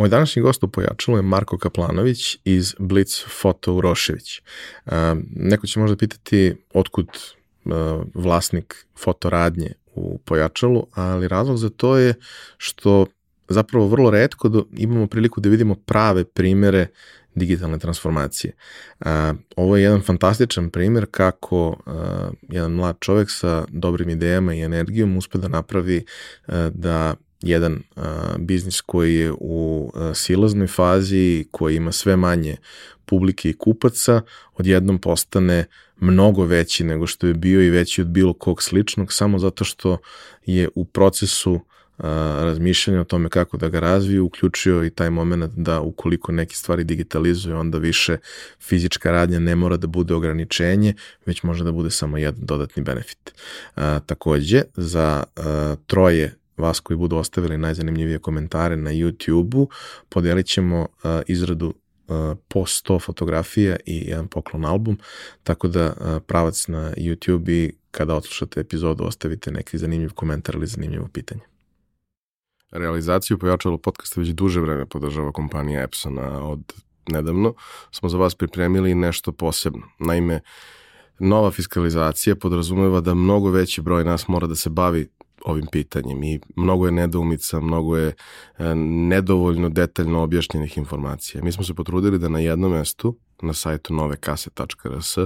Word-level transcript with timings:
Moj 0.00 0.08
današnji 0.08 0.42
gost 0.42 0.62
u 0.62 0.68
pojačalu 0.68 1.18
je 1.18 1.22
Marko 1.22 1.58
Kaplanović 1.58 2.38
iz 2.44 2.74
Blitz 2.78 3.24
Foto 3.40 3.74
Urošević. 3.74 4.40
Uh, 4.86 4.92
neko 5.36 5.66
će 5.66 5.80
možda 5.80 5.96
pitati 5.96 6.54
otkud 6.74 7.08
uh, 7.08 7.72
vlasnik 8.14 8.86
fotoradnje 8.98 9.72
u 9.94 10.18
pojačalu, 10.18 10.86
ali 10.94 11.28
razlog 11.28 11.56
za 11.56 11.70
to 11.70 11.96
je 11.96 12.14
što 12.56 13.06
zapravo 13.48 13.86
vrlo 13.86 14.10
redko 14.10 14.64
imamo 14.72 15.06
priliku 15.06 15.40
da 15.40 15.48
vidimo 15.48 15.74
prave 15.74 16.24
primere 16.24 16.86
digitalne 17.34 17.78
transformacije. 17.78 18.52
A, 19.00 19.34
ovo 19.56 19.76
je 19.76 19.82
jedan 19.82 20.00
fantastičan 20.00 20.70
primer 20.70 21.06
kako 21.10 21.76
jedan 22.48 22.72
mlad 22.72 22.96
čovek 23.00 23.30
sa 23.30 23.64
dobrim 23.68 24.08
idejama 24.08 24.54
i 24.54 24.60
energijom 24.60 25.16
uspe 25.16 25.38
da 25.38 25.48
napravi 25.48 26.04
da 26.70 27.14
jedan 27.42 27.82
a, 27.96 28.34
biznis 28.38 28.80
koji 28.80 29.14
je 29.14 29.32
u 29.40 29.92
a, 29.94 30.14
silaznoj 30.14 30.66
fazi, 30.66 31.44
koji 31.50 31.76
ima 31.76 31.92
sve 31.92 32.16
manje 32.16 32.56
publike 33.04 33.50
i 33.50 33.56
kupaca, 33.56 34.22
odjednom 34.54 34.98
postane 34.98 35.64
mnogo 36.00 36.44
veći 36.44 36.84
nego 36.84 37.06
što 37.06 37.26
je 37.26 37.34
bio 37.34 37.62
i 37.62 37.70
veći 37.70 38.00
od 38.00 38.08
bilo 38.08 38.32
kog 38.32 38.62
sličnog, 38.62 39.12
samo 39.12 39.38
zato 39.38 39.64
što 39.64 39.98
je 40.46 40.68
u 40.74 40.84
procesu 40.84 41.60
razmišljanja 42.42 43.00
o 43.00 43.04
tome 43.04 43.28
kako 43.28 43.56
da 43.56 43.68
ga 43.68 43.80
razviju, 43.80 44.24
uključio 44.24 44.84
i 44.84 44.90
taj 44.90 45.10
moment 45.10 45.52
da 45.56 45.80
ukoliko 45.80 46.32
neke 46.32 46.54
stvari 46.54 46.84
digitalizuje, 46.84 47.56
onda 47.56 47.78
više 47.78 48.16
fizička 48.60 49.10
radnja 49.10 49.38
ne 49.38 49.56
mora 49.56 49.76
da 49.76 49.86
bude 49.86 50.14
ograničenje, 50.14 50.94
već 51.26 51.42
može 51.42 51.64
da 51.64 51.72
bude 51.72 51.90
samo 51.90 52.18
jedan 52.18 52.40
dodatni 52.44 52.82
benefit. 52.82 53.34
A, 53.76 54.00
takođe, 54.06 54.62
za 54.76 55.24
a, 55.36 55.76
troje 55.86 56.39
vas 56.60 56.80
koji 56.80 56.96
budu 56.96 57.16
ostavili 57.16 57.58
najzanimljivije 57.58 58.18
komentare 58.18 58.76
na 58.76 58.90
YouTube-u, 58.90 59.68
podelit 60.08 60.46
ćemo 60.46 60.86
a, 61.02 61.22
izradu 61.26 61.74
po 62.48 62.60
100 62.60 63.02
fotografija 63.04 63.76
i 63.86 64.04
jedan 64.08 64.28
poklon 64.28 64.64
album, 64.64 64.98
tako 65.42 65.68
da 65.68 65.94
pravac 66.26 66.68
na 66.68 66.92
YouTube 66.96 67.50
i 67.50 67.72
kada 67.90 68.14
odslušate 68.14 68.60
epizodu 68.60 69.04
ostavite 69.04 69.50
neki 69.50 69.78
zanimljiv 69.78 70.12
komentar 70.12 70.54
ili 70.54 70.66
zanimljivo 70.66 71.08
pitanje. 71.12 71.40
Realizaciju 72.70 73.38
pojačalo 73.38 73.78
podcasta 73.78 74.20
već 74.20 74.28
duže 74.28 74.60
vreme 74.60 74.86
podržava 74.86 75.32
kompanija 75.32 75.82
Epsona 75.82 76.48
od 76.48 76.72
nedavno. 77.08 77.54
Smo 77.90 78.08
za 78.08 78.18
vas 78.18 78.34
pripremili 78.34 78.94
nešto 78.94 79.32
posebno. 79.32 79.82
Naime, 79.98 80.40
nova 81.18 81.50
fiskalizacija 81.50 82.36
podrazumeva 82.36 83.00
da 83.00 83.14
mnogo 83.14 83.50
veći 83.50 83.82
broj 83.82 84.04
nas 84.04 84.28
mora 84.28 84.46
da 84.46 84.54
se 84.54 84.70
bavi 84.70 85.08
ovim 85.44 85.66
pitanjem 85.72 86.22
i 86.22 86.40
mnogo 86.56 86.86
je 86.86 86.92
nedoumica, 86.92 87.60
mnogo 87.60 87.96
je 87.96 88.08
e, 88.08 88.74
nedovoljno 88.74 89.68
detaljno 89.68 90.22
objašnjenih 90.22 90.78
informacija. 90.78 91.44
Mi 91.44 91.52
smo 91.52 91.64
se 91.64 91.74
potrudili 91.74 92.18
da 92.18 92.28
na 92.28 92.38
jednom 92.38 92.72
mestu, 92.72 93.16
na 93.42 93.52
sajtu 93.52 93.94
novekase.rs, 93.94 95.18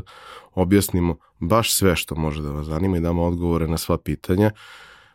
objasnimo 0.55 1.17
baš 1.41 1.75
sve 1.75 1.97
što 1.97 2.15
može 2.15 2.43
da 2.43 2.51
vas 2.51 2.67
zanima 2.67 2.97
i 2.97 3.01
damo 3.01 3.25
odgovore 3.25 3.69
na 3.69 3.79
sva 3.79 3.99
pitanja 3.99 4.51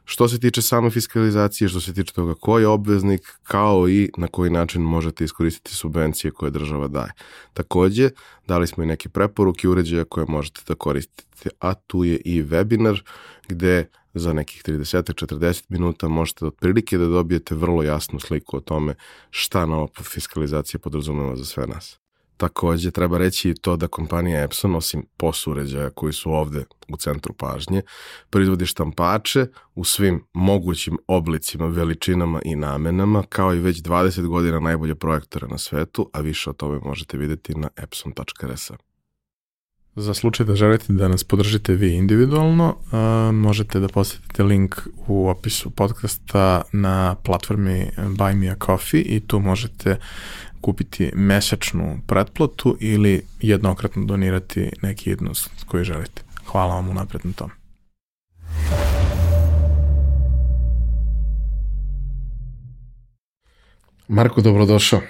što 0.10 0.28
se 0.28 0.40
tiče 0.40 0.62
same 0.62 0.90
fiskalizacije, 0.90 1.70
što 1.70 1.80
se 1.80 1.94
tiče 1.94 2.14
toga 2.14 2.34
ko 2.34 2.60
je 2.60 2.68
obveznik, 2.68 3.22
kao 3.44 3.90
i 3.90 4.10
na 4.18 4.28
koji 4.28 4.50
način 4.50 4.82
možete 4.82 5.24
iskoristiti 5.24 5.76
subvencije 5.76 6.32
koje 6.32 6.52
država 6.52 6.88
daje. 6.88 7.12
Takođe, 7.54 8.10
dali 8.48 8.68
smo 8.68 8.84
i 8.84 8.88
neke 8.88 9.10
preporuke 9.10 9.70
uređaja 9.70 10.04
koje 10.04 10.26
možete 10.30 10.62
da 10.68 10.76
koristite, 10.76 11.50
a 11.60 11.74
tu 11.74 12.04
je 12.04 12.18
i 12.26 12.44
webinar 12.44 13.02
gde 13.48 13.90
za 14.14 14.34
nekih 14.34 14.64
30-40 14.64 15.64
minuta 15.70 16.08
možete 16.08 16.46
otprilike 16.46 16.98
da 16.98 17.06
dobijete 17.06 17.56
vrlo 17.56 17.84
jasnu 17.84 18.20
sliku 18.20 18.58
o 18.58 18.60
tome 18.60 18.96
šta 19.30 19.66
nova 19.66 19.88
fiskalizacija 20.04 20.80
podrazumeva 20.80 21.36
za 21.36 21.46
sve 21.46 21.68
nas. 21.68 22.00
Takođe, 22.40 22.92
treba 22.92 23.18
reći 23.18 23.50
i 23.50 23.54
to 23.54 23.76
da 23.76 23.88
kompanija 23.88 24.44
Epson, 24.44 24.76
osim 24.76 25.06
POS 25.18 25.48
uređaja 25.48 25.90
koji 25.90 26.14
su 26.14 26.32
ovde 26.32 26.66
u 26.90 26.98
centru 26.98 27.34
pažnje, 27.34 27.82
proizvodi 28.30 28.66
štampače 28.66 29.46
u 29.76 29.84
svim 29.84 30.24
mogućim 30.34 30.98
oblicima, 31.08 31.68
veličinama 31.68 32.42
i 32.46 32.56
namenama, 32.56 33.24
kao 33.30 33.54
i 33.54 33.60
već 33.60 33.82
20 33.82 34.28
godina 34.28 34.60
najbolje 34.60 34.96
projektore 34.96 35.48
na 35.48 35.58
svetu, 35.58 36.10
a 36.14 36.22
više 36.22 36.50
o 36.50 36.54
tome 36.54 36.80
možete 36.80 37.18
videti 37.18 37.56
na 37.56 37.70
epson.rs. 37.78 38.72
Za 40.02 40.14
slučaj 40.14 40.46
da 40.46 40.56
želite 40.56 40.94
da 40.94 41.08
nas 41.08 41.24
podržite 41.24 41.74
vi 41.74 41.96
individualno, 41.96 42.76
uh, 42.76 43.36
možete 43.36 43.80
da 43.80 43.88
posetite 43.88 44.44
link 44.44 44.76
u 45.08 45.30
opisu 45.30 45.70
podcasta 45.70 46.62
na 46.72 47.16
platformi 47.16 47.92
Buy 47.98 48.36
Me 48.36 48.50
A 48.50 48.56
Coffee 48.66 49.02
i 49.02 49.20
tu 49.20 49.40
možete 49.40 49.98
kupiti 50.62 51.12
mesečnu 51.16 52.00
pretplatu 52.08 52.78
ili 52.80 53.22
jednokratno 53.42 54.06
donirati 54.06 54.72
neki 54.82 55.10
jednost 55.10 55.52
koji 55.66 55.84
želite. 55.84 56.22
Hvala 56.46 56.76
vam 56.76 56.90
unapred 56.90 57.22
na 57.26 57.32
tom. 57.34 57.50
Marko, 64.08 64.42
dobrodošao. 64.42 65.02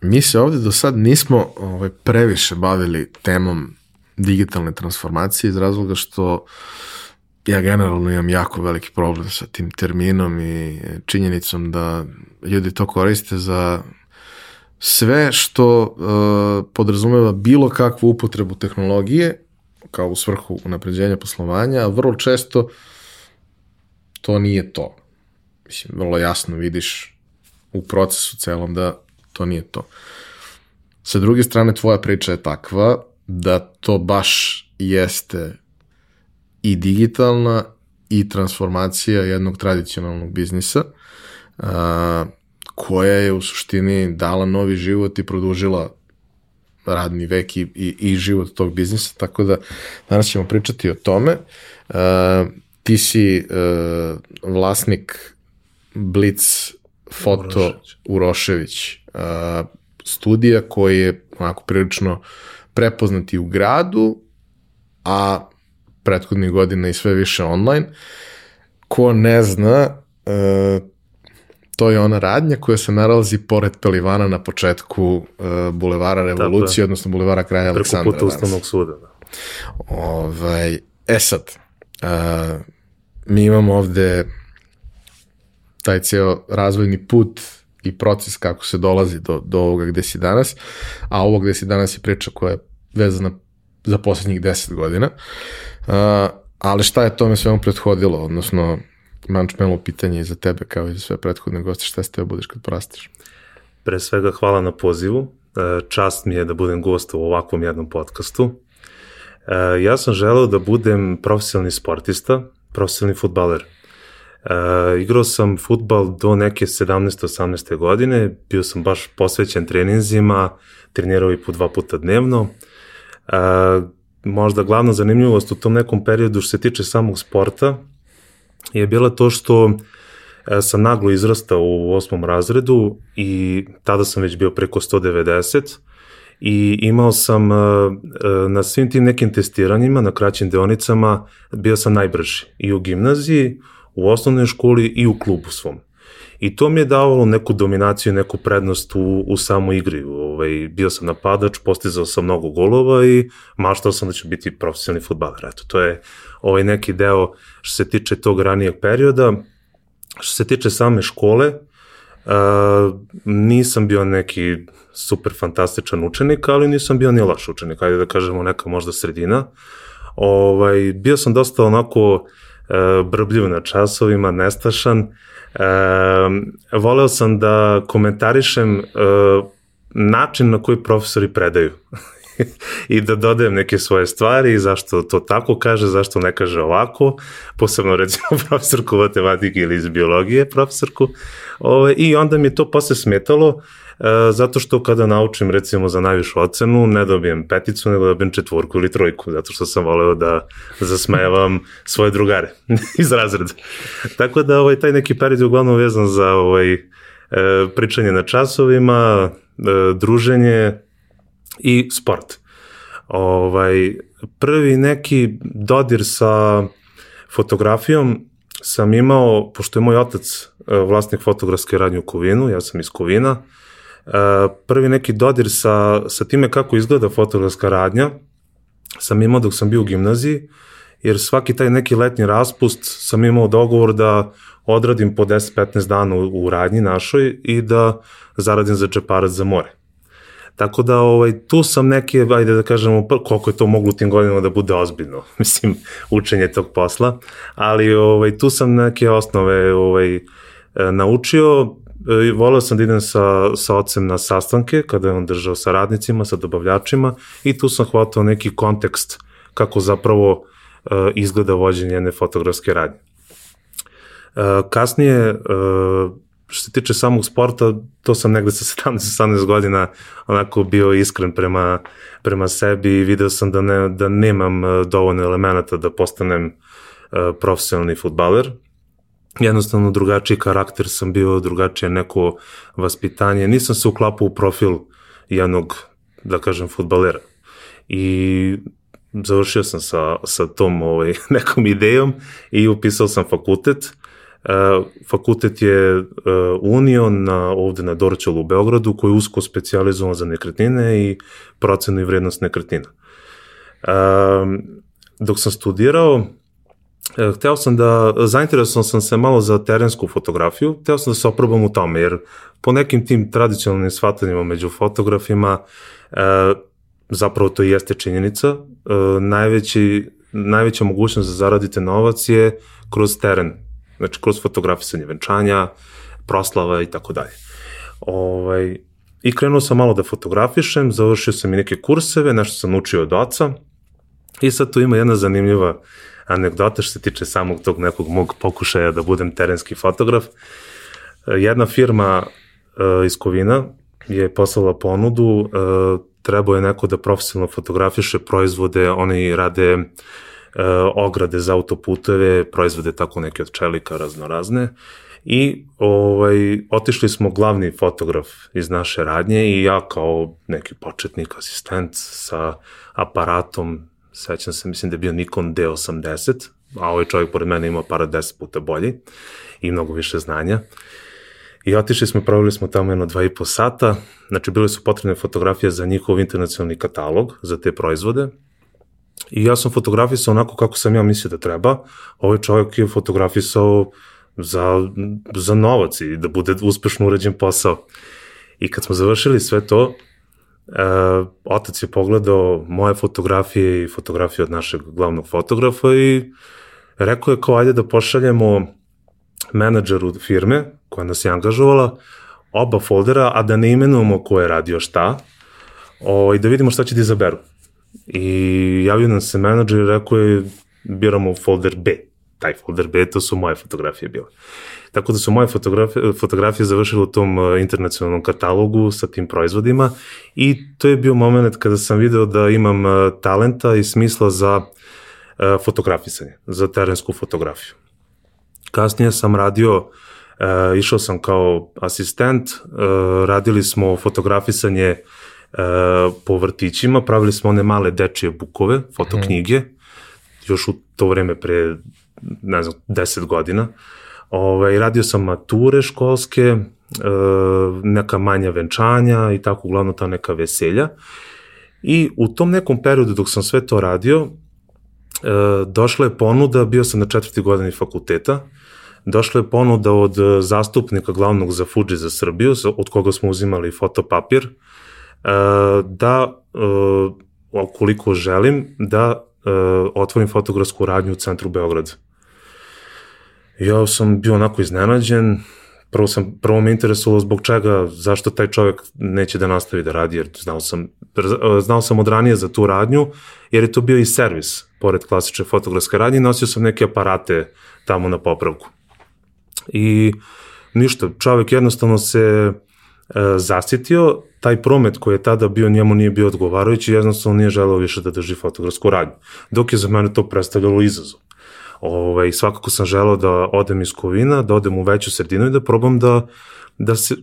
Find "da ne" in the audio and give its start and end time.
273.50-273.88, 403.42-403.72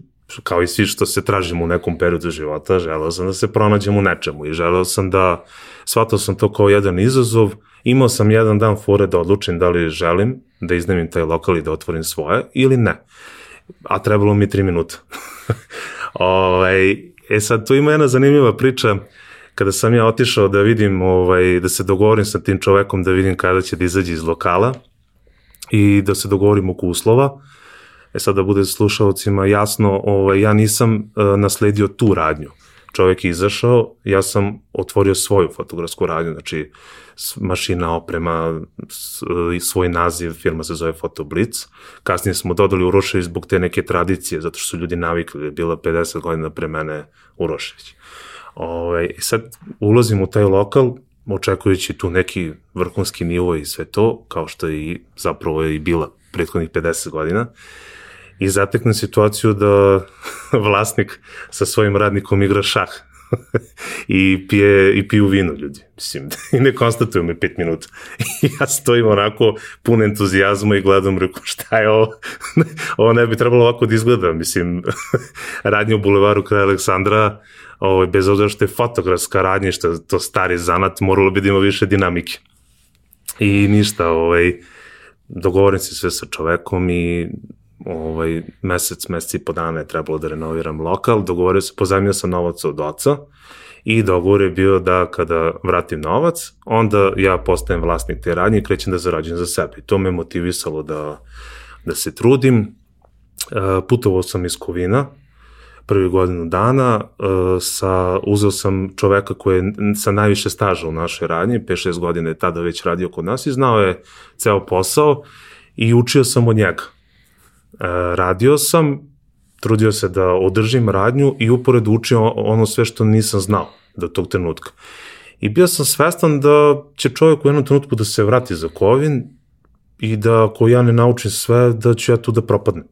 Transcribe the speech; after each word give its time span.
kao 0.43 0.61
i 0.61 0.67
svi 0.67 0.85
što 0.85 1.05
se 1.05 1.23
tražimo 1.23 1.63
u 1.63 1.67
nekom 1.67 1.97
periodu 1.97 2.29
života, 2.29 2.79
želao 2.79 3.11
sam 3.11 3.31
da 3.31 3.33
se 3.33 3.51
pronađem 3.53 3.97
u 3.97 4.01
nečemu 4.01 4.45
i 4.45 4.53
želao 4.53 4.83
sam 4.85 5.09
da, 5.09 5.45
shvatao 5.85 6.19
sam 6.19 6.35
to 6.35 6.51
kao 6.51 6.69
jedan 6.69 6.99
izazov, 6.99 7.55
imao 7.83 8.09
sam 8.09 8.31
jedan 8.31 8.59
dan 8.59 8.75
fore 8.75 9.07
da 9.07 9.19
odlučim 9.19 9.59
da 9.59 9.69
li 9.69 9.89
želim 9.89 10.41
da 10.61 10.75
iznemim 10.75 11.11
taj 11.11 11.23
lokal 11.23 11.57
i 11.57 11.61
da 11.61 11.71
otvorim 11.71 12.03
svoje 12.03 12.43
ili 12.53 12.77
ne. 12.77 12.99
A 13.83 13.99
trebalo 13.99 14.33
mi 14.33 14.49
tri 14.49 14.63
minuta. 14.63 14.95
ovaj, 16.13 17.12
e 17.29 17.39
sad, 17.39 17.67
tu 17.67 17.75
ima 17.75 17.91
jedna 17.91 18.07
zanimljiva 18.07 18.57
priča, 18.57 18.95
kada 19.55 19.71
sam 19.71 19.93
ja 19.93 20.05
otišao 20.05 20.47
da 20.47 20.61
vidim, 20.61 21.01
ovaj, 21.01 21.59
da 21.59 21.69
se 21.69 21.83
dogovorim 21.83 22.25
sa 22.25 22.39
tim 22.39 22.59
čovekom, 22.59 23.03
da 23.03 23.11
vidim 23.11 23.37
kada 23.37 23.61
će 23.61 23.75
da 23.75 23.85
izađe 23.85 24.13
iz 24.13 24.23
lokala 24.23 24.73
i 25.71 26.01
da 26.01 26.15
se 26.15 26.27
dogovorim 26.27 26.69
oko 26.69 26.87
uslova, 26.87 27.41
e 28.13 28.19
sad 28.19 28.35
da 28.35 28.43
bude 28.43 28.65
slušalcima 28.65 29.45
jasno, 29.45 30.01
ovaj, 30.03 30.41
ja 30.41 30.53
nisam 30.53 30.95
uh, 30.95 31.39
nasledio 31.39 31.87
tu 31.87 32.13
radnju. 32.13 32.49
Čovek 32.93 33.25
je 33.25 33.29
izašao, 33.29 33.95
ja 34.03 34.21
sam 34.21 34.59
otvorio 34.73 35.15
svoju 35.15 35.49
fotografsku 35.55 36.05
radnju, 36.05 36.33
znači 36.33 36.71
mašina, 37.35 37.95
oprema, 37.95 38.61
svoj 39.59 39.89
naziv, 39.89 40.31
firma 40.33 40.63
se 40.63 40.75
zove 40.75 40.93
Fotoblitz. 40.93 41.65
Kasnije 42.03 42.33
smo 42.33 42.53
dodali 42.53 42.83
Urošević 42.83 43.25
zbog 43.25 43.47
te 43.47 43.59
neke 43.59 43.85
tradicije, 43.85 44.41
zato 44.41 44.59
što 44.59 44.67
su 44.67 44.77
ljudi 44.77 44.95
navikli, 44.95 45.51
bila 45.51 45.77
50 45.77 46.21
godina 46.21 46.49
pre 46.49 46.67
mene 46.67 47.05
Urošević. 47.37 47.95
Ovaj, 48.55 49.09
sad 49.19 49.57
ulazim 49.79 50.21
u 50.21 50.27
taj 50.27 50.43
lokal, 50.43 50.95
očekujući 51.25 51.93
tu 51.93 52.09
neki 52.09 52.51
vrhunski 52.73 53.25
nivo 53.25 53.55
i 53.55 53.65
sve 53.65 53.85
to, 53.85 54.25
kao 54.27 54.47
što 54.47 54.67
je 54.67 54.77
i 54.77 55.01
zapravo 55.17 55.63
je 55.63 55.75
i 55.75 55.79
bila 55.79 56.11
prethodnih 56.31 56.69
50 56.69 57.09
godina. 57.09 57.47
I 58.39 58.49
zateknem 58.49 58.93
situaciju 58.93 59.53
da 59.53 60.05
vlasnik 60.65 61.19
sa 61.49 61.65
svojim 61.65 61.97
radnikom 61.97 62.43
igra 62.43 62.63
šah 62.63 62.89
i 64.07 64.45
pije 64.49 64.97
i 64.97 65.07
piju 65.07 65.27
vino 65.27 65.53
ljudi. 65.53 65.79
Mislim, 65.95 66.29
i 66.57 66.59
ne 66.59 66.75
konstatuju 66.75 67.23
me 67.23 67.39
pet 67.39 67.57
minuta. 67.57 67.87
I 68.41 68.49
ja 68.59 68.67
stojim 68.67 69.07
onako 69.07 69.55
pun 69.83 70.03
entuzijazma 70.03 70.75
i 70.75 70.81
gledam, 70.81 71.17
reku, 71.17 71.39
šta 71.43 71.77
je 71.77 71.89
ovo? 71.89 72.07
ovo 72.97 73.13
ne 73.13 73.27
bi 73.27 73.35
trebalo 73.35 73.63
ovako 73.63 73.85
da 73.85 73.95
izgleda. 73.95 74.33
Mislim, 74.33 74.83
radnje 75.63 75.95
u 75.95 75.99
bulevaru 75.99 76.43
kraja 76.43 76.63
Aleksandra, 76.63 77.41
ovaj, 77.79 78.07
bez 78.07 78.27
obzira 78.27 78.49
što 78.49 78.63
je 78.63 78.69
fotografska 78.69 79.41
radnja, 79.41 79.71
što 79.71 79.91
je 79.91 80.07
to 80.07 80.19
stari 80.19 80.57
zanat, 80.57 81.01
moralo 81.01 81.31
bi 81.31 81.41
da 81.41 81.49
ima 81.49 81.59
više 81.59 81.85
dinamike. 81.85 82.39
I 83.39 83.67
ništa, 83.67 84.07
ovaj, 84.07 84.53
dogovorim 85.27 85.79
se 85.79 85.95
sve 85.95 86.11
sa 86.11 86.25
čovekom 86.25 86.89
i 86.89 87.29
ovaj, 87.85 88.41
mesec, 88.61 89.07
mesec 89.09 89.33
i 89.33 89.45
po 89.45 89.53
dana 89.53 89.79
je 89.79 89.87
trebalo 89.87 90.17
da 90.17 90.27
renoviram 90.27 90.81
lokal, 90.81 91.23
dogovorio 91.23 91.61
se, 91.61 91.73
pozajmio 91.77 92.13
sam 92.13 92.29
novac 92.29 92.65
od 92.65 92.79
oca 92.79 93.17
i 93.83 94.03
dogovor 94.03 94.41
je 94.41 94.49
bio 94.49 94.79
da 94.79 95.11
kada 95.11 95.51
vratim 95.63 96.01
novac, 96.01 96.53
onda 96.65 97.11
ja 97.17 97.37
postajem 97.37 97.81
vlasnik 97.81 98.23
te 98.23 98.35
radnje 98.35 98.57
i 98.57 98.63
krećem 98.63 98.91
da 98.91 98.97
zarađujem 98.97 99.37
za 99.37 99.45
sebe. 99.45 99.73
I 99.77 99.81
to 99.81 99.97
me 99.97 100.11
motivisalo 100.11 100.83
da, 100.83 101.21
da 101.85 101.95
se 101.95 102.15
trudim. 102.15 102.75
E, 103.51 103.81
putovao 103.89 104.23
sam 104.23 104.45
iz 104.45 104.57
Kovina, 104.57 105.05
prvi 105.85 106.09
godinu 106.09 106.45
dana, 106.45 107.01
e, 107.01 107.23
sa, 107.59 108.19
uzeo 108.27 108.51
sam 108.51 108.95
čoveka 108.95 109.33
koji 109.33 109.57
je 109.57 109.73
sa 109.95 110.11
najviše 110.11 110.49
staža 110.49 110.87
u 110.87 110.91
našoj 110.91 111.27
radnji, 111.27 111.59
5-6 111.59 111.99
godina 111.99 112.29
je 112.29 112.39
tada 112.39 112.61
već 112.61 112.83
radio 112.83 113.09
kod 113.09 113.25
nas 113.25 113.45
i 113.45 113.51
znao 113.51 113.79
je 113.79 114.01
ceo 114.37 114.65
posao 114.65 115.23
i 115.75 115.93
učio 115.93 116.23
sam 116.23 116.47
od 116.47 116.55
njega. 116.55 116.83
E, 117.79 118.15
radio 118.15 118.57
sam, 118.57 118.99
trudio 119.59 119.91
se 119.91 120.09
da 120.09 120.27
održim 120.27 120.89
radnju 120.89 121.35
i 121.39 121.49
upored 121.49 121.87
učio 121.87 122.27
ono 122.29 122.65
sve 122.65 122.85
što 122.85 123.05
nisam 123.05 123.39
znao 123.39 123.69
do 123.95 124.07
tog 124.07 124.27
trenutka. 124.27 124.71
I 125.39 125.49
bio 125.49 125.67
sam 125.67 125.85
svestan 125.85 126.39
da 126.39 126.83
će 126.95 127.09
čovjek 127.09 127.45
u 127.45 127.47
jednom 127.47 127.65
trenutku 127.65 127.95
da 127.95 128.03
se 128.03 128.23
vrati 128.23 128.55
za 128.55 128.67
kovin 128.67 129.23
i 129.99 130.17
da 130.17 130.45
ako 130.45 130.67
ja 130.67 130.81
ne 130.81 130.93
naučim 130.93 131.31
sve, 131.31 131.73
da 131.73 131.93
ću 131.93 132.11
ja 132.11 132.17
tu 132.17 132.31
da 132.31 132.41
propadnem. 132.41 132.85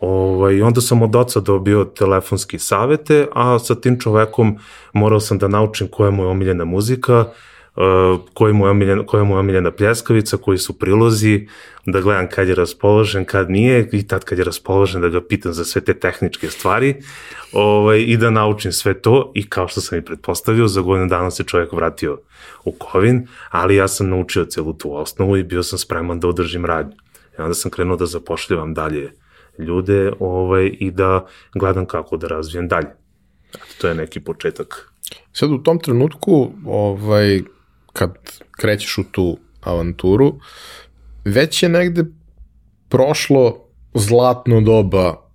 Ovaj, 0.00 0.62
onda 0.62 0.80
sam 0.80 1.02
od 1.02 1.16
oca 1.16 1.40
dobio 1.40 1.84
telefonski 1.84 2.58
savete, 2.58 3.26
a 3.32 3.58
sa 3.58 3.74
tim 3.74 4.00
čovekom 4.00 4.58
morao 4.92 5.20
sam 5.20 5.38
da 5.38 5.48
naučim 5.48 5.88
koja 5.90 6.06
je 6.06 6.10
moja 6.10 6.30
omiljena 6.30 6.64
muzika, 6.64 7.20
uh, 7.20 7.26
koja, 8.34 8.48
je 8.48 8.52
moja 8.52 8.70
omiljena, 8.70 9.06
koja 9.06 9.20
je 9.20 9.24
moja 9.24 9.40
omiljena 9.40 9.70
pljeskavica, 9.70 10.36
koji 10.36 10.58
su 10.58 10.78
prilozi, 10.78 11.48
da 11.86 12.00
gledam 12.00 12.28
kad 12.28 12.48
je 12.48 12.54
raspoložen, 12.54 13.24
kad 13.24 13.50
nije 13.50 13.88
i 13.92 14.06
tad 14.06 14.24
kad 14.24 14.38
je 14.38 14.44
raspoložen 14.44 15.00
da 15.00 15.08
ga 15.08 15.20
pitam 15.20 15.52
za 15.52 15.64
sve 15.64 15.80
te 15.80 15.94
tehničke 15.94 16.50
stvari 16.50 16.94
ovaj, 17.52 18.00
i 18.00 18.16
da 18.16 18.30
naučim 18.30 18.72
sve 18.72 18.94
to 18.94 19.32
i 19.34 19.48
kao 19.48 19.68
što 19.68 19.80
sam 19.80 19.98
i 19.98 20.04
pretpostavio, 20.04 20.68
za 20.68 20.80
godinu 20.80 21.08
dana 21.08 21.30
se 21.30 21.44
čovjek 21.44 21.72
vratio 21.72 22.18
u 22.64 22.72
Kovin, 22.72 23.26
ali 23.50 23.76
ja 23.76 23.88
sam 23.88 24.08
naučio 24.08 24.44
celu 24.44 24.72
tu 24.72 24.96
osnovu 24.96 25.36
i 25.36 25.44
bio 25.44 25.62
sam 25.62 25.78
spreman 25.78 26.20
da 26.20 26.28
održim 26.28 26.64
radnju. 26.64 26.96
I 27.38 27.42
onda 27.42 27.54
sam 27.54 27.70
krenuo 27.70 27.96
da 27.96 28.06
zapošljavam 28.06 28.74
dalje 28.74 29.12
ljude 29.58 30.12
ovaj, 30.20 30.70
i 30.80 30.90
da 30.90 31.26
gledam 31.54 31.86
kako 31.86 32.16
da 32.16 32.26
razvijem 32.26 32.68
dalje. 32.68 32.88
To 33.80 33.88
je 33.88 33.94
neki 33.94 34.20
početak. 34.20 34.92
Sad 35.32 35.50
u 35.50 35.58
tom 35.58 35.78
trenutku, 35.78 36.50
ovaj, 36.66 37.42
kad 37.96 38.14
krećeš 38.50 38.98
u 38.98 39.04
tu 39.04 39.38
avanturu, 39.60 40.34
već 41.24 41.62
je 41.62 41.68
negde 41.68 42.04
prošlo 42.88 43.64
zlatno 43.94 44.60
doba 44.60 45.26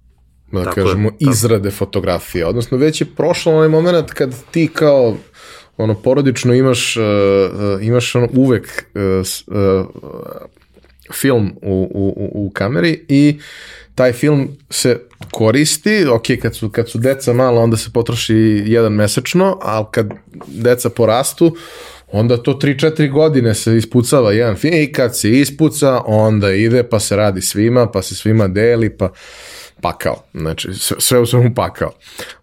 da 0.51 0.63
tako 0.63 0.75
kažemo, 0.75 1.09
je, 1.09 1.15
izrade 1.31 1.69
tako. 1.69 1.77
fotografije. 1.77 2.45
Odnosno, 2.45 2.77
već 2.77 3.01
je 3.01 3.07
prošlo 3.15 3.55
onaj 3.55 3.69
moment 3.69 4.11
kad 4.11 4.35
ti 4.51 4.69
kao 4.73 5.15
ono 5.77 5.93
porodično 5.93 6.53
imaš 6.53 6.97
uh, 6.97 7.03
imaš 7.81 8.15
ono 8.15 8.27
uvek 8.33 8.85
uh, 8.95 9.01
uh, 9.47 9.85
film 11.13 11.51
u, 11.61 11.91
u, 11.93 12.31
u 12.33 12.51
kameri 12.53 13.05
i 13.07 13.39
taj 13.95 14.13
film 14.13 14.57
se 14.69 14.99
koristi, 15.31 16.05
ok, 16.05 16.23
kad 16.41 16.55
su, 16.55 16.69
kad 16.69 16.89
su 16.89 16.97
deca 16.97 17.33
mala, 17.33 17.61
onda 17.61 17.77
se 17.77 17.89
potroši 17.93 18.63
jedan 18.65 18.93
mesečno, 18.93 19.57
ali 19.61 19.85
kad 19.91 20.09
deca 20.47 20.89
porastu, 20.89 21.55
onda 22.11 22.37
to 22.37 22.53
3-4 22.53 23.11
godine 23.11 23.55
se 23.55 23.77
ispucava 23.77 24.31
jedan 24.31 24.55
film 24.55 24.73
i 24.75 24.91
kad 24.91 25.17
se 25.17 25.31
ispuca, 25.31 26.01
onda 26.05 26.51
ide 26.51 26.83
pa 26.83 26.99
se 26.99 27.15
radi 27.15 27.41
svima, 27.41 27.87
pa 27.87 28.01
se 28.01 28.15
svima 28.15 28.47
deli, 28.47 28.97
pa 28.97 29.11
pakao. 29.81 30.23
Znači, 30.33 30.69
sve 30.99 31.19
u 31.19 31.25
svemu 31.25 31.53
pakao. 31.55 31.91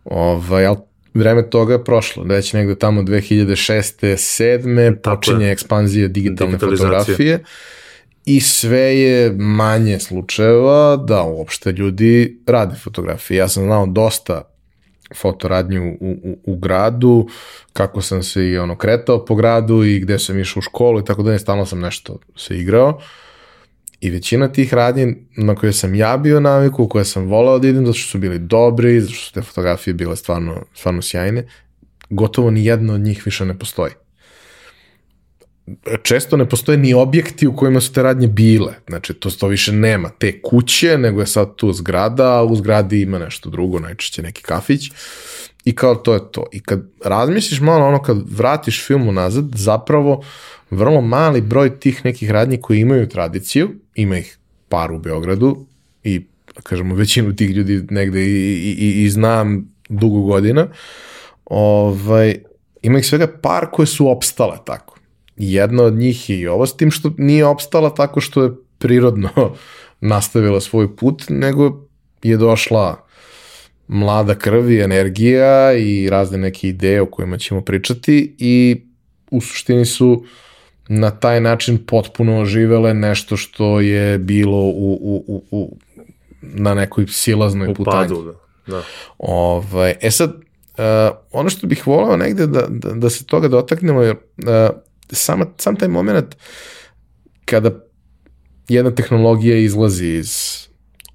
Ovaj, 0.05 0.67
ali 0.67 0.77
vreme 1.15 1.51
toga 1.51 1.73
je 1.73 1.85
prošlo. 1.85 2.23
Već 2.23 2.53
negde 2.53 2.75
tamo 2.75 3.03
2006. 3.03 3.93
7. 4.03 4.97
počinje 5.03 5.51
ekspanzija 5.51 6.09
digitalne 6.09 6.59
fotografije 6.59 7.45
i 8.25 8.41
sve 8.41 9.01
je 9.01 9.33
manje 9.33 9.99
slučajeva 9.99 10.97
da 10.97 11.23
uopšte 11.23 11.73
ljudi 11.73 12.41
rade 12.47 12.77
fotografije. 12.85 13.39
Ja 13.39 13.49
sam 13.49 13.65
znao 13.65 13.87
dosta 13.87 14.58
fotoradnju 15.17 15.97
u, 16.01 16.11
u, 16.11 16.39
u 16.45 16.57
gradu, 16.57 17.29
kako 17.73 18.03
sam 18.03 18.23
se 18.23 18.49
i 18.49 18.59
ono 18.59 18.77
kretao 18.77 19.25
po 19.25 19.35
gradu 19.35 19.85
i 19.85 20.01
gde 20.01 20.19
sam 20.19 20.39
išao 20.39 20.59
u 20.59 20.63
školu 20.63 21.01
i 21.01 21.05
tako 21.05 21.23
da 21.23 21.31
ne, 21.31 21.39
stalno 21.39 21.67
sam 21.67 21.81
nešto 21.81 22.19
se 22.37 22.59
igrao. 22.59 23.01
I 24.01 24.11
većina 24.11 24.49
tih 24.49 24.75
radnji 24.75 25.17
na 25.37 25.55
koje 25.55 25.73
sam 25.73 25.95
ja 25.95 26.17
bio 26.17 26.41
naviku, 26.41 26.89
koje 26.89 27.05
sam 27.05 27.27
volao 27.27 27.59
da 27.59 27.69
idem, 27.69 27.87
zato 27.87 27.99
što 27.99 28.11
su 28.11 28.19
bili 28.19 28.39
dobri, 28.39 29.01
zato 29.01 29.13
što 29.13 29.25
su 29.25 29.33
te 29.33 29.43
fotografije 29.43 29.95
bile 29.95 30.17
stvarno, 30.17 30.65
stvarno 30.75 31.03
sjajne, 31.03 31.47
gotovo 32.11 32.51
ni 32.51 32.65
jedna 32.65 32.95
od 32.95 33.01
njih 33.01 33.23
više 33.25 33.45
ne 33.45 33.59
postoji 33.59 33.93
često 36.03 36.37
ne 36.37 36.49
postoje 36.49 36.79
ni 36.79 36.95
objekti 36.95 37.47
u 37.47 37.57
kojima 37.57 37.81
su 37.81 37.93
te 37.93 38.03
radnje 38.03 38.29
bile. 38.29 38.75
Znači, 38.89 39.15
to, 39.15 39.31
to 39.31 39.47
više 39.47 39.73
nema 39.73 40.09
te 40.09 40.43
kuće, 40.43 40.99
nego 40.99 41.21
je 41.21 41.27
sad 41.27 41.57
tu 41.57 41.73
zgrada, 41.73 42.39
a 42.39 42.45
u 42.45 42.57
zgradi 42.57 43.03
ima 43.03 43.19
nešto 43.19 43.51
drugo, 43.51 43.79
najčešće 43.79 44.23
neki 44.23 44.43
kafić. 44.43 44.91
I 45.65 45.75
kao 45.75 45.95
to 45.95 46.15
je 46.15 46.21
to. 46.33 46.47
I 46.53 46.61
kad 46.61 46.83
razmisliš 47.05 47.61
malo, 47.61 47.87
ono 47.87 48.03
kad 48.03 48.17
vratiš 48.31 48.87
film 48.87 49.09
unazad, 49.09 49.45
zapravo 49.55 50.25
vrlo 50.71 51.01
mali 51.01 51.41
broj 51.41 51.81
tih 51.81 52.05
nekih 52.05 52.31
radnji 52.31 52.61
koji 52.61 52.81
imaju 52.81 53.09
tradiciju, 53.09 53.71
ima 53.95 54.19
ih 54.19 54.39
par 54.69 54.93
u 54.93 54.99
Beogradu 54.99 55.67
i, 56.05 56.27
kažemo, 56.63 56.95
većinu 56.95 57.37
tih 57.37 57.51
ljudi 57.51 57.87
negde 57.91 58.23
i, 58.23 58.31
i, 58.31 58.77
i, 58.79 59.05
i 59.05 59.11
znam 59.11 59.75
dugo 59.89 60.21
godina, 60.21 60.67
ovaj, 61.45 62.37
ima 62.83 62.99
ih 62.99 63.07
svega 63.07 63.27
par 63.43 63.67
koje 63.73 63.87
su 63.87 64.11
opstale 64.11 64.57
tako 64.65 64.98
jedna 65.39 65.83
od 65.83 65.95
njih 65.95 66.31
je 66.31 66.39
i 66.39 66.47
ovo, 66.47 66.67
s 66.67 66.77
tim 66.77 66.91
što 66.91 67.13
nije 67.19 67.47
opstala 67.47 67.95
tako 67.95 68.21
što 68.21 68.43
je 68.43 68.51
prirodno 68.79 69.29
nastavila 70.01 70.61
svoj 70.61 70.97
put, 70.97 71.25
nego 71.29 71.87
je 72.23 72.37
došla 72.37 73.05
mlada 73.89 74.35
krv 74.35 74.71
i 74.71 74.81
energija 74.81 75.73
i 75.73 76.09
razne 76.11 76.39
neke 76.39 76.69
ideje 76.69 77.03
o 77.03 77.07
kojima 77.07 77.39
ćemo 77.39 77.61
pričati 77.61 78.35
i 78.39 78.77
u 79.31 79.41
suštini 79.41 79.85
su 79.85 80.25
na 80.89 81.11
taj 81.11 81.41
način 81.41 81.87
potpuno 81.87 82.41
oživele 82.41 82.95
nešto 82.95 83.37
što 83.37 83.81
je 83.81 84.19
bilo 84.19 84.59
u, 84.59 84.99
u, 85.03 85.25
u, 85.27 85.43
u 85.51 85.77
na 86.43 86.75
nekoj 86.75 87.07
silaznoj 87.09 87.75
putanji. 87.75 88.09
da. 88.09 88.33
da. 88.73 88.83
Ovaj, 89.19 89.95
e 90.01 90.11
sad, 90.11 90.31
uh, 90.31 91.17
ono 91.33 91.51
što 91.51 91.67
bih 91.67 91.87
volao 91.87 92.17
negde 92.17 92.47
da, 92.47 92.67
da, 92.69 92.93
da 92.93 93.11
se 93.11 93.27
toga 93.27 93.49
dotaknemo, 93.49 94.03
jer 94.03 94.17
uh, 94.17 94.79
sama, 95.17 95.47
sam 95.59 95.77
taj 95.77 95.89
moment 95.89 96.37
kada 97.45 97.71
jedna 98.69 98.95
tehnologija 98.95 99.57
izlazi 99.57 100.07
iz 100.07 100.59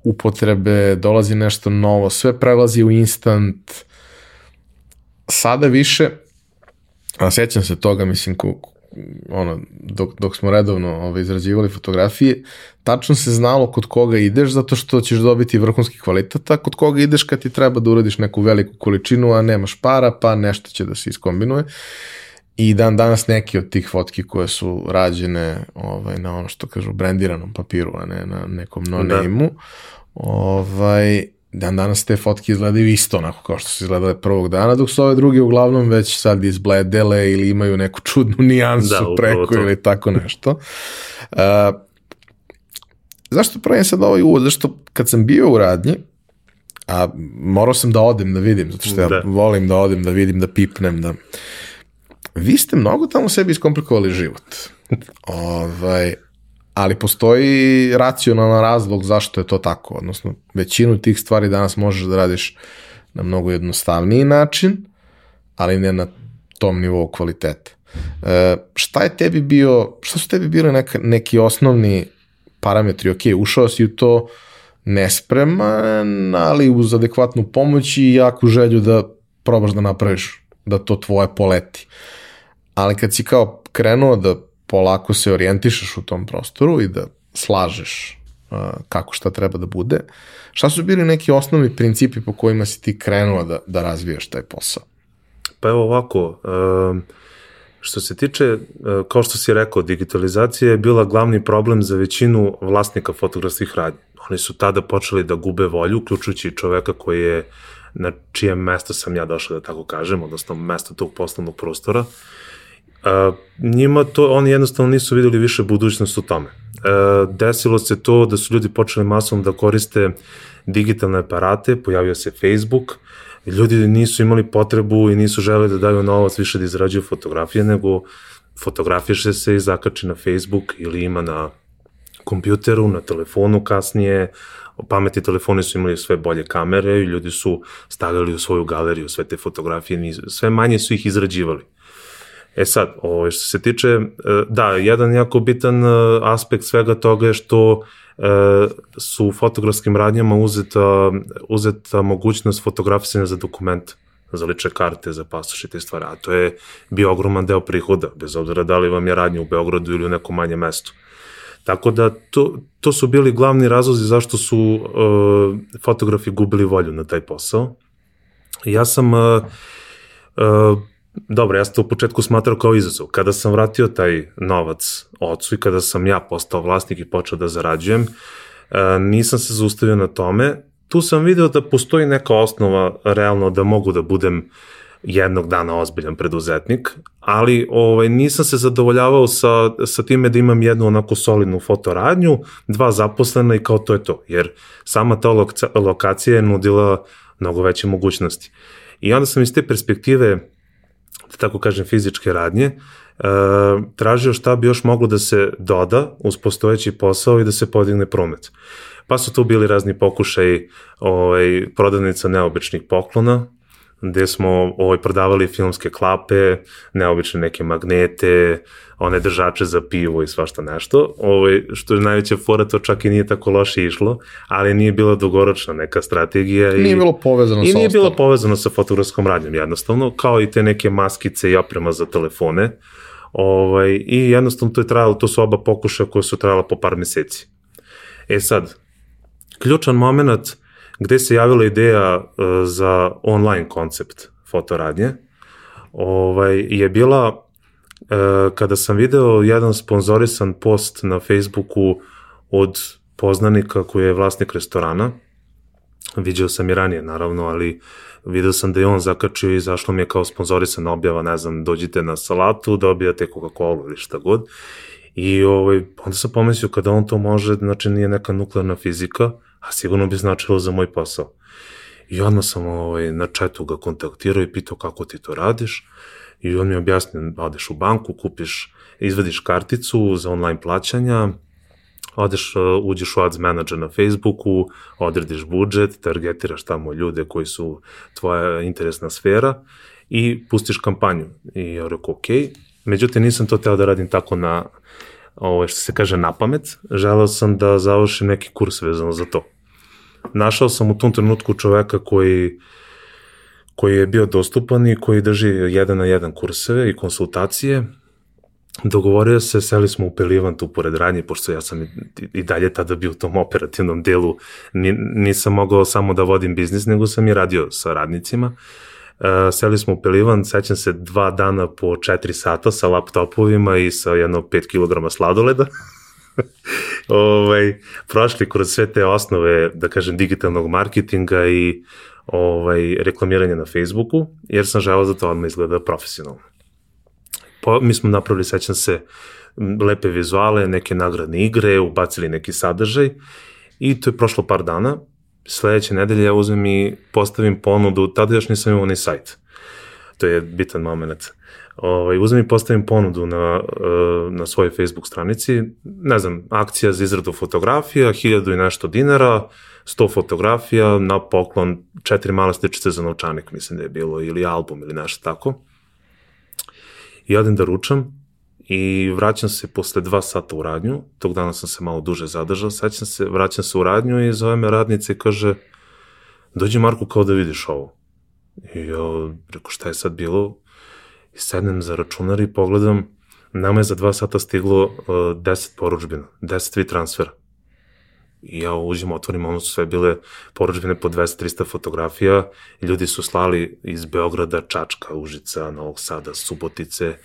upotrebe, 0.04 0.96
dolazi 0.96 1.36
nešto 1.36 1.70
novo, 1.70 2.10
sve 2.10 2.40
prelazi 2.40 2.84
u 2.84 2.92
instant, 2.92 3.72
sada 5.28 5.68
više, 5.68 6.10
a 7.18 7.32
sećam 7.32 7.64
se 7.64 7.76
toga, 7.76 8.06
mislim, 8.06 8.36
ku, 8.36 8.60
ono, 9.30 9.60
dok, 9.70 10.20
dok 10.20 10.36
smo 10.36 10.52
redovno 10.52 10.90
ovaj, 10.90 11.22
izrađivali 11.22 11.70
fotografije, 11.70 12.44
tačno 12.84 13.16
se 13.16 13.32
znalo 13.32 13.72
kod 13.72 13.86
koga 13.86 14.18
ideš, 14.18 14.50
zato 14.50 14.76
što 14.76 15.02
ćeš 15.02 15.18
dobiti 15.18 15.58
vrhunski 15.58 16.00
kvalitet, 16.00 16.52
a 16.52 16.58
kod 16.58 16.76
koga 16.76 17.02
ideš 17.02 17.24
kad 17.24 17.40
ti 17.40 17.50
treba 17.50 17.80
da 17.80 17.90
uradiš 17.90 18.18
neku 18.18 18.42
veliku 18.42 18.74
količinu, 18.78 19.34
a 19.34 19.42
nemaš 19.42 19.82
para, 19.82 20.12
pa 20.12 20.36
nešto 20.36 20.70
će 20.70 20.86
da 20.86 20.96
se 20.96 21.10
iskombinuje. 21.10 21.64
I 22.58 22.74
dan 22.74 22.98
danas 22.98 23.28
neki 23.28 23.58
od 23.58 23.70
tih 23.70 23.90
fotki 23.90 24.24
koje 24.24 24.48
su 24.48 24.86
rađene 24.90 25.58
ovaj, 25.76 26.18
na 26.18 26.38
ono 26.38 26.48
što 26.48 26.68
kažu 26.68 26.94
brandiranom 26.94 27.54
papiru, 27.54 27.92
a 27.96 28.06
ne 28.06 28.26
na 28.26 28.46
nekom 28.48 28.84
no 28.84 29.04
da. 29.04 29.22
name-u, 29.22 29.50
ovaj, 30.14 31.26
dan 31.52 31.76
danas 31.76 32.06
te 32.06 32.18
fotke 32.18 32.52
izgledaju 32.52 32.88
isto 32.88 33.18
onako 33.18 33.44
kao 33.44 33.58
što 33.58 33.70
su 33.70 33.84
izgledale 33.84 34.22
prvog 34.22 34.50
dana, 34.50 34.76
dok 34.76 34.90
su 34.90 35.04
ove 35.04 35.16
druge 35.16 35.42
uglavnom 35.42 35.90
već 35.90 36.18
sad 36.18 36.44
izbledele 36.44 37.32
ili 37.32 37.50
imaju 37.50 37.78
neku 37.78 38.02
čudnu 38.02 38.36
nijansu 38.54 38.90
da, 38.90 39.16
preko 39.18 39.54
to. 39.54 39.62
ili 39.62 39.82
tako 39.82 40.12
nešto. 40.12 40.60
Uh, 41.32 41.38
zašto 43.30 43.60
pravim 43.60 43.84
sad 43.84 44.04
ovaj 44.04 44.22
uvod? 44.22 44.44
Zašto 44.44 44.78
kad 44.94 45.10
sam 45.10 45.26
bio 45.26 45.52
u 45.52 45.58
radnji, 45.58 45.96
a 46.88 47.08
morao 47.36 47.74
sam 47.74 47.92
da 47.92 48.02
odem 48.02 48.34
da 48.34 48.40
vidim, 48.40 48.72
zato 48.72 48.90
što 48.90 49.02
ja 49.02 49.08
da. 49.08 49.22
volim 49.26 49.68
da 49.68 49.76
odem 49.76 50.04
da 50.04 50.12
vidim, 50.12 50.40
da 50.40 50.48
pipnem, 50.48 51.02
da 51.02 51.14
vi 52.36 52.58
ste 52.58 52.76
mnogo 52.76 53.08
tamo 53.08 53.30
sebi 53.30 53.52
iskomplikovali 53.52 54.12
život. 54.12 54.56
ovaj, 55.28 56.14
ali 56.74 56.96
postoji 56.96 57.98
racionalan 57.98 58.62
razlog 58.62 59.04
zašto 59.04 59.42
je 59.42 59.48
to 59.48 59.58
tako. 59.58 59.94
Odnosno, 59.94 60.34
većinu 60.54 60.98
tih 60.98 61.20
stvari 61.20 61.50
danas 61.50 61.78
možeš 61.78 62.04
da 62.04 62.16
radiš 62.16 62.58
na 63.14 63.24
mnogo 63.24 63.52
jednostavniji 63.52 64.26
način, 64.26 64.86
ali 65.56 65.80
ne 65.80 65.94
na 65.94 66.08
tom 66.60 66.82
nivou 66.82 67.08
kvaliteta. 67.08 67.72
E, 68.24 68.58
šta 68.76 69.04
je 69.04 69.18
tebi 69.18 69.42
bio, 69.42 69.98
šta 70.02 70.20
su 70.20 70.28
tebi 70.28 70.48
bili 70.48 70.72
neka, 70.72 71.00
neki 71.04 71.40
osnovni 71.40 72.06
parametri? 72.60 73.10
Ok, 73.10 73.22
ušao 73.38 73.70
si 73.70 73.84
u 73.84 73.96
to 73.96 74.28
nespreman, 74.86 76.36
ali 76.36 76.70
uz 76.70 76.94
adekvatnu 76.94 77.44
pomoć 77.44 77.98
i 77.98 78.14
jaku 78.14 78.48
želju 78.48 78.80
da 78.80 79.04
probaš 79.44 79.72
da 79.72 79.82
napraviš 79.82 80.44
da 80.66 80.78
to 80.78 80.96
tvoje 80.96 81.28
poleti. 81.36 81.88
Uh, 81.88 82.23
ali 82.76 82.96
kad 82.96 83.14
si 83.14 83.24
kao 83.24 83.62
krenuo 83.72 84.16
da 84.16 84.36
polako 84.68 85.14
se 85.14 85.34
orijentišeš 85.34 85.98
u 85.98 86.02
tom 86.02 86.26
prostoru 86.26 86.82
i 86.82 86.88
da 86.88 87.06
slažeš 87.34 88.20
uh, 88.52 88.58
kako 88.90 89.14
šta 89.14 89.30
treba 89.30 89.58
da 89.58 89.66
bude, 89.66 90.00
šta 90.52 90.70
su 90.70 90.84
bili 90.84 91.04
neki 91.04 91.32
osnovni 91.32 91.76
principi 91.76 92.22
po 92.22 92.34
kojima 92.34 92.66
si 92.66 92.82
ti 92.82 93.00
krenuo 93.00 93.44
da, 93.44 93.60
da 93.68 93.82
razvijaš 93.82 94.28
taj 94.28 94.42
posao? 94.42 94.84
Pa 95.60 95.70
evo 95.70 95.84
ovako, 95.84 96.28
uh, 96.28 96.98
što 97.80 98.00
se 98.00 98.16
tiče, 98.16 98.54
uh, 98.54 98.60
kao 99.10 99.24
što 99.24 99.38
si 99.38 99.54
rekao, 99.54 99.82
digitalizacija 99.82 100.72
je 100.72 100.78
bila 100.78 101.06
glavni 101.06 101.44
problem 101.44 101.84
za 101.84 101.96
većinu 101.96 102.58
vlasnika 102.62 103.14
fotografskih 103.14 103.72
radnji. 103.76 104.00
Oni 104.30 104.38
su 104.38 104.54
tada 104.54 104.82
počeli 104.82 105.24
da 105.24 105.36
gube 105.36 105.66
volju, 105.68 105.98
uključujući 105.98 106.56
čoveka 106.56 106.94
koji 106.94 107.22
je 107.22 107.46
na 107.94 108.12
čijem 108.32 108.60
mesto 108.60 108.94
sam 108.94 109.16
ja 109.16 109.26
došao, 109.26 109.60
da 109.60 109.66
tako 109.66 109.84
kažem, 109.84 110.24
odnosno 110.24 110.56
mesto 110.56 110.94
tog 110.94 111.14
poslovnog 111.14 111.56
prostora. 111.56 112.00
Uh, 112.00 112.08
Njima 113.60 114.04
to, 114.04 114.32
oni 114.32 114.50
jednostavno 114.50 114.92
nisu 114.92 115.16
videli 115.16 115.38
više 115.38 115.64
budućnost 115.64 116.18
u 116.18 116.22
tome. 116.22 116.50
A, 116.84 117.26
desilo 117.32 117.80
se 117.80 118.04
to 118.04 118.26
da 118.26 118.38
su 118.38 118.54
ljudi 118.54 118.70
počeli 118.70 119.06
masom 119.06 119.44
da 119.44 119.52
koriste 119.52 120.10
digitalne 120.66 121.20
aparate, 121.20 121.76
pojavio 121.76 122.16
se 122.16 122.32
Facebook, 122.32 122.98
ljudi 123.46 123.76
nisu 123.76 124.22
imali 124.22 124.44
potrebu 124.44 125.10
i 125.10 125.16
nisu 125.16 125.42
želeli 125.42 125.70
da 125.70 125.78
daju 125.78 126.04
novac 126.04 126.40
više 126.40 126.58
da 126.58 126.66
izrađuju 126.66 127.02
fotografije, 127.02 127.64
nego 127.64 128.02
fotografiše 128.64 129.34
se 129.34 129.56
i 129.56 129.60
zakači 129.60 130.08
na 130.08 130.16
Facebook 130.16 130.74
ili 130.78 131.04
ima 131.04 131.22
na 131.22 131.50
kompjuteru, 132.24 132.88
na 132.88 133.02
telefonu 133.02 133.64
kasnije, 133.64 134.32
pametni 134.90 135.24
telefoni 135.24 135.64
su 135.64 135.78
imali 135.78 135.98
sve 135.98 136.18
bolje 136.18 136.46
kamere 136.46 137.00
i 137.00 137.06
ljudi 137.06 137.32
su 137.32 137.64
stavljali 137.90 138.34
u 138.34 138.40
svoju 138.40 138.66
galeriju 138.66 139.10
sve 139.10 139.24
te 139.24 139.38
fotografije, 139.38 140.14
sve 140.28 140.50
manje 140.50 140.80
su 140.80 140.94
ih 140.94 141.06
izrađivali. 141.06 141.64
E 142.56 142.66
sad, 142.66 142.94
ovo, 143.02 143.18
ovaj, 143.18 143.32
što 143.32 143.48
se 143.48 143.62
tiče, 143.62 143.88
e, 143.88 144.00
da, 144.50 144.72
jedan 144.72 145.14
jako 145.14 145.40
bitan 145.40 145.86
e, 145.86 145.88
aspekt 146.22 146.64
svega 146.64 146.96
toga 146.96 147.28
je 147.28 147.34
što 147.34 147.82
e, 148.18 148.24
su 148.98 149.28
u 149.28 149.32
fotografskim 149.32 149.98
radnjama 149.98 150.36
uzeta, 150.36 151.12
uzeta 151.50 152.02
mogućnost 152.02 152.64
fotografisanja 152.64 153.26
za 153.26 153.36
dokument 153.36 153.92
za 154.38 154.46
lične 154.46 154.70
karte, 154.70 155.12
za 155.14 155.24
pasoš 155.24 155.64
i 155.64 155.68
te 155.68 155.80
stvari, 155.80 156.06
a 156.06 156.16
to 156.16 156.32
je 156.32 156.58
bio 156.90 157.12
ogroman 157.12 157.46
deo 157.46 157.60
prihoda, 157.60 158.08
bez 158.16 158.36
obzira 158.36 158.64
da 158.64 158.78
li 158.78 158.90
vam 158.90 159.08
je 159.08 159.16
radnja 159.16 159.42
u 159.42 159.46
Beogradu 159.46 159.92
ili 159.92 160.06
u 160.06 160.10
nekom 160.10 160.36
manjem 160.36 160.60
mestu. 160.60 160.94
Tako 161.64 161.92
da 161.92 162.10
to, 162.30 162.58
to 162.80 162.92
su 162.92 163.08
bili 163.08 163.32
glavni 163.32 163.68
razlozi 163.68 164.06
zašto 164.06 164.38
su 164.38 164.58
uh, 164.60 165.58
fotografi 165.82 166.32
gubili 166.32 166.66
volju 166.66 166.92
na 166.92 167.04
taj 167.04 167.22
posao. 167.22 167.76
Ja 168.66 168.86
sam 168.86 169.14
uh, 169.14 169.44
uh, 170.38 170.80
Dobro, 171.16 171.58
ja 171.58 171.66
sam 171.66 171.74
to 171.74 171.82
u 171.82 171.88
početku 171.88 172.22
smatrao 172.22 172.58
kao 172.58 172.76
izazov. 172.76 173.08
Kada 173.08 173.34
sam 173.34 173.52
vratio 173.52 173.88
taj 173.88 174.28
novac 174.38 175.06
ocu 175.20 175.56
i 175.56 175.60
kada 175.60 175.82
sam 175.82 176.08
ja 176.08 176.20
postao 176.20 176.62
vlasnik 176.62 177.00
i 177.00 177.10
počeo 177.10 177.38
da 177.38 177.48
zarađujem, 177.48 178.08
e, 178.72 179.00
nisam 179.00 179.40
se 179.40 179.54
zaustavio 179.54 179.96
na 179.96 180.08
tome. 180.08 180.64
Tu 180.88 181.02
sam 181.02 181.24
video 181.24 181.48
da 181.48 181.62
postoji 181.62 182.06
neka 182.06 182.36
osnova 182.36 182.96
realno 183.04 183.50
da 183.50 183.64
mogu 183.64 183.92
da 183.92 184.02
budem 184.02 184.50
jednog 185.04 185.48
dana 185.48 185.80
ozbiljan 185.80 186.16
preduzetnik, 186.16 186.90
ali 187.20 187.68
ovaj, 187.72 188.10
nisam 188.10 188.46
se 188.46 188.58
zadovoljavao 188.58 189.28
sa, 189.28 189.72
sa 189.86 190.04
time 190.04 190.30
da 190.30 190.40
imam 190.40 190.64
jednu 190.64 190.88
onako 190.88 191.16
solidnu 191.16 191.60
fotoradnju, 191.60 192.40
dva 192.68 192.92
zaposlena 192.92 193.56
i 193.56 193.64
kao 193.64 193.78
to 193.78 193.94
je 193.94 194.04
to, 194.04 194.24
jer 194.28 194.52
sama 194.86 195.20
ta 195.20 195.30
lokacija 195.76 196.36
je 196.36 196.42
nudila 196.42 197.04
mnogo 197.40 197.62
veće 197.62 197.88
mogućnosti. 197.88 198.52
I 199.02 199.14
onda 199.14 199.26
sam 199.26 199.44
iz 199.44 199.54
te 199.54 199.68
perspektive 199.68 200.50
da 201.32 201.38
tako 201.38 201.60
kažem, 201.60 201.86
fizičke 201.86 202.34
radnje, 202.34 202.66
e, 202.66 202.74
tražio 203.96 204.34
šta 204.34 204.56
bi 204.56 204.68
još 204.68 204.84
moglo 204.84 205.08
da 205.08 205.20
se 205.20 205.52
doda 205.60 206.16
uz 206.20 206.38
postojeći 206.38 206.92
posao 206.92 207.40
i 207.40 207.44
da 207.44 207.52
se 207.52 207.72
podigne 207.72 208.06
promet. 208.06 208.52
Pa 209.08 209.18
su 209.18 209.34
tu 209.34 209.44
bili 209.44 209.68
razni 209.68 210.00
pokušaj 210.00 210.68
ovaj, 211.00 211.68
prodavnica 211.76 212.28
neobičnih 212.28 212.82
poklona, 212.90 213.48
gde 214.04 214.28
smo 214.28 214.74
ovaj, 214.78 214.98
prodavali 214.98 215.48
filmske 215.48 215.90
klape, 215.90 216.58
neobične 216.94 217.40
neke 217.40 217.64
magnete, 217.64 218.64
one 218.98 219.20
držače 219.20 219.66
za 219.66 219.82
pivo 219.82 220.24
i 220.24 220.28
svašta 220.28 220.62
nešto. 220.62 221.14
Ovaj, 221.18 221.64
što 221.74 221.94
je 221.94 222.02
najveća 222.02 222.38
fora, 222.38 222.66
to 222.68 222.80
čak 222.80 223.06
i 223.06 223.10
nije 223.10 223.28
tako 223.28 223.52
loše 223.52 223.86
išlo, 223.86 224.18
ali 224.48 224.74
nije 224.74 224.92
bila 224.92 225.16
dugoročna 225.16 225.74
neka 225.74 226.02
strategija. 226.02 226.76
I, 226.76 226.82
nije 226.82 226.96
bilo 226.96 227.14
povezano 227.14 227.64
i 227.64 227.68
sa 227.68 227.78
nije 227.78 227.90
bilo 227.90 228.16
povezano 228.16 228.56
sa 228.56 228.70
fotografskom 228.70 229.28
radnjom, 229.28 229.56
jednostavno, 229.56 230.16
kao 230.16 230.42
i 230.42 230.52
te 230.52 230.64
neke 230.64 230.90
maskice 230.90 231.52
i 231.52 231.56
oprema 231.56 231.92
za 231.92 232.06
telefone. 232.06 232.78
Ovaj, 233.34 234.04
I 234.06 234.30
jednostavno 234.30 234.74
to 234.74 234.82
je 234.82 234.88
trajalo, 234.88 235.14
to 235.14 235.28
su 235.28 235.42
oba 235.42 235.64
pokušaja 235.64 236.10
koje 236.10 236.24
su 236.24 236.38
trajala 236.38 236.68
po 236.68 236.80
par 236.80 236.96
meseci. 236.96 237.48
E 238.28 238.40
sad, 238.40 238.76
ključan 239.60 239.96
moment 239.96 240.63
gde 241.00 241.20
se 241.20 241.36
javila 241.36 241.66
ideja 241.66 242.18
uh, 242.18 242.46
za 242.66 243.12
online 243.24 243.70
koncept 243.70 244.28
fotoradnje, 244.52 245.12
ovaj, 245.94 246.60
je 246.70 246.90
bila 246.90 247.30
uh, 247.30 248.08
kada 248.56 248.76
sam 248.76 248.98
video 248.98 249.42
jedan 249.42 249.74
sponzorisan 249.74 250.54
post 250.54 251.00
na 251.04 251.20
Facebooku 251.20 252.00
od 252.52 252.80
poznanika 253.16 253.84
koji 253.84 254.06
je 254.06 254.14
vlasnik 254.14 254.54
restorana, 254.54 255.12
vidio 256.16 256.50
sam 256.50 256.70
i 256.70 256.74
ranije 256.74 257.02
naravno, 257.02 257.46
ali 257.46 257.80
video 258.26 258.54
sam 258.54 258.74
da 258.74 258.80
je 258.80 258.86
on 258.86 259.00
zakačio 259.00 259.56
i 259.56 259.60
zašlo 259.60 259.94
mi 259.94 260.02
je 260.02 260.08
kao 260.08 260.26
sponzorisan 260.26 260.88
objava, 260.88 261.22
ne 261.22 261.38
znam, 261.38 261.64
dođite 261.64 262.04
na 262.04 262.16
salatu, 262.16 262.78
dobijate 262.78 263.28
Coca-Cola 263.34 263.86
ili 263.86 263.98
šta 263.98 264.18
god. 264.18 264.48
I 265.16 265.44
ovaj, 265.44 265.86
onda 266.06 266.18
sam 266.18 266.32
pomislio 266.32 266.70
kada 266.70 266.92
on 266.92 267.08
to 267.08 267.18
može, 267.18 267.54
znači 267.54 267.90
nije 267.90 268.08
neka 268.08 268.34
nuklearna 268.34 268.76
fizika, 268.76 269.32
a 269.68 269.72
sigurno 269.72 270.08
bi 270.08 270.16
značilo 270.16 270.60
za 270.60 270.72
moj 270.72 270.92
posao. 270.92 271.34
I 272.10 272.22
odmah 272.22 272.44
sam 272.46 272.68
ovaj, 272.68 273.12
na 273.12 273.28
četu 273.28 273.66
ga 273.66 273.78
kontaktirao 273.78 274.44
i 274.44 274.52
pitao 274.52 274.78
kako 274.78 275.06
ti 275.06 275.18
to 275.18 275.36
radiš. 275.36 275.88
I 276.42 276.56
on 276.56 276.68
mi 276.68 276.76
objasnio, 276.76 277.34
odeš 277.38 277.70
u 277.70 277.74
banku, 277.74 278.14
kupiš, 278.14 278.74
izvadiš 279.00 279.40
karticu 279.40 280.16
za 280.16 280.32
online 280.32 280.62
plaćanja, 280.62 281.30
odeš, 282.16 282.56
uh, 282.56 282.62
uđeš 282.84 283.18
u 283.18 283.22
ads 283.22 283.38
manager 283.38 283.78
na 283.78 283.90
Facebooku, 283.90 284.70
odrediš 284.98 285.46
budžet, 285.46 286.02
targetiraš 286.02 286.64
tamo 286.64 286.94
ljude 286.94 287.26
koji 287.26 287.46
su 287.46 287.82
tvoja 288.14 288.62
interesna 288.62 289.10
sfera 289.10 289.64
i 290.10 290.46
pustiš 290.50 290.78
kampanju. 290.78 291.26
I 291.56 291.74
ja 291.74 291.88
rekao, 291.88 292.14
ok, 292.14 292.28
međutim 292.86 293.24
nisam 293.24 293.48
to 293.48 293.58
teo 293.58 293.76
da 293.76 293.86
radim 293.86 294.08
tako 294.08 294.36
na, 294.36 294.66
ovo, 295.36 295.56
ovaj, 295.56 295.68
što 295.68 295.80
se 295.80 295.94
kaže 295.94 296.18
na 296.18 296.32
pamet, 296.34 296.78
želeo 296.92 297.28
sam 297.28 297.58
da 297.58 297.80
završim 297.80 298.28
neki 298.28 298.50
kurs 298.54 298.82
vezano 298.82 299.12
za 299.12 299.26
to 299.26 299.44
našao 300.34 300.70
sam 300.70 300.92
u 300.92 300.98
tom 300.98 301.12
trenutku 301.12 301.54
čoveka 301.54 302.00
koji 302.00 302.60
koji 303.76 303.98
je 303.98 304.08
bio 304.08 304.26
dostupan 304.26 304.88
i 304.88 304.96
koji 304.96 305.22
drži 305.22 305.48
jedan 305.50 305.98
na 305.98 306.06
jedan 306.06 306.32
kurseve 306.32 306.90
i 306.90 306.96
konsultacije. 306.96 307.84
Dogovorio 308.84 309.40
se, 309.40 309.62
seli 309.62 309.88
smo 309.88 310.06
u 310.06 310.16
Pelivan 310.16 310.58
tu 310.58 310.74
pored 310.74 310.96
radnje, 310.96 311.24
pošto 311.24 311.52
ja 311.52 311.62
sam 311.62 311.84
i, 311.84 311.88
i 312.34 312.44
dalje 312.44 312.74
tada 312.74 312.96
bio 312.96 313.12
u 313.12 313.14
tom 313.14 313.38
operativnom 313.38 314.04
delu, 314.04 314.38
nisam 315.16 315.54
mogao 315.54 315.86
samo 315.86 316.14
da 316.14 316.24
vodim 316.24 316.56
biznis, 316.56 316.86
nego 316.86 317.08
sam 317.08 317.28
i 317.28 317.34
radio 317.34 317.72
sa 317.72 317.94
radnicima. 317.94 318.48
Uh, 318.48 318.58
seli 319.52 319.78
smo 319.78 319.94
u 319.94 320.02
Pelivan, 320.02 320.46
sećam 320.46 320.76
se 320.76 320.94
dva 320.94 321.32
dana 321.32 321.68
po 321.68 321.88
4 321.88 322.32
sata 322.32 322.72
sa 322.72 322.88
laptopovima 322.88 323.78
i 323.78 323.92
sa 323.92 324.12
jedno 324.12 324.42
5 324.42 324.68
kg 324.68 325.12
sladoleda. 325.12 325.66
ovaj, 327.08 327.80
prošli 328.08 328.50
kroz 328.50 328.70
sve 328.70 328.92
te 328.94 329.06
osnove, 329.06 329.70
da 329.74 329.88
kažem, 329.88 330.18
digitalnog 330.18 330.68
marketinga 330.68 331.46
i 331.48 331.84
ovaj, 332.26 332.96
reklamiranja 332.96 333.56
na 333.56 333.66
Facebooku, 333.66 334.28
jer 334.44 334.68
sam 334.68 334.82
želao 334.82 335.06
da 335.06 335.14
to 335.14 335.30
odmah 335.30 335.48
izgleda 335.48 335.80
profesionalno. 335.80 336.42
Po, 337.62 337.80
mi 337.82 337.94
smo 337.94 338.10
napravili, 338.10 338.44
sećam 338.44 338.76
se, 338.76 339.02
lepe 339.82 340.10
vizuale, 340.10 340.68
neke 340.68 340.96
nagradne 340.96 341.46
igre, 341.46 341.80
ubacili 341.80 342.30
neki 342.30 342.54
sadržaj 342.54 343.10
i 343.80 344.02
to 344.02 344.10
je 344.10 344.18
prošlo 344.18 344.48
par 344.48 344.64
dana. 344.64 344.98
Sledeće 345.46 345.94
nedelje 345.94 346.24
ja 346.24 346.34
uzmem 346.34 346.66
i 346.66 346.96
postavim 347.12 347.62
ponudu, 347.62 348.08
tada 348.08 348.36
još 348.36 348.50
nisam 348.50 348.74
imao 348.74 348.86
ni 348.86 348.96
sajt. 348.96 349.38
To 350.18 350.28
je 350.28 350.42
bitan 350.42 350.82
moment 350.82 351.24
ovaj, 351.76 352.18
uzem 352.18 352.40
i 352.40 352.48
postavim 352.48 352.86
ponudu 352.86 353.26
na, 353.26 353.62
eh, 353.62 354.32
na 354.32 354.46
svojoj 354.46 354.70
Facebook 354.70 355.08
stranici, 355.08 355.62
ne 355.84 356.20
znam, 356.20 356.44
akcija 356.50 356.92
za 356.92 357.04
izradu 357.04 357.32
fotografija, 357.32 358.14
hiljadu 358.14 358.54
i 358.54 358.58
nešto 358.58 358.88
dinara, 358.88 359.48
100 359.86 360.12
fotografija 360.14 361.00
na 361.00 361.20
poklon, 361.20 361.84
četiri 362.04 362.32
male 362.32 362.54
sličice 362.54 362.92
za 362.92 363.02
novčanik, 363.02 363.52
mislim 363.52 363.78
da 363.78 363.84
je 363.84 363.90
bilo, 363.90 364.22
ili 364.22 364.46
album 364.46 364.82
ili 364.82 364.94
nešto 364.94 365.24
tako. 365.24 365.54
I 367.28 367.38
odem 367.38 367.56
da 367.56 367.64
ručam 367.64 368.23
i 368.68 369.12
vraćam 369.16 369.50
se 369.50 369.68
posle 369.68 370.02
dva 370.02 370.22
sata 370.22 370.56
u 370.56 370.62
radnju, 370.62 371.04
tog 371.20 371.34
dana 371.34 371.54
sam 371.54 371.70
se 371.70 371.84
malo 371.84 372.02
duže 372.02 372.28
zadržao, 372.28 372.72
sećam 372.72 373.06
se, 373.06 373.26
vraćam 373.26 373.64
se 373.64 373.78
u 373.78 373.84
radnju 373.84 374.28
i 374.28 374.34
zove 374.34 374.56
me 374.56 374.72
radnica 374.72 375.14
i 375.14 375.18
kaže, 375.18 375.56
dođi 376.56 376.80
Marko 376.80 377.06
kao 377.06 377.24
da 377.24 377.34
vidiš 377.34 377.70
ovo. 377.70 377.94
I 378.76 378.80
ja 378.80 379.34
rekao, 379.50 379.72
šta 379.72 379.88
je 379.88 379.94
sad 379.94 380.12
bilo? 380.12 380.64
i 381.34 381.40
sednem 381.40 381.82
za 381.82 381.96
računar 381.96 382.40
i 382.40 382.54
pogledam, 382.54 383.08
nama 383.54 383.80
je 383.80 383.84
za 383.84 383.96
dva 383.96 384.14
sata 384.14 384.40
stiglo 384.40 384.84
uh, 384.86 384.96
10 385.08 385.78
poručbina, 385.78 386.24
10 386.42 386.78
vi 386.78 386.88
transfera. 386.88 387.32
I 388.42 388.60
ja 388.60 388.74
uđem, 388.74 389.12
otvorim, 389.12 389.46
ono 389.46 389.60
su 389.60 389.74
sve 389.74 389.86
bile 389.86 390.18
poručbine 390.54 391.00
po 391.00 391.10
200-300 391.10 391.66
fotografija, 391.66 392.50
ljudi 392.82 393.08
su 393.08 393.24
slali 393.24 393.80
iz 393.84 394.06
Beograda, 394.06 394.62
Čačka, 394.68 395.14
Užica, 395.14 395.72
Novog 395.72 396.00
Sada, 396.00 396.34
Subotice 396.34 397.18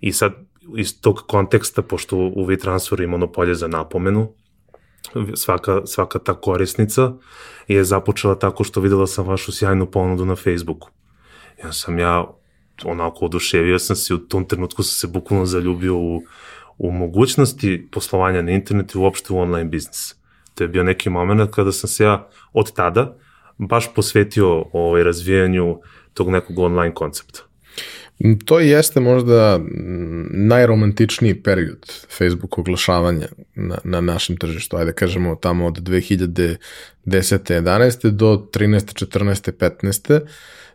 i 0.00 0.12
sad 0.12 0.32
iz 0.76 1.00
tog 1.00 1.22
konteksta, 1.28 1.82
pošto 1.82 2.16
u 2.16 2.46
WeTransfer 2.46 3.04
ima 3.04 3.14
ono 3.14 3.32
polje 3.32 3.54
za 3.54 3.68
napomenu, 3.68 4.32
svaka, 5.34 5.86
svaka 5.86 6.18
ta 6.18 6.40
korisnica 6.40 7.12
je 7.68 7.84
započela 7.84 8.38
tako 8.38 8.64
što 8.64 8.80
videla 8.80 9.06
sam 9.06 9.26
vašu 9.26 9.52
sjajnu 9.52 9.86
ponudu 9.86 10.24
na 10.24 10.36
Facebooku. 10.36 10.88
Ja 11.64 11.72
sam 11.72 11.98
ja 11.98 12.26
onako 12.84 13.24
oduševio 13.24 13.78
sam 13.78 13.96
se, 13.96 14.14
u 14.14 14.18
tom 14.18 14.44
trenutku 14.44 14.82
sam 14.82 14.92
se 14.92 15.12
bukvalno 15.12 15.46
zaljubio 15.46 15.96
u, 15.96 16.22
u 16.78 16.90
mogućnosti 16.90 17.88
poslovanja 17.92 18.42
na 18.42 18.50
internetu 18.50 18.98
i 18.98 19.02
uopšte 19.02 19.32
u 19.32 19.38
online 19.38 19.68
biznis. 19.68 20.14
To 20.54 20.64
je 20.64 20.68
bio 20.68 20.82
neki 20.82 21.10
moment 21.10 21.50
kada 21.50 21.72
sam 21.72 21.88
se 21.88 22.04
ja 22.04 22.28
od 22.52 22.72
tada 22.72 23.16
baš 23.58 23.94
posvetio 23.94 24.64
ovaj, 24.72 25.02
razvijanju 25.02 25.80
tog 26.14 26.30
nekog 26.30 26.58
online 26.58 26.94
koncepta. 26.94 27.40
To 28.44 28.60
jeste 28.60 29.00
možda 29.00 29.60
najromantičniji 30.30 31.42
period 31.42 31.92
Facebook 32.18 32.58
oglašavanja 32.58 33.26
na, 33.54 33.78
na 33.84 34.00
našem 34.00 34.36
tržištu. 34.36 34.76
Ajde 34.76 34.92
kažemo 34.92 35.34
tamo 35.34 35.66
od 35.66 35.78
2010. 35.78 36.58
11. 37.06 38.10
do 38.10 38.46
13. 38.52 39.06
14. 39.06 39.52
15. 39.52 40.20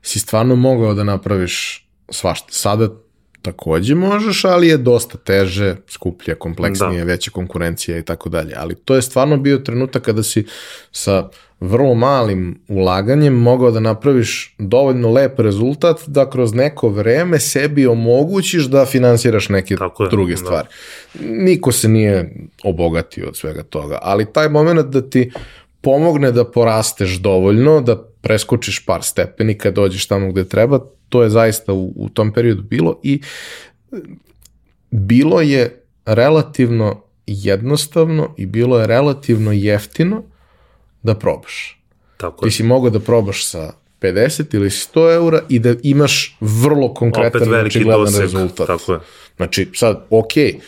si 0.02 0.20
stvarno 0.20 0.56
mogao 0.56 0.94
da 0.94 1.04
napraviš 1.04 1.88
svašta. 2.10 2.48
Sada 2.52 2.90
takođe 3.42 3.96
možeš, 3.96 4.46
ali 4.46 4.68
je 4.68 4.78
dosta 4.78 5.18
teže, 5.18 5.76
skuplje, 5.88 6.36
kompleksnije, 6.36 7.00
da. 7.00 7.12
veća 7.12 7.32
konkurencija 7.32 7.98
i 7.98 8.04
tako 8.04 8.30
dalje. 8.30 8.54
Ali 8.58 8.76
to 8.76 8.96
je 8.96 9.02
stvarno 9.02 9.38
bio 9.38 9.58
trenutak 9.58 10.04
kada 10.04 10.24
si 10.24 10.46
sa 10.92 11.30
vrlo 11.60 11.94
malim 11.94 12.60
ulaganjem 12.68 13.34
mogao 13.34 13.72
da 13.72 13.80
napraviš 13.80 14.56
dovoljno 14.58 15.12
lep 15.12 15.40
rezultat 15.40 16.02
da 16.08 16.30
kroz 16.30 16.54
neko 16.54 16.90
vreme 16.90 17.40
sebi 17.40 17.88
omogućiš 17.88 18.66
da 18.66 18.86
finansiraš 18.86 19.50
neke 19.50 19.76
tako 19.76 20.08
druge 20.08 20.32
je, 20.32 20.36
da. 20.36 20.42
stvari. 20.42 20.68
Da. 21.14 21.28
Niko 21.28 21.72
se 21.72 21.88
nije 21.88 22.34
obogatio 22.64 23.28
od 23.28 23.38
svega 23.38 23.64
toga, 23.64 24.00
ali 24.02 24.34
taj 24.34 24.50
moment 24.50 24.88
da 24.88 25.10
ti 25.10 25.32
pomogne 25.82 26.32
da 26.32 26.52
porasteš 26.52 27.18
dovoljno, 27.18 27.82
da 27.82 28.04
preskočiš 28.22 28.86
par 28.86 29.04
stepeni 29.04 29.58
kad 29.58 29.74
dođeš 29.74 30.08
tamo 30.08 30.32
gde 30.32 30.44
treba, 30.50 30.80
to 31.10 31.24
je 31.24 31.30
zaista 31.30 31.74
u, 31.74 31.94
u 31.96 32.10
tom 32.10 32.34
periodu 32.34 32.62
bilo 32.62 33.00
i 33.04 33.22
bilo 34.92 35.42
je 35.42 35.84
relativno 36.06 37.02
jednostavno 37.28 38.34
i 38.38 38.46
bilo 38.46 38.80
je 38.80 38.88
relativno 38.88 39.52
jeftino 39.52 40.24
da 41.04 41.16
probaš. 41.16 41.82
Tako 42.18 42.46
je. 42.46 42.50
Ti 42.50 42.56
si 42.56 42.64
mogao 42.64 42.90
da 42.90 43.00
probaš 43.00 43.46
sa 43.46 43.74
50 44.02 44.56
ili 44.56 44.70
100 44.70 45.14
eura 45.16 45.42
i 45.50 45.60
da 45.60 45.76
imaš 45.84 46.38
vrlo 46.40 46.94
konkretan 46.94 47.54
očigledan 47.66 48.16
rezultat. 48.20 48.68
Tako 48.68 48.94
je. 48.94 49.00
Znači, 49.38 49.70
sad, 49.74 50.06
okej, 50.10 50.54
okay, 50.54 50.60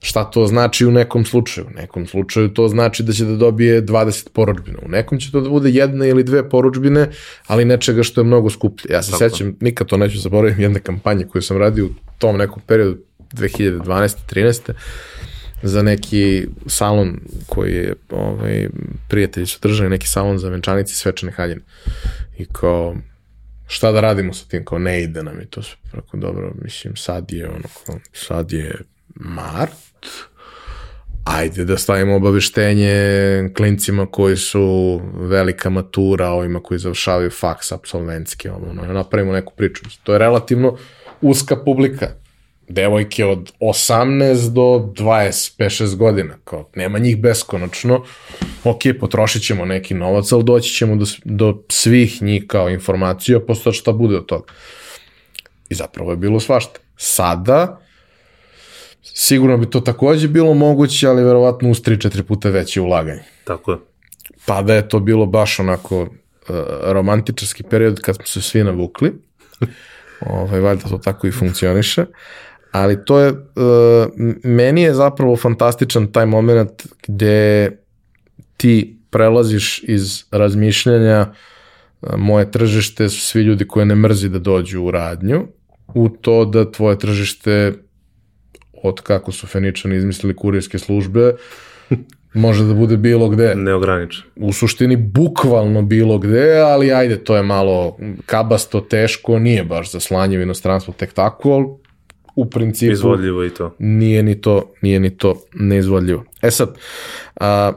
Šta 0.00 0.24
to 0.24 0.46
znači 0.46 0.86
u 0.86 0.90
nekom 0.90 1.24
slučaju? 1.24 1.66
U 1.66 1.80
nekom 1.80 2.06
slučaju 2.06 2.48
to 2.48 2.68
znači 2.68 3.02
da 3.02 3.12
će 3.12 3.24
da 3.24 3.36
dobije 3.36 3.82
20 3.82 4.28
poručbina. 4.28 4.78
U 4.86 4.88
nekom 4.88 5.18
će 5.18 5.32
to 5.32 5.40
da 5.40 5.48
bude 5.48 5.70
jedna 5.70 6.06
ili 6.06 6.24
dve 6.24 6.48
poručbine, 6.48 7.10
ali 7.46 7.64
nečega 7.64 8.02
što 8.02 8.20
je 8.20 8.24
mnogo 8.24 8.50
skuplje. 8.50 8.92
Ja 8.92 9.02
se 9.02 9.10
Tako. 9.10 9.28
sećam, 9.28 9.56
nikad 9.60 9.86
to 9.86 9.96
neću 9.96 10.18
zaboraviti, 10.18 10.62
jedne 10.62 10.80
kampanje 10.80 11.24
koju 11.24 11.42
sam 11.42 11.58
radio 11.58 11.86
u 11.86 11.90
tom 12.18 12.36
nekom 12.36 12.62
periodu 12.66 12.96
2012. 13.34 14.16
13 14.30 14.72
za 15.62 15.82
neki 15.82 16.46
salon 16.66 17.20
koji 17.46 17.74
je 17.74 17.94
ovaj, 18.10 18.68
prijatelji 19.08 19.46
su 19.46 19.58
držali 19.62 19.90
neki 19.90 20.08
salon 20.08 20.38
za 20.38 20.48
venčanici 20.48 20.94
svečane 20.94 21.32
haljine. 21.32 21.60
I 22.38 22.46
kao, 22.52 22.96
šta 23.66 23.92
da 23.92 24.00
radimo 24.00 24.32
sa 24.32 24.44
tim, 24.48 24.64
kao 24.64 24.78
ne 24.78 25.02
ide 25.02 25.22
nam 25.22 25.40
i 25.40 25.46
to 25.46 25.62
sve, 25.62 25.76
prako 25.92 26.16
dobro, 26.16 26.52
mislim, 26.62 26.96
sad 26.96 27.32
je 27.32 27.48
ono, 27.48 27.68
kao, 27.86 27.98
sad 28.12 28.52
je 28.52 28.74
mart, 29.14 30.06
ajde 31.24 31.64
da 31.64 31.78
stavimo 31.78 32.16
obaveštenje 32.16 32.94
klincima 33.56 34.06
koji 34.06 34.36
su 34.36 35.00
velika 35.14 35.70
matura, 35.70 36.28
ovima 36.28 36.60
koji 36.62 36.78
završavaju 36.78 37.30
faks 37.30 37.72
absolventski, 37.72 38.48
ono, 38.48 38.92
napravimo 38.92 39.32
neku 39.32 39.52
priču. 39.56 39.82
To 40.02 40.12
je 40.12 40.18
relativno 40.18 40.76
uska 41.20 41.56
publika 41.64 42.06
devojke 42.68 43.24
od 43.24 43.52
18 43.60 44.52
do 44.52 44.92
25-6 45.04 45.96
godina, 45.96 46.34
kao 46.44 46.70
nema 46.74 46.98
njih 46.98 47.20
beskonačno, 47.20 48.04
ok, 48.64 48.80
potrošit 49.00 49.42
ćemo 49.42 49.64
neki 49.64 49.94
novac, 49.94 50.32
ali 50.32 50.44
doći 50.44 50.72
ćemo 50.72 50.96
do, 50.96 51.04
do 51.24 51.62
svih 51.68 52.22
njih 52.22 52.44
kao 52.46 52.70
informacija, 52.70 53.40
posto 53.40 53.72
šta 53.72 53.92
bude 53.92 54.16
od 54.16 54.26
toga. 54.26 54.52
I 55.68 55.74
zapravo 55.74 56.10
je 56.10 56.16
bilo 56.16 56.40
svašta. 56.40 56.80
Sada, 56.96 57.80
sigurno 59.02 59.56
bi 59.56 59.70
to 59.70 59.80
takođe 59.80 60.28
bilo 60.28 60.54
moguće, 60.54 61.08
ali 61.08 61.24
verovatno 61.24 61.70
uz 61.70 61.82
3-4 61.82 62.22
puta 62.22 62.48
veće 62.48 62.80
ulaganje. 62.80 63.22
Tako 63.44 63.72
je. 63.72 63.78
Pa 64.46 64.62
da 64.62 64.74
je 64.74 64.88
to 64.88 65.00
bilo 65.00 65.26
baš 65.26 65.58
onako 65.58 66.02
uh, 66.02 66.08
romantičarski 66.82 67.62
period 67.62 68.00
kad 68.00 68.16
smo 68.16 68.26
se 68.26 68.42
svi 68.42 68.64
navukli, 68.64 69.12
ovaj, 70.20 70.60
valjda 70.60 70.88
to 70.88 70.98
tako 70.98 71.26
i 71.26 71.32
funkcioniše, 71.32 72.04
ali 72.82 73.04
to 73.04 73.18
je, 73.18 73.32
uh, 73.32 73.38
meni 74.44 74.82
je 74.82 74.94
zapravo 74.94 75.36
fantastičan 75.36 76.06
taj 76.12 76.26
moment 76.26 76.86
gde 77.06 77.70
ti 78.56 78.98
prelaziš 79.10 79.82
iz 79.82 80.24
razmišljanja 80.30 81.26
uh, 81.30 81.36
moje 82.16 82.50
tržište 82.50 83.08
su 83.08 83.20
svi 83.20 83.42
ljudi 83.42 83.68
koje 83.68 83.86
ne 83.86 83.94
mrzi 83.94 84.28
da 84.28 84.38
dođu 84.38 84.82
u 84.82 84.90
radnju, 84.90 85.46
u 85.94 86.08
to 86.08 86.44
da 86.44 86.72
tvoje 86.72 86.98
tržište 86.98 87.72
od 88.82 89.00
kako 89.00 89.32
su 89.32 89.46
Feničani 89.46 89.96
izmislili 89.96 90.36
kurirske 90.36 90.78
službe, 90.78 91.32
može 92.34 92.64
da 92.64 92.74
bude 92.74 92.96
bilo 92.96 93.28
gde. 93.28 93.54
Neograničen. 93.54 94.22
U 94.36 94.52
suštini 94.52 94.96
bukvalno 94.96 95.82
bilo 95.82 96.18
gde, 96.18 96.58
ali 96.58 96.92
ajde, 96.92 97.24
to 97.24 97.36
je 97.36 97.42
malo 97.42 97.96
kabasto, 98.26 98.80
teško, 98.80 99.38
nije 99.38 99.64
baš 99.64 99.92
za 99.92 100.00
slanje 100.00 100.38
u 100.38 100.42
inostranstvo 100.42 100.94
tek 100.96 101.12
tako, 101.12 101.50
ali 101.50 101.66
u 102.38 102.50
principu 102.50 102.92
izvodljivo 102.92 103.44
i 103.44 103.50
to. 103.50 103.74
Nije 103.78 104.22
ni 104.22 104.40
to, 104.40 104.72
nije 104.82 105.00
ni 105.00 105.16
to 105.16 105.42
neizvodljivo. 105.54 106.24
E 106.42 106.50
sad, 106.50 106.74
a, 107.36 107.72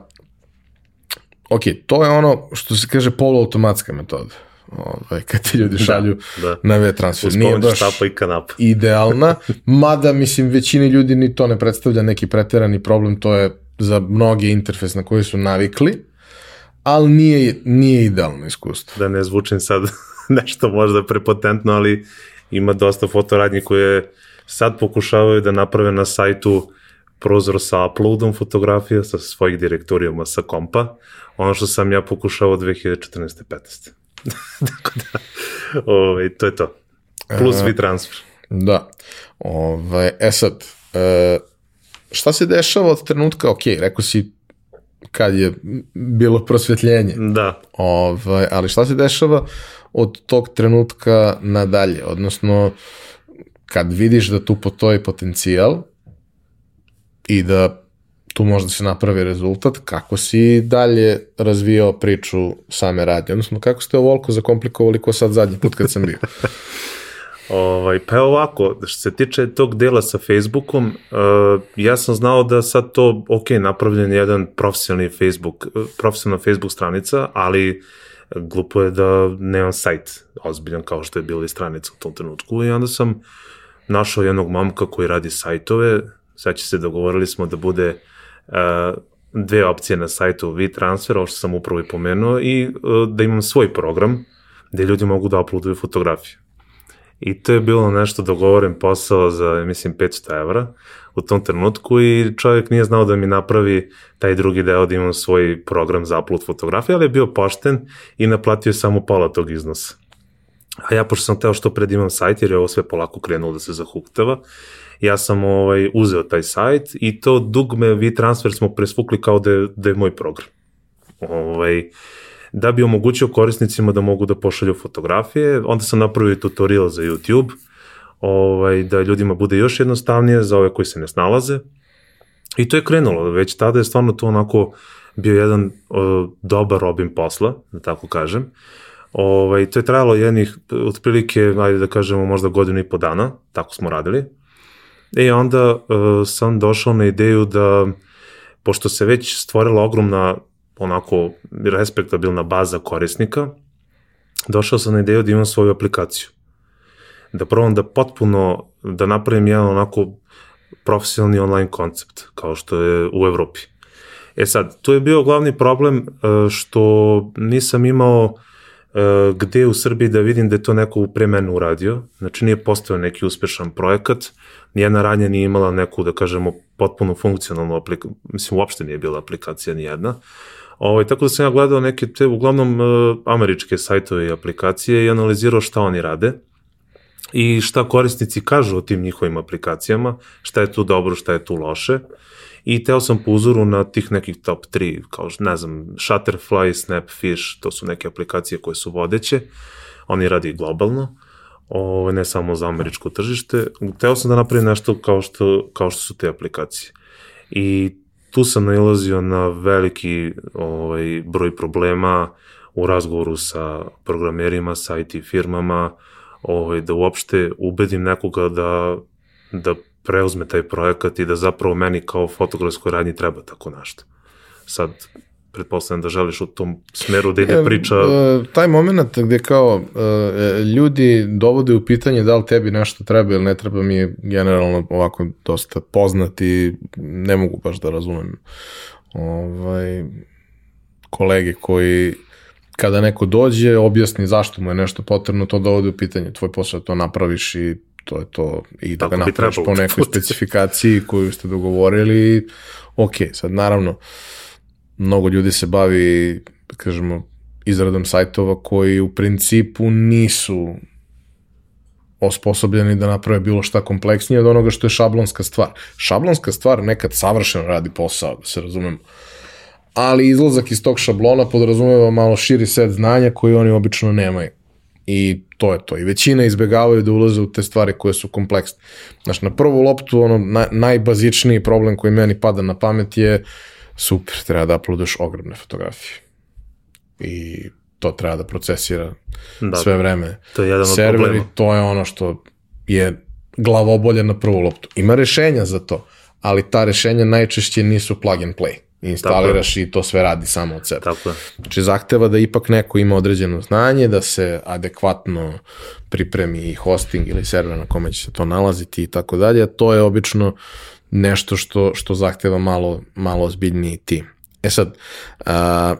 ok, 1.49 1.61
to 1.85 2.03
je 2.03 2.09
ono 2.09 2.49
što 2.53 2.75
se 2.75 2.87
kaže 2.87 3.11
poluautomatska 3.11 3.93
metoda. 3.93 4.35
Ovaj, 4.71 5.21
kad 5.21 5.51
ti 5.51 5.57
ljudi 5.57 5.77
da, 5.77 5.83
šalju 5.83 6.17
da, 6.41 6.47
da. 6.47 6.55
na 6.63 6.77
web 6.77 6.95
transfer. 6.95 7.35
Nije 7.35 7.57
baš 7.57 7.75
štapa 7.75 8.05
i 8.05 8.09
kanapa. 8.09 8.53
idealna, 8.73 9.35
mada, 9.65 10.13
mislim, 10.13 10.49
većini 10.49 10.87
ljudi 10.87 11.15
ni 11.15 11.35
to 11.35 11.47
ne 11.47 11.59
predstavlja 11.59 12.01
neki 12.01 12.27
preterani 12.27 12.83
problem, 12.83 13.19
to 13.19 13.35
je 13.35 13.51
za 13.79 13.99
mnogi 13.99 14.49
interfejs 14.49 14.95
na 14.95 15.03
koji 15.03 15.23
su 15.23 15.37
navikli, 15.37 16.05
ali 16.83 17.09
nije, 17.09 17.55
nije 17.65 18.05
idealno 18.05 18.45
iskustvo. 18.45 18.99
Da 18.99 19.07
ne 19.07 19.23
zvučim 19.23 19.59
sad 19.59 19.81
nešto 20.41 20.69
možda 20.69 21.05
prepotentno, 21.05 21.73
ali 21.73 22.05
ima 22.51 22.73
dosta 22.73 23.07
fotoradnje 23.07 23.61
koje 23.61 24.11
sad 24.51 24.79
pokušavaju 24.79 25.41
da 25.41 25.51
naprave 25.51 25.91
na 25.91 26.05
sajtu 26.05 26.71
prozor 27.19 27.61
sa 27.61 27.85
uploadom 27.85 28.33
fotografija 28.33 29.03
sa 29.03 29.17
svojih 29.17 29.59
direktorijuma 29.59 30.25
sa 30.25 30.41
kompa, 30.41 30.97
ono 31.37 31.53
što 31.53 31.67
sam 31.67 31.91
ja 31.91 32.01
pokušao 32.01 32.57
2014. 32.57 33.43
15. 33.49 33.89
Tako 34.59 34.91
da, 34.95 35.19
ovaj, 35.85 36.29
to 36.29 36.45
je 36.45 36.55
to. 36.55 36.75
Plus 37.37 37.61
e, 37.61 37.75
transfer. 37.75 38.17
Da. 38.49 38.89
Ovaj, 39.39 40.11
e 40.19 40.31
sad, 40.31 40.65
e, 40.93 41.39
šta 42.11 42.33
se 42.33 42.45
dešava 42.45 42.91
od 42.91 43.03
trenutka, 43.03 43.49
ok, 43.49 43.65
rekao 43.65 44.03
si 44.03 44.31
kad 45.11 45.35
je 45.35 45.53
bilo 45.93 46.45
prosvetljenje. 46.45 47.15
Da. 47.17 47.61
Ovaj, 47.73 48.47
ali 48.51 48.69
šta 48.69 48.85
se 48.85 48.95
dešava 48.95 49.45
od 49.93 50.21
tog 50.25 50.49
trenutka 50.55 51.37
nadalje? 51.41 52.05
Odnosno, 52.05 52.71
kad 53.73 53.93
vidiš 53.93 54.27
da 54.27 54.45
tu 54.45 54.55
postoji 54.55 55.03
potencijal 55.03 55.83
i 57.27 57.43
da 57.43 57.81
tu 58.33 58.43
može 58.43 58.65
da 58.65 58.69
se 58.69 58.83
napravi 58.83 59.23
rezultat, 59.23 59.77
kako 59.85 60.17
si 60.17 60.61
dalje 60.61 61.19
razvijao 61.37 61.93
priču 61.93 62.37
same 62.69 63.05
radnje? 63.05 63.33
Odnosno, 63.33 63.59
kako 63.59 63.81
ste 63.81 63.97
ovoliko 63.97 64.31
zakomplikovali 64.31 65.01
ko 65.01 65.13
sad 65.13 65.31
zadnji 65.31 65.57
put 65.57 65.75
kad 65.75 65.91
sam 65.91 66.05
bio? 66.05 66.17
Ovaj, 67.49 67.99
pa 67.99 68.21
ovako, 68.21 68.79
što 68.85 69.01
se 69.01 69.15
tiče 69.15 69.55
tog 69.55 69.75
dela 69.75 70.01
sa 70.01 70.17
Facebookom, 70.17 70.85
uh, 70.87 71.61
ja 71.75 71.97
sam 71.97 72.15
znao 72.15 72.43
da 72.43 72.61
sad 72.61 72.91
to, 72.91 73.25
ok, 73.29 73.49
napravljen 73.49 74.11
jedan 74.11 74.47
profesionalni 74.55 75.09
Facebook, 75.09 75.67
profesionalna 75.97 76.43
Facebook 76.43 76.71
stranica, 76.71 77.29
ali 77.33 77.81
glupo 78.35 78.81
je 78.81 78.91
da 78.91 79.27
nemam 79.39 79.73
sajt 79.73 80.23
ozbiljan 80.43 80.83
kao 80.83 81.03
što 81.03 81.19
je 81.19 81.23
bila 81.23 81.45
i 81.45 81.47
stranica 81.47 81.91
u 81.95 81.99
tom 81.99 82.13
trenutku 82.13 82.63
i 82.63 82.71
onda 82.71 82.87
sam 82.87 83.21
našao 83.91 84.23
jednog 84.23 84.49
momka 84.49 84.85
koji 84.85 85.07
radi 85.07 85.29
sajtove, 85.29 86.01
sad 86.35 86.55
će 86.55 86.67
se 86.67 86.77
dogovorili 86.77 87.27
smo 87.27 87.45
da 87.45 87.55
bude 87.55 87.95
uh, 88.47 88.55
dve 89.33 89.65
opcije 89.65 89.97
na 89.97 90.07
sajtu 90.07 90.51
WeTransfer, 90.51 91.17
ovo 91.17 91.25
što 91.25 91.35
sam 91.35 91.53
upravo 91.53 91.79
i 91.79 91.87
pomenuo, 91.87 92.39
i 92.39 92.67
uh, 92.67 93.09
da 93.09 93.23
imam 93.23 93.41
svoj 93.41 93.73
program 93.73 94.25
gde 94.71 94.83
ljudi 94.85 95.05
mogu 95.05 95.27
da 95.27 95.39
uploaduju 95.39 95.75
fotografije. 95.75 96.37
I 97.19 97.43
to 97.43 97.53
je 97.53 97.59
bilo 97.59 97.91
nešto 97.91 98.21
dogovoren 98.21 98.79
posao 98.79 99.31
za, 99.31 99.63
mislim, 99.65 99.93
500 99.97 100.41
evra 100.41 100.73
u 101.15 101.21
tom 101.21 101.43
trenutku 101.43 102.01
i 102.01 102.33
čovjek 102.37 102.69
nije 102.69 102.83
znao 102.83 103.05
da 103.05 103.15
mi 103.15 103.27
napravi 103.27 103.89
taj 104.19 104.35
drugi 104.35 104.63
deo 104.63 104.85
da 104.85 104.95
imam 104.95 105.13
svoj 105.13 105.63
program 105.65 106.05
za 106.05 106.19
upload 106.19 106.45
fotografije, 106.45 106.95
ali 106.95 107.05
je 107.05 107.09
bio 107.09 107.33
pošten 107.33 107.87
i 108.17 108.27
naplatio 108.27 108.73
samo 108.73 109.05
pola 109.05 109.29
tog 109.33 109.51
iznosa. 109.51 110.00
A 110.77 110.95
ja, 110.95 111.03
pošto 111.03 111.25
sam 111.25 111.39
teo 111.39 111.53
što 111.53 111.73
pred 111.73 111.91
imam 111.91 112.09
sajt, 112.09 112.41
jer 112.41 112.51
je 112.51 112.57
ovo 112.57 112.67
sve 112.67 112.83
polako 112.83 113.19
krenulo 113.19 113.53
da 113.53 113.59
se 113.59 113.73
zahuktava, 113.73 114.39
ja 115.01 115.17
sam 115.17 115.43
ovaj, 115.43 115.89
uzeo 115.93 116.23
taj 116.23 116.43
sajt 116.43 116.89
i 116.93 117.21
to 117.21 117.39
dugme 117.39 117.87
WeTransfer 117.87 118.57
smo 118.57 118.69
presvukli 118.69 119.21
kao 119.21 119.39
da 119.39 119.51
je, 119.51 119.67
da 119.75 119.89
je 119.89 119.95
moj 119.95 120.15
program. 120.15 120.47
Ovaj, 121.19 121.89
da 122.51 122.71
bi 122.71 122.83
omogućio 122.83 123.27
korisnicima 123.27 123.91
da 123.91 124.01
mogu 124.01 124.25
da 124.25 124.35
pošalju 124.35 124.73
fotografije, 124.73 125.61
onda 125.65 125.83
sam 125.83 125.99
napravio 125.99 126.35
tutorial 126.35 126.89
za 126.89 127.01
YouTube, 127.01 127.51
ovaj, 128.19 128.83
da 128.83 129.01
ljudima 129.01 129.33
bude 129.33 129.57
još 129.57 129.79
jednostavnije 129.79 130.43
za 130.43 130.57
ove 130.57 130.73
koji 130.73 130.85
se 130.85 130.99
ne 130.99 131.07
snalaze. 131.07 131.59
I 132.57 132.69
to 132.69 132.77
je 132.77 132.83
krenulo, 132.83 133.31
već 133.31 133.55
tada 133.55 133.79
je 133.79 133.83
stvarno 133.83 134.11
to 134.11 134.27
onako 134.27 134.73
bio 135.15 135.39
jedan 135.39 135.71
o, 135.89 136.29
dobar 136.41 136.85
obim 136.85 137.15
posla, 137.15 137.55
da 137.71 137.79
tako 137.79 138.07
kažem. 138.07 138.51
Ovaj, 139.13 139.69
to 139.69 139.79
je 139.79 139.85
trajalo 139.85 140.15
jednih, 140.15 140.57
otprilike, 140.87 141.53
ajde 141.59 141.77
da 141.77 141.87
kažemo, 141.87 142.25
možda 142.25 142.49
godinu 142.49 142.79
i 142.79 142.89
po 142.89 142.97
dana, 142.97 143.31
tako 143.51 143.75
smo 143.75 143.89
radili. 143.89 144.25
I 145.17 145.31
onda 145.31 145.75
uh, 145.75 145.81
sam 146.27 146.59
došao 146.59 146.93
na 146.93 147.05
ideju 147.05 147.45
da, 147.45 147.87
pošto 148.63 148.89
se 148.89 149.05
već 149.05 149.37
stvorila 149.37 149.83
ogromna, 149.83 150.35
onako, 150.77 151.29
respektabilna 151.51 152.43
baza 152.43 152.79
korisnika, 152.79 153.47
došao 154.47 154.79
sam 154.79 154.93
na 154.93 154.99
ideju 154.99 155.23
da 155.23 155.31
imam 155.31 155.45
svoju 155.45 155.71
aplikaciju. 155.71 156.29
Da 157.33 157.45
probam 157.45 157.75
da 157.75 157.83
potpuno, 157.83 158.65
da 158.83 159.05
napravim 159.05 159.47
jedan 159.47 159.67
onako 159.67 160.07
profesionalni 160.83 161.39
online 161.39 161.71
koncept, 161.71 162.23
kao 162.35 162.55
što 162.55 162.81
je 162.81 163.09
u 163.13 163.25
Evropi. 163.27 163.59
E 164.35 164.45
sad, 164.45 164.81
tu 164.81 164.93
je 164.93 164.99
bio 164.99 165.23
glavni 165.23 165.57
problem 165.57 165.97
uh, 165.97 166.49
što 166.49 167.31
nisam 167.37 167.85
imao 167.85 168.35
E, 168.35 168.50
gde 169.35 169.65
u 169.65 169.73
Srbiji 169.73 170.09
da 170.09 170.19
vidim 170.19 170.49
da 170.49 170.55
je 170.55 170.63
to 170.63 170.73
neko 170.73 171.07
pre 171.07 171.27
mene 171.27 171.51
uradio, 171.51 172.03
znači 172.17 172.45
nije 172.45 172.63
postao 172.63 172.97
neki 172.97 173.25
uspešan 173.25 173.69
projekat, 173.71 174.25
nijedna 174.73 175.01
radnja 175.01 175.29
nije 175.29 175.45
imala 175.45 175.71
neku, 175.71 176.03
da 176.03 176.11
kažemo, 176.11 176.53
potpuno 176.77 177.15
funkcionalnu 177.15 177.75
aplikaciju, 177.75 178.15
mislim, 178.33 178.59
uopšte 178.59 178.83
nije 178.83 178.97
bila 178.97 179.19
aplikacija 179.19 179.75
nijedna, 179.75 180.15
Ovaj, 180.81 181.07
tako 181.07 181.25
da 181.25 181.29
sam 181.29 181.45
ja 181.45 181.49
gledao 181.49 181.79
neke 181.79 182.07
te, 182.07 182.25
uglavnom, 182.25 182.79
uh, 182.79 183.17
američke 183.25 183.77
sajtove 183.77 184.27
i 184.27 184.31
aplikacije 184.31 185.05
i 185.05 185.09
analizirao 185.09 185.61
šta 185.61 185.81
oni 185.81 186.01
rade. 186.01 186.33
i 187.33 187.61
šta 187.61 187.89
korisnici 187.89 188.41
kažu 188.45 188.77
o 188.77 188.81
tim 188.81 189.01
njihovim 189.01 189.37
aplikacijama, 189.37 190.17
šta 190.41 190.61
je 190.61 190.71
tu 190.71 190.83
dobro, 190.83 191.15
šta 191.15 191.33
je 191.33 191.45
tu 191.45 191.55
loše. 191.55 191.99
I 192.65 192.83
teo 192.83 192.99
sam 192.99 193.23
po 193.25 193.31
uzoru 193.31 193.65
na 193.65 193.83
tih 193.83 194.11
nekih 194.11 194.37
top 194.41 194.65
3, 194.65 195.03
kao 195.09 195.29
ne 195.39 195.57
znam, 195.57 195.85
Shutterfly, 195.97 196.73
Snapfish, 196.73 197.59
to 197.59 197.71
su 197.71 197.85
neke 197.85 198.07
aplikacije 198.07 198.61
koje 198.61 198.75
su 198.75 198.91
vodeće, 198.91 199.41
oni 200.07 200.29
radi 200.29 200.53
globalno, 200.53 201.15
ovaj, 201.69 202.13
ne 202.13 202.25
samo 202.25 202.55
za 202.55 202.67
američko 202.67 203.09
tržište. 203.09 203.67
Teo 203.99 204.15
sam 204.15 204.29
da 204.29 204.35
napravim 204.35 204.65
nešto 204.65 204.97
kao 204.97 205.21
što, 205.21 205.69
kao 205.73 205.89
što 205.89 206.01
su 206.01 206.17
te 206.17 206.27
aplikacije. 206.27 206.91
I 207.49 207.95
tu 208.31 208.43
sam 208.43 208.65
nailazio 208.65 209.21
na 209.21 209.47
veliki 209.47 210.31
ovaj, 210.53 211.23
broj 211.25 211.55
problema 211.55 212.31
u 212.73 212.87
razgovoru 212.87 213.37
sa 213.37 213.81
programerima, 214.03 214.75
sa 214.75 214.97
IT 214.99 215.15
firmama, 215.23 215.91
ovaj, 216.41 216.81
da 216.81 216.93
uopšte 216.93 217.51
ubedim 217.57 218.03
nekoga 218.03 218.49
da, 218.49 218.97
da 219.51 219.75
preuzme 220.03 220.47
taj 220.47 220.63
projekat 220.63 221.19
i 221.19 221.25
da 221.25 221.35
zapravo 221.35 221.75
meni 221.75 222.01
kao 222.01 222.27
fotografskoj 222.27 222.91
radnji 222.91 223.15
treba 223.15 223.41
tako 223.41 223.69
nešto. 223.69 224.03
Sad, 224.65 224.91
pretpostavljam 225.51 226.01
da 226.01 226.09
želiš 226.09 226.41
u 226.41 226.45
tom 226.45 226.75
smeru 226.93 227.33
da 227.33 227.41
ide 227.41 227.53
e, 227.53 227.65
priča. 227.65 227.95
E, 227.95 228.43
taj 228.53 228.67
moment 228.67 229.19
gde 229.19 229.39
kao 229.39 229.81
e, 229.95 230.63
ljudi 230.63 231.25
dovode 231.27 231.73
u 231.73 231.85
pitanje 231.85 232.23
da 232.23 232.37
li 232.37 232.45
tebi 232.45 232.71
nešto 232.71 233.03
treba 233.03 233.33
ili 233.33 233.43
ne 233.43 233.55
treba 233.55 233.83
mi 233.83 233.95
je 233.95 234.15
generalno 234.23 234.87
ovako 234.89 235.27
dosta 235.45 235.79
poznat 235.91 236.41
i 236.41 236.73
ne 236.97 237.37
mogu 237.37 237.59
baš 237.63 237.79
da 237.79 237.89
razumem 237.89 238.39
ovaj, 239.13 240.03
kolege 241.09 241.53
koji 241.53 242.13
kada 242.75 243.01
neko 243.01 243.25
dođe, 243.25 243.77
objasni 243.77 244.27
zašto 244.27 244.61
mu 244.61 244.69
je 244.69 244.75
nešto 244.75 245.03
potrebno, 245.03 245.45
to 245.45 245.59
dovode 245.59 245.89
u 245.89 245.97
pitanje. 245.97 246.31
Tvoj 246.33 246.51
posao 246.51 246.79
to 246.79 246.95
napraviš 246.95 247.55
i 247.55 247.75
to 248.03 248.19
je 248.19 248.25
to. 248.31 248.63
I 248.81 248.95
da 248.95 249.05
Tako 249.05 249.17
ga 249.17 249.25
napraviš 249.25 249.55
po 249.65 249.73
nekoj 249.73 250.03
specifikaciji 250.03 251.01
koju 251.07 251.31
ste 251.31 251.47
dogovorili. 251.47 252.47
Ok, 252.95 253.15
sad 253.33 253.51
naravno, 253.51 253.97
mnogo 254.97 255.29
ljudi 255.29 255.51
se 255.51 255.65
bavi, 255.65 256.41
kažemo, 256.77 257.27
izradom 257.65 258.05
sajtova 258.05 258.63
koji 258.63 258.99
u 258.99 259.15
principu 259.15 259.89
nisu 259.89 260.75
osposobljeni 262.19 262.95
da 262.95 263.07
naprave 263.07 263.39
bilo 263.39 263.63
šta 263.63 263.81
kompleksnije 263.85 264.39
od 264.39 264.47
onoga 264.47 264.69
što 264.69 264.87
je 264.87 264.91
šablonska 264.91 265.43
stvar. 265.43 265.69
Šablonska 265.97 266.51
stvar 266.51 266.83
nekad 266.83 267.13
savršeno 267.13 267.63
radi 267.63 267.89
posao, 267.89 268.35
da 268.35 268.45
se 268.45 268.61
razumemo 268.61 268.97
ali 269.93 270.29
izlazak 270.29 270.71
iz 270.71 270.83
tog 270.83 270.99
šablona 270.99 271.45
podrazumeva 271.45 272.11
malo 272.11 272.35
širi 272.35 272.65
set 272.65 272.91
znanja 272.91 273.31
koji 273.31 273.55
oni 273.55 273.69
obično 273.69 274.11
nemaju. 274.11 274.49
I 275.05 275.43
to 275.57 275.73
je 275.73 275.79
to. 275.85 275.97
I 275.97 276.03
većina 276.03 276.45
izbegavaju 276.45 277.01
da 277.01 277.11
ulaze 277.11 277.41
u 277.41 277.51
te 277.51 277.63
stvari 277.63 277.93
koje 277.97 278.13
su 278.13 278.27
kompleksne. 278.27 278.79
Znaš, 279.23 279.41
na 279.41 279.55
prvu 279.55 279.81
loptu, 279.81 280.21
ono, 280.21 280.37
na, 280.37 280.67
najbazičniji 280.71 281.63
problem 281.63 281.97
koji 281.97 282.11
meni 282.11 282.39
pada 282.39 282.61
na 282.61 282.79
pamet 282.79 283.17
je 283.17 283.43
super, 283.95 284.35
treba 284.47 284.65
da 284.65 284.75
uploadaš 284.75 285.15
ogromne 285.19 285.55
fotografije. 285.55 286.17
I 287.19 287.63
to 287.99 288.11
treba 288.11 288.35
da 288.35 288.43
procesira 288.43 289.13
da, 289.61 289.77
sve 289.77 289.97
vreme. 289.97 290.39
To 290.55 290.63
je 290.63 290.69
jedan 290.69 290.81
od 290.81 290.95
Serveri, 290.95 291.17
problema. 291.17 291.45
to 291.55 291.75
je 291.75 291.81
ono 291.81 292.05
što 292.05 292.43
je 292.87 293.25
glavobolje 293.57 294.23
na 294.23 294.39
prvu 294.39 294.59
loptu. 294.59 294.89
Ima 294.95 295.15
rešenja 295.15 295.65
za 295.65 295.79
to, 295.79 296.07
ali 296.41 296.69
ta 296.69 296.83
rešenja 296.83 297.25
najčešće 297.25 297.83
nisu 297.83 298.21
plug 298.21 298.43
and 298.43 298.55
play 298.55 298.90
instaliraš 299.01 299.77
i 299.77 299.91
to 299.91 300.03
sve 300.03 300.23
radi 300.23 300.45
samo 300.45 300.75
od 300.75 300.87
sebe. 300.87 301.01
Tako 301.01 301.29
je. 301.29 301.35
Znači 301.55 301.81
zahteva 301.81 302.27
da 302.27 302.37
ipak 302.37 302.69
neko 302.69 302.97
ima 302.97 303.15
određeno 303.15 303.61
znanje, 303.61 304.07
da 304.07 304.21
se 304.21 304.61
adekvatno 304.65 305.59
pripremi 306.09 306.59
i 306.59 306.73
hosting 306.73 307.27
ili 307.27 307.45
server 307.45 307.77
na 307.77 307.85
kome 307.85 308.11
će 308.11 308.23
se 308.23 308.31
to 308.31 308.45
nalaziti 308.45 309.03
i 309.03 309.07
tako 309.07 309.37
dalje. 309.37 309.67
To 309.67 309.93
je 309.93 310.01
obično 310.01 310.55
nešto 311.11 311.57
što, 311.57 311.91
što 311.95 312.15
zahteva 312.15 312.57
malo, 312.57 313.01
malo 313.15 313.45
ozbiljniji 313.45 313.97
tim. 313.97 314.27
E 314.63 314.69
sad, 314.69 314.97
a, 315.45 315.95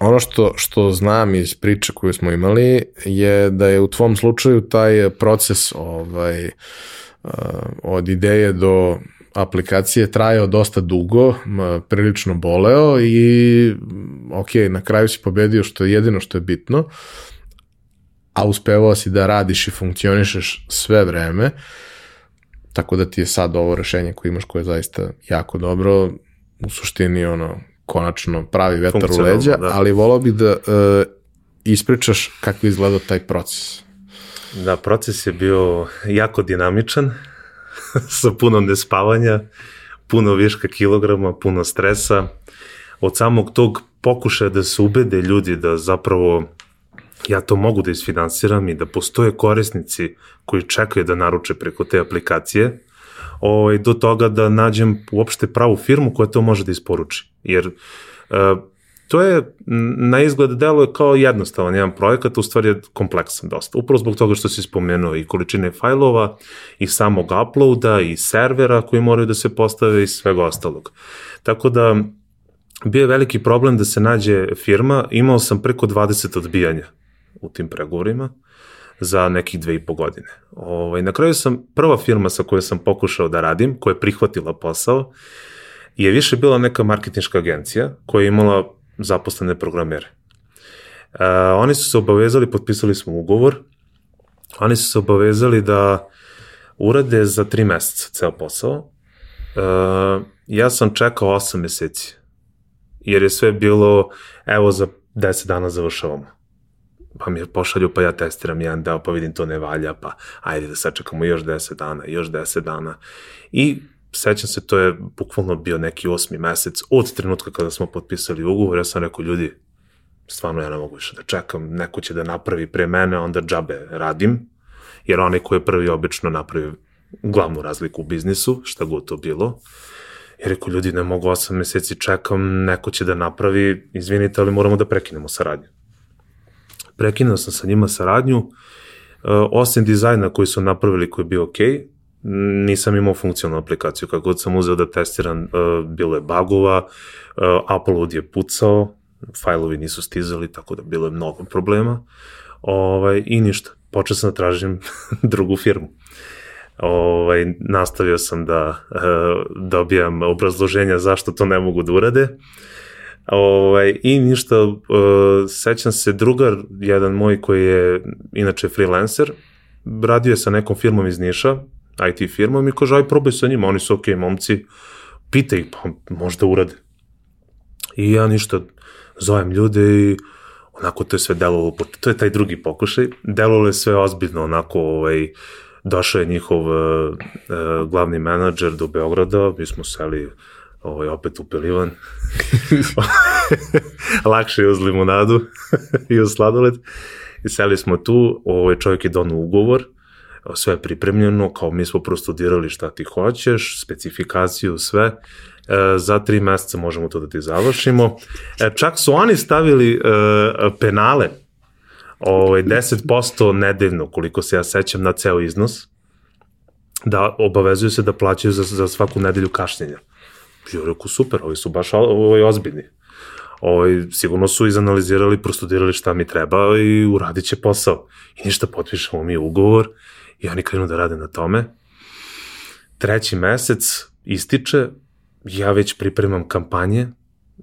ono 0.00 0.20
što, 0.20 0.52
što 0.56 0.92
znam 0.92 1.34
iz 1.34 1.54
priče 1.54 1.92
koju 1.94 2.12
smo 2.12 2.30
imali 2.30 2.84
je 3.04 3.50
da 3.50 3.68
je 3.68 3.80
u 3.80 3.88
tvom 3.88 4.16
slučaju 4.16 4.60
taj 4.60 5.10
proces 5.10 5.72
ovaj, 5.72 6.50
a, 7.24 7.30
od 7.82 8.08
ideje 8.08 8.52
do 8.52 8.98
aplikacije 9.34 10.10
trajao 10.10 10.46
dosta 10.46 10.80
dugo, 10.80 11.34
prilično 11.88 12.34
boleo 12.34 13.00
i 13.00 13.74
ok, 14.32 14.48
na 14.70 14.80
kraju 14.80 15.08
si 15.08 15.18
pobedio 15.22 15.64
što 15.64 15.84
je 15.84 15.92
jedino 15.92 16.20
što 16.20 16.38
je 16.38 16.42
bitno, 16.42 16.88
a 18.32 18.44
uspevao 18.44 18.94
si 18.94 19.10
da 19.10 19.26
radiš 19.26 19.68
i 19.68 19.70
funkcionišeš 19.70 20.66
sve 20.68 21.04
vreme, 21.04 21.50
tako 22.72 22.96
da 22.96 23.10
ti 23.10 23.20
je 23.20 23.26
sad 23.26 23.56
ovo 23.56 23.74
rešenje 23.74 24.12
koje 24.12 24.30
imaš 24.30 24.44
koje 24.44 24.60
je 24.60 24.64
zaista 24.64 25.10
jako 25.28 25.58
dobro, 25.58 26.10
u 26.60 26.70
suštini 26.70 27.24
ono, 27.24 27.60
konačno 27.86 28.46
pravi 28.46 28.80
vetar 28.80 29.10
u 29.18 29.22
leđa, 29.22 29.56
da. 29.56 29.70
ali 29.72 29.92
volao 29.92 30.18
bih 30.18 30.34
da 30.34 30.52
uh, 30.52 30.56
ispričaš 31.64 32.30
kako 32.40 32.66
je 32.66 32.68
izgledao 32.68 32.98
taj 32.98 33.18
proces. 33.18 33.82
Da, 34.64 34.76
proces 34.76 35.26
je 35.26 35.32
bio 35.32 35.86
jako 36.06 36.42
dinamičan, 36.42 37.14
sa 38.20 38.30
puno 38.30 38.60
nespavanja, 38.60 39.40
puno 40.06 40.34
viška 40.34 40.68
kilograma, 40.68 41.32
puno 41.32 41.64
stresa. 41.64 42.28
Od 43.00 43.16
samog 43.16 43.52
tog 43.52 43.82
pokušaja 44.00 44.48
da 44.48 44.62
se 44.62 44.82
ubede 44.82 45.22
ljudi 45.22 45.56
da 45.56 45.76
zapravo 45.76 46.44
ja 47.28 47.40
to 47.40 47.56
mogu 47.56 47.82
da 47.82 47.90
isfinansiram 47.90 48.68
i 48.68 48.74
da 48.74 48.86
postoje 48.86 49.36
korisnici 49.36 50.14
koji 50.44 50.62
čekaju 50.62 51.04
da 51.04 51.14
naruče 51.14 51.54
preko 51.54 51.84
te 51.84 51.98
aplikacije, 51.98 52.78
ovaj, 53.40 53.78
do 53.78 53.94
toga 53.94 54.28
da 54.28 54.48
nađem 54.48 55.06
uopšte 55.12 55.46
pravu 55.46 55.76
firmu 55.76 56.14
koja 56.14 56.26
to 56.26 56.40
može 56.40 56.64
da 56.64 56.72
isporuči. 56.72 57.30
Jer 57.42 57.66
uh, 57.66 58.36
to 59.10 59.20
je 59.22 59.54
na 59.96 60.22
izgled 60.22 60.50
deluje 60.50 60.92
kao 60.92 61.14
jednostavan 61.14 61.74
jedan 61.74 61.94
projekat, 61.96 62.38
u 62.38 62.42
stvari 62.42 62.68
je 62.68 62.80
kompleksan 62.92 63.48
dosta. 63.48 63.78
Upravo 63.78 63.98
zbog 63.98 64.16
toga 64.16 64.34
što 64.34 64.48
si 64.48 64.62
spomenuo 64.62 65.16
i 65.16 65.24
količine 65.24 65.70
fajlova, 65.70 66.36
i 66.78 66.86
samog 66.86 67.32
uploada, 67.42 68.00
i 68.00 68.16
servera 68.16 68.82
koji 68.82 69.02
moraju 69.02 69.26
da 69.26 69.34
se 69.34 69.54
postave 69.54 70.02
i 70.02 70.06
svega 70.06 70.44
ostalog. 70.44 70.92
Tako 71.42 71.70
da, 71.70 71.96
bio 72.84 73.00
je 73.00 73.06
veliki 73.06 73.42
problem 73.42 73.76
da 73.76 73.84
se 73.84 74.00
nađe 74.00 74.46
firma, 74.54 75.04
imao 75.10 75.38
sam 75.38 75.62
preko 75.62 75.86
20 75.86 76.38
odbijanja 76.38 76.86
u 77.40 77.48
tim 77.48 77.68
pregovorima 77.68 78.30
za 79.00 79.28
nekih 79.28 79.60
dve 79.60 79.74
i 79.74 79.86
po 79.86 79.94
godine. 79.94 80.28
Ovaj, 80.56 81.02
na 81.02 81.12
kraju 81.12 81.34
sam, 81.34 81.62
prva 81.74 81.98
firma 81.98 82.28
sa 82.30 82.42
kojoj 82.42 82.62
sam 82.62 82.78
pokušao 82.78 83.28
da 83.28 83.40
radim, 83.40 83.76
koja 83.80 83.94
je 83.94 84.00
prihvatila 84.00 84.58
posao, 84.58 85.12
je 85.96 86.10
više 86.10 86.36
bila 86.36 86.58
neka 86.58 86.82
marketinška 86.82 87.38
agencija 87.38 87.96
koja 88.06 88.22
je 88.22 88.28
imala 88.28 88.79
zaposlene 89.04 89.58
programere. 89.58 90.06
Uh, 91.14 91.20
oni 91.56 91.74
su 91.74 91.90
se 91.90 91.98
obavezali, 91.98 92.50
potpisali 92.50 92.94
smo 92.94 93.12
ugovor, 93.12 93.56
oni 94.58 94.76
su 94.76 94.90
se 94.90 94.98
obavezali 94.98 95.62
da 95.62 96.08
urade 96.78 97.24
za 97.24 97.44
tri 97.44 97.64
meseca 97.64 98.08
ceo 98.12 98.32
posao. 98.32 98.90
Uh, 99.56 100.22
ja 100.46 100.70
sam 100.70 100.94
čekao 100.94 101.28
8 101.28 101.56
meseci, 101.56 102.16
jer 103.00 103.22
je 103.22 103.30
sve 103.30 103.52
bilo, 103.52 104.08
evo 104.46 104.72
za 104.72 104.86
10 105.14 105.46
dana 105.46 105.70
završavamo. 105.70 106.26
Pa 107.18 107.30
mi 107.30 107.46
pošalju, 107.46 107.94
pa 107.94 108.02
ja 108.02 108.12
testiram 108.12 108.60
jedan 108.60 108.82
deo, 108.82 109.02
pa 109.02 109.12
vidim 109.12 109.34
to 109.34 109.46
ne 109.46 109.58
valja, 109.58 109.94
pa 109.94 110.12
ajde 110.40 110.66
da 110.66 110.74
sačekamo 110.74 111.24
još 111.24 111.42
10 111.42 111.74
dana, 111.74 112.04
još 112.06 112.30
10 112.30 112.60
dana. 112.60 112.98
I 113.52 113.82
sećam 114.12 114.48
se, 114.48 114.66
to 114.66 114.78
je 114.78 114.96
bukvalno 115.16 115.54
bio 115.54 115.78
neki 115.78 116.08
osmi 116.08 116.38
mesec 116.38 116.80
od 116.90 117.14
trenutka 117.14 117.50
kada 117.50 117.70
smo 117.70 117.86
potpisali 117.86 118.44
ugovor, 118.44 118.78
ja 118.78 118.84
sam 118.84 119.02
rekao, 119.02 119.22
ljudi, 119.22 119.54
stvarno 120.26 120.62
ja 120.62 120.70
ne 120.70 120.76
mogu 120.76 120.94
više 120.94 121.16
da 121.16 121.22
čekam, 121.22 121.66
neko 121.70 122.00
će 122.00 122.14
da 122.14 122.24
napravi 122.24 122.66
pre 122.66 122.86
mene, 122.86 123.18
onda 123.18 123.40
džabe 123.40 123.86
radim, 123.90 124.48
jer 125.04 125.20
onaj 125.20 125.40
ko 125.40 125.54
je 125.54 125.64
prvi 125.64 125.88
obično 125.88 126.30
napravi 126.30 126.72
glavnu 127.22 127.62
razliku 127.62 128.02
u 128.02 128.04
biznisu, 128.04 128.62
šta 128.64 128.84
god 128.84 129.04
to 129.04 129.16
bilo. 129.16 129.60
I 130.38 130.48
rekao, 130.48 130.72
ljudi, 130.72 130.92
ne 130.92 131.02
mogu 131.02 131.28
osam 131.28 131.56
meseci 131.56 132.00
čekam, 132.00 132.64
neko 132.64 132.90
će 132.90 133.04
da 133.04 133.14
napravi, 133.14 133.90
izvinite, 133.92 134.40
ali 134.40 134.52
moramo 134.52 134.76
da 134.76 134.84
prekinemo 134.84 135.28
saradnju. 135.28 135.68
Prekinuo 136.96 137.36
sam 137.36 137.52
sa 137.52 137.66
njima 137.66 137.88
saradnju, 137.88 138.38
uh, 138.38 138.50
osim 139.52 139.84
dizajna 139.84 140.32
koji 140.32 140.46
su 140.46 140.60
napravili 140.60 141.10
koji 141.10 141.24
je 141.24 141.28
bio 141.28 141.42
okej, 141.42 141.66
okay, 141.66 141.99
nisam 142.22 142.96
imao 142.96 143.14
funkcionalnu 143.14 143.62
aplikaciju. 143.62 144.08
Kako 144.08 144.24
god 144.24 144.40
sam 144.40 144.56
uzeo 144.56 144.74
da 144.74 144.90
testiram, 144.90 145.42
uh, 145.42 145.86
bilo 145.86 146.14
je 146.14 146.20
bagova, 146.20 146.86
uh, 147.36 147.76
upload 147.80 148.12
je 148.12 148.26
pucao, 148.26 148.94
fajlovi 149.42 149.76
nisu 149.76 150.02
stizali, 150.02 150.52
tako 150.52 150.74
da 150.74 150.82
bilo 150.82 151.06
je 151.06 151.10
mnogo 151.10 151.44
problema. 151.44 152.04
Ovaj, 152.62 153.22
I 153.26 153.40
ništa, 153.40 153.70
počeo 153.90 154.14
sam 154.14 154.30
da 154.30 154.34
tražim 154.34 154.80
drugu 155.22 155.56
firmu. 155.56 155.88
Ovaj, 156.78 157.54
nastavio 157.60 158.18
sam 158.18 158.46
da 158.46 158.68
uh, 158.68 159.00
dobijam 159.56 160.22
obrazloženja 160.22 160.98
zašto 160.98 161.32
to 161.32 161.44
ne 161.44 161.58
mogu 161.58 161.82
da 161.82 161.92
urade. 161.92 162.28
Ovaj, 163.26 163.98
I 164.02 164.18
ništa, 164.18 164.62
uh, 164.62 164.78
sećam 165.48 165.92
se 165.92 166.12
drugar, 166.12 166.56
jedan 166.80 167.12
moj 167.12 167.40
koji 167.40 167.64
je 167.64 168.02
inače 168.32 168.68
freelancer, 168.68 169.32
radio 170.02 170.30
je 170.30 170.36
sa 170.36 170.50
nekom 170.50 170.76
firmom 170.76 171.06
iz 171.06 171.18
Niša, 171.18 171.56
IT 172.08 172.30
firmom 172.30 172.68
i 172.68 172.72
kaže, 172.72 172.96
aj 172.96 173.08
probaj 173.08 173.32
sa 173.32 173.48
njima, 173.48 173.68
oni 173.68 173.80
su 173.80 173.96
okay, 173.96 174.16
momci, 174.16 174.64
pita 175.30 175.56
ih, 175.56 175.66
pa 175.72 175.90
možda 176.14 176.46
urade. 176.46 176.74
I 177.96 178.12
ja 178.12 178.26
ništa, 178.26 178.60
zovem 179.20 179.50
ljude 179.50 179.80
i 179.80 180.16
onako 180.72 181.04
to 181.04 181.16
je 181.16 181.20
sve 181.20 181.34
delovalo, 181.34 181.76
to 182.00 182.10
je 182.10 182.16
taj 182.16 182.30
drugi 182.30 182.62
pokušaj, 182.62 183.08
delovalo 183.22 183.66
je 183.66 183.72
sve 183.72 183.96
ozbiljno, 183.96 184.44
onako, 184.44 184.80
ovaj, 184.80 185.28
došao 185.84 186.20
je 186.20 186.26
njihov 186.26 186.60
uh, 186.60 187.16
glavni 187.90 188.18
menadžer 188.18 188.72
do 188.72 188.86
Beograda, 188.86 189.52
mi 189.58 189.66
smo 189.66 189.84
seli 189.84 190.30
ovaj, 190.82 191.08
opet 191.08 191.40
u 191.40 191.44
Pelivan. 191.44 191.90
Lakše 194.32 194.62
je 194.62 194.68
uz 194.68 194.80
limonadu 194.80 195.40
i 196.10 196.20
uz 196.20 196.34
sladoled. 196.34 196.74
I 197.44 197.48
seli 197.48 197.76
smo 197.76 197.96
tu, 197.96 198.42
ovaj 198.44 198.78
čovjek 198.78 199.04
je 199.04 199.10
donao 199.10 199.38
ugovor, 199.38 199.84
sve 200.54 200.72
je 200.72 200.82
pripremljeno, 200.82 201.52
kao 201.52 201.70
mi 201.70 201.84
smo 201.84 202.02
prostudirali 202.02 202.70
šta 202.70 202.90
ti 202.90 203.04
hoćeš, 203.04 203.82
specifikaciju, 203.82 204.78
sve, 204.78 205.04
e, 205.06 205.14
za 205.96 206.18
tri 206.18 206.40
meseca 206.40 206.78
možemo 206.78 207.08
to 207.08 207.20
da 207.20 207.28
ti 207.28 207.40
završimo. 207.40 208.16
E, 208.60 208.70
čak 208.76 208.98
su 208.98 209.14
oni 209.14 209.36
stavili 209.36 209.92
e, 209.94 210.00
penale, 210.80 211.28
ovaj, 212.18 212.62
10% 212.62 213.52
nedeljno, 213.52 214.06
koliko 214.06 214.42
se 214.42 214.56
ja 214.56 214.64
sećam, 214.64 215.02
na 215.02 215.12
ceo 215.12 215.40
iznos, 215.40 215.88
da 217.04 217.36
obavezuju 217.38 217.90
se 217.90 218.02
da 218.02 218.12
plaćaju 218.12 218.52
za, 218.52 218.62
za 218.62 218.88
svaku 218.88 219.20
nedelju 219.20 219.48
kašnjenja. 219.48 219.98
Ja 220.72 220.80
rekao, 220.86 221.08
super, 221.08 221.40
ovi 221.42 221.56
su 221.56 221.68
baš 221.68 221.92
ovaj, 221.92 222.42
ozbiljni. 222.42 222.82
Ovaj, 223.60 224.02
sigurno 224.12 224.48
su 224.48 224.66
izanalizirali, 224.66 225.42
prostudirali 225.42 225.92
šta 225.92 226.14
mi 226.14 226.26
treba 226.26 226.78
i 226.78 227.04
uradit 227.04 227.44
će 227.44 227.56
posao. 227.56 228.06
I 228.36 228.44
ništa, 228.44 228.66
potpišemo 228.66 229.24
mi 229.24 229.36
ugovor 229.36 229.88
i 230.40 230.48
oni 230.48 230.62
krenu 230.62 230.86
da 230.86 230.96
rade 230.96 231.16
na 231.16 231.26
tome. 231.26 231.64
Treći 232.98 233.36
mesec 233.36 234.06
ističe, 234.24 234.88
ja 235.44 235.72
već 235.72 235.98
pripremam 235.98 236.48
kampanje, 236.48 237.08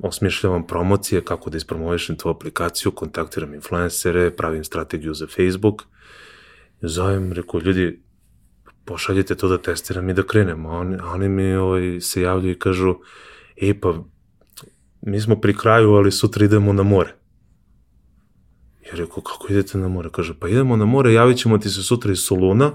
osmišljavam 0.02 0.68
promocije, 0.68 1.22
kako 1.22 1.50
da 1.50 1.58
ispromovišem 1.58 2.16
tu 2.16 2.30
aplikaciju, 2.30 2.92
kontaktiram 2.92 3.54
influencere, 3.54 4.32
pravim 4.36 4.64
strategiju 4.64 5.14
za 5.14 5.28
Facebook. 5.28 5.84
Zovem, 6.82 7.34
rekao, 7.34 7.60
ljudi, 7.60 8.02
pošaljite 8.86 9.36
to 9.36 9.48
da 9.48 9.58
testiram 9.58 10.10
i 10.10 10.14
da 10.14 10.24
krenem. 10.24 10.66
A 10.66 10.70
oni, 10.70 10.98
oni 11.14 11.30
mi 11.30 11.56
ovaj, 11.56 12.02
se 12.02 12.22
javljaju 12.22 12.52
i 12.52 12.60
kažu, 12.60 12.96
e 13.62 13.80
pa, 13.80 14.04
mi 15.02 15.22
smo 15.22 15.36
pri 15.36 15.58
kraju, 15.58 15.94
ali 15.94 16.12
sutra 16.12 16.46
idemo 16.46 16.74
na 16.74 16.84
more. 16.84 17.17
Ja 18.88 18.94
rekao, 18.94 19.24
kako 19.24 19.48
idete 19.50 19.78
na 19.78 19.88
more? 19.88 20.10
Kaže, 20.12 20.34
pa 20.40 20.48
idemo 20.48 20.76
na 20.76 20.86
more, 20.86 21.14
javit 21.14 21.38
ćemo 21.38 21.58
ti 21.58 21.70
se 21.70 21.84
sutra 21.84 22.12
iz 22.12 22.20
Soluna, 22.20 22.72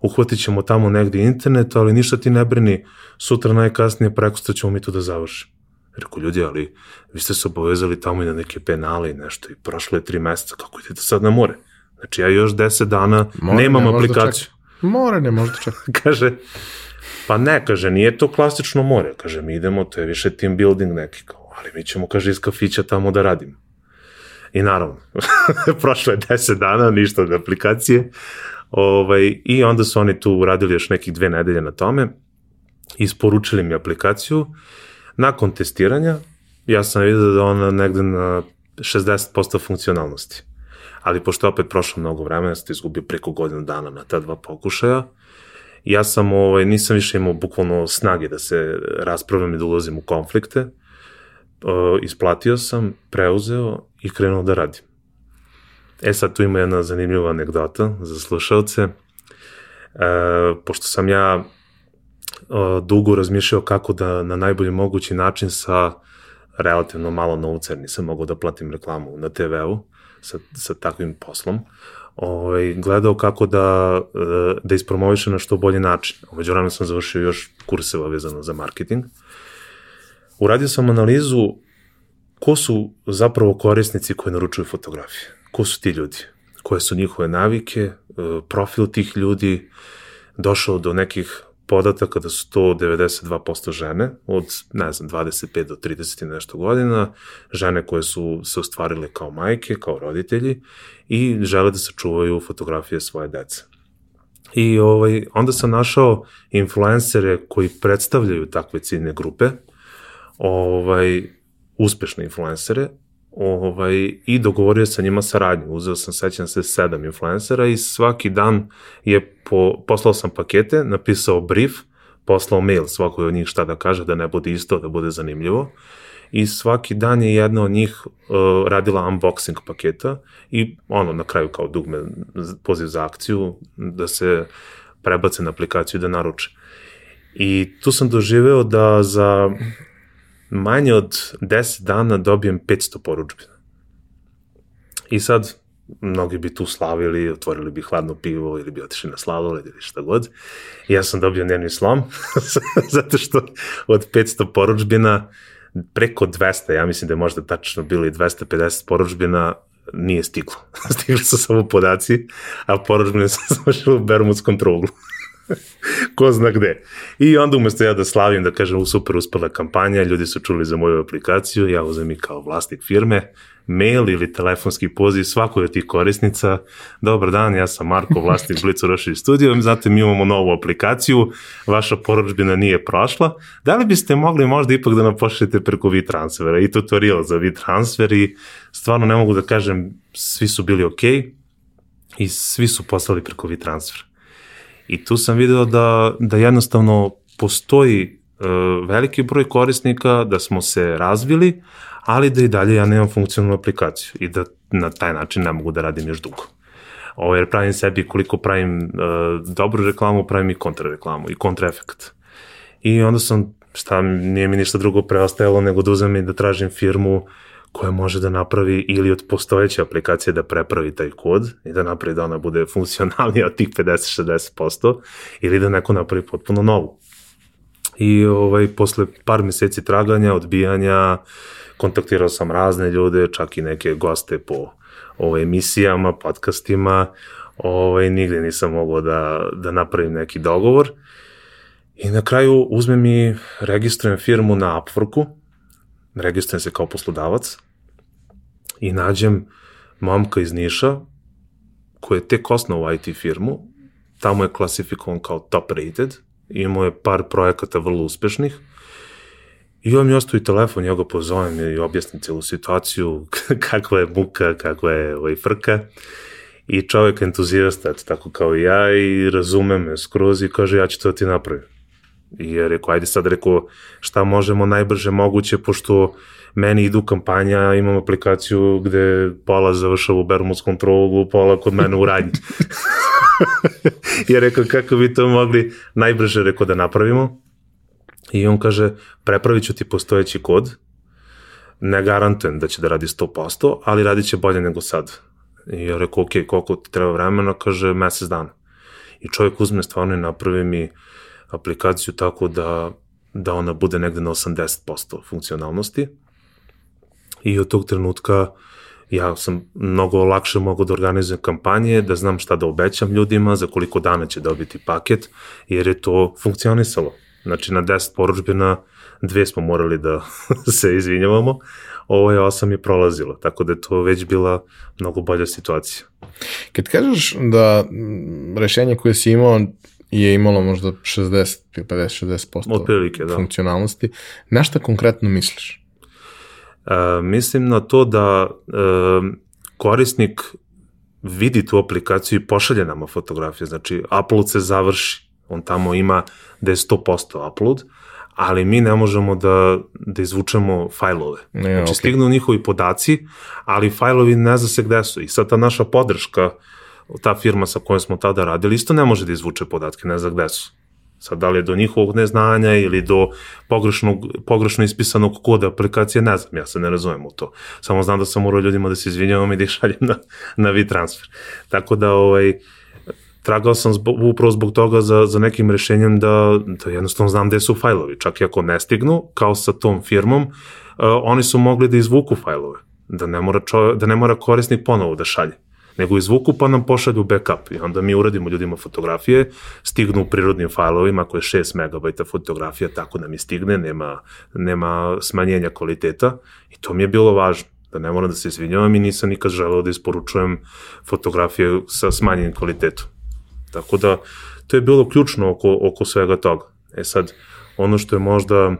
uhvatit 0.00 0.42
ćemo 0.42 0.62
tamo 0.62 0.90
negde 0.90 1.18
internet, 1.18 1.76
ali 1.76 1.92
ništa 1.92 2.16
ti 2.16 2.30
ne 2.30 2.44
brini, 2.44 2.84
sutra 3.18 3.52
najkasnije 3.52 4.14
preko 4.14 4.36
ćemo 4.36 4.70
mi 4.70 4.80
to 4.80 4.90
da 4.90 5.00
završimo. 5.00 5.52
Rekao, 5.96 6.20
ljudi, 6.20 6.42
ali 6.42 6.74
vi 7.12 7.20
ste 7.20 7.34
se 7.34 7.48
obavezali 7.48 8.00
tamo 8.00 8.22
i 8.22 8.26
na 8.26 8.32
neke 8.32 8.60
penale 8.60 9.10
i 9.10 9.14
nešto 9.14 9.48
i 9.52 9.54
prošlo 9.62 9.98
je 9.98 10.04
tri 10.04 10.18
meseca, 10.18 10.54
kako 10.54 10.80
idete 10.80 11.00
sad 11.00 11.22
na 11.22 11.30
more? 11.30 11.54
Znači 11.98 12.20
ja 12.20 12.28
još 12.28 12.56
deset 12.56 12.88
dana 12.88 13.26
more, 13.38 13.62
nemam 13.62 13.84
ne 13.84 13.96
aplikaciju. 13.96 14.48
More 14.80 15.20
ne 15.20 15.30
možda 15.30 15.56
čak. 15.62 15.74
kaže, 16.02 16.32
pa 17.26 17.38
ne, 17.38 17.64
kaže, 17.64 17.90
nije 17.90 18.18
to 18.18 18.32
klasično 18.32 18.82
more. 18.82 19.14
Kaže, 19.16 19.42
mi 19.42 19.54
idemo, 19.54 19.84
to 19.84 20.00
je 20.00 20.06
više 20.06 20.36
team 20.36 20.56
building 20.56 20.92
neki, 20.92 21.24
kao, 21.24 21.50
ali 21.58 21.70
mi 21.74 21.84
ćemo, 21.84 22.06
kaže, 22.06 22.30
iz 22.30 22.40
kafića 22.40 22.82
tamo 22.82 23.10
da 23.10 23.22
radimo. 23.22 23.65
I 24.56 24.62
naravno, 24.62 24.96
prošlo 25.80 26.12
je 26.12 26.18
10 26.18 26.58
dana, 26.58 26.90
ništa 26.90 27.22
od 27.22 27.32
aplikacije. 27.32 28.10
Ovaj, 28.70 29.40
I 29.44 29.64
onda 29.64 29.84
su 29.84 30.00
oni 30.00 30.20
tu 30.20 30.32
uradili 30.32 30.72
još 30.72 30.90
nekih 30.90 31.14
dve 31.14 31.30
nedelje 31.30 31.60
na 31.60 31.70
tome, 31.70 32.08
isporučili 32.96 33.62
mi 33.62 33.74
aplikaciju. 33.74 34.46
Nakon 35.16 35.50
testiranja, 35.50 36.16
ja 36.66 36.84
sam 36.84 37.02
vidio 37.02 37.30
da 37.30 37.42
ona 37.42 37.70
negde 37.70 38.02
na 38.02 38.42
60% 38.76 39.60
funkcionalnosti 39.66 40.42
ali 41.02 41.24
pošto 41.24 41.46
je 41.46 41.52
opet 41.52 41.66
prošlo 41.70 42.00
mnogo 42.00 42.24
vremena, 42.24 42.54
sam 42.54 42.72
izgubio 42.72 43.02
preko 43.02 43.32
godinu 43.32 43.62
dana 43.62 43.90
na 43.90 44.04
ta 44.04 44.20
dva 44.20 44.36
pokušaja, 44.36 45.06
ja 45.84 46.04
sam, 46.04 46.32
ovaj, 46.32 46.64
nisam 46.64 46.94
više 46.94 47.18
imao 47.18 47.32
bukvalno 47.32 47.86
snage 47.86 48.28
da 48.28 48.38
se 48.38 48.78
raspravljam 48.98 49.54
i 49.54 49.58
da 49.58 49.64
ulazim 49.64 49.98
u 49.98 50.00
konflikte, 50.00 50.60
uh, 50.60 50.68
isplatio 52.02 52.56
sam, 52.56 52.94
preuzeo 53.10 53.86
i 54.02 54.10
krenuo 54.10 54.42
da 54.42 54.54
radim. 54.54 54.82
E 56.02 56.12
sad 56.12 56.36
tu 56.36 56.42
ima 56.42 56.58
jedna 56.58 56.82
zanimljiva 56.82 57.30
anegdota 57.30 57.96
za 58.00 58.20
slušalce. 58.20 58.82
E, 58.82 58.88
pošto 60.64 60.86
sam 60.86 61.08
ja 61.08 61.44
uh, 62.48 62.86
dugo 62.86 63.14
razmišljao 63.14 63.60
kako 63.60 63.92
da 63.92 64.22
na 64.22 64.36
najbolji 64.36 64.70
mogući 64.70 65.14
način 65.14 65.50
sa 65.50 65.92
relativno 66.58 67.10
malo 67.10 67.36
novca, 67.36 67.72
jer 67.72 67.80
nisam 67.80 68.04
mogao 68.04 68.26
da 68.26 68.36
platim 68.36 68.72
reklamu 68.72 69.18
na 69.18 69.28
TV-u, 69.28 69.78
sa, 70.20 70.38
sa 70.54 70.74
takvim 70.74 71.14
poslom, 71.14 71.58
ovaj, 72.16 72.74
gledao 72.74 73.16
kako 73.16 73.46
da, 73.46 74.00
da 74.64 74.74
ispromoviše 74.74 75.30
na 75.30 75.38
što 75.38 75.56
bolji 75.56 75.80
način. 75.80 76.16
Umeđu 76.32 76.54
rano 76.54 76.70
sam 76.70 76.86
završio 76.86 77.22
još 77.22 77.50
kurseva 77.66 78.08
vezano 78.08 78.42
za 78.42 78.52
marketing. 78.52 79.04
Uradio 80.38 80.68
sam 80.68 80.90
analizu 80.90 81.54
ko 82.40 82.56
su 82.56 82.90
zapravo 83.06 83.54
korisnici 83.54 84.14
koji 84.14 84.32
naručuju 84.32 84.64
fotografije. 84.64 85.30
Ko 85.50 85.64
su 85.64 85.80
ti 85.80 85.90
ljudi? 85.90 86.16
Koje 86.62 86.80
su 86.80 86.94
njihove 86.94 87.28
navike, 87.28 87.80
e, 87.80 87.92
profil 88.48 88.86
tih 88.86 89.16
ljudi, 89.16 89.70
došao 90.36 90.78
do 90.78 90.92
nekih 90.92 91.42
podataka 91.66 92.20
da 92.20 92.28
su 92.28 92.50
to 92.50 92.60
92% 92.60 93.72
žene 93.72 94.10
od, 94.26 94.44
ne 94.72 94.92
znam, 94.92 95.08
25 95.08 95.64
do 95.64 95.74
30 95.74 96.22
i 96.22 96.26
nešto 96.26 96.58
godina, 96.58 97.12
žene 97.52 97.86
koje 97.86 98.02
su 98.02 98.40
se 98.44 98.60
ostvarile 98.60 99.08
kao 99.12 99.30
majke, 99.30 99.74
kao 99.80 99.98
roditelji 99.98 100.62
i 101.08 101.38
žele 101.42 101.70
da 101.70 101.78
sačuvaju 101.78 102.40
fotografije 102.40 103.00
svoje 103.00 103.28
dece. 103.28 103.64
I 104.54 104.78
ovaj, 104.78 105.26
onda 105.34 105.52
sam 105.52 105.70
našao 105.70 106.24
influencere 106.50 107.38
koji 107.48 107.68
predstavljaju 107.68 108.46
takve 108.46 108.80
ciljne 108.80 109.12
grupe, 109.12 109.50
ovaj, 110.38 111.22
uspešne 111.78 112.24
influencere, 112.24 112.88
ovaj, 113.36 113.94
i 114.26 114.38
dogovorio 114.38 114.86
sa 114.86 115.02
njima 115.02 115.22
saradnju. 115.22 115.74
Uzeo 115.74 115.96
sam, 115.96 116.14
sećam 116.14 116.46
se, 116.46 116.62
sedam 116.62 117.04
influencera 117.04 117.66
i 117.66 117.76
svaki 117.76 118.30
dan 118.30 118.68
je 119.04 119.34
po, 119.44 119.84
poslao 119.86 120.14
sam 120.14 120.30
pakete, 120.30 120.84
napisao 120.84 121.40
brief, 121.40 121.72
poslao 122.24 122.60
mail 122.60 122.86
svakoj 122.86 123.26
od 123.26 123.34
njih 123.34 123.46
šta 123.46 123.64
da 123.64 123.76
kaže, 123.76 124.04
da 124.04 124.14
ne 124.14 124.28
bude 124.28 124.50
isto, 124.50 124.78
da 124.78 124.88
bude 124.88 125.10
zanimljivo. 125.10 125.72
I 126.32 126.46
svaki 126.46 126.94
dan 126.94 127.22
je 127.22 127.34
jedna 127.34 127.62
od 127.62 127.70
njih 127.70 128.06
uh, 128.06 128.68
radila 128.68 129.02
unboxing 129.02 129.56
paketa 129.66 130.20
i 130.50 130.76
ono 130.88 131.12
na 131.12 131.24
kraju 131.24 131.48
kao 131.48 131.68
dugme 131.68 131.98
poziv 132.62 132.86
za 132.86 133.04
akciju 133.04 133.56
da 133.76 134.08
se 134.08 134.46
prebace 135.02 135.42
na 135.42 135.50
aplikaciju 135.50 136.00
da 136.00 136.08
naruče. 136.08 136.50
I 137.34 137.72
tu 137.82 137.92
sam 137.92 138.08
doživeo 138.08 138.64
da 138.64 139.02
za 139.02 139.50
manje 140.50 140.94
od 140.94 141.12
10 141.40 141.82
dana 141.82 142.18
dobijem 142.18 142.60
500 142.60 142.98
poručbina. 142.98 143.56
I 145.10 145.20
sad, 145.20 145.54
mnogi 146.00 146.38
bi 146.38 146.54
tu 146.54 146.66
slavili, 146.66 147.28
otvorili 147.28 147.70
bi 147.70 147.82
hladno 147.82 148.14
pivo 148.14 148.58
ili 148.58 148.70
bi 148.70 148.82
otišli 148.82 149.10
na 149.10 149.16
sladoled 149.16 149.66
ili 149.66 149.80
šta 149.80 150.00
god. 150.00 150.28
I 150.88 150.92
ja 150.92 151.02
sam 151.02 151.20
dobio 151.20 151.44
nervni 151.44 151.70
slom, 151.70 152.02
zato 152.96 153.18
što 153.18 153.46
od 153.86 154.10
500 154.12 154.52
poručbina 154.52 155.30
preko 155.92 156.26
200, 156.26 156.72
ja 156.72 156.86
mislim 156.86 157.08
da 157.08 157.12
je 157.12 157.16
možda 157.16 157.42
tačno 157.42 157.82
bilo 157.82 158.06
i 158.06 158.10
250 158.10 158.86
poručbina, 158.86 159.54
nije 159.92 160.22
stiglo. 160.22 160.54
Stigli 160.98 161.24
su 161.24 161.38
samo 161.38 161.68
podaci, 161.68 162.26
a 162.66 162.78
poručbine 162.78 163.28
sam 163.28 163.44
završila 163.56 163.96
u 163.96 164.04
Bermudskom 164.04 164.58
truglu. 164.58 164.88
Ko 166.14 166.32
zna 166.32 166.50
gde. 166.50 166.82
I 167.18 167.36
onda 167.38 167.56
umesto 167.56 167.84
ja 167.84 167.94
da 167.94 168.04
slavim, 168.04 168.42
da 168.42 168.50
kažem, 168.50 168.86
super 168.86 169.16
uspela 169.16 169.48
kampanja, 169.48 170.02
ljudi 170.02 170.26
su 170.26 170.40
čuli 170.40 170.64
za 170.64 170.76
moju 170.76 171.00
aplikaciju, 171.00 171.68
ja 171.68 171.82
uzem 171.82 172.10
i 172.10 172.18
kao 172.18 172.40
vlasnik 172.40 172.82
firme, 172.82 173.32
mail 173.66 174.08
ili 174.08 174.32
telefonski 174.32 174.88
poziv 174.88 175.22
svakoj 175.24 175.64
od 175.64 175.72
tih 175.72 175.84
korisnica. 175.86 176.58
Dobar 177.00 177.30
dan, 177.30 177.54
ja 177.54 177.66
sam 177.66 177.86
Marko, 177.86 178.20
vlasnik 178.20 178.62
Blicu 178.62 178.86
Roširi 178.86 179.16
Studio, 179.16 179.54
zatim 179.60 179.94
mi 179.94 180.00
imamo 180.00 180.24
novu 180.24 180.52
aplikaciju, 180.52 181.32
vaša 181.66 181.96
poručbina 181.96 182.56
nije 182.56 182.84
prošla. 182.84 183.36
Da 183.64 183.76
li 183.76 183.84
biste 183.84 184.16
mogli 184.16 184.46
možda 184.46 184.74
ipak 184.74 184.94
da 184.94 185.02
nam 185.02 185.16
pošljete 185.16 185.60
preko 185.60 185.88
WeTransfera 185.88 186.64
i 186.64 186.70
tutorial 186.70 187.22
za 187.22 187.36
WeTransfer 187.36 188.14
i 188.14 188.36
stvarno 188.72 189.06
ne 189.06 189.16
mogu 189.16 189.34
da 189.34 189.42
kažem, 189.42 189.90
svi 190.12 190.48
su 190.48 190.62
bili 190.62 190.84
okej 190.84 191.22
okay 191.22 191.30
i 192.18 192.28
svi 192.28 192.68
su 192.68 192.82
poslali 192.82 193.24
preko 193.24 193.48
WeTransfera. 193.48 194.15
I 194.88 195.04
tu 195.04 195.16
sam 195.16 195.36
video 195.36 195.64
da, 195.64 196.14
da 196.20 196.36
jednostavno 196.36 197.10
postoji 197.38 198.18
uh, 198.38 198.46
veliki 198.88 199.22
broj 199.22 199.48
korisnika, 199.48 200.24
da 200.24 200.38
smo 200.38 200.62
se 200.62 200.96
razvili, 200.98 201.62
ali 202.04 202.30
da 202.30 202.42
i 202.42 202.48
dalje 202.48 202.74
ja 202.74 202.86
nemam 202.86 203.08
funkcionalnu 203.08 203.54
aplikaciju 203.54 204.12
i 204.20 204.28
da 204.28 204.44
na 204.70 204.90
taj 204.90 205.12
način 205.12 205.42
ne 205.42 205.52
mogu 205.52 205.72
da 205.72 205.82
radim 205.82 206.08
još 206.08 206.20
dugo. 206.22 206.42
Ovo, 207.16 207.36
jer 207.36 207.50
pravim 207.50 207.72
sebi 207.72 208.08
koliko 208.08 208.36
pravim 208.36 208.78
uh, 208.78 209.54
dobru 209.56 209.84
reklamu, 209.84 210.26
pravim 210.26 210.50
i 210.50 210.54
kontrareklamu 210.54 211.30
i 211.30 211.34
kontraefekt. 211.34 212.12
I 212.82 213.02
onda 213.02 213.18
sam, 213.18 213.54
šta, 213.74 214.02
nije 214.02 214.48
mi 214.48 214.56
ništa 214.56 214.78
drugo 214.78 215.02
preostajalo 215.02 215.60
nego 215.60 215.82
da 215.82 215.90
uzem 215.90 216.16
i 216.16 216.22
da 216.22 216.32
tražim 216.32 216.70
firmu 216.70 217.26
koja 217.76 217.90
može 217.90 218.20
da 218.20 218.30
napravi 218.30 218.84
ili 218.88 219.10
od 219.10 219.24
postojeće 219.28 219.82
aplikacije 219.82 220.32
da 220.32 220.42
prepravi 220.42 220.94
taj 220.94 221.10
kod 221.10 221.50
i 221.64 221.72
da 221.72 221.82
napravi 221.82 222.14
da 222.14 222.24
ona 222.24 222.38
bude 222.38 222.64
funkcionalnija 222.72 223.46
od 223.46 223.56
tih 223.56 223.68
50-60% 223.68 225.00
ili 225.40 225.58
da 225.60 225.68
neko 225.68 225.92
napravi 225.92 226.26
potpuno 226.26 226.62
novu. 226.62 226.98
I 227.98 228.24
ovaj, 228.26 228.68
posle 228.68 229.06
par 229.24 229.42
meseci 229.42 229.84
traganja, 229.84 230.34
odbijanja, 230.34 231.18
kontaktirao 231.76 232.28
sam 232.28 232.50
razne 232.50 232.90
ljude, 232.90 233.28
čak 233.32 233.58
i 233.58 233.62
neke 233.62 233.94
goste 233.94 234.38
po 234.38 234.72
ovaj, 235.18 235.42
emisijama, 235.42 236.12
podcastima, 236.16 237.06
ovaj, 237.58 238.10
nigde 238.10 238.40
nisam 238.40 238.72
mogao 238.72 239.00
da, 239.00 239.48
da 239.52 239.70
napravim 239.70 240.12
neki 240.12 240.38
dogovor. 240.38 240.92
I 241.96 242.10
na 242.10 242.22
kraju 242.22 242.66
uzmem 242.70 243.06
i 243.06 243.36
registrujem 243.60 244.18
firmu 244.18 244.56
na 244.56 244.80
Upworku, 244.80 245.26
registrujem 246.14 246.60
se 246.60 246.70
kao 246.70 246.86
poslodavac 246.86 247.65
i 248.80 248.92
nađem 248.92 249.46
momka 250.00 250.40
iz 250.40 250.52
Niša 250.52 251.00
koji 252.00 252.18
je 252.18 252.28
tek 252.28 252.50
osnovao 252.50 252.92
IT 252.92 253.08
firmu, 253.14 253.68
tamo 254.20 254.44
je 254.44 254.52
klasifikovan 254.52 255.20
kao 255.20 255.38
top 255.38 255.70
rated, 255.70 256.14
imao 256.48 256.84
je 256.84 257.02
par 257.02 257.22
projekata 257.30 257.78
vrlo 257.78 258.02
uspešnih. 258.02 258.58
I 259.82 259.96
on 259.96 260.06
mi 260.06 260.14
ostavi 260.14 260.44
telefon, 260.44 260.84
ja 260.84 260.94
ga 260.94 261.04
pozovem 261.04 261.60
i 261.60 261.78
objasnim 261.78 262.22
celu 262.22 262.42
situaciju, 262.42 263.26
kakva 263.70 264.00
je 264.00 264.06
muka, 264.06 264.54
kakva 264.54 264.92
je 264.92 265.16
ovaj 265.16 265.36
frka. 265.36 265.78
I 266.66 266.82
čovek 266.82 267.22
entuzijasta, 267.22 267.92
tako 267.94 268.30
kao 268.30 268.56
i 268.56 268.62
ja 268.62 268.90
i 268.96 269.30
razume 269.30 269.78
me 269.78 269.96
skroz 269.96 270.42
i 270.42 270.48
kaže 270.48 270.78
ja 270.78 270.86
ću 270.86 271.00
to 271.00 271.12
ti 271.12 271.24
napravim. 271.24 271.64
I 272.38 272.52
ja 272.52 272.68
rekao, 272.68 272.94
ajde 272.94 273.06
sad 273.06 273.26
rekao 273.26 273.68
šta 274.00 274.24
možemo 274.24 274.66
najbrže 274.66 275.10
moguće, 275.10 275.58
pošto 275.58 276.14
meni 276.56 276.84
idu 276.84 277.02
kampanja, 277.02 277.74
imam 277.74 277.96
aplikaciju 277.96 278.80
gde 278.80 279.30
pola 279.46 279.74
završava 279.74 280.20
u 280.20 280.24
Bermudskom 280.24 280.78
trouglu, 280.78 281.28
pola 281.28 281.60
kod 281.60 281.74
mene 281.74 281.96
u 281.96 282.04
radnji. 282.04 282.32
ja 284.32 284.40
rekao, 284.40 284.64
kako 284.70 284.96
bi 284.96 285.14
to 285.14 285.28
mogli 285.28 285.72
najbrže 285.94 286.42
rekao 286.42 286.66
da 286.66 286.74
napravimo. 286.74 287.42
I 288.32 288.46
on 288.46 288.58
kaže, 288.58 288.90
prepravit 289.24 289.64
ću 289.64 289.74
ti 289.74 289.84
postojeći 289.84 290.42
kod, 290.42 290.76
ne 291.80 292.02
garantujem 292.02 292.58
da 292.58 292.66
će 292.66 292.82
da 292.82 292.88
radi 292.88 293.06
100%, 293.06 293.78
ali 293.84 294.02
radit 294.02 294.26
će 294.26 294.36
bolje 294.36 294.60
nego 294.60 294.80
sad. 294.80 295.12
I 295.72 295.84
ja 295.84 295.98
rekao, 295.98 296.24
ok, 296.24 296.30
koliko 296.46 296.76
ti 296.76 296.90
treba 296.90 297.12
vremena? 297.12 297.54
Kaže, 297.54 297.94
mesec 297.94 298.28
dana. 298.28 298.54
I 299.20 299.28
čovjek 299.28 299.60
uzme 299.60 299.82
stvarno 299.82 300.14
i 300.14 300.20
napravi 300.20 300.64
mi 300.64 300.90
aplikaciju 301.50 302.14
tako 302.14 302.48
da, 302.48 302.90
da 303.34 303.54
ona 303.54 303.72
bude 303.72 303.98
negde 303.98 304.20
na 304.20 304.30
80% 304.30 305.24
funkcionalnosti. 305.24 306.08
I 307.42 307.58
od 307.58 307.68
tog 307.68 307.84
trenutka 307.84 308.50
ja 309.10 309.36
sam 309.36 309.70
mnogo 309.74 310.24
lakše 310.24 310.58
mogao 310.58 310.84
da 310.84 310.92
organizujem 310.92 311.40
kampanje, 311.40 312.02
da 312.02 312.16
znam 312.16 312.38
šta 312.38 312.56
da 312.56 312.66
obećam 312.66 313.12
ljudima, 313.12 313.56
za 313.56 313.66
koliko 313.66 314.00
dana 314.00 314.26
će 314.26 314.40
dobiti 314.40 314.78
paket, 314.78 315.30
jer 315.68 315.86
je 315.86 316.00
to 316.00 316.34
funkcionisalo. 316.42 317.12
Znači 317.42 317.72
na 317.72 317.82
10 317.82 318.14
poručbina 318.16 318.76
dve 319.22 319.46
smo 319.46 319.62
morali 319.62 319.98
da 319.98 320.20
se 320.78 320.96
izvinjavamo, 320.96 321.58
ovo 322.08 322.32
je 322.32 322.40
osam 322.40 322.70
je 322.70 322.82
prolazilo, 322.82 323.34
tako 323.34 323.64
da 323.64 323.72
je 323.72 323.80
to 323.80 324.02
već 324.02 324.24
bila 324.24 324.64
mnogo 325.00 325.20
bolja 325.20 325.46
situacija. 325.46 326.06
Kad 326.72 326.88
kažeš 326.88 327.36
da 327.40 327.84
rešenje 328.56 328.96
koje 328.96 329.14
si 329.14 329.30
imao 329.30 329.60
je 330.10 330.34
imalo 330.34 330.60
možda 330.60 330.92
60, 330.92 331.58
50-60% 331.76 332.72
Otprilike, 332.72 333.24
da. 333.24 333.34
funkcionalnosti, 333.34 334.10
na 334.50 334.62
šta 334.62 334.78
konkretno 334.78 335.28
misliš? 335.28 335.85
E, 336.86 337.22
mislim 337.22 337.68
na 337.68 337.80
to 337.80 338.04
da 338.04 338.46
e, 338.46 338.72
korisnik 339.76 340.40
vidi 341.22 341.66
tu 341.66 341.78
aplikaciju 341.78 342.40
i 342.40 342.46
pošalje 342.46 342.84
nama 342.84 343.06
fotografije, 343.06 343.66
znači 343.66 344.02
upload 344.20 344.50
se 344.50 344.60
završi, 344.60 345.30
on 345.48 345.62
tamo 345.62 345.94
ima 345.94 346.22
da 346.60 346.70
je 346.70 346.76
100% 346.76 347.50
upload, 347.50 347.82
ali 348.34 348.64
mi 348.64 348.80
ne 348.80 348.94
možemo 348.94 349.34
da, 349.34 349.78
da 349.94 350.22
izvučemo 350.22 350.88
fajlove. 350.98 351.40
Ne, 351.52 351.62
znači, 351.62 351.92
okay. 351.92 351.98
stignu 351.98 352.28
njihovi 352.28 352.62
podaci, 352.62 353.26
ali 353.64 353.90
fajlovi 353.90 354.36
ne 354.36 354.56
zna 354.56 354.68
se 354.68 354.82
gde 354.82 355.04
su. 355.04 355.20
I 355.20 355.28
sad 355.28 355.48
ta 355.48 355.56
naša 355.56 355.84
podrška, 355.84 356.50
ta 357.22 357.34
firma 357.34 357.66
sa 357.66 357.80
kojom 357.84 358.00
smo 358.00 358.16
tada 358.16 358.44
radili, 358.44 358.74
isto 358.74 358.94
ne 358.94 359.04
može 359.04 359.26
da 359.26 359.32
izvuče 359.32 359.64
podatke, 359.64 360.08
ne 360.08 360.18
zna 360.18 360.30
gde 360.30 360.48
su. 360.48 360.72
Sad, 361.18 361.38
da 361.38 361.50
li 361.50 361.58
je 361.58 361.62
do 361.62 361.76
njihovog 361.76 362.16
neznanja 362.16 362.74
ili 362.74 363.02
do 363.02 363.28
pogrešnog, 363.68 364.26
pogrešno 364.46 364.84
ispisanog 364.84 365.32
koda 365.42 365.66
aplikacije, 365.66 366.22
ne 366.22 366.36
znam, 366.36 366.56
ja 366.56 366.66
se 366.66 366.78
ne 366.80 366.90
razumem 366.90 367.26
u 367.26 367.30
to. 367.30 367.52
Samo 367.80 368.02
znam 368.02 368.18
da 368.18 368.24
sam 368.24 368.42
morao 368.42 368.60
ljudima 368.60 368.88
da 368.88 368.94
se 368.94 369.08
izvinjavam 369.08 369.52
i 369.52 369.56
da 369.56 369.64
ih 369.64 369.70
šaljem 369.70 369.98
na, 370.00 370.18
na 370.56 370.86
transfer. 370.88 371.28
Tako 371.68 371.96
da, 371.96 372.12
ovaj, 372.12 372.52
tragao 373.42 373.74
sam 373.74 373.92
zbog, 373.92 374.16
upravo 374.22 374.50
zbog 374.50 374.72
toga 374.72 375.00
za, 375.00 375.26
za 375.26 375.38
nekim 375.38 375.70
rešenjem 375.70 376.18
da, 376.18 376.60
da 376.84 376.90
jednostavno 376.90 377.28
znam 377.28 377.48
gde 377.48 377.60
su 377.60 377.74
fajlovi. 377.74 378.18
Čak 378.18 378.40
i 378.40 378.44
ako 378.44 378.62
ne 378.62 378.80
stignu, 378.80 379.28
kao 379.34 379.54
sa 379.54 379.72
tom 379.72 380.02
firmom, 380.02 380.42
uh, 380.42 380.50
oni 381.22 381.42
su 381.42 381.58
mogli 381.58 381.88
da 381.88 381.96
izvuku 381.96 382.34
fajlove. 382.34 382.78
Da 383.08 383.26
ne 383.26 383.40
mora, 383.40 383.60
čo, 383.66 383.94
da 383.94 384.06
ne 384.06 384.16
mora 384.16 384.34
korisnik 384.34 384.80
ponovo 384.84 385.14
da 385.14 385.24
šalje 385.24 385.65
nego 385.98 386.18
izvuku 386.18 386.52
pa 386.58 386.68
nam 386.68 386.86
pošalju 386.86 387.24
backup 387.24 387.70
i 387.70 387.78
onda 387.78 388.00
mi 388.00 388.14
uradimo 388.14 388.50
ljudima 388.50 388.76
fotografije, 388.76 389.50
stignu 389.82 390.22
u 390.22 390.30
prirodnim 390.30 390.68
fajlovima 390.68 391.24
koje 391.24 391.38
je 391.38 391.62
6 391.62 391.86
MB 391.86 392.26
fotografija, 392.30 392.88
tako 392.94 393.18
da 393.18 393.28
mi 393.28 393.38
stigne, 393.38 393.78
nema, 393.78 394.20
nema 394.54 395.18
smanjenja 395.20 395.70
kvaliteta 395.70 396.38
i 396.70 396.76
to 396.80 396.94
mi 396.94 397.02
je 397.02 397.08
bilo 397.08 397.32
važno 397.32 397.68
da 397.92 397.98
ne 397.98 398.12
moram 398.12 398.30
da 398.30 398.36
se 398.36 398.48
izvinjavam 398.48 398.94
i 398.94 398.98
nisam 398.98 399.28
nikad 399.28 399.50
želeo 399.50 399.82
da 399.82 399.90
isporučujem 399.90 400.58
fotografije 401.08 401.80
sa 401.88 402.10
smanjenim 402.12 402.52
kvalitetom. 402.52 403.06
Tako 403.72 403.96
da, 403.96 404.16
to 404.66 404.76
je 404.76 404.80
bilo 404.80 405.08
ključno 405.08 405.50
oko, 405.50 405.78
oko 405.82 406.04
svega 406.04 406.36
toga. 406.36 406.66
E 406.96 407.04
sad, 407.04 407.32
ono 407.76 407.98
što 407.98 408.16
je 408.16 408.20
možda 408.20 408.76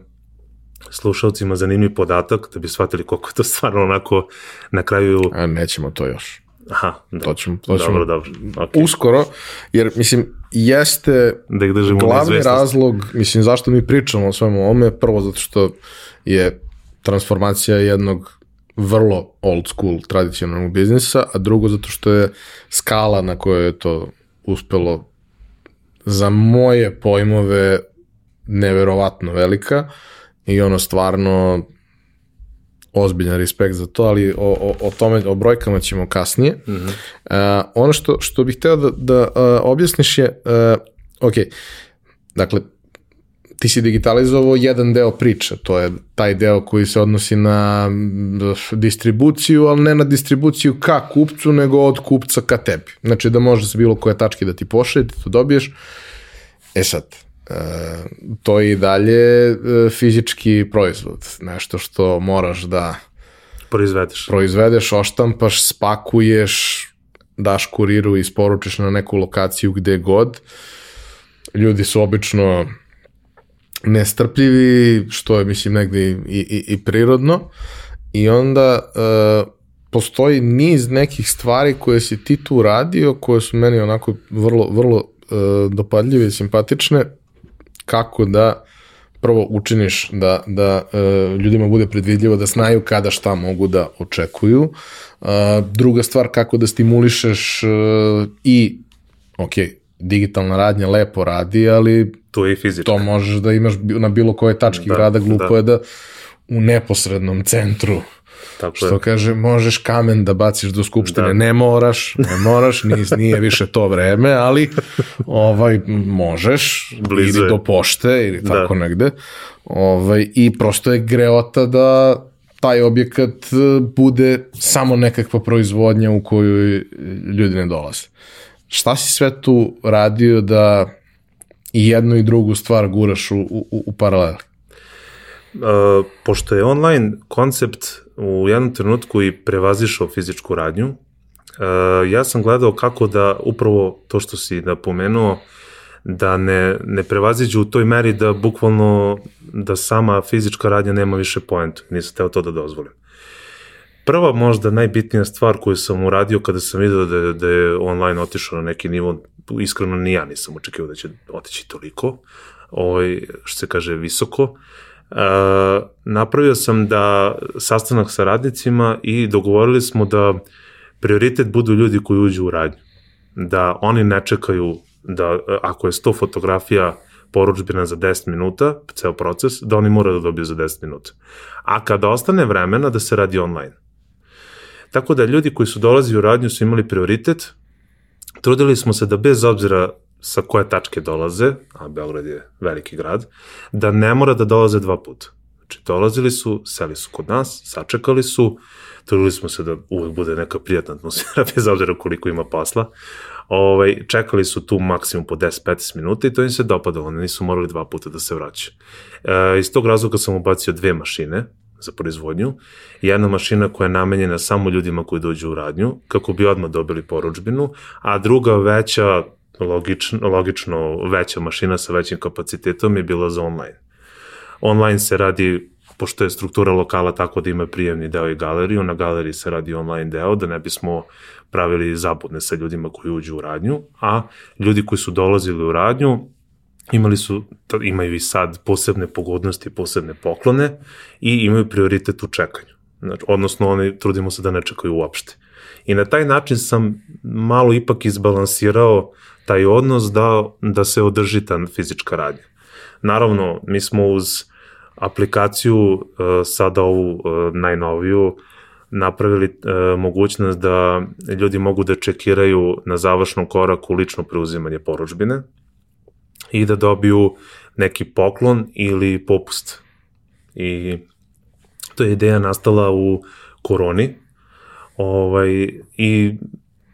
slušalcima 0.91 1.57
zanimljiv 1.57 1.95
podatak, 1.95 2.49
da 2.55 2.61
bi 2.61 2.69
shvatili 2.69 3.05
koliko 3.05 3.29
je 3.29 3.35
to 3.35 3.45
stvarno 3.45 3.83
onako 3.83 4.29
na 4.71 4.83
kraju... 4.83 5.21
A 5.33 5.47
nećemo 5.47 5.91
to 5.91 6.07
još. 6.07 6.46
Aha, 6.71 6.95
da. 7.11 7.19
To 7.19 7.35
ćemo, 7.35 7.57
to 7.67 7.79
ćemo 7.79 7.99
dobro, 7.99 8.09
dobro. 8.09 8.31
Okay. 8.67 8.85
uskoro, 8.85 9.25
jer 9.73 9.91
mislim, 9.97 10.27
jeste 10.51 11.35
da 11.49 11.67
ih 11.67 11.73
držimo 11.73 11.99
glavni 11.99 12.39
razlog, 12.39 13.07
mislim, 13.15 13.43
zašto 13.43 13.71
mi 13.71 13.87
pričamo 13.87 14.29
o 14.29 14.33
svemu 14.33 14.65
ovome, 14.65 14.99
prvo 14.99 15.21
zato 15.21 15.37
što 15.37 15.71
je 16.25 16.61
transformacija 17.03 17.77
jednog 17.77 18.39
vrlo 18.77 19.33
old 19.43 19.69
school 19.69 19.99
tradicionalnog 20.09 20.73
biznisa, 20.73 21.25
a 21.35 21.39
drugo 21.39 21.69
zato 21.69 21.89
što 21.89 22.13
je 22.13 22.33
skala 22.71 23.23
na 23.23 23.39
kojoj 23.39 23.65
je 23.65 23.79
to 23.79 24.09
uspelo 24.45 25.09
za 26.05 26.31
moje 26.31 27.01
pojmove 27.01 27.79
neverovatno 28.47 29.33
velika 29.33 29.89
i 30.47 30.61
ono 30.61 30.79
stvarno 30.79 31.67
ozbiljan 33.01 33.37
respekt 33.37 33.75
za 33.75 33.87
to, 33.87 34.03
ali 34.03 34.33
o, 34.33 34.35
o, 34.39 34.87
o 34.87 34.91
tome, 34.91 35.23
o 35.27 35.35
brojkama 35.35 35.81
ćemo 35.81 36.09
kasnije. 36.09 36.53
Mm 36.53 36.73
-hmm. 36.73 36.89
uh, 37.61 37.67
ono 37.75 37.93
što, 37.93 38.17
što 38.21 38.45
bih 38.45 38.57
hteo 38.57 38.77
da, 38.77 38.91
da 38.97 39.21
uh, 39.21 39.61
objasniš 39.63 40.19
je, 40.19 40.41
uh, 40.45 40.81
ok, 41.21 41.35
dakle, 42.35 42.61
ti 43.59 43.69
si 43.69 43.83
digitalizovao 43.83 44.57
jedan 44.57 44.93
deo 44.93 45.11
priče, 45.11 45.57
to 45.57 45.79
je 45.79 45.91
taj 46.15 46.35
deo 46.35 46.61
koji 46.65 46.87
se 46.87 47.01
odnosi 47.01 47.37
na 47.37 47.91
distribuciju, 48.73 49.67
ali 49.67 49.81
ne 49.81 49.95
na 49.95 50.05
distribuciju 50.05 50.81
ka 50.81 51.09
kupcu, 51.09 51.53
nego 51.53 51.81
od 51.81 51.99
kupca 51.99 52.41
ka 52.41 52.57
tebi. 52.57 52.93
Znači 53.03 53.31
da 53.31 53.39
može 53.39 53.67
sa 53.67 53.79
bilo 53.79 53.95
koje 53.95 54.19
tačke 54.19 54.45
da 54.45 54.53
ti 54.53 54.65
pošalje, 54.65 55.09
ti 55.09 55.15
to 55.25 55.31
dobiješ. 55.31 55.73
E 56.75 56.85
sad, 56.85 57.05
to 58.43 58.61
je 58.61 58.73
i 58.73 58.77
dalje 58.77 59.51
e, 59.51 59.57
fizički 59.91 60.65
proizvod, 60.73 61.27
nešto 61.41 61.79
što 61.79 62.21
moraš 62.21 62.63
da 62.63 62.95
proizvedeš, 63.71 64.27
proizvedeš 64.27 64.93
oštampaš, 64.93 65.63
spakuješ, 65.63 66.87
daš 67.37 67.67
kuriru 67.67 68.17
i 68.17 68.21
isporučiš 68.21 68.79
na 68.79 68.91
neku 68.91 69.17
lokaciju 69.17 69.73
gde 69.73 69.99
god. 69.99 70.41
Ljudi 71.55 71.85
su 71.85 72.03
obično 72.03 72.67
nestrpljivi, 73.85 75.07
što 75.11 75.39
je, 75.39 75.45
mislim, 75.45 75.75
negde 75.75 76.11
i, 76.11 76.17
i, 76.27 76.65
i 76.69 76.85
prirodno. 76.85 77.51
I 78.13 78.29
onda 78.29 78.81
uh, 78.95 79.53
postoji 79.91 80.41
niz 80.41 80.91
nekih 80.91 81.31
stvari 81.31 81.75
koje 81.79 82.01
si 82.01 82.25
ti 82.25 82.45
tu 82.45 82.63
radio, 82.63 83.15
koje 83.15 83.41
su 83.41 83.57
meni 83.57 83.79
onako 83.79 84.15
vrlo, 84.31 84.69
vrlo 84.71 84.97
uh, 84.97 85.73
dopadljive 85.73 86.27
i 86.27 86.31
simpatične, 86.31 87.05
kako 87.87 88.25
da 88.25 88.65
prvo 89.21 89.47
učiniš 89.51 90.11
da, 90.13 90.43
da 90.47 90.83
uh, 90.93 91.41
ljudima 91.41 91.69
bude 91.69 91.87
predvidljivo 91.87 92.37
da 92.37 92.47
znaju 92.47 92.81
kada 92.81 93.11
šta 93.11 93.35
mogu 93.35 93.67
da 93.67 93.89
očekuju. 93.99 94.63
Uh, 95.21 95.29
druga 95.73 96.03
stvar, 96.03 96.29
kako 96.29 96.57
da 96.57 96.67
stimulišeš 96.67 97.63
uh, 97.63 98.29
i, 98.45 98.79
ok, 99.39 99.53
digitalna 99.99 100.57
radnja 100.57 100.89
lepo 100.89 101.25
radi, 101.25 101.69
ali 101.69 102.13
to 102.31 102.47
je 102.47 102.57
fizička. 102.57 102.93
To 102.93 102.99
možeš 102.99 103.37
da 103.37 103.53
imaš 103.53 103.75
na 103.83 104.09
bilo 104.09 104.37
koje 104.37 104.59
tački 104.59 104.89
da, 104.89 104.95
grada, 104.95 105.19
glupo 105.19 105.49
da. 105.49 105.57
je 105.57 105.63
da 105.63 105.79
u 106.49 106.61
neposrednom 106.61 107.45
centru 107.45 108.03
Tako 108.61 108.77
što 108.77 108.95
je. 108.95 109.01
kaže, 109.01 109.35
možeš 109.35 109.79
kamen 109.79 110.25
da 110.25 110.35
baciš 110.35 110.71
do 110.71 110.85
skupštine, 110.85 111.27
da. 111.27 111.33
ne 111.33 111.53
moraš, 111.53 112.15
ne 112.19 112.37
moraš, 112.37 112.85
nije, 112.85 113.05
nije 113.17 113.41
više 113.41 113.67
to 113.67 113.89
vreme, 113.89 114.33
ali 114.33 114.71
ovaj, 115.27 115.81
možeš, 116.07 116.95
Blizu 117.01 117.41
ili 117.41 117.49
do 117.49 117.65
pošte, 117.65 118.29
ili 118.29 118.41
da. 118.41 118.49
tako 118.49 118.75
da. 118.75 118.81
negde, 118.81 119.11
ovaj, 119.65 120.29
i 120.35 120.59
prosto 120.59 120.93
je 120.93 120.99
greota 120.99 121.67
da 121.67 122.17
taj 122.61 122.83
objekat 122.83 123.47
bude 123.97 124.45
samo 124.53 124.97
nekakva 124.97 125.41
proizvodnja 125.41 126.11
u 126.11 126.23
koju 126.23 126.85
ljudi 127.39 127.55
ne 127.55 127.67
dolaze. 127.67 128.03
Šta 128.69 128.97
si 128.97 129.13
sve 129.13 129.41
tu 129.41 129.77
radio 129.83 130.41
da 130.41 130.91
i 131.73 131.89
jednu 131.89 132.17
i 132.17 132.23
drugu 132.23 132.55
stvar 132.55 132.89
guraš 132.89 133.31
u, 133.31 133.37
u, 133.37 133.85
u 133.87 133.93
paraleli? 133.93 134.39
Pošto 136.25 136.55
je 136.55 136.65
online 136.65 137.13
koncept 137.29 137.79
u 138.17 138.49
jednom 138.49 138.75
trenutku 138.75 139.23
i 139.23 139.33
prevazišao 139.33 140.09
fizičku 140.09 140.55
radnju, 140.55 140.89
uh, 140.89 142.11
ja 142.11 142.25
sam 142.25 142.43
gledao 142.43 142.73
kako 142.73 143.07
da 143.07 143.37
upravo 143.41 144.05
to 144.09 144.21
što 144.21 144.37
si 144.37 144.61
napomenuo, 144.61 145.39
da 146.09 146.37
ne, 146.37 146.77
ne 146.85 147.03
prevaziđu 147.03 147.61
u 147.61 147.65
toj 147.65 147.85
meri 147.85 148.13
da 148.13 148.33
bukvalno 148.33 149.19
da 149.41 149.77
sama 149.77 150.23
fizička 150.23 150.69
radnja 150.69 150.93
nema 150.93 151.17
više 151.17 151.41
poentu. 151.41 151.83
Nisam 151.91 152.17
teo 152.17 152.29
to 152.29 152.43
da 152.43 152.51
dozvolim. 152.51 152.93
Prva 154.05 154.33
možda 154.33 154.71
najbitnija 154.71 155.25
stvar 155.25 155.59
koju 155.61 155.77
sam 155.77 156.05
uradio 156.05 156.41
kada 156.41 156.61
sam 156.61 156.81
vidio 156.81 157.05
da 157.05 157.33
da 157.33 157.49
je 157.49 157.77
online 157.77 158.21
otišao 158.21 158.57
na 158.57 158.63
neki 158.63 158.89
nivo, 158.89 159.23
iskreno 159.61 159.97
ni 159.97 160.13
ja 160.13 160.25
nisam 160.25 160.57
očekivao 160.57 160.89
da 160.89 160.95
će 160.95 161.09
otići 161.29 161.69
toliko, 161.69 162.19
ovaj, 162.71 163.21
što 163.45 163.59
se 163.59 163.67
kaže 163.67 163.95
visoko, 163.95 164.55
napravio 166.05 166.55
sam 166.55 166.89
da 166.89 167.35
sastanak 167.59 168.11
sa 168.11 168.25
radnicima 168.25 168.99
i 169.03 169.27
dogovorili 169.27 169.81
smo 169.81 170.05
da 170.05 170.35
prioritet 171.01 171.53
budu 171.53 171.75
ljudi 171.75 172.01
koji 172.05 172.21
uđu 172.21 172.47
u 172.47 172.51
radnju. 172.51 172.79
Da 173.35 173.79
oni 173.83 174.05
ne 174.05 174.23
čekaju 174.25 174.77
da 175.03 175.39
ako 175.63 175.87
je 175.87 175.93
100 175.93 176.19
fotografija 176.19 176.97
poručbina 177.33 177.87
za 177.87 177.97
10 177.97 178.29
minuta, 178.29 178.81
ceo 178.95 179.13
proces, 179.13 179.53
da 179.63 179.77
oni 179.77 179.91
moraju 179.91 180.19
da 180.19 180.23
dobiju 180.23 180.45
za 180.45 180.55
10 180.55 180.83
minuta. 180.83 181.11
A 181.63 181.85
kada 181.85 182.09
ostane 182.09 182.45
vremena 182.45 182.91
da 182.91 183.01
se 183.01 183.17
radi 183.17 183.39
online. 183.39 183.73
Tako 184.91 185.15
da 185.15 185.25
ljudi 185.25 185.55
koji 185.55 185.67
su 185.67 185.79
dolazi 185.79 186.17
u 186.17 186.21
radnju 186.21 186.51
su 186.51 186.65
imali 186.65 186.89
prioritet, 186.89 187.55
trudili 188.41 188.77
smo 188.77 188.93
se 188.93 189.07
da 189.07 189.17
bez 189.17 189.45
obzira 189.45 189.91
sa 190.27 190.43
koje 190.43 190.69
tačke 190.69 191.01
dolaze, 191.01 191.53
a 191.73 191.89
Beograd 191.89 192.27
je 192.27 192.49
veliki 192.61 192.97
grad, 192.97 193.27
da 193.73 193.91
ne 193.91 194.15
mora 194.15 194.35
da 194.35 194.45
dolaze 194.45 194.81
dva 194.81 195.03
puta. 195.03 195.27
Znači, 195.59 195.81
dolazili 195.87 196.31
su, 196.31 196.63
seli 196.65 196.97
su 196.97 197.11
kod 197.13 197.29
nas, 197.29 197.61
sačekali 197.65 198.23
su, 198.23 198.59
trudili 199.05 199.31
smo 199.31 199.49
se 199.49 199.63
da 199.63 199.77
uvek 199.91 200.13
bude 200.15 200.35
neka 200.37 200.59
prijatna 200.59 200.95
atmosfera, 200.95 201.47
bez 201.55 201.67
obzira 201.67 201.99
koliko 201.99 202.29
ima 202.29 202.45
posla. 202.45 202.91
Ovaj, 203.49 204.07
čekali 204.09 204.45
su 204.45 204.67
tu 204.67 204.79
maksimum 204.79 205.27
po 205.27 205.37
10-15 205.37 205.97
minuta 205.97 206.27
i 206.27 206.33
to 206.33 206.43
im 206.43 206.51
se 206.51 206.63
dopadalo, 206.63 207.07
oni 207.07 207.21
nisu 207.21 207.45
morali 207.45 207.69
dva 207.69 207.85
puta 207.85 208.11
da 208.11 208.19
se 208.19 208.35
vraćaju. 208.35 208.75
E, 209.25 209.59
iz 209.59 209.73
tog 209.73 209.87
razloga 209.87 210.19
sam 210.19 210.35
ubacio 210.35 210.73
dve 210.73 210.93
mašine, 210.93 211.47
za 211.81 211.93
proizvodnju, 211.93 212.55
jedna 213.03 213.29
mašina 213.29 213.69
koja 213.73 213.87
je 213.87 213.93
namenjena 213.93 214.39
samo 214.39 214.71
ljudima 214.71 215.05
koji 215.05 215.21
dođu 215.21 215.51
u 215.51 215.55
radnju, 215.55 215.97
kako 216.09 216.33
bi 216.33 216.47
odmah 216.47 216.71
dobili 216.71 217.03
poručbinu, 217.03 217.73
a 218.03 218.19
druga 218.19 218.57
veća 218.57 219.23
logično, 219.61 220.29
logično 220.29 221.09
veća 221.09 221.41
mašina 221.41 221.79
sa 221.79 221.93
većim 221.93 222.21
kapacitetom 222.21 222.97
je 222.97 223.03
bila 223.03 223.31
za 223.31 223.43
online. 223.43 223.81
Online 224.61 224.99
se 224.99 225.17
radi, 225.17 225.71
pošto 225.97 226.25
je 226.25 226.31
struktura 226.31 226.73
lokala 226.73 227.15
tako 227.15 227.41
da 227.41 227.51
ima 227.51 227.67
prijemni 227.67 228.09
deo 228.09 228.29
i 228.29 228.35
galeriju, 228.35 228.83
na 228.83 228.95
galeriji 228.95 229.33
se 229.33 229.51
radi 229.51 229.75
online 229.75 230.11
deo, 230.11 230.35
da 230.35 230.47
ne 230.47 230.59
bismo 230.59 231.05
pravili 231.51 231.97
zabudne 231.97 232.41
sa 232.41 232.55
ljudima 232.55 232.89
koji 232.93 233.13
uđu 233.13 233.37
u 233.37 233.41
radnju, 233.41 233.83
a 234.01 234.23
ljudi 234.59 234.87
koji 234.87 234.99
su 234.99 235.11
dolazili 235.11 235.65
u 235.65 235.73
radnju 235.73 236.29
imali 236.93 237.17
su, 237.17 237.45
imaju 237.83 238.15
i 238.15 238.21
sad 238.21 238.65
posebne 238.65 239.07
pogodnosti, 239.07 239.71
posebne 239.71 240.15
poklone 240.15 240.79
i 241.21 241.35
imaju 241.35 241.69
prioritet 241.69 242.23
u 242.23 242.27
čekanju. 242.27 242.75
Znači, 243.01 243.25
odnosno, 243.29 243.69
oni 243.69 243.99
trudimo 243.99 244.31
se 244.31 244.43
da 244.43 244.51
ne 244.51 244.63
čekaju 244.63 244.95
uopšte. 244.95 245.37
I 245.85 245.95
na 245.95 246.05
taj 246.05 246.25
način 246.25 246.57
sam 246.57 247.03
malo 247.23 247.73
ipak 247.73 248.05
izbalansirao 248.05 249.13
taj 249.47 249.67
odnos 249.67 250.13
da, 250.13 250.45
da 250.63 250.85
se 250.85 251.03
održi 251.03 251.45
ta 251.47 251.59
fizička 251.75 252.17
radnja. 252.17 252.43
Naravno, 253.03 253.61
mi 253.67 253.81
smo 253.81 254.07
uz 254.07 254.25
aplikaciju 254.97 255.77
uh, 255.77 256.01
sada 256.45 256.83
ovu 256.83 257.13
uh, 257.13 257.55
najnoviju 257.55 258.37
napravili 258.91 259.47
uh, 259.47 260.01
mogućnost 260.01 260.59
da 260.59 261.03
ljudi 261.41 261.59
mogu 261.59 261.85
da 261.85 261.95
čekiraju 261.95 262.77
na 262.87 262.97
završnom 262.97 263.47
koraku 263.47 263.95
lično 263.95 264.25
preuzimanje 264.25 264.79
poručbine 264.79 265.43
i 266.53 266.67
da 266.67 266.77
dobiju 266.77 267.35
neki 267.77 268.05
poklon 268.05 268.67
ili 268.75 269.27
popust. 269.27 269.83
I 270.55 270.99
to 271.95 272.05
je 272.05 272.13
ideja 272.13 272.39
nastala 272.39 272.91
u 272.91 273.23
koroni 273.63 274.15
ovaj, 274.97 275.69
i 275.97 276.39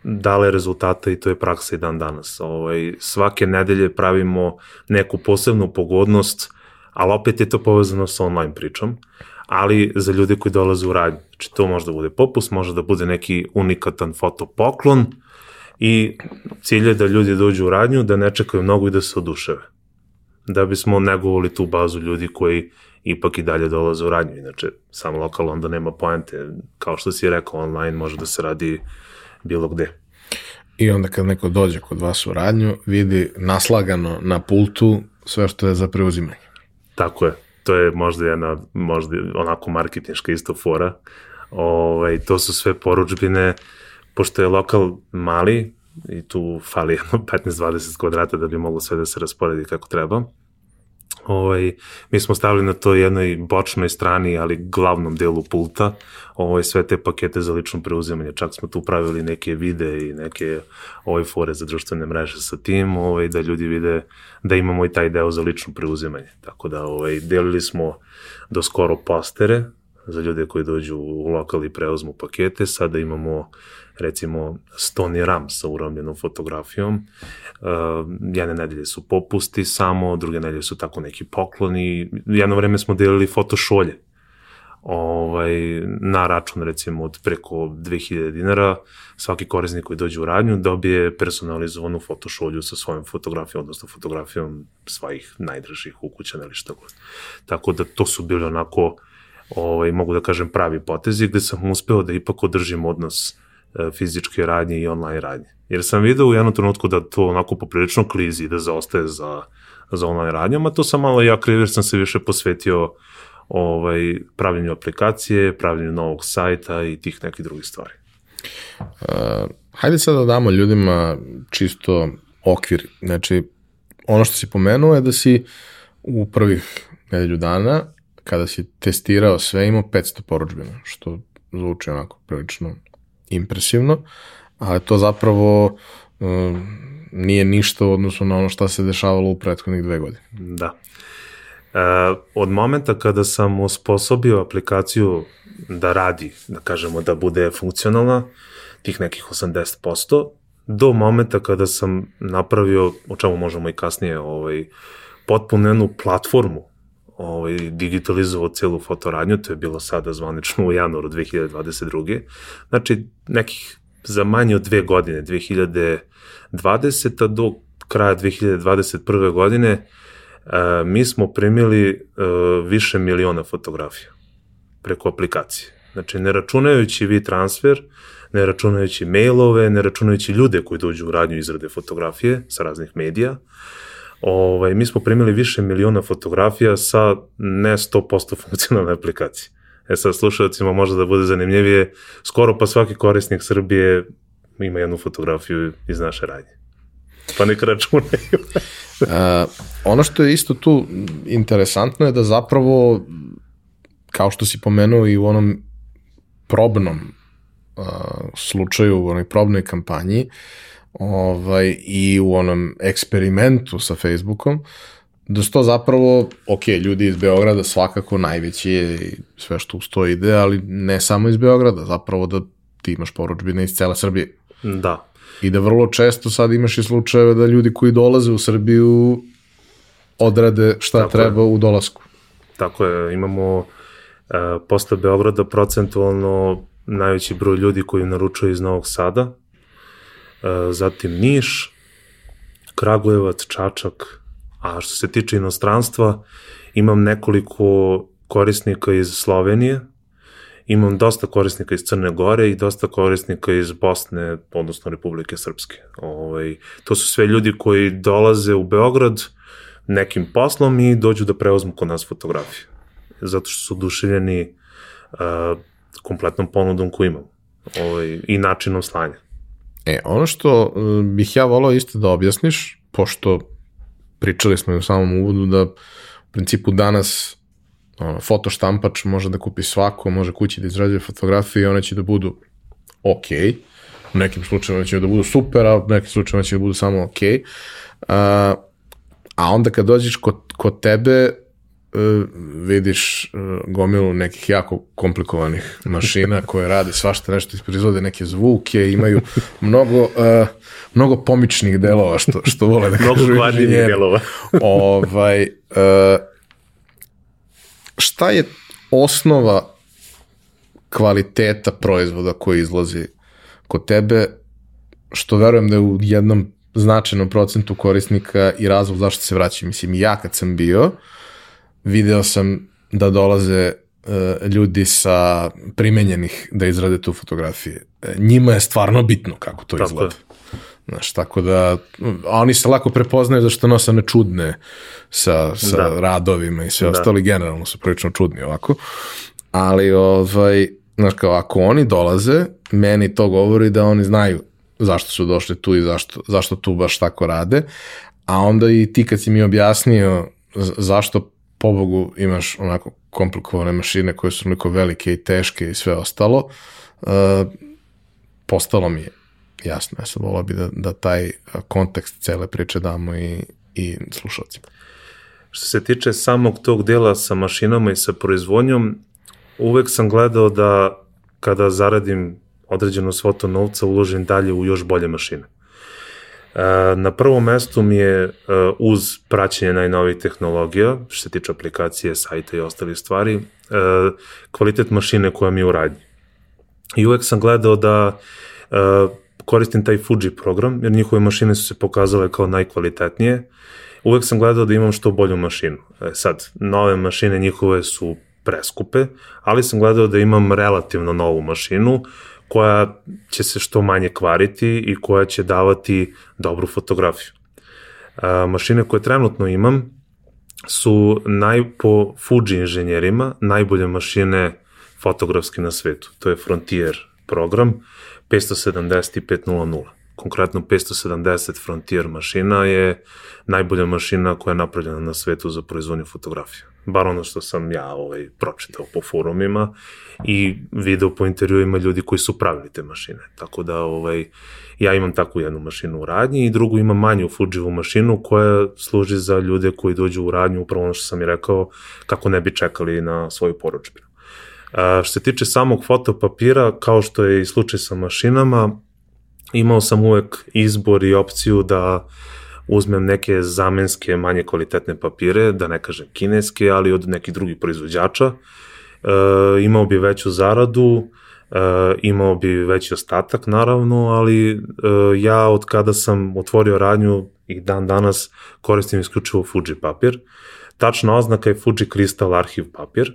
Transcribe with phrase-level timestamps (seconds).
[0.04, 2.40] dale rezultate i to je praksa i dan danas.
[2.40, 4.56] Ovaj, svake nedelje pravimo
[4.88, 6.52] neku posebnu pogodnost,
[6.92, 8.96] ali opet je to povezano sa online pričom,
[9.46, 11.18] ali za ljude koji dolaze u radnju.
[11.30, 15.06] Znači to može da bude popust, može da bude neki unikatan fotopoklon
[15.78, 16.18] i
[16.62, 19.62] cilj je da ljudi dođu u radnju, da ne čekaju mnogo i da se oduševe.
[20.46, 22.70] Da bismo negovali tu bazu ljudi koji
[23.04, 24.36] ipak i dalje dolaze u radnju.
[24.36, 26.48] Inače, sam lokal onda nema poente.
[26.78, 28.80] Kao što si rekao, online može da se radi
[29.42, 29.98] bilo gde.
[30.78, 35.68] I onda kad neko dođe kod vas u radnju, vidi naslagano na pultu sve što
[35.68, 36.48] je za preuzimanje.
[36.94, 37.32] Tako je.
[37.64, 40.96] To je možda jedna, možda onako marketinška isto fora.
[41.50, 43.54] Ovaj, to su sve poručbine,
[44.14, 45.74] pošto je lokal mali
[46.08, 50.24] i tu fali jedno 15-20 kvadrata da bi moglo sve da se rasporedi kako treba
[51.26, 51.72] Ovaj,
[52.10, 55.94] mi smo stavili na to jednoj bočnoj strani, ali glavnom delu pulta,
[56.34, 58.32] ovaj, sve te pakete za lično preuzimanje.
[58.32, 60.60] Čak smo tu pravili neke vide i neke
[61.04, 64.04] ovaj, fore za društvene mreže sa tim, ovaj, da ljudi vide
[64.42, 66.30] da imamo i taj deo za lično preuzimanje.
[66.40, 67.98] Tako da ovaj, delili smo
[68.50, 69.64] do skoro postere
[70.06, 72.66] za ljude koji dođu u lokal i preuzmu pakete.
[72.66, 73.50] Sada imamo
[73.98, 76.94] recimo Stony Ram sa uramljenom fotografijom.
[77.60, 77.68] Uh,
[78.34, 82.10] jedne nedelje su popusti samo, druge nedelje su tako neki pokloni.
[82.26, 83.98] Jedno vreme smo delili fotošolje
[84.82, 88.76] ovaj, na račun recimo od preko 2000 dinara
[89.16, 95.34] svaki korisnik koji dođe u radnju dobije personalizovanu fotošolju sa svojom fotografijom, odnosno fotografijom svojih
[95.38, 96.94] najdražih ukućana ili šta god.
[97.46, 98.96] Tako da to su bili onako
[99.56, 103.36] ovaj, mogu da kažem pravi potezi gde sam uspeo da ipak održim odnos
[103.74, 105.46] E, fizičke radnje i online radnje.
[105.68, 109.42] Jer sam video u jednom trenutku da to onako poprilično klizi, da zaostaje za,
[109.92, 112.92] za online radnjama, to sam malo ja kriv jer sam se više posvetio
[113.48, 117.92] ovaj, pravljenju aplikacije, pravljenju novog sajta i tih nekih drugih stvari.
[118.80, 121.16] Uh, hajde sad da damo ljudima
[121.50, 122.08] čisto
[122.44, 122.86] okvir.
[123.02, 123.42] Znači,
[124.08, 125.44] ono što si pomenuo je da si
[126.02, 127.91] u prvih nedelju dana,
[128.24, 131.18] kada si testirao sve, imao 500 poručbina, što
[131.52, 132.74] zvuči onako prilično
[133.30, 134.02] impresivno,
[134.58, 135.76] ali to zapravo
[136.20, 136.66] um,
[137.12, 140.22] nije ništa u odnosu na ono šta se dešavalo u prethodnih dve godine.
[140.30, 140.74] Da.
[141.74, 141.78] E,
[142.34, 145.24] od momenta kada sam usposobio aplikaciju
[145.68, 148.22] da radi, da kažemo da bude funkcionalna,
[148.82, 150.30] tih nekih 80%,
[150.66, 154.64] do momenta kada sam napravio, o čemu možemo i kasnije, ovaj,
[155.26, 156.71] potpuno jednu platformu
[157.24, 162.20] ovaj, digitalizovao celu fotoradnju, to je bilo sada zvanično u januaru 2022.
[162.68, 167.26] Znači, nekih za manje od dve godine, 2020.
[167.26, 167.52] do
[167.88, 169.32] kraja 2021.
[169.32, 169.86] godine,
[170.46, 174.10] a, mi smo primili a, više miliona fotografija
[174.82, 175.72] preko aplikacije.
[175.92, 177.82] Znači, ne računajući vi transfer,
[178.32, 183.36] ne računajući mailove, ne računajući ljude koji dođu u radnju izrade fotografije sa raznih medija,
[184.22, 189.50] ovaj, mi smo primili više miliona fotografija sa ne 100% funkcionalne aplikacije.
[189.88, 191.92] E sad slušalcima može da bude zanimljivije,
[192.22, 194.04] skoro pa svaki korisnik Srbije
[194.58, 196.50] ima jednu fotografiju iz naše radnje.
[197.38, 198.08] Pa neka računaju.
[199.00, 199.50] uh,
[199.92, 200.86] ono što je isto tu
[201.26, 203.06] interesantno je da zapravo,
[204.10, 205.62] kao što si pomenuo i u onom
[206.46, 207.00] probnom
[207.76, 207.84] uh,
[208.36, 210.30] slučaju, u onoj probnoj kampanji,
[210.92, 214.64] ovaj, i u onom eksperimentu sa Facebookom,
[215.28, 219.88] da su to zapravo, ok, ljudi iz Beograda svakako najveći je i sve što uz
[219.88, 222.40] to ide, ali ne samo iz Beograda, zapravo da
[222.82, 224.36] ti imaš poručbine iz cele Srbije.
[224.62, 225.06] Da.
[225.42, 229.22] I da vrlo često sad imaš i slučajeve da ljudi koji dolaze u Srbiju
[230.18, 231.48] odrade šta Tako treba je.
[231.48, 232.02] u dolasku.
[232.56, 233.64] Tako je, imamo uh,
[234.68, 239.32] posle Beograda procentualno najveći broj ljudi koji naručuju iz Novog Sada,
[240.70, 241.72] zatim Niš,
[242.74, 244.22] Kragujevac, Čačak,
[244.60, 246.24] a što se tiče inostranstva,
[246.74, 249.80] imam nekoliko korisnika iz Slovenije,
[250.66, 255.76] imam dosta korisnika iz Crne Gore i dosta korisnika iz Bosne, odnosno Republike Srpske.
[255.96, 259.22] Ovaj, to su sve ljudi koji dolaze u Beograd
[259.86, 262.66] nekim poslom i dođu da preuzmu kod nas fotografije.
[263.20, 264.54] Zato što su oduševljeni
[265.12, 265.18] uh,
[266.02, 267.24] kompletnom ponudom koju imam
[267.80, 269.14] ovaj, i načinom slanja.
[269.86, 273.38] E, ono što uh, bih ja volao isto da objasniš, pošto
[274.18, 277.36] pričali smo i u samom uvodu da u principu danas
[277.98, 282.02] ono, fotoštampač može da kupi svako, može kući da izrađuje fotografije i one će da
[282.02, 282.36] budu
[283.02, 283.26] ok,
[284.14, 287.02] u nekim slučajevima će da budu super, a u nekim slučajevima će da budu samo
[287.02, 287.18] ok.
[288.08, 288.54] A,
[289.36, 291.34] a onda kad dođeš kod, kod tebe,
[292.54, 299.20] vidiš uh, gomilu nekih jako komplikovanih mašina koje rade svašta nešto, proizvode neke zvuke, imaju
[299.60, 300.46] mnogo, uh,
[300.94, 303.12] mnogo pomičnih delova što, što vole da kažu.
[303.12, 304.20] Mnogo kvarnjivih delova.
[304.62, 306.20] ovaj, uh,
[307.98, 308.44] šta je
[308.90, 309.74] osnova
[310.88, 313.06] kvaliteta proizvoda koji izlazi
[313.66, 314.26] kod tebe,
[315.12, 319.68] što verujem da je u jednom značajnom procentu korisnika i razlog zašto se vraćam.
[319.68, 320.92] Mislim, ja kad sam bio,
[321.84, 323.72] video sam da dolaze
[324.06, 327.86] uh, ljudi sa primenjenih da izrade tu fotografije.
[328.02, 330.14] E, njima je stvarno bitno kako to Tako izgleda.
[330.14, 330.32] Je.
[330.88, 331.76] Znaš, tako da,
[332.26, 334.54] a oni se lako prepoznaju zašto nose one čudne
[335.10, 336.00] sa, sa da.
[336.00, 336.90] radovima i sve da.
[336.90, 338.74] ostali, generalno su prilično čudni ovako.
[339.52, 344.42] Ali, ovaj, znaš, kao, ako oni dolaze, meni to govori da oni znaju
[344.78, 347.62] zašto su došli tu i zašto, zašto tu baš tako rade,
[348.26, 350.28] a onda i ti kad si mi objasnio
[350.78, 351.31] zašto
[351.62, 356.48] pobogu imaš onako komplikovane mašine koje su onoliko velike i teške i sve ostalo,
[357.00, 357.10] uh,
[358.46, 359.08] postalo mi je
[359.64, 359.98] jasno.
[360.00, 361.30] Ja sam volao bi da, da taj
[361.68, 363.42] kontekst cele priče damo i,
[363.74, 364.66] i slušalcima.
[365.50, 368.98] Što se tiče samog tog dela sa mašinama i sa proizvodnjom,
[369.58, 370.98] uvek sam gledao da
[371.40, 372.36] kada zaradim
[372.68, 375.42] određenu svotu novca uložim dalje u još bolje mašine.
[376.96, 378.30] Na prvom mestu mi je
[378.78, 383.40] uz praćenje najnovih tehnologija, što se tiče aplikacije, sajta i ostalih stvari,
[384.50, 386.00] kvalitet mašine koja mi je u radnji.
[386.96, 388.18] I uvek sam gledao da
[389.44, 393.48] koristim taj Fuji program, jer njihove mašine su se pokazale kao najkvalitetnije.
[394.04, 395.76] Uvek sam gledao da imam što bolju mašinu.
[396.00, 399.06] E, sad, nove mašine njihove su preskupe,
[399.42, 402.02] ali sam gledao da imam relativno novu mašinu
[402.52, 407.32] koja će se što manje kvariti i koja će davati dobru fotografiju.
[408.16, 410.02] A, mašine koje trenutno imam
[410.66, 414.60] su naj, po Fuji inženjerima najbolje mašine
[415.00, 416.10] fotografske na svetu.
[416.18, 417.74] To je Frontier program
[418.30, 419.84] 570 i 500
[420.16, 423.04] konkretno 570 Frontier mašina je
[423.46, 426.66] najbolja mašina koja je napravljena na svetu za proizvodnju fotografija.
[426.86, 429.74] Bar ono što sam ja ovaj, pročitao po forumima
[430.24, 433.20] i video po intervjuima ljudi koji su pravili te mašine.
[433.34, 434.30] Tako da ovaj,
[434.78, 439.16] ja imam takvu jednu mašinu u radnji i drugu imam manju Fujivu mašinu koja služi
[439.16, 441.68] za ljude koji dođu u radnju, upravo ono što sam i rekao,
[442.06, 444.06] kako ne bi čekali na svoju poručbinu.
[445.02, 448.80] Što se tiče samog fotopapira, kao što je i slučaj sa mašinama,
[449.52, 452.08] imao sam uvek izbor i opciju da
[452.68, 458.26] uzmem neke zamenske, manje kvalitetne papire, da ne kažem kineske, ali od nekih drugih proizvođača.
[458.26, 458.32] E,
[459.62, 461.04] imao bi veću zaradu,
[461.50, 461.58] e,
[462.02, 464.58] imao bi veći ostatak naravno, ali e,
[465.16, 468.30] ja od kada sam otvorio radnju i dan danas
[468.60, 470.20] koristim isključivo Fuji papir.
[470.78, 473.12] Tačna oznaka je Fuji Crystal Archive papir.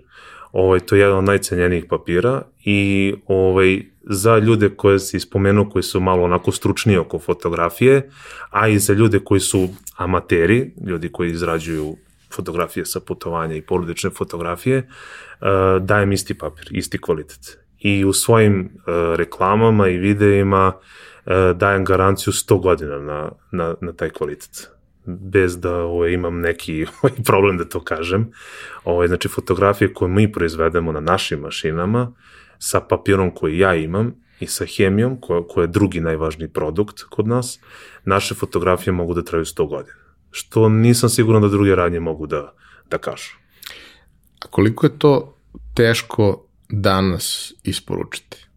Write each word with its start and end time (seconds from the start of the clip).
Ovaj, 0.52 0.80
to 0.80 0.95
je 0.95 1.02
jedan 1.02 1.18
od 1.18 1.24
najcenjenijih 1.24 1.86
papira 1.89 2.41
i 2.66 3.14
ovaj, 3.28 3.82
za 4.04 4.38
ljude 4.38 4.70
koje 4.70 5.00
si 5.00 5.20
spomenuo 5.20 5.70
koji 5.70 5.84
su 5.84 6.00
malo 6.00 6.24
onako 6.24 6.52
stručniji 6.52 6.98
oko 6.98 7.20
fotografije, 7.20 8.10
a 8.50 8.68
i 8.68 8.80
za 8.80 8.93
ljude 8.93 9.20
koji 9.20 9.39
su 9.39 9.70
amateri, 9.98 10.72
ljudi 10.88 11.10
koji 11.12 11.32
izrađuju 11.32 11.95
fotografije 12.36 12.86
sa 12.86 13.00
putovanja 13.00 13.56
i 13.56 13.62
porodične 13.62 14.10
fotografije, 14.10 14.78
uh, 15.41 15.48
dajem 15.84 16.12
isti 16.12 16.34
papir, 16.34 16.68
isti 16.72 17.02
kvalitet. 17.02 17.58
I 17.80 18.06
u 18.06 18.14
svojim 18.14 18.60
uh, 18.62 18.93
reklamama 19.16 19.88
i 19.88 19.98
videima 19.98 20.74
uh, 20.74 21.34
dajem 21.58 21.86
garanciju 21.86 22.34
100 22.34 22.62
godina 22.62 23.00
na, 23.00 23.32
na, 23.52 23.76
na 23.82 23.93
taj 23.93 24.10
kvalitet 24.10 24.76
bez 25.08 25.60
da 25.60 25.76
ovaj, 25.76 26.12
imam 26.12 26.39
neki 26.39 26.86
ovaj, 27.01 27.16
problem 27.26 27.58
da 27.58 27.66
to 27.66 27.84
kažem. 27.84 28.32
Ovaj, 28.84 29.08
znači, 29.08 29.28
fotografije 29.28 29.93
koje 29.93 30.10
mi 30.10 30.32
proizvedemo 30.32 30.91
na 30.91 30.99
našim 30.99 31.39
mašinama, 31.39 32.12
sa 32.60 32.80
papirom 32.80 33.32
koji 33.36 33.58
ja 33.58 33.76
imam 33.76 34.16
i 34.39 34.47
sa 34.47 34.66
hemijom, 34.66 35.22
koja, 35.22 35.47
koja 35.47 35.64
je 35.64 35.68
drugi 35.68 35.99
najvažniji 35.99 36.49
produkt 36.49 37.03
kod 37.03 37.28
nas, 37.28 37.60
naše 38.05 38.36
fotografije 38.36 38.93
mogu 38.93 39.14
da 39.14 39.24
traju 39.24 39.45
100 39.45 39.70
godina. 39.70 39.95
Što 40.32 40.70
nisam 40.70 41.10
siguran 41.10 41.41
da 41.41 41.47
druge 41.47 41.76
radnje 41.76 41.99
mogu 41.99 42.28
da, 42.28 42.53
da 42.89 42.97
kažu. 42.97 43.36
A 44.39 44.47
koliko 44.47 44.86
je 44.86 44.99
to 44.99 45.38
teško 45.74 46.47
danas 46.70 47.53
isporučiti? 47.64 48.47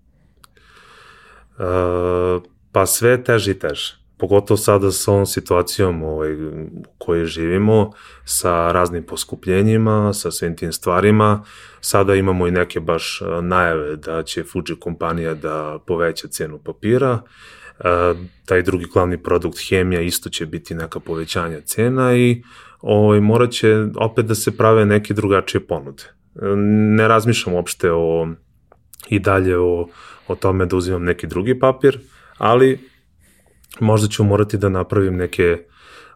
Uh, 1.58 2.42
pa 2.72 2.86
sve 2.86 3.24
teže 3.24 3.50
i 3.50 3.58
teže 3.58 3.99
pogotovo 4.20 4.58
sada 4.58 4.90
sa 4.90 5.12
ovom 5.12 5.26
situacijom 5.26 6.02
ovaj, 6.02 6.34
u 6.44 6.66
kojoj 6.98 7.24
živimo, 7.24 7.92
sa 8.24 8.72
raznim 8.72 9.02
poskupljenjima, 9.02 10.12
sa 10.12 10.30
svim 10.30 10.56
tim 10.56 10.72
stvarima. 10.72 11.44
Sada 11.80 12.14
imamo 12.14 12.46
i 12.46 12.50
neke 12.50 12.80
baš 12.80 13.20
najave 13.42 13.96
da 13.96 14.22
će 14.22 14.44
Fuji 14.44 14.80
kompanija 14.80 15.34
da 15.34 15.78
poveća 15.86 16.28
cenu 16.28 16.58
papira. 16.58 17.22
E, 17.78 17.84
taj 18.46 18.62
drugi 18.62 18.86
glavni 18.92 19.22
produkt 19.22 19.58
hemija 19.68 20.00
isto 20.00 20.30
će 20.30 20.46
biti 20.46 20.74
neka 20.74 21.00
povećanja 21.00 21.60
cena 21.60 22.16
i 22.16 22.42
ovaj, 22.80 23.20
morat 23.20 23.50
će 23.50 23.86
opet 23.96 24.26
da 24.26 24.34
se 24.34 24.56
prave 24.56 24.86
neke 24.86 25.14
drugačije 25.14 25.66
ponude. 25.66 26.02
Ne 26.96 27.08
razmišljam 27.08 27.54
uopšte 27.54 27.92
o, 27.92 28.28
i 29.08 29.18
dalje 29.18 29.58
o, 29.58 29.88
o 30.28 30.34
tome 30.34 30.66
da 30.66 30.76
uzimam 30.76 31.04
neki 31.04 31.26
drugi 31.26 31.58
papir, 31.58 31.98
ali 32.38 32.89
možda 33.80 34.08
ću 34.08 34.24
morati 34.24 34.58
da 34.58 34.68
napravim 34.68 35.16
neke, 35.16 35.58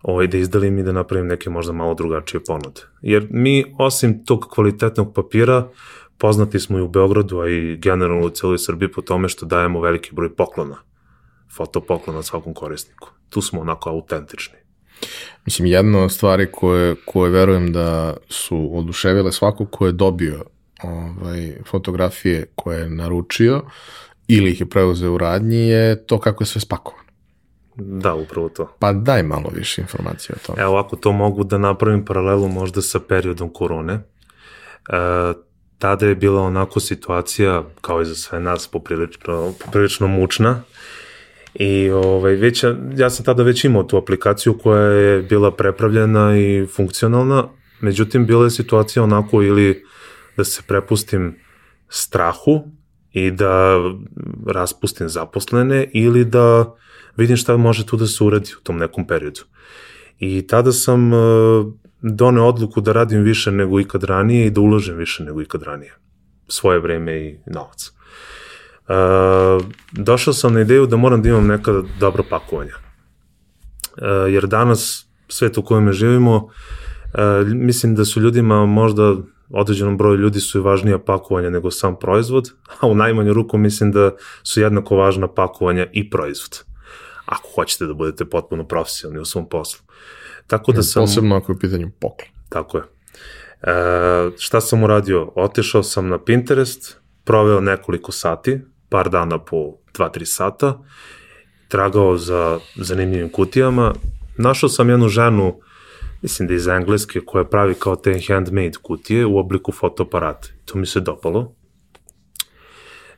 ovaj, 0.03 0.27
da 0.27 0.39
izdalim 0.39 0.79
i 0.79 0.83
da 0.83 0.93
napravim 0.93 1.27
neke 1.27 1.51
možda 1.51 1.73
malo 1.73 1.95
drugačije 1.95 2.45
ponude. 2.45 2.81
Jer 3.03 3.27
mi, 3.31 3.75
osim 3.79 4.25
tog 4.25 4.47
kvalitetnog 4.51 5.15
papira, 5.15 5.69
poznati 6.19 6.61
smo 6.61 6.79
i 6.79 6.83
u 6.83 6.89
Beogradu, 6.89 7.41
a 7.41 7.49
i 7.49 7.77
generalno 7.77 8.27
u 8.27 8.31
celoj 8.31 8.59
Srbiji 8.59 8.93
po 8.93 9.03
tome 9.03 9.29
što 9.29 9.47
dajemo 9.47 9.81
veliki 9.81 10.15
broj 10.15 10.35
poklona, 10.35 10.77
fotopoklona 11.57 12.23
svakom 12.23 12.55
korisniku. 12.55 13.11
Tu 13.29 13.43
smo 13.43 13.61
onako 13.61 13.91
autentični. 13.91 14.57
Mislim, 15.47 15.67
jedna 15.67 16.05
od 16.05 16.13
stvari 16.13 16.49
koje, 16.53 16.95
koje 17.05 17.31
verujem 17.31 17.73
da 17.73 18.17
su 18.29 18.71
oduševile 18.79 19.33
svako 19.33 19.67
ko 19.67 19.87
je 19.87 19.93
dobio 19.93 20.45
ovaj, 20.83 21.53
fotografije 21.71 22.47
koje 22.55 22.81
je 22.81 22.91
naručio 22.91 23.63
ili 24.29 24.51
ih 24.51 24.61
je 24.61 24.67
preuzeo 24.67 25.13
u 25.13 25.19
radnji 25.19 25.69
je 25.69 26.07
to 26.07 26.19
kako 26.21 26.43
je 26.43 26.47
sve 26.47 26.61
spakovano. 26.61 27.04
Da, 27.77 28.15
upravo 28.15 28.49
to. 28.49 28.77
Pa 28.79 28.93
daj 28.93 29.23
malo 29.23 29.51
više 29.55 29.83
informacije 29.83 30.37
o 30.37 30.47
tome. 30.47 30.63
Evo, 30.63 30.77
ako 30.77 30.97
to 30.97 31.13
mogu 31.13 31.45
da 31.45 31.59
napravim 31.59 32.05
paralelu 32.05 32.49
možda 32.49 32.83
sa 32.83 33.01
periodom 33.01 33.53
korone. 33.53 33.93
E, 33.95 34.03
tada 35.79 36.07
je 36.07 36.15
bila 36.15 36.43
onako 36.43 36.81
situacija, 36.81 37.65
kao 37.81 38.03
i 38.03 38.05
za 38.05 38.15
sve 38.15 38.41
nas, 38.41 38.69
poprilično, 38.69 39.53
poprilično 39.65 40.07
mučna. 40.07 40.63
I 41.55 41.91
ovaj, 41.91 42.35
već, 42.35 42.65
ja 42.97 43.11
sam 43.11 43.25
tada 43.25 43.43
već 43.43 43.65
imao 43.65 43.83
tu 43.83 43.97
aplikaciju 43.97 44.59
koja 44.59 44.83
je 44.83 45.23
bila 45.23 45.51
prepravljena 45.51 46.39
i 46.39 46.67
funkcionalna, 46.67 47.49
međutim 47.81 48.27
bila 48.27 48.45
je 48.45 48.51
situacija 48.51 49.03
onako 49.03 49.43
ili 49.43 49.85
da 50.37 50.45
se 50.45 50.63
prepustim 50.67 51.39
strahu 51.89 52.65
i 53.13 53.31
da 53.31 53.77
raspustim 54.47 55.09
zaposlene 55.09 55.91
ili 55.93 56.25
da 56.25 56.75
vidim 57.17 57.37
šta 57.37 57.57
može 57.57 57.87
tu 57.87 57.97
da 57.97 58.07
se 58.07 58.25
uradi 58.25 58.51
u 58.61 58.63
tom 58.63 58.77
nekom 58.77 59.07
periodu. 59.07 59.41
I 60.19 60.47
tada 60.47 60.73
sam 60.73 61.13
uh, 61.13 61.73
doneo 62.03 62.47
odluku 62.47 62.81
da 62.81 62.93
radim 62.93 63.23
više 63.23 63.53
nego 63.53 63.81
ikad 63.81 64.05
ranije 64.05 64.47
i 64.47 64.51
da 64.51 64.61
uložem 64.61 64.97
više 64.97 65.25
nego 65.25 65.43
ikad 65.43 65.63
ranije. 65.63 65.95
Svoje 66.49 66.79
vreme 66.79 67.17
i 67.21 67.39
novac. 67.47 67.93
Uh, 68.89 69.67
došao 69.93 70.35
sam 70.35 70.55
na 70.55 70.61
ideju 70.61 70.87
da 70.87 70.97
moram 70.97 71.23
da 71.23 71.29
imam 71.29 71.47
neka 71.47 71.83
dobra 72.01 72.23
pakovanja. 72.31 72.75
Uh, 72.75 74.33
jer 74.33 74.47
danas, 74.47 75.07
svet 75.29 75.59
u 75.59 75.63
kojem 75.63 75.93
živimo, 75.93 76.49
mislim 77.47 77.95
da 77.95 78.05
su 78.05 78.21
ljudima 78.21 78.67
možda 78.67 79.15
određenom 79.51 79.97
broju 79.97 80.17
ljudi 80.17 80.41
su 80.41 80.59
i 80.59 80.61
važnija 80.61 80.99
pakovanja 80.99 81.51
nego 81.51 81.71
sam 81.71 81.99
proizvod, 81.99 82.51
a 82.81 82.87
u 82.87 82.95
najmanju 82.95 83.33
ruku 83.33 83.59
mislim 83.59 83.93
da 83.93 84.11
su 84.43 84.61
jednako 84.61 84.97
važna 84.97 85.29
pakovanja 85.29 85.87
i 85.93 86.11
proizvod 86.11 86.65
ako 87.27 87.49
hoćete 87.55 87.87
da 87.87 87.95
budete 87.95 88.25
potpuno 88.25 88.65
profesionalni 88.65 89.21
u 89.21 89.25
svom 89.25 89.49
poslu. 89.49 89.85
Tako 90.47 90.73
da 90.73 90.83
sam... 90.83 91.03
Posebno 91.03 91.37
ako 91.37 91.53
je 91.53 91.57
u 91.57 91.59
pitanju 91.59 91.91
poklon. 92.01 92.29
Tako 92.49 92.79
je. 92.79 92.85
E, 93.63 94.31
šta 94.39 94.61
sam 94.61 94.83
uradio? 94.83 95.33
Otešao 95.35 95.83
sam 95.83 96.09
na 96.09 96.19
Pinterest, 96.25 96.97
proveo 97.25 97.61
nekoliko 97.61 98.13
sati, 98.13 98.61
par 98.89 99.11
dana 99.11 99.39
po 99.39 99.57
2-3 99.99 100.25
sata, 100.25 100.79
tragao 101.69 102.17
za 102.17 102.59
zanimljivim 102.77 103.29
kutijama. 103.29 103.95
Našao 104.39 104.69
sam 104.69 104.91
jednu 104.91 105.09
ženu, 105.09 105.61
mislim 106.23 106.49
da 106.49 106.55
iz 106.55 106.67
Engleske, 106.67 107.21
koja 107.27 107.45
pravi 107.45 107.75
kao 107.75 107.97
te 107.97 108.21
handmade 108.29 108.79
kutije 108.83 109.27
u 109.27 109.39
obliku 109.39 109.73
fotoaparata. 109.73 110.49
To 110.65 110.79
mi 110.79 110.87
se 110.87 111.01
dopalo. 111.01 111.55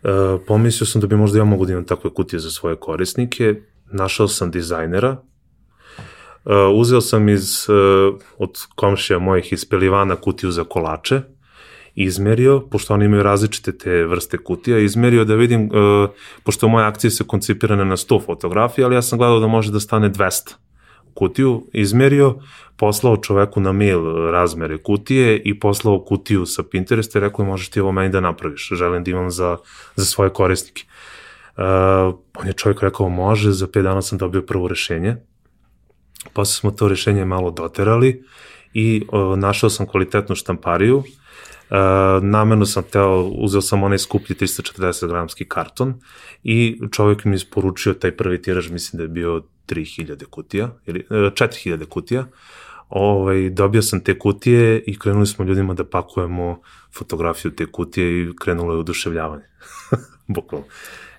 E, 0.02 0.08
pomislio 0.46 0.86
sam 0.86 1.00
da 1.00 1.06
bi 1.06 1.16
možda 1.16 1.38
ja 1.38 1.44
mogu 1.44 1.66
da 1.66 1.72
imam 1.72 1.84
takve 1.84 2.10
kutije 2.10 2.40
za 2.40 2.50
svoje 2.50 2.76
korisnike 2.76 3.62
našao 3.90 4.28
sam 4.28 4.50
dizajnera, 4.50 5.16
Uh, 6.46 6.52
uzeo 6.74 7.00
sam 7.00 7.28
iz, 7.28 7.66
uh, 7.68 8.14
od 8.38 8.50
komšija 8.74 9.18
mojih 9.18 9.52
iz 9.52 9.64
Pelivana 9.64 10.16
kutiju 10.16 10.50
za 10.50 10.64
kolače, 10.64 11.20
izmerio, 11.94 12.60
pošto 12.70 12.94
oni 12.94 13.04
imaju 13.04 13.22
različite 13.22 13.78
te 13.78 14.04
vrste 14.04 14.38
kutija, 14.38 14.78
izmerio 14.78 15.24
da 15.24 15.34
vidim, 15.34 15.64
uh, 15.64 16.10
pošto 16.44 16.68
moje 16.68 16.86
akcije 16.86 17.10
su 17.10 17.24
koncipirane 17.24 17.84
na 17.84 17.96
100 17.96 18.24
fotografija, 18.24 18.86
ali 18.86 18.94
ja 18.94 19.02
sam 19.02 19.18
gledao 19.18 19.40
da 19.40 19.46
može 19.46 19.72
da 19.72 19.80
stane 19.80 20.10
200 20.10 20.54
kutiju, 21.14 21.66
izmerio, 21.72 22.34
poslao 22.76 23.16
čoveku 23.16 23.60
na 23.60 23.72
mail 23.72 24.30
razmere 24.30 24.78
kutije 24.78 25.42
i 25.44 25.60
poslao 25.60 26.04
kutiju 26.04 26.46
sa 26.46 26.62
Pinteresta 26.62 27.18
i 27.18 27.22
rekao 27.22 27.44
možeš 27.44 27.68
ti 27.68 27.80
ovo 27.80 27.92
meni 27.92 28.08
da 28.08 28.20
napraviš, 28.20 28.68
želim 28.72 29.04
da 29.04 29.10
imam 29.10 29.30
za, 29.30 29.56
za 29.96 30.04
svoje 30.04 30.30
korisnike. 30.30 30.84
Uh, 31.56 32.14
on 32.34 32.46
je 32.46 32.52
čovjek 32.52 32.82
rekao 32.82 33.08
može, 33.08 33.52
za 33.52 33.66
5 33.66 33.82
dana 33.82 34.02
sam 34.02 34.18
dobio 34.18 34.42
prvo 34.42 34.68
rešenje. 34.68 35.16
Posle 36.32 36.60
smo 36.60 36.70
to 36.70 36.88
rešenje 36.88 37.24
malo 37.24 37.50
doterali 37.50 38.24
i 38.74 39.06
o, 39.08 39.36
našao 39.36 39.70
sam 39.70 39.86
kvalitetnu 39.86 40.34
štampariju. 40.34 41.02
E, 41.70 41.76
namerno 42.22 42.66
sam 42.66 42.82
teo, 42.82 43.22
uzeo 43.22 43.60
sam 43.60 43.82
onaj 43.82 43.98
skuplji 43.98 44.36
340 44.36 45.08
gramski 45.08 45.48
karton 45.48 45.94
i 46.44 46.80
čovjek 46.92 47.24
mi 47.24 47.36
isporučio 47.36 47.94
taj 47.94 48.16
prvi 48.16 48.42
tiraž, 48.42 48.70
mislim 48.70 48.98
da 48.98 49.02
je 49.02 49.08
bio 49.08 49.42
3000 49.68 50.24
kutija, 50.24 50.70
ili 50.86 51.06
4000 51.10 51.82
e, 51.82 51.86
kutija. 51.86 52.26
Ovaj, 52.88 53.50
dobio 53.50 53.82
sam 53.82 54.00
te 54.00 54.18
kutije 54.18 54.82
i 54.86 54.98
krenuli 54.98 55.26
smo 55.26 55.44
ljudima 55.44 55.74
da 55.74 55.84
pakujemo 55.84 56.60
fotografiju 56.94 57.50
te 57.50 57.66
kutije 57.66 58.22
i 58.22 58.36
krenulo 58.36 58.72
je 58.72 58.78
oduševljavanje. 58.78 59.44
Bukvalno. 60.36 60.66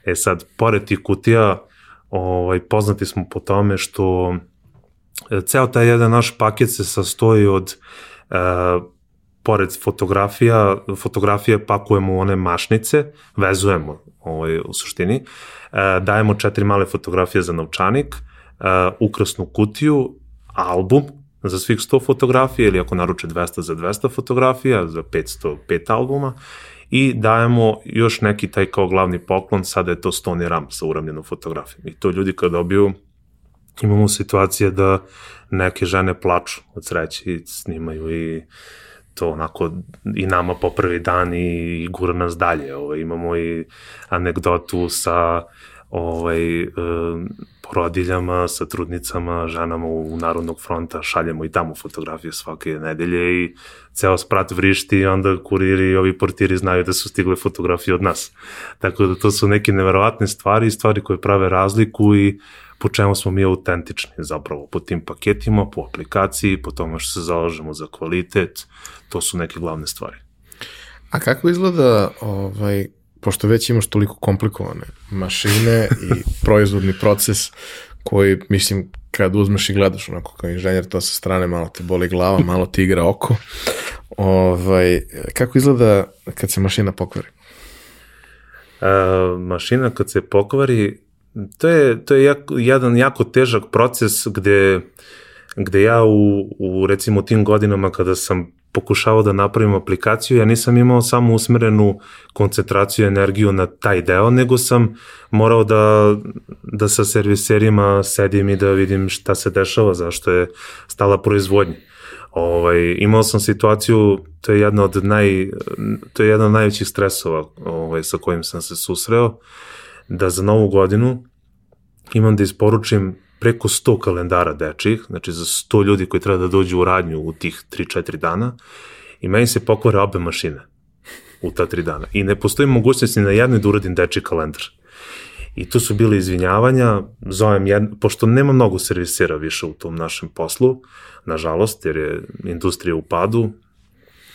E 0.07 0.15
sad, 0.15 0.45
pored 0.57 0.85
tih 0.85 0.99
kutija, 1.03 1.61
ovaj, 2.09 2.59
poznati 2.59 3.05
smo 3.05 3.25
po 3.31 3.39
tome 3.39 3.77
što 3.77 4.35
e, 5.31 5.41
ceo 5.41 5.67
taj 5.67 5.87
jedan 5.87 6.11
naš 6.11 6.37
paket 6.37 6.71
se 6.71 6.83
sastoji 6.83 7.47
od 7.47 7.75
e, 8.29 8.35
pored 9.43 9.69
fotografija, 9.83 10.77
fotografije 10.97 11.65
pakujemo 11.65 12.13
u 12.13 12.19
one 12.19 12.35
mašnice, 12.35 13.11
vezujemo 13.35 14.01
ovaj, 14.19 14.59
u 14.59 14.73
suštini, 14.73 15.15
e, 15.15 15.23
dajemo 16.01 16.35
četiri 16.35 16.65
male 16.65 16.85
fotografije 16.85 17.41
za 17.41 17.53
novčanik, 17.53 18.15
e, 18.15 18.63
ukrasnu 18.99 19.45
kutiju, 19.45 20.15
album 20.53 21.03
za 21.43 21.59
svih 21.59 21.77
100 21.79 22.05
fotografija 22.05 22.67
ili 22.67 22.79
ako 22.79 22.95
naruče 22.95 23.27
200 23.27 23.61
za 23.61 23.75
200 23.75 24.11
fotografija, 24.11 24.87
za 24.87 25.03
500 25.03 25.57
5 25.69 25.91
albuma 25.91 26.33
i 26.89 27.13
dajemo 27.13 27.77
još 27.85 28.21
neki 28.21 28.47
taj 28.47 28.65
kao 28.65 28.87
glavni 28.87 29.19
poklon, 29.19 29.65
sada 29.65 29.91
je 29.91 30.01
to 30.01 30.11
Stony 30.11 30.47
Ram 30.47 30.71
sa 30.71 30.85
uramljenom 30.85 31.23
fotografijom. 31.23 31.87
I 31.87 31.93
to 31.93 32.09
ljudi 32.09 32.33
kad 32.35 32.51
dobiju, 32.51 32.93
imamo 33.81 34.07
situacije 34.07 34.71
da 34.71 34.99
neke 35.51 35.85
žene 35.85 36.19
plaču 36.21 36.61
od 36.75 36.85
sreće 36.85 37.33
i 37.33 37.45
snimaju 37.45 38.15
i 38.15 38.43
to 39.13 39.29
onako 39.29 39.71
i 40.15 40.25
nama 40.25 40.55
po 40.55 40.69
prvi 40.69 40.99
dan 40.99 41.33
i, 41.33 41.83
i 41.83 41.87
gura 41.87 42.13
nas 42.13 42.37
dalje. 42.37 42.75
Ovo, 42.75 42.95
imamo 42.95 43.37
i 43.37 43.65
anegdotu 44.09 44.89
sa 44.89 45.43
ovaj, 45.89 46.61
e, 46.61 46.67
porodiljama, 47.61 48.47
sa 48.47 48.65
trudnicama, 48.65 49.47
ženama 49.47 49.85
u 49.85 50.17
Narodnog 50.17 50.61
fronta, 50.61 51.03
šaljemo 51.03 51.45
i 51.45 51.51
tamo 51.51 51.75
fotografije 51.75 52.31
svake 52.33 52.69
nedelje 52.69 53.43
i 53.43 53.55
ceo 53.93 54.17
sprat 54.17 54.51
vrišti 54.51 54.97
i 54.97 55.05
onda 55.05 55.43
kuriri 55.43 55.91
i 55.91 55.95
ovi 55.95 56.17
portiri 56.17 56.57
znaju 56.57 56.83
da 56.83 56.93
su 56.93 57.09
stigle 57.09 57.35
fotografije 57.35 57.95
od 57.95 58.01
nas. 58.01 58.31
Tako 58.79 59.05
da 59.05 59.15
to 59.15 59.31
su 59.31 59.47
neke 59.47 59.71
neverovatne 59.71 60.27
stvari, 60.27 60.71
stvari 60.71 61.01
koje 61.03 61.21
prave 61.21 61.49
razliku 61.49 62.15
i 62.15 62.39
po 62.79 62.89
čemu 62.89 63.15
smo 63.15 63.31
mi 63.31 63.43
autentični 63.43 64.11
zapravo, 64.17 64.67
po 64.67 64.79
tim 64.79 65.01
paketima, 65.01 65.69
po 65.69 65.87
aplikaciji, 65.89 66.61
po 66.61 66.71
tome 66.71 66.99
što 66.99 67.19
se 67.19 67.25
zalažemo 67.25 67.73
za 67.73 67.87
kvalitet, 67.91 68.67
to 69.09 69.21
su 69.21 69.37
neke 69.37 69.59
glavne 69.59 69.87
stvari. 69.87 70.17
A 71.11 71.19
kako 71.19 71.49
izgleda 71.49 72.11
ovaj, 72.21 72.87
pošto 73.27 73.47
već 73.47 73.69
imaš 73.69 73.87
toliko 73.87 74.15
komplikovane 74.15 74.85
mašine 75.11 75.87
i 76.01 76.23
proizvodni 76.45 76.93
proces 76.99 77.51
koji, 78.03 78.39
mislim, 78.49 78.91
kad 79.11 79.35
uzmeš 79.35 79.69
i 79.69 79.73
gledaš 79.73 80.09
onako 80.09 80.35
kao 80.35 80.49
inženjer, 80.49 80.85
to 80.85 81.01
sa 81.01 81.15
strane 81.15 81.47
malo 81.47 81.69
te 81.69 81.83
boli 81.83 82.07
glava, 82.07 82.39
malo 82.39 82.65
ti 82.65 82.83
igra 82.83 83.03
oko. 83.03 83.35
Ovaj, 84.17 85.01
kako 85.33 85.57
izgleda 85.57 86.03
kad 86.35 86.51
se 86.51 86.61
mašina 86.61 86.91
pokvari? 86.91 87.27
E, 88.81 88.87
mašina 89.39 89.89
kad 89.89 90.11
se 90.11 90.21
pokvari, 90.21 90.99
to 91.57 91.69
je, 91.69 92.05
to 92.05 92.15
je 92.15 92.23
jako, 92.23 92.57
jedan 92.57 92.97
jako 92.97 93.23
težak 93.23 93.63
proces 93.71 94.27
gde, 94.27 94.79
gde 95.55 95.81
ja 95.81 96.03
u, 96.03 96.49
u 96.59 96.87
recimo 96.87 97.21
tim 97.21 97.43
godinama 97.43 97.91
kada 97.91 98.15
sam 98.15 98.51
pokušavao 98.77 99.23
da 99.23 99.33
napravim 99.33 99.73
aplikaciju, 99.73 100.37
ja 100.37 100.45
nisam 100.45 100.77
imao 100.77 101.01
samo 101.01 101.33
usmerenu 101.33 101.99
koncentraciju 102.33 103.05
i 103.05 103.07
energiju 103.07 103.51
na 103.51 103.65
taj 103.65 104.01
deo, 104.01 104.29
nego 104.29 104.57
sam 104.57 104.93
morao 105.31 105.63
da, 105.63 106.15
da 106.63 106.87
sa 106.87 107.05
serviserima 107.05 108.03
sedim 108.03 108.49
i 108.49 108.55
da 108.55 108.71
vidim 108.71 109.09
šta 109.09 109.35
se 109.35 109.49
dešava, 109.49 109.93
zašto 109.93 110.31
je 110.31 110.47
stala 110.87 111.21
proizvodnja. 111.21 111.75
Ovaj, 112.31 112.95
imao 112.99 113.23
sam 113.23 113.39
situaciju, 113.39 114.19
to 114.41 114.53
je 114.53 114.59
jedna 114.59 114.83
od 114.83 115.03
naj, 115.03 115.49
to 116.13 116.23
je 116.23 116.29
jedan 116.29 116.47
od 116.47 116.53
najvećih 116.53 116.87
stresova 116.87 117.47
ovaj, 117.65 118.03
sa 118.03 118.17
kojim 118.17 118.43
sam 118.43 118.61
se 118.61 118.75
susreo, 118.75 119.39
da 120.07 120.29
za 120.29 120.43
novu 120.43 120.69
godinu 120.69 121.23
imam 122.13 122.35
da 122.35 122.43
isporučim 122.43 123.15
preko 123.39 123.67
100 123.67 123.99
kalendara 123.99 124.53
dečih, 124.53 125.01
znači 125.07 125.31
za 125.31 125.45
100 125.45 125.85
ljudi 125.85 126.05
koji 126.05 126.21
treba 126.21 126.37
da 126.37 126.47
dođu 126.47 126.79
u 126.79 126.85
radnju 126.85 127.19
u 127.19 127.33
tih 127.33 127.63
3-4 127.71 128.15
dana 128.15 128.57
i 129.21 129.27
meni 129.27 129.47
se 129.47 129.65
pokvare 129.65 129.99
obe 129.99 130.19
mašine 130.19 130.61
u 131.41 131.51
ta 131.51 131.67
3 131.67 131.81
dana. 131.81 132.07
I 132.13 132.23
ne 132.23 132.35
postoji 132.39 132.67
mogućnost 132.67 133.15
ni 133.15 133.23
na 133.23 133.31
jednoj 133.31 133.59
da 133.59 133.69
uradim 133.69 133.95
deči 133.95 134.21
kalendar. 134.21 134.63
I 135.55 135.69
tu 135.69 135.79
su 135.79 135.93
bile 135.93 136.17
izvinjavanja, 136.17 137.01
zovem 137.21 137.67
jedno, 137.67 137.89
pošto 138.01 138.25
nema 138.25 138.53
mnogo 138.53 138.79
servisera 138.79 139.35
više 139.35 139.65
u 139.65 139.73
tom 139.73 139.95
našem 139.95 140.29
poslu, 140.29 140.81
nažalost, 141.25 141.85
jer 141.85 141.97
je 141.97 142.21
industrija 142.43 142.95
u 142.95 143.01
padu, 143.01 143.51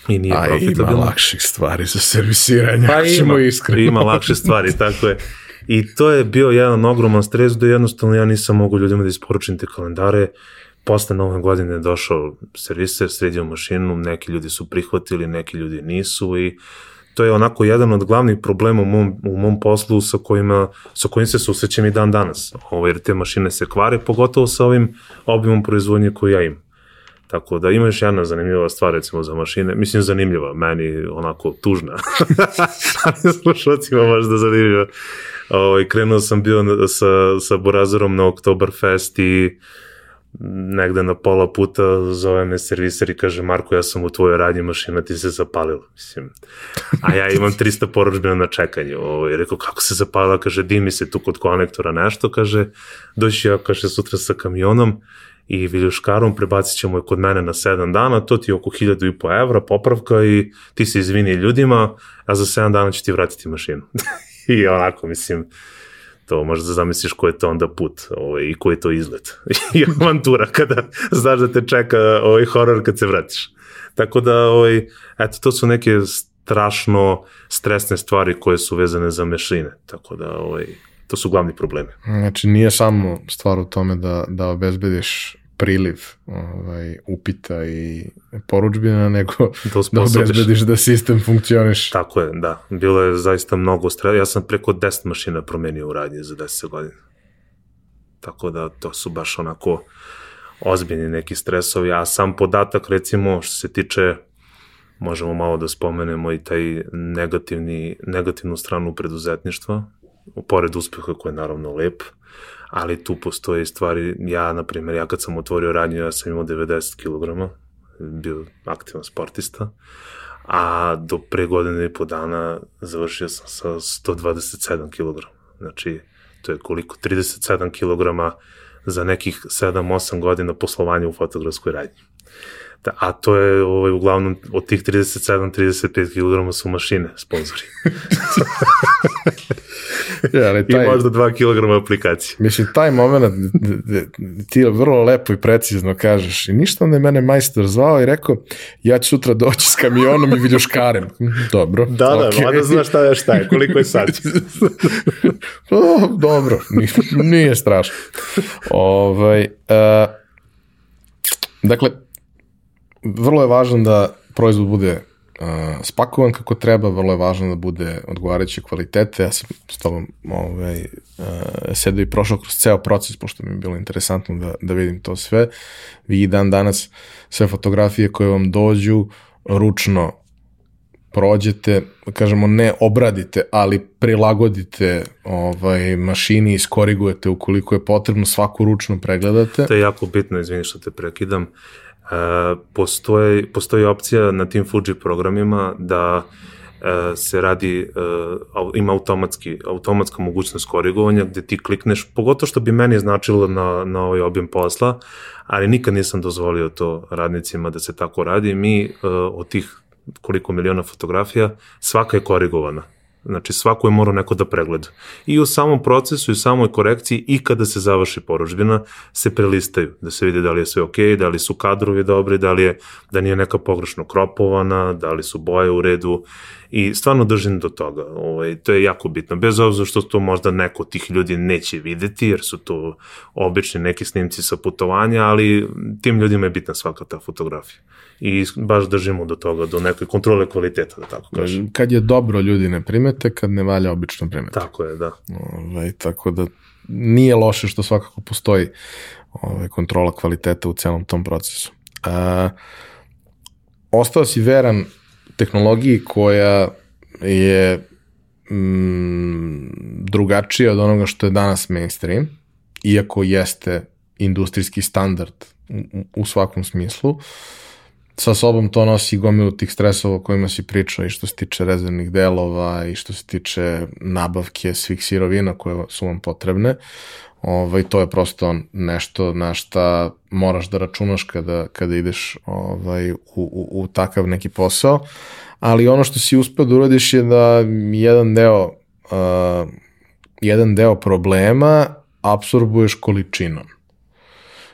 i 0.08 0.18
nije 0.18 0.36
A 0.36 0.56
ima 0.56 0.90
lakših 0.90 1.42
stvari 1.42 1.86
za 1.86 1.98
servisiranje, 1.98 2.86
pa 2.86 3.02
ima, 3.02 3.40
iskreno. 3.40 3.82
ima 3.82 4.00
lakše 4.00 4.34
stvari, 4.34 4.78
tako 4.78 5.08
je. 5.08 5.18
I 5.66 5.94
to 5.94 6.10
je 6.10 6.24
bio 6.24 6.48
jedan 6.48 6.84
ogroman 6.84 7.22
stres 7.22 7.52
da 7.52 7.66
jednostavno 7.66 8.14
ja 8.14 8.24
nisam 8.24 8.56
mogu 8.56 8.78
ljudima 8.78 9.02
da 9.02 9.08
isporučim 9.08 9.58
te 9.58 9.66
kalendare. 9.66 10.28
Posle 10.84 11.16
nove 11.16 11.40
godine 11.40 11.72
je 11.72 11.78
došao 11.78 12.36
serviser, 12.54 13.10
sredio 13.10 13.44
mašinu, 13.44 13.96
neki 13.96 14.32
ljudi 14.32 14.50
su 14.50 14.70
prihvatili, 14.70 15.26
neki 15.26 15.56
ljudi 15.56 15.82
nisu 15.82 16.38
i 16.38 16.58
to 17.14 17.24
je 17.24 17.32
onako 17.32 17.64
jedan 17.64 17.92
od 17.92 18.04
glavnih 18.04 18.38
problema 18.42 18.82
u 18.82 18.84
mom, 18.84 19.14
u 19.26 19.36
mom 19.36 19.60
poslu 19.60 20.00
sa, 20.00 20.18
kojima, 20.24 20.68
sa 20.94 21.08
kojim 21.08 21.26
se 21.26 21.38
susrećem 21.38 21.86
i 21.86 21.90
dan 21.90 22.10
danas. 22.10 22.54
Ovo, 22.70 22.86
jer 22.86 22.98
te 22.98 23.14
mašine 23.14 23.50
se 23.50 23.66
kvare, 23.68 23.98
pogotovo 23.98 24.46
sa 24.46 24.64
ovim 24.64 24.94
obimom 25.26 25.62
proizvodnje 25.62 26.10
koju 26.14 26.32
ja 26.32 26.42
imam. 26.42 26.71
Tako 27.32 27.58
da 27.58 27.70
ima 27.70 27.86
još 27.86 28.02
jedna 28.02 28.24
zanimljiva 28.24 28.68
stvar 28.68 28.94
recimo 28.94 29.22
za 29.22 29.34
mašine, 29.34 29.74
mislim 29.74 30.02
zanimljiva, 30.02 30.54
meni 30.54 31.06
onako 31.10 31.54
tužna, 31.62 31.92
ali 33.04 33.32
slušalcima 33.42 34.02
možda 34.02 34.36
zanimljiva. 34.36 34.86
Ovaj, 35.48 35.88
krenuo 35.88 36.20
sam 36.20 36.42
bio 36.42 36.64
sa, 36.88 37.40
sa 37.40 37.56
Borazorom 37.56 38.16
na 38.16 38.26
Oktoberfest 38.26 39.18
i 39.18 39.58
negde 40.76 41.02
na 41.02 41.14
pola 41.14 41.52
puta 41.52 42.12
zove 42.12 42.44
me 42.44 42.58
serviser 42.58 43.10
i 43.10 43.16
kaže 43.16 43.42
Marko 43.42 43.74
ja 43.74 43.82
sam 43.82 44.04
u 44.04 44.10
tvojoj 44.10 44.38
radnji 44.38 44.62
mašina 44.62 45.02
ti 45.02 45.16
se 45.16 45.30
zapalila. 45.30 45.82
Mislim 45.92 46.30
a 47.02 47.14
ja 47.14 47.30
imam 47.30 47.52
300 47.52 47.86
poručbina 47.86 48.34
na 48.34 48.46
čekanju 48.46 48.98
ovaj, 49.00 49.36
rekao 49.36 49.58
kako 49.58 49.82
se 49.82 49.94
zapalila? 49.94 50.40
Kaže 50.40 50.62
dimi 50.62 50.90
se 50.90 51.10
tu 51.10 51.18
kod 51.18 51.38
konektora 51.38 51.92
nešto. 51.92 52.30
Kaže 52.30 52.66
doći 53.16 53.48
ja 53.48 53.58
kaže 53.58 53.88
sutra 53.88 54.18
sa 54.18 54.34
kamionom 54.34 55.00
i 55.48 55.66
viljuškarom 55.66 56.36
prebacit 56.36 56.78
ćemo 56.78 56.98
je 56.98 57.02
kod 57.06 57.18
mene 57.18 57.42
na 57.42 57.52
7 57.52 57.92
dana, 57.92 58.20
to 58.20 58.36
ti 58.36 58.50
je 58.50 58.54
oko 58.54 58.70
1000 58.70 59.08
i 59.08 59.18
po 59.18 59.32
evra 59.32 59.60
popravka 59.60 60.24
i 60.24 60.52
ti 60.74 60.86
se 60.86 60.98
izvini 60.98 61.32
ljudima, 61.32 61.96
a 62.24 62.34
za 62.34 62.44
7 62.44 62.72
dana 62.72 62.90
će 62.90 63.02
ti 63.02 63.12
vratiti 63.12 63.48
mašinu. 63.48 63.82
I 64.58 64.66
onako, 64.66 65.06
mislim, 65.06 65.46
to 66.26 66.44
možda 66.44 66.66
da 66.66 66.72
zamisliš 66.72 67.12
ko 67.12 67.26
je 67.26 67.38
to 67.38 67.50
onda 67.50 67.68
put 67.68 68.00
ovaj, 68.10 68.44
i 68.44 68.54
ko 68.54 68.70
je 68.70 68.80
to 68.80 68.90
izlet. 68.90 69.38
I 69.74 69.84
avantura 70.00 70.46
kada 70.46 70.82
znaš 71.10 71.40
da 71.40 71.52
te 71.52 71.66
čeka 71.66 71.98
ovaj 72.22 72.44
horor 72.44 72.82
kad 72.84 72.98
se 72.98 73.06
vratiš. 73.06 73.50
Tako 73.94 74.20
da, 74.20 74.38
ovaj, 74.38 74.86
eto, 75.18 75.38
to 75.40 75.52
su 75.52 75.66
neke 75.66 76.00
strašno 76.44 77.24
stresne 77.48 77.96
stvari 77.96 78.40
koje 78.40 78.58
su 78.58 78.76
vezane 78.76 79.10
za 79.10 79.24
mešine. 79.24 79.76
Tako 79.86 80.16
da, 80.16 80.30
ovaj, 80.30 80.66
to 81.06 81.16
su 81.16 81.30
glavni 81.30 81.56
problemi. 81.56 81.88
Znači, 82.04 82.48
nije 82.48 82.70
samo 82.70 83.18
stvar 83.28 83.58
u 83.58 83.64
tome 83.64 83.96
da, 83.96 84.24
da 84.28 84.48
obezbediš 84.48 85.36
priliv 85.56 86.00
ovaj, 86.26 86.98
upita 87.06 87.64
i 87.64 88.10
poručbina, 88.46 89.08
nego 89.08 89.32
da, 89.64 89.80
da 89.92 90.00
obezbediš 90.02 90.60
da 90.60 90.76
sistem 90.76 91.20
funkcioniš. 91.24 91.90
Tako 91.90 92.20
je, 92.20 92.30
da. 92.34 92.66
Bilo 92.70 93.02
je 93.02 93.16
zaista 93.16 93.56
mnogo 93.56 93.90
stresa. 93.90 94.16
Ja 94.16 94.26
sam 94.26 94.42
preko 94.42 94.72
10 94.72 95.06
mašina 95.06 95.42
promenio 95.42 95.88
u 95.88 95.92
radnji 95.92 96.18
za 96.22 96.34
10 96.34 96.68
godina. 96.68 96.94
Tako 98.20 98.50
da 98.50 98.68
to 98.68 98.92
su 98.92 99.10
baš 99.10 99.38
onako 99.38 99.84
ozbiljni 100.60 101.08
neki 101.08 101.34
stresovi, 101.34 101.92
a 101.92 102.04
sam 102.06 102.36
podatak 102.36 102.88
recimo 102.88 103.42
što 103.42 103.54
se 103.54 103.72
tiče 103.72 104.14
možemo 104.98 105.34
malo 105.34 105.56
da 105.56 105.68
spomenemo 105.68 106.32
i 106.32 106.44
taj 106.44 106.82
negativni, 106.92 107.96
negativnu 108.06 108.56
stranu 108.56 108.94
preduzetništva, 108.94 109.84
pored 110.48 110.76
uspeha 110.76 111.14
koji 111.18 111.30
je 111.30 111.36
naravno 111.36 111.74
lep, 111.74 112.02
ali 112.70 113.04
tu 113.04 113.16
postoje 113.20 113.66
stvari, 113.66 114.16
ja, 114.18 114.52
na 114.52 114.64
primjer, 114.64 114.96
ja 114.96 115.06
kad 115.06 115.22
sam 115.22 115.36
otvorio 115.36 115.72
radnju, 115.72 115.96
ja 115.96 116.12
sam 116.12 116.32
imao 116.32 116.44
90 116.44 116.96
kg, 116.96 117.52
bio 117.98 118.44
aktivan 118.64 119.04
sportista, 119.04 119.72
a 120.44 120.96
do 120.96 121.18
pre 121.18 121.46
godine 121.46 121.84
i 121.84 121.92
po 121.92 122.04
dana 122.04 122.60
završio 122.80 123.28
sam 123.28 123.46
sa 123.46 123.68
127 123.68 124.90
kg. 124.90 125.26
Znači, 125.58 126.00
to 126.42 126.52
je 126.52 126.58
koliko? 126.58 126.96
37 127.04 127.70
kg 127.70 128.36
za 128.86 129.04
nekih 129.04 129.40
7-8 129.44 130.20
godina 130.20 130.54
poslovanja 130.54 131.08
u 131.08 131.12
fotografskoj 131.12 131.72
radnji. 131.72 132.00
Da, 132.84 132.92
a 132.98 133.12
to 133.12 133.36
je 133.36 133.62
ovaj, 133.62 133.90
uglavnom 133.90 134.36
od 134.52 134.66
tih 134.66 134.82
37-35 134.82 136.46
kg 136.46 136.52
su 136.52 136.68
mašine, 136.68 137.08
sponzori. 137.16 137.62
ja, 140.32 140.48
ali 140.48 140.68
taj, 140.68 140.84
I 140.84 140.88
možda 140.88 141.10
2 141.10 141.32
kg 141.32 141.82
aplikacije. 141.82 142.36
Mislim, 142.38 142.68
taj 142.74 142.90
moment 142.90 143.34
ti 144.50 144.64
vrlo 144.64 145.02
lepo 145.02 145.32
i 145.32 145.36
precizno 145.36 145.94
kažeš 145.94 146.48
i 146.48 146.52
ništa 146.52 146.84
onda 146.84 146.96
je 146.96 147.00
mene 147.00 147.20
majstor 147.20 147.66
zvao 147.66 148.02
i 148.02 148.06
rekao 148.06 148.36
ja 148.82 148.98
ću 148.98 149.08
sutra 149.08 149.34
doći 149.34 149.70
s 149.70 149.74
kamionom 149.74 150.32
i 150.32 150.40
viljuškarem. 150.40 151.08
Dobro. 151.52 151.86
Da, 151.86 151.96
da, 151.96 152.30
okay. 152.30 152.44
mada 152.44 152.62
znaš 152.62 152.88
šta 152.88 153.04
je 153.04 153.14
šta 153.14 153.34
je, 153.34 153.48
koliko 153.48 153.78
je 153.78 153.84
sad. 153.84 154.08
o, 155.70 156.08
dobro, 156.18 156.60
nije, 156.70 156.90
nije 157.12 157.56
strašno. 157.56 157.94
Ovaj, 158.70 159.42
uh, 159.44 160.10
dakle, 161.62 161.90
vrlo 163.04 163.42
je 163.42 163.48
važno 163.48 163.78
da 163.78 164.14
proizvod 164.34 164.68
bude 164.68 164.92
uh, 165.40 165.46
spakovan 165.82 166.32
kako 166.32 166.54
treba, 166.54 166.88
vrlo 166.88 167.12
je 167.12 167.16
važno 167.16 167.48
da 167.48 167.54
bude 167.54 168.00
odgovarajuće 168.08 168.62
kvalitete. 168.62 169.22
Ja 169.22 169.32
sam 169.32 169.48
s 169.70 169.78
tobom 169.78 170.08
ovaj, 170.30 170.80
uh, 170.80 171.24
sedio 171.74 172.02
i 172.02 172.10
prošao 172.10 172.38
kroz 172.38 172.54
ceo 172.54 172.78
proces, 172.78 173.16
pošto 173.16 173.42
mi 173.46 173.50
je 173.50 173.56
bilo 173.56 173.76
interesantno 173.76 174.38
da, 174.38 174.54
da 174.62 174.74
vidim 174.74 175.00
to 175.00 175.16
sve. 175.16 175.48
Vi 176.06 176.26
dan 176.26 176.50
danas 176.50 176.90
sve 177.30 177.46
fotografije 177.46 178.12
koje 178.12 178.28
vam 178.28 178.50
dođu 178.50 179.06
ručno 179.44 180.12
prođete, 181.12 181.82
kažemo 182.12 182.46
ne 182.46 182.72
obradite, 182.80 183.42
ali 183.52 183.78
prilagodite 183.98 185.04
ovaj, 185.24 185.96
mašini, 185.96 186.54
iskorigujete 186.54 187.28
ukoliko 187.28 187.74
je 187.74 187.84
potrebno, 187.84 188.26
svaku 188.26 188.64
ručno 188.64 189.00
pregledate. 189.00 189.66
To 189.66 189.74
je 189.74 189.80
jako 189.80 190.06
bitno, 190.06 190.40
izvini 190.40 190.64
što 190.64 190.78
te 190.78 190.90
prekidam. 190.90 191.42
E, 191.42 191.46
postoji, 192.72 193.46
postoji 193.46 193.84
opcija 193.84 194.30
na 194.30 194.44
tim 194.44 194.64
Fuji 194.64 194.94
programima 195.00 195.74
da 195.78 196.22
e, 196.80 197.16
se 197.16 197.40
radi, 197.40 197.80
e, 197.80 197.86
ima 198.74 198.92
automatski, 198.92 199.58
automatska 199.66 200.22
mogućnost 200.22 200.68
korigovanja 200.68 201.24
gde 201.24 201.42
ti 201.42 201.58
klikneš, 201.58 202.14
pogotovo 202.14 202.46
što 202.46 202.60
bi 202.60 202.72
meni 202.72 202.98
značilo 202.98 203.46
na, 203.46 203.84
na 203.84 204.00
ovaj 204.00 204.20
objem 204.20 204.48
posla, 204.48 204.98
ali 205.46 205.68
nikad 205.68 205.94
nisam 205.94 206.20
dozvolio 206.20 206.68
to 206.68 207.06
radnicima 207.10 207.70
da 207.70 207.78
se 207.78 207.96
tako 207.96 208.24
radi. 208.24 208.54
Mi 208.54 208.92
od 209.32 209.48
tih 209.48 209.82
koliko 210.20 210.52
miliona 210.52 210.82
fotografija, 210.82 211.50
svaka 211.80 212.16
je 212.16 212.24
korigovana. 212.24 212.82
Znači 213.24 213.52
svako 213.52 213.86
je 213.86 213.90
morao 213.90 214.14
neko 214.14 214.34
da 214.34 214.44
pregleda. 214.44 214.88
I 215.26 215.38
u 215.38 215.46
samom 215.46 215.82
procesu 215.82 216.32
i 216.32 216.34
samoj 216.34 216.72
korekciji 216.72 217.24
i 217.26 217.44
kada 217.44 217.64
se 217.64 217.80
završi 217.80 218.20
poručbina 218.20 218.82
se 219.12 219.34
prelistaju, 219.34 219.94
da 220.00 220.10
se 220.10 220.26
vidi 220.26 220.42
da 220.42 220.52
li 220.52 220.60
je 220.60 220.66
sve 220.66 220.82
ok, 220.82 220.96
da 221.18 221.28
li 221.28 221.38
su 221.38 221.54
kadrovi 221.54 222.04
dobri, 222.04 222.38
da 222.38 222.52
li 222.52 222.62
je, 222.62 222.78
da 223.10 223.20
nije 223.20 223.36
neka 223.36 223.58
pogrešno 223.58 224.04
kropovana, 224.04 224.92
da 224.92 225.12
li 225.12 225.22
su 225.22 225.38
boje 225.38 225.70
u 225.70 225.80
redu 225.80 226.24
i 226.74 226.94
stvarno 226.94 227.24
držim 227.24 227.58
do 227.58 227.68
toga. 227.68 228.04
Ovaj, 228.16 228.56
to 228.56 228.72
je 228.72 228.82
jako 228.82 229.08
bitno, 229.08 229.36
bez 229.36 229.58
obzira 229.60 229.86
što 229.86 230.02
to 230.02 230.20
možda 230.20 230.50
neko 230.50 230.82
od 230.82 230.90
tih 230.90 231.10
ljudi 231.10 231.36
neće 231.36 231.78
videti, 231.78 232.28
jer 232.28 232.40
su 232.42 232.58
to 232.58 232.96
obični 233.34 233.80
neki 233.80 234.04
snimci 234.04 234.42
sa 234.42 234.56
putovanja, 234.56 235.22
ali 235.22 235.68
tim 236.02 236.20
ljudima 236.20 236.46
je 236.46 236.50
bitna 236.50 236.74
svaka 236.74 237.04
ta 237.04 237.18
fotografija 237.18 237.80
i 238.20 238.44
baš 238.56 238.88
držimo 238.88 239.24
do 239.24 239.36
toga, 239.36 239.66
do 239.66 239.80
nekoj 239.80 240.06
kontrole 240.06 240.46
kvaliteta, 240.46 240.96
da 241.00 241.06
tako 241.06 241.36
kažem. 241.36 241.70
Kad 241.72 241.92
je 241.92 242.00
dobro 242.00 242.40
ljudi 242.40 242.68
ne 242.68 242.84
primete, 242.84 243.34
kad 243.34 243.50
ne 243.50 243.62
valja 243.62 243.92
obično 243.92 244.30
primete. 244.30 244.60
Tako 244.60 244.84
je, 244.84 244.96
da. 244.96 245.10
Ovaj, 245.56 245.92
tako 245.92 246.30
da 246.30 246.46
nije 246.88 247.34
loše 247.34 247.68
što 247.68 247.82
svakako 247.82 248.20
postoji 248.20 248.68
ovaj, 249.32 249.68
kontrola 249.68 250.12
kvaliteta 250.12 250.68
u 250.68 250.74
celom 250.74 251.04
tom 251.04 251.24
procesu. 251.24 251.72
A, 252.02 252.48
ostao 253.90 254.24
si 254.24 254.40
veran 254.40 254.84
tehnologiji 255.44 256.04
koja 256.04 256.68
je 257.22 257.78
mm, 258.50 259.68
drugačija 260.04 260.72
od 260.72 260.78
onoga 260.78 261.06
što 261.06 261.26
je 261.26 261.30
danas 261.30 261.68
mainstream, 261.68 262.28
iako 262.84 263.22
jeste 263.22 263.82
industrijski 264.18 264.82
standard 264.82 265.34
u, 265.68 266.04
u 266.16 266.24
svakom 266.24 266.64
smislu. 266.64 267.10
Uh, 267.10 267.22
sa 268.16 268.34
sobom 268.34 268.68
to 268.68 268.84
nosi 268.84 269.16
gomilu 269.16 269.50
tih 269.50 269.72
stresova 269.72 270.14
o 270.16 270.20
kojima 270.20 270.48
si 270.48 270.66
pričao 270.66 271.04
i 271.04 271.10
što 271.10 271.26
se 271.26 271.34
tiče 271.34 271.64
rezervnih 271.64 272.10
delova 272.10 272.86
i 272.86 272.94
što 272.94 273.12
se 273.12 273.26
tiče 273.26 273.86
nabavke 274.00 274.74
svih 274.74 275.04
sirovina 275.04 275.58
koje 275.58 275.84
su 275.88 276.06
vam 276.06 276.20
potrebne. 276.20 276.76
Ovaj, 277.42 277.82
to 277.82 278.00
je 278.00 278.10
prosto 278.10 278.54
nešto 278.72 279.34
na 279.34 279.54
šta 279.54 280.10
moraš 280.30 280.70
da 280.70 280.78
računaš 280.78 281.22
kada, 281.22 281.66
kada 281.68 281.96
ideš 281.96 282.36
ovaj, 282.46 283.12
u, 283.12 283.16
u, 283.34 283.68
u 283.82 283.86
takav 283.86 284.26
neki 284.26 284.48
posao. 284.48 285.00
Ali 285.60 285.88
ono 285.88 286.04
što 286.04 286.18
si 286.18 286.36
uspeo 286.36 286.64
da 286.64 286.74
uradiš 286.74 287.12
je 287.12 287.22
da 287.22 287.64
jedan 287.92 288.34
deo, 288.34 288.64
uh, 288.64 289.68
jedan 290.40 290.74
deo 290.74 290.94
problema 290.94 291.94
apsorbuješ 292.22 292.94
količinom. 292.94 293.66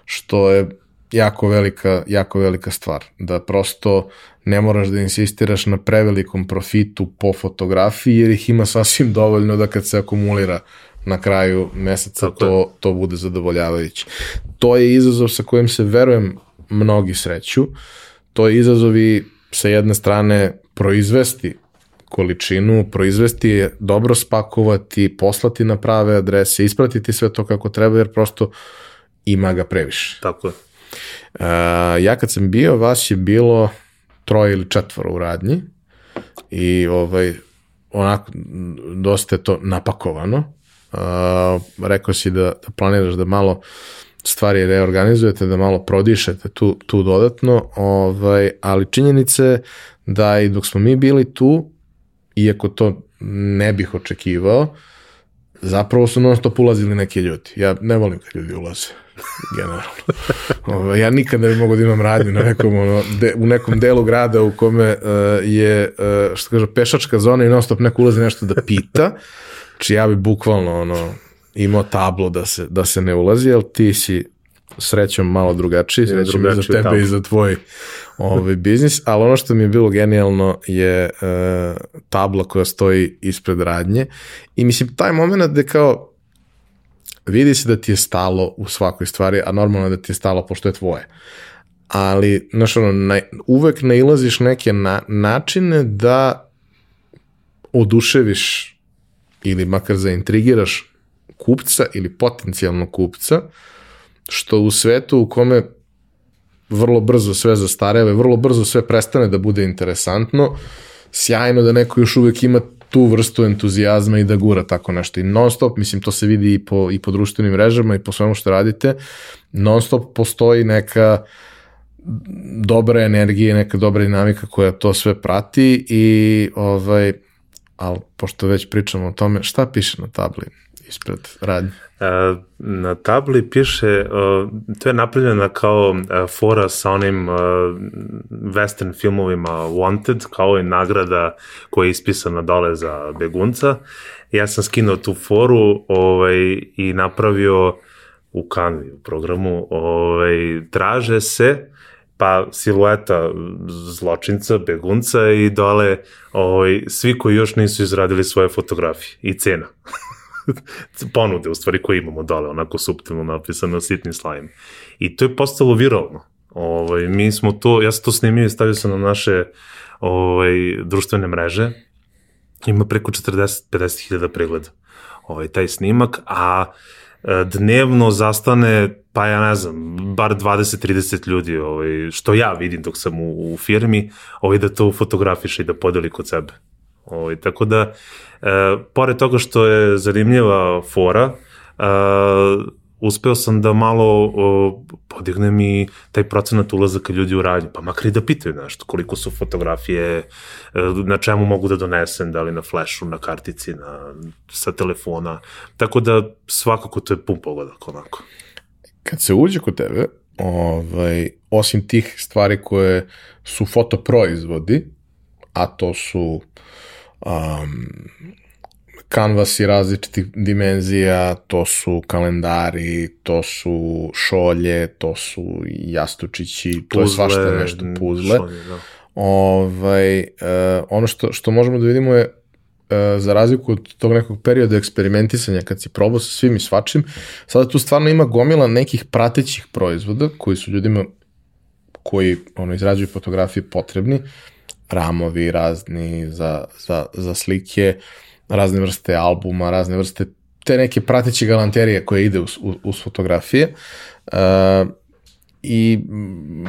Što 0.05 0.51
je 0.51 0.69
jako 1.13 1.49
velika, 1.49 2.03
jako 2.07 2.39
velika 2.39 2.71
stvar. 2.71 3.05
Da 3.19 3.41
prosto 3.41 4.09
ne 4.45 4.61
moraš 4.61 4.89
da 4.89 5.01
insistiraš 5.01 5.67
na 5.67 5.77
prevelikom 5.77 6.47
profitu 6.47 7.13
po 7.19 7.33
fotografiji, 7.33 8.19
jer 8.19 8.31
ih 8.31 8.51
ima 8.51 8.67
sasvim 8.67 9.13
dovoljno 9.13 9.57
da 9.57 9.67
kad 9.67 9.87
se 9.87 9.99
akumulira 9.99 10.61
na 11.05 11.21
kraju 11.21 11.71
meseca 11.75 12.31
to, 12.31 12.73
to 12.81 12.93
bude 12.93 13.17
zadovoljavajuće. 13.17 14.07
To 14.59 14.77
je 14.77 14.95
izazov 14.95 15.29
sa 15.29 15.43
kojim 15.43 15.69
se, 15.69 15.85
verujem, 15.85 16.37
mnogi 16.69 17.15
sreću. 17.15 17.67
To 18.33 18.49
je 18.49 18.59
izazov 18.59 18.97
i 18.97 19.25
sa 19.51 19.69
jedne 19.69 19.95
strane 19.95 20.59
proizvesti 20.75 21.57
količinu, 22.05 22.91
proizvesti 22.91 23.49
je, 23.49 23.77
dobro 23.79 24.15
spakovati, 24.15 25.17
poslati 25.17 25.65
na 25.65 25.77
prave 25.81 26.17
adrese, 26.17 26.65
ispratiti 26.65 27.13
sve 27.13 27.33
to 27.33 27.47
kako 27.47 27.69
treba, 27.69 27.99
jer 27.99 28.13
prosto 28.13 28.51
ima 29.25 29.53
ga 29.53 29.65
previše. 29.65 30.19
Tako 30.23 30.47
je. 30.47 30.53
Uh, 31.35 31.47
ja 32.01 32.17
kad 32.17 32.31
sam 32.31 32.51
bio, 32.51 32.77
vas 32.77 33.11
je 33.11 33.17
bilo 33.17 33.71
troje 34.25 34.53
ili 34.53 34.71
četvoro 34.71 35.13
u 35.13 35.19
radnji 35.19 35.63
i 36.51 36.87
ovaj, 36.87 37.35
onako 37.91 38.33
dosta 38.95 39.35
je 39.35 39.43
to 39.43 39.59
napakovano. 39.63 40.53
Uh, 40.93 41.63
rekao 41.89 42.15
si 42.15 42.31
da, 42.31 42.43
da 42.43 42.71
planiraš 42.77 43.15
da 43.15 43.25
malo 43.25 43.61
stvari 44.25 44.67
reorganizujete, 44.67 45.47
da 45.47 45.57
malo 45.57 45.79
prodišete 45.79 46.49
tu, 46.49 46.79
tu 46.87 47.03
dodatno, 47.03 47.71
ovaj, 47.77 48.51
ali 48.61 48.87
činjenice 48.91 49.63
da 50.07 50.41
i 50.41 50.49
dok 50.49 50.67
smo 50.67 50.81
mi 50.81 50.97
bili 50.97 51.35
tu, 51.35 51.71
iako 52.37 52.69
to 52.69 53.03
ne 53.21 53.73
bih 53.73 53.95
očekivao, 53.95 54.75
zapravo 55.63 56.07
su 56.07 56.21
non 56.21 56.37
stop 56.37 56.59
ulazili 56.59 56.95
neki 56.95 57.21
ljudi. 57.21 57.51
Ja 57.57 57.77
ne 57.81 57.97
volim 57.97 58.19
kad 58.19 58.43
ljudi 58.43 58.55
ulaze 58.55 58.89
generalno. 59.57 60.95
ja 61.03 61.11
nikad 61.11 61.41
ne 61.41 61.49
bih 61.49 61.59
mogao 61.59 61.77
da 61.77 61.83
imam 61.83 62.01
radnju 62.01 62.33
na 62.33 62.43
nekom, 62.43 62.79
ono, 62.79 63.03
de, 63.21 63.35
u 63.37 63.47
nekom 63.47 63.81
delu 63.81 64.05
grada 64.05 64.43
u 64.43 64.51
kome 64.51 64.97
uh, 65.03 65.09
je, 65.43 65.95
uh, 65.99 66.37
što 66.37 66.51
kaže, 66.51 66.67
pešačka 66.67 67.19
zona 67.19 67.45
i 67.45 67.49
non 67.49 67.63
stop 67.63 67.81
neko 67.81 68.03
ulazi 68.03 68.21
nešto 68.21 68.47
da 68.47 68.63
pita, 68.63 69.17
či 69.79 69.95
ja 69.95 70.09
bi 70.09 70.17
bukvalno 70.17 70.81
ono, 70.81 71.15
imao 71.55 71.83
tablo 71.83 72.31
da 72.31 72.47
se, 72.47 72.67
da 72.71 72.85
se 72.85 73.01
ne 73.01 73.15
ulazi, 73.15 73.53
ali 73.53 73.65
ti 73.73 73.95
si 73.95 74.25
srećom 74.79 75.33
malo 75.33 75.55
drugačiji, 75.55 76.07
srećom 76.07 76.47
i 76.47 76.55
za 76.55 76.63
tebe 76.63 76.83
tamo. 76.83 76.97
i 76.97 77.07
za 77.07 77.23
tvoj 77.23 77.57
ovaj 78.19 78.57
biznis, 78.57 79.03
ali 79.05 79.25
ono 79.25 79.37
što 79.37 79.55
mi 79.55 79.63
je 79.63 79.69
bilo 79.69 79.89
genijalno 79.89 80.61
je 80.67 81.11
uh, 81.11 81.77
tabla 82.09 82.45
koja 82.45 82.65
stoji 82.65 83.19
ispred 83.21 83.61
radnje 83.61 84.07
i 84.57 84.65
mislim 84.65 84.97
taj 84.97 85.13
moment 85.13 85.53
da 85.53 85.63
kao 85.63 86.08
vidi 87.29 87.55
se 87.55 87.69
da 87.69 87.81
ti 87.81 87.93
je 87.93 87.97
stalo 87.97 88.55
u 88.57 88.69
svakoj 88.69 89.07
stvari, 89.07 89.41
a 89.47 89.53
normalno 89.53 89.89
da 89.89 89.97
ti 89.97 90.11
je 90.13 90.17
stalo 90.17 90.47
pošto 90.47 90.69
je 90.69 90.73
tvoje. 90.73 91.09
Ali, 91.89 92.49
znaš, 92.53 92.77
ono, 92.77 92.93
na, 92.93 93.21
uvek 93.47 93.83
nailaziš 93.83 94.41
neke 94.41 94.73
na, 94.73 95.03
načine 95.09 95.85
da 95.85 96.51
oduševiš 97.73 98.75
ili 99.45 99.65
makar 99.65 99.97
zaintrigiraš 99.97 100.93
kupca 101.37 101.87
ili 101.95 102.09
potencijalnog 102.19 102.93
kupca, 102.93 103.43
što 104.29 104.59
u 104.59 104.71
svetu 104.71 105.19
u 105.19 105.29
kome 105.29 105.63
vrlo 106.69 107.01
brzo 107.01 107.35
sve 107.35 107.57
zastareva 107.57 108.11
i 108.11 108.15
vrlo 108.15 108.37
brzo 108.37 108.65
sve 108.65 108.87
prestane 108.87 109.29
da 109.29 109.39
bude 109.39 109.65
interesantno, 109.65 110.57
sjajno 111.13 111.63
da 111.63 111.73
neko 111.73 112.01
još 112.01 112.17
uvek 112.17 112.43
ima 112.43 112.61
tu 112.91 113.07
vrstu 113.07 113.45
entuzijazma 113.45 114.19
i 114.19 114.25
da 114.25 114.37
gura 114.37 114.67
tako 114.67 114.93
nešto. 114.93 115.21
I 115.21 115.23
non 115.23 115.51
stop, 115.51 115.79
mislim, 115.79 116.03
to 116.03 116.13
se 116.13 116.27
vidi 116.27 116.55
i 116.55 116.59
po, 116.59 116.91
i 116.91 116.99
po 116.99 117.11
društvenim 117.11 117.53
mrežama 117.53 117.95
i 117.95 117.99
po 117.99 118.13
svemu 118.13 118.35
što 118.35 118.51
radite, 118.51 118.95
non 119.53 119.83
stop 119.83 120.15
postoji 120.15 120.65
neka 120.65 121.23
dobra 122.65 123.03
energija, 123.03 123.55
neka 123.55 123.79
dobra 123.79 124.05
dinamika 124.05 124.47
koja 124.47 124.73
to 124.73 124.95
sve 124.95 125.23
prati 125.23 125.87
i 125.89 126.51
ovaj, 126.55 127.13
ali 127.77 127.99
pošto 128.17 128.47
već 128.47 128.71
pričamo 128.71 129.07
o 129.09 129.13
tome, 129.13 129.43
šta 129.43 129.67
piše 129.67 130.03
na 130.03 130.09
tabli 130.09 130.47
ispred 130.89 131.19
radnje? 131.41 131.88
Na 132.59 132.95
tabli 132.95 133.51
piše, 133.51 134.05
to 134.79 134.89
je 134.89 134.93
napravljena 134.93 135.49
kao 135.49 135.97
fora 136.39 136.69
sa 136.69 136.91
onim 136.91 137.29
western 138.31 139.01
filmovima 139.01 139.51
Wanted, 139.51 140.27
kao 140.31 140.57
je 140.57 140.63
nagrada 140.63 141.37
koja 141.71 141.87
je 141.87 141.91
ispisana 141.91 142.43
dole 142.43 142.75
za 142.75 143.13
begunca. 143.19 143.77
Ja 144.33 144.47
sam 144.47 144.65
skinuo 144.65 144.97
tu 144.97 145.15
foru 145.15 145.85
ovaj, 145.89 146.61
i 146.77 146.93
napravio 146.95 147.77
u 148.33 148.49
Canvi 148.55 148.93
u 148.93 148.99
programu, 148.99 149.67
ovaj, 149.71 150.63
traže 150.71 151.21
se 151.21 151.71
pa 152.17 152.47
silueta 152.53 153.31
zločinca, 153.69 154.59
begunca 154.59 155.31
i 155.31 155.51
dole 155.51 155.97
ovaj, 156.33 156.83
svi 156.89 157.19
koji 157.19 157.37
još 157.37 157.57
nisu 157.57 157.83
izradili 157.83 158.25
svoje 158.25 158.49
fotografije 158.49 159.19
i 159.23 159.39
cena. 159.39 159.67
ponude 161.15 161.51
u 161.51 161.55
stvari 161.55 161.83
koje 161.83 161.99
imamo 161.99 162.23
dole, 162.23 162.49
onako 162.49 162.79
subtilno 162.79 163.25
napisano 163.25 163.81
sitnim 163.81 164.13
slajem. 164.13 164.49
I 164.99 165.17
to 165.17 165.25
je 165.25 165.37
postalo 165.37 165.75
viralno. 165.75 166.25
Ovaj, 166.51 167.09
mi 167.09 167.33
smo 167.33 167.53
to, 167.53 167.83
ja 167.83 167.93
sam 167.93 168.05
to 168.05 168.13
snimio 168.13 168.45
i 168.45 168.51
stavio 168.51 168.75
sam 168.75 168.91
na 168.91 168.97
naše 168.97 169.45
ovaj, 170.01 170.51
društvene 170.85 171.27
mreže. 171.27 171.73
Ima 172.67 172.85
preko 172.85 173.11
40-50 173.11 174.09
hiljada 174.09 174.29
pregleda 174.29 174.69
ovaj, 175.29 175.49
taj 175.49 175.69
snimak, 175.69 176.21
a 176.27 176.65
e, 177.23 177.45
dnevno 177.45 178.11
zastane, 178.11 179.03
pa 179.13 179.27
ja 179.27 179.49
ne 179.49 179.55
znam, 179.55 179.97
bar 180.17 180.37
20-30 180.37 181.29
ljudi, 181.29 181.57
ovaj, 181.59 182.11
što 182.11 182.35
ja 182.35 182.53
vidim 182.53 182.83
dok 182.83 182.97
sam 182.97 183.21
u, 183.21 183.53
u 183.53 183.57
firmi, 183.57 184.11
ovaj, 184.41 184.59
da 184.59 184.69
to 184.69 184.93
fotografiše 184.93 185.63
i 185.63 185.67
da 185.67 185.75
podeli 185.75 186.11
kod 186.11 186.29
sebe. 186.29 186.53
Ovaj, 187.11 187.37
tako 187.37 187.65
da, 187.65 187.93
e, 188.43 188.77
pored 188.95 189.17
toga 189.17 189.39
što 189.39 189.67
je 189.67 189.99
zanimljiva 189.99 190.83
fora, 190.83 191.35
e, 191.79 191.85
uspeo 193.01 193.35
sam 193.35 193.63
da 193.63 193.73
malo 193.73 194.33
o, 194.35 194.85
podignem 195.09 195.61
i 195.61 195.89
taj 196.13 196.29
procenat 196.29 196.73
ulazaka 196.73 197.13
ljudi 197.13 197.35
u 197.35 197.43
radnju, 197.43 197.71
pa 197.75 197.81
makar 197.81 198.07
i 198.07 198.11
da 198.11 198.25
pitaju 198.25 198.55
nešto, 198.55 198.85
koliko 198.85 199.17
su 199.17 199.31
fotografije, 199.31 200.19
e, 200.19 200.25
na 201.05 201.17
čemu 201.19 201.47
mogu 201.47 201.69
da 201.69 201.77
donesem, 201.77 202.33
da 202.33 202.43
li 202.43 202.53
na 202.53 202.63
flashu, 202.63 203.07
na 203.07 203.19
kartici, 203.19 203.75
na, 203.75 204.15
sa 204.51 204.73
telefona, 204.73 205.41
tako 205.77 206.01
da 206.01 206.23
svakako 206.47 207.01
to 207.01 207.15
je 207.15 207.25
pun 207.25 207.41
pogodak 207.43 207.89
onako. 207.89 208.23
Kad 209.03 209.23
se 209.23 209.35
uđe 209.35 209.59
kod 209.59 209.77
tebe, 209.77 210.07
ovaj, 210.39 211.31
osim 211.51 211.89
tih 211.89 212.15
stvari 212.19 212.63
koje 212.63 213.09
su 213.45 213.67
fotoproizvodi, 213.67 214.87
a 215.53 215.67
to 215.67 215.95
su 215.95 216.41
um, 217.27 217.89
kanvasi 219.09 219.67
različitih 219.67 220.27
dimenzija, 220.35 221.35
to 221.35 221.65
su 221.65 222.03
kalendari, 222.07 223.09
to 223.23 223.43
su 223.43 224.11
šolje, 224.15 224.87
to 224.87 225.15
su 225.17 225.63
jastučići, 225.67 226.71
puzle, 226.71 226.87
to 226.89 227.01
je 227.01 227.09
svašta 227.09 227.51
nešto, 227.51 227.85
puzle. 227.99 228.37
Šolje, 228.37 228.65
da. 228.69 228.79
Ovaj, 229.15 230.19
uh, 230.21 230.27
ono 230.91 231.07
što, 231.07 231.33
što 231.33 231.51
možemo 231.51 231.79
da 231.79 231.87
vidimo 231.87 232.15
je 232.15 232.25
uh, 232.25 232.97
za 233.19 233.33
razliku 233.33 233.73
od 233.73 233.95
tog 233.95 234.13
nekog 234.13 234.43
perioda 234.43 234.77
eksperimentisanja 234.77 235.61
kad 235.61 235.83
si 235.83 235.89
probao 235.89 236.21
sa 236.21 236.31
svim 236.31 236.57
i 236.57 236.61
svačim, 236.61 237.05
sada 237.47 237.69
tu 237.69 237.79
stvarno 237.79 238.09
ima 238.09 238.25
gomila 238.25 238.67
nekih 238.67 239.05
pratećih 239.05 239.67
proizvoda 239.73 240.29
koji 240.39 240.57
su 240.57 240.71
ljudima 240.71 241.05
koji 242.03 242.37
ono, 242.57 242.75
izrađuju 242.75 243.07
fotografije 243.07 243.63
potrebni, 243.63 244.21
ramovi 244.91 245.51
razni 245.51 246.31
za, 246.31 246.65
za, 246.79 247.07
za 247.15 247.35
slike, 247.35 247.97
razne 248.49 248.81
vrste 248.81 249.15
albuma, 249.15 249.71
razne 249.71 249.97
vrste 249.97 250.25
te 250.65 250.77
neke 250.77 251.01
prateće 251.01 251.47
galanterije 251.47 252.05
koje 252.05 252.25
ide 252.25 252.41
uz, 252.41 252.59
uz 252.85 253.03
fotografije. 253.03 253.75
Uh, 254.27 254.39
I 255.63 255.99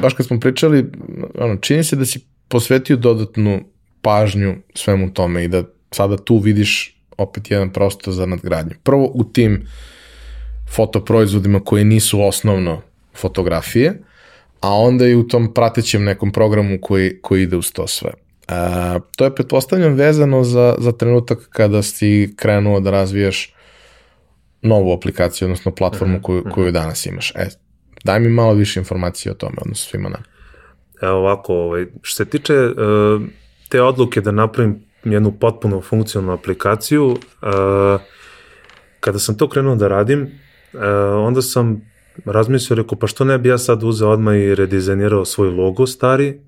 baš 0.02 0.14
kad 0.14 0.26
smo 0.26 0.40
pričali, 0.40 0.86
ono, 1.34 1.56
čini 1.56 1.84
se 1.84 1.96
da 1.96 2.04
si 2.04 2.20
posvetio 2.48 2.96
dodatnu 2.96 3.60
pažnju 4.02 4.56
svemu 4.74 5.12
tome 5.14 5.44
i 5.44 5.48
da 5.48 5.62
sada 5.90 6.16
tu 6.16 6.38
vidiš 6.38 6.96
opet 7.18 7.50
jedan 7.50 7.72
prostor 7.72 8.14
za 8.14 8.26
nadgradnju. 8.26 8.74
Prvo 8.82 9.10
u 9.14 9.24
tim 9.24 9.66
fotoproizvodima 10.70 11.60
koji 11.60 11.84
nisu 11.84 12.22
osnovno 12.22 12.82
fotografije, 13.14 14.02
a 14.60 14.74
onda 14.74 15.06
i 15.06 15.14
u 15.14 15.28
tom 15.28 15.54
pratećem 15.54 16.04
nekom 16.04 16.32
programu 16.32 16.78
koji, 16.82 17.18
koji 17.22 17.42
ide 17.42 17.56
uz 17.56 17.72
to 17.72 17.86
sve. 17.86 18.10
A, 18.48 18.98
to 19.16 19.24
je 19.24 19.34
pretpostavljam 19.34 19.94
vezano 19.94 20.44
za, 20.44 20.74
za 20.78 20.92
trenutak 20.92 21.48
kada 21.50 21.82
si 21.82 22.34
krenuo 22.36 22.80
da 22.80 22.90
razvijaš 22.90 23.54
novu 24.62 24.92
aplikaciju, 24.92 25.46
odnosno 25.46 25.74
platformu 25.74 26.14
mhm, 26.14 26.22
koju, 26.22 26.40
mhm. 26.40 26.50
koju 26.50 26.72
danas 26.72 27.06
imaš. 27.06 27.32
E, 27.34 27.48
daj 28.04 28.20
mi 28.20 28.28
malo 28.28 28.52
više 28.54 28.80
informacije 28.80 29.32
o 29.32 29.34
tome, 29.34 29.56
odnosno 29.60 29.90
svima 29.90 30.08
nam. 30.08 30.22
Evo 31.02 31.18
ovako, 31.18 31.54
ovaj, 31.54 31.86
što 32.02 32.24
se 32.24 32.30
tiče 32.30 32.54
uh, 32.54 33.22
te 33.68 33.82
odluke 33.82 34.20
da 34.20 34.30
napravim 34.30 34.84
jednu 35.04 35.32
potpuno 35.32 35.80
funkcionalnu 35.80 36.32
aplikaciju, 36.32 37.06
uh, 37.06 38.00
kada 39.00 39.18
sam 39.18 39.36
to 39.36 39.48
krenuo 39.48 39.74
da 39.76 39.88
radim, 39.88 40.22
uh, 40.22 40.80
onda 41.16 41.42
sam 41.42 41.89
razmislio, 42.24 42.76
rekao, 42.76 42.98
pa 42.98 43.06
što 43.06 43.24
ne 43.24 43.38
bi 43.38 43.48
ja 43.48 43.58
sad 43.58 43.82
uzeo 43.82 44.10
odmah 44.10 44.36
i 44.36 44.54
redizajnirao 44.54 45.24
svoj 45.24 45.50
logo 45.50 45.86
stari, 45.86 46.40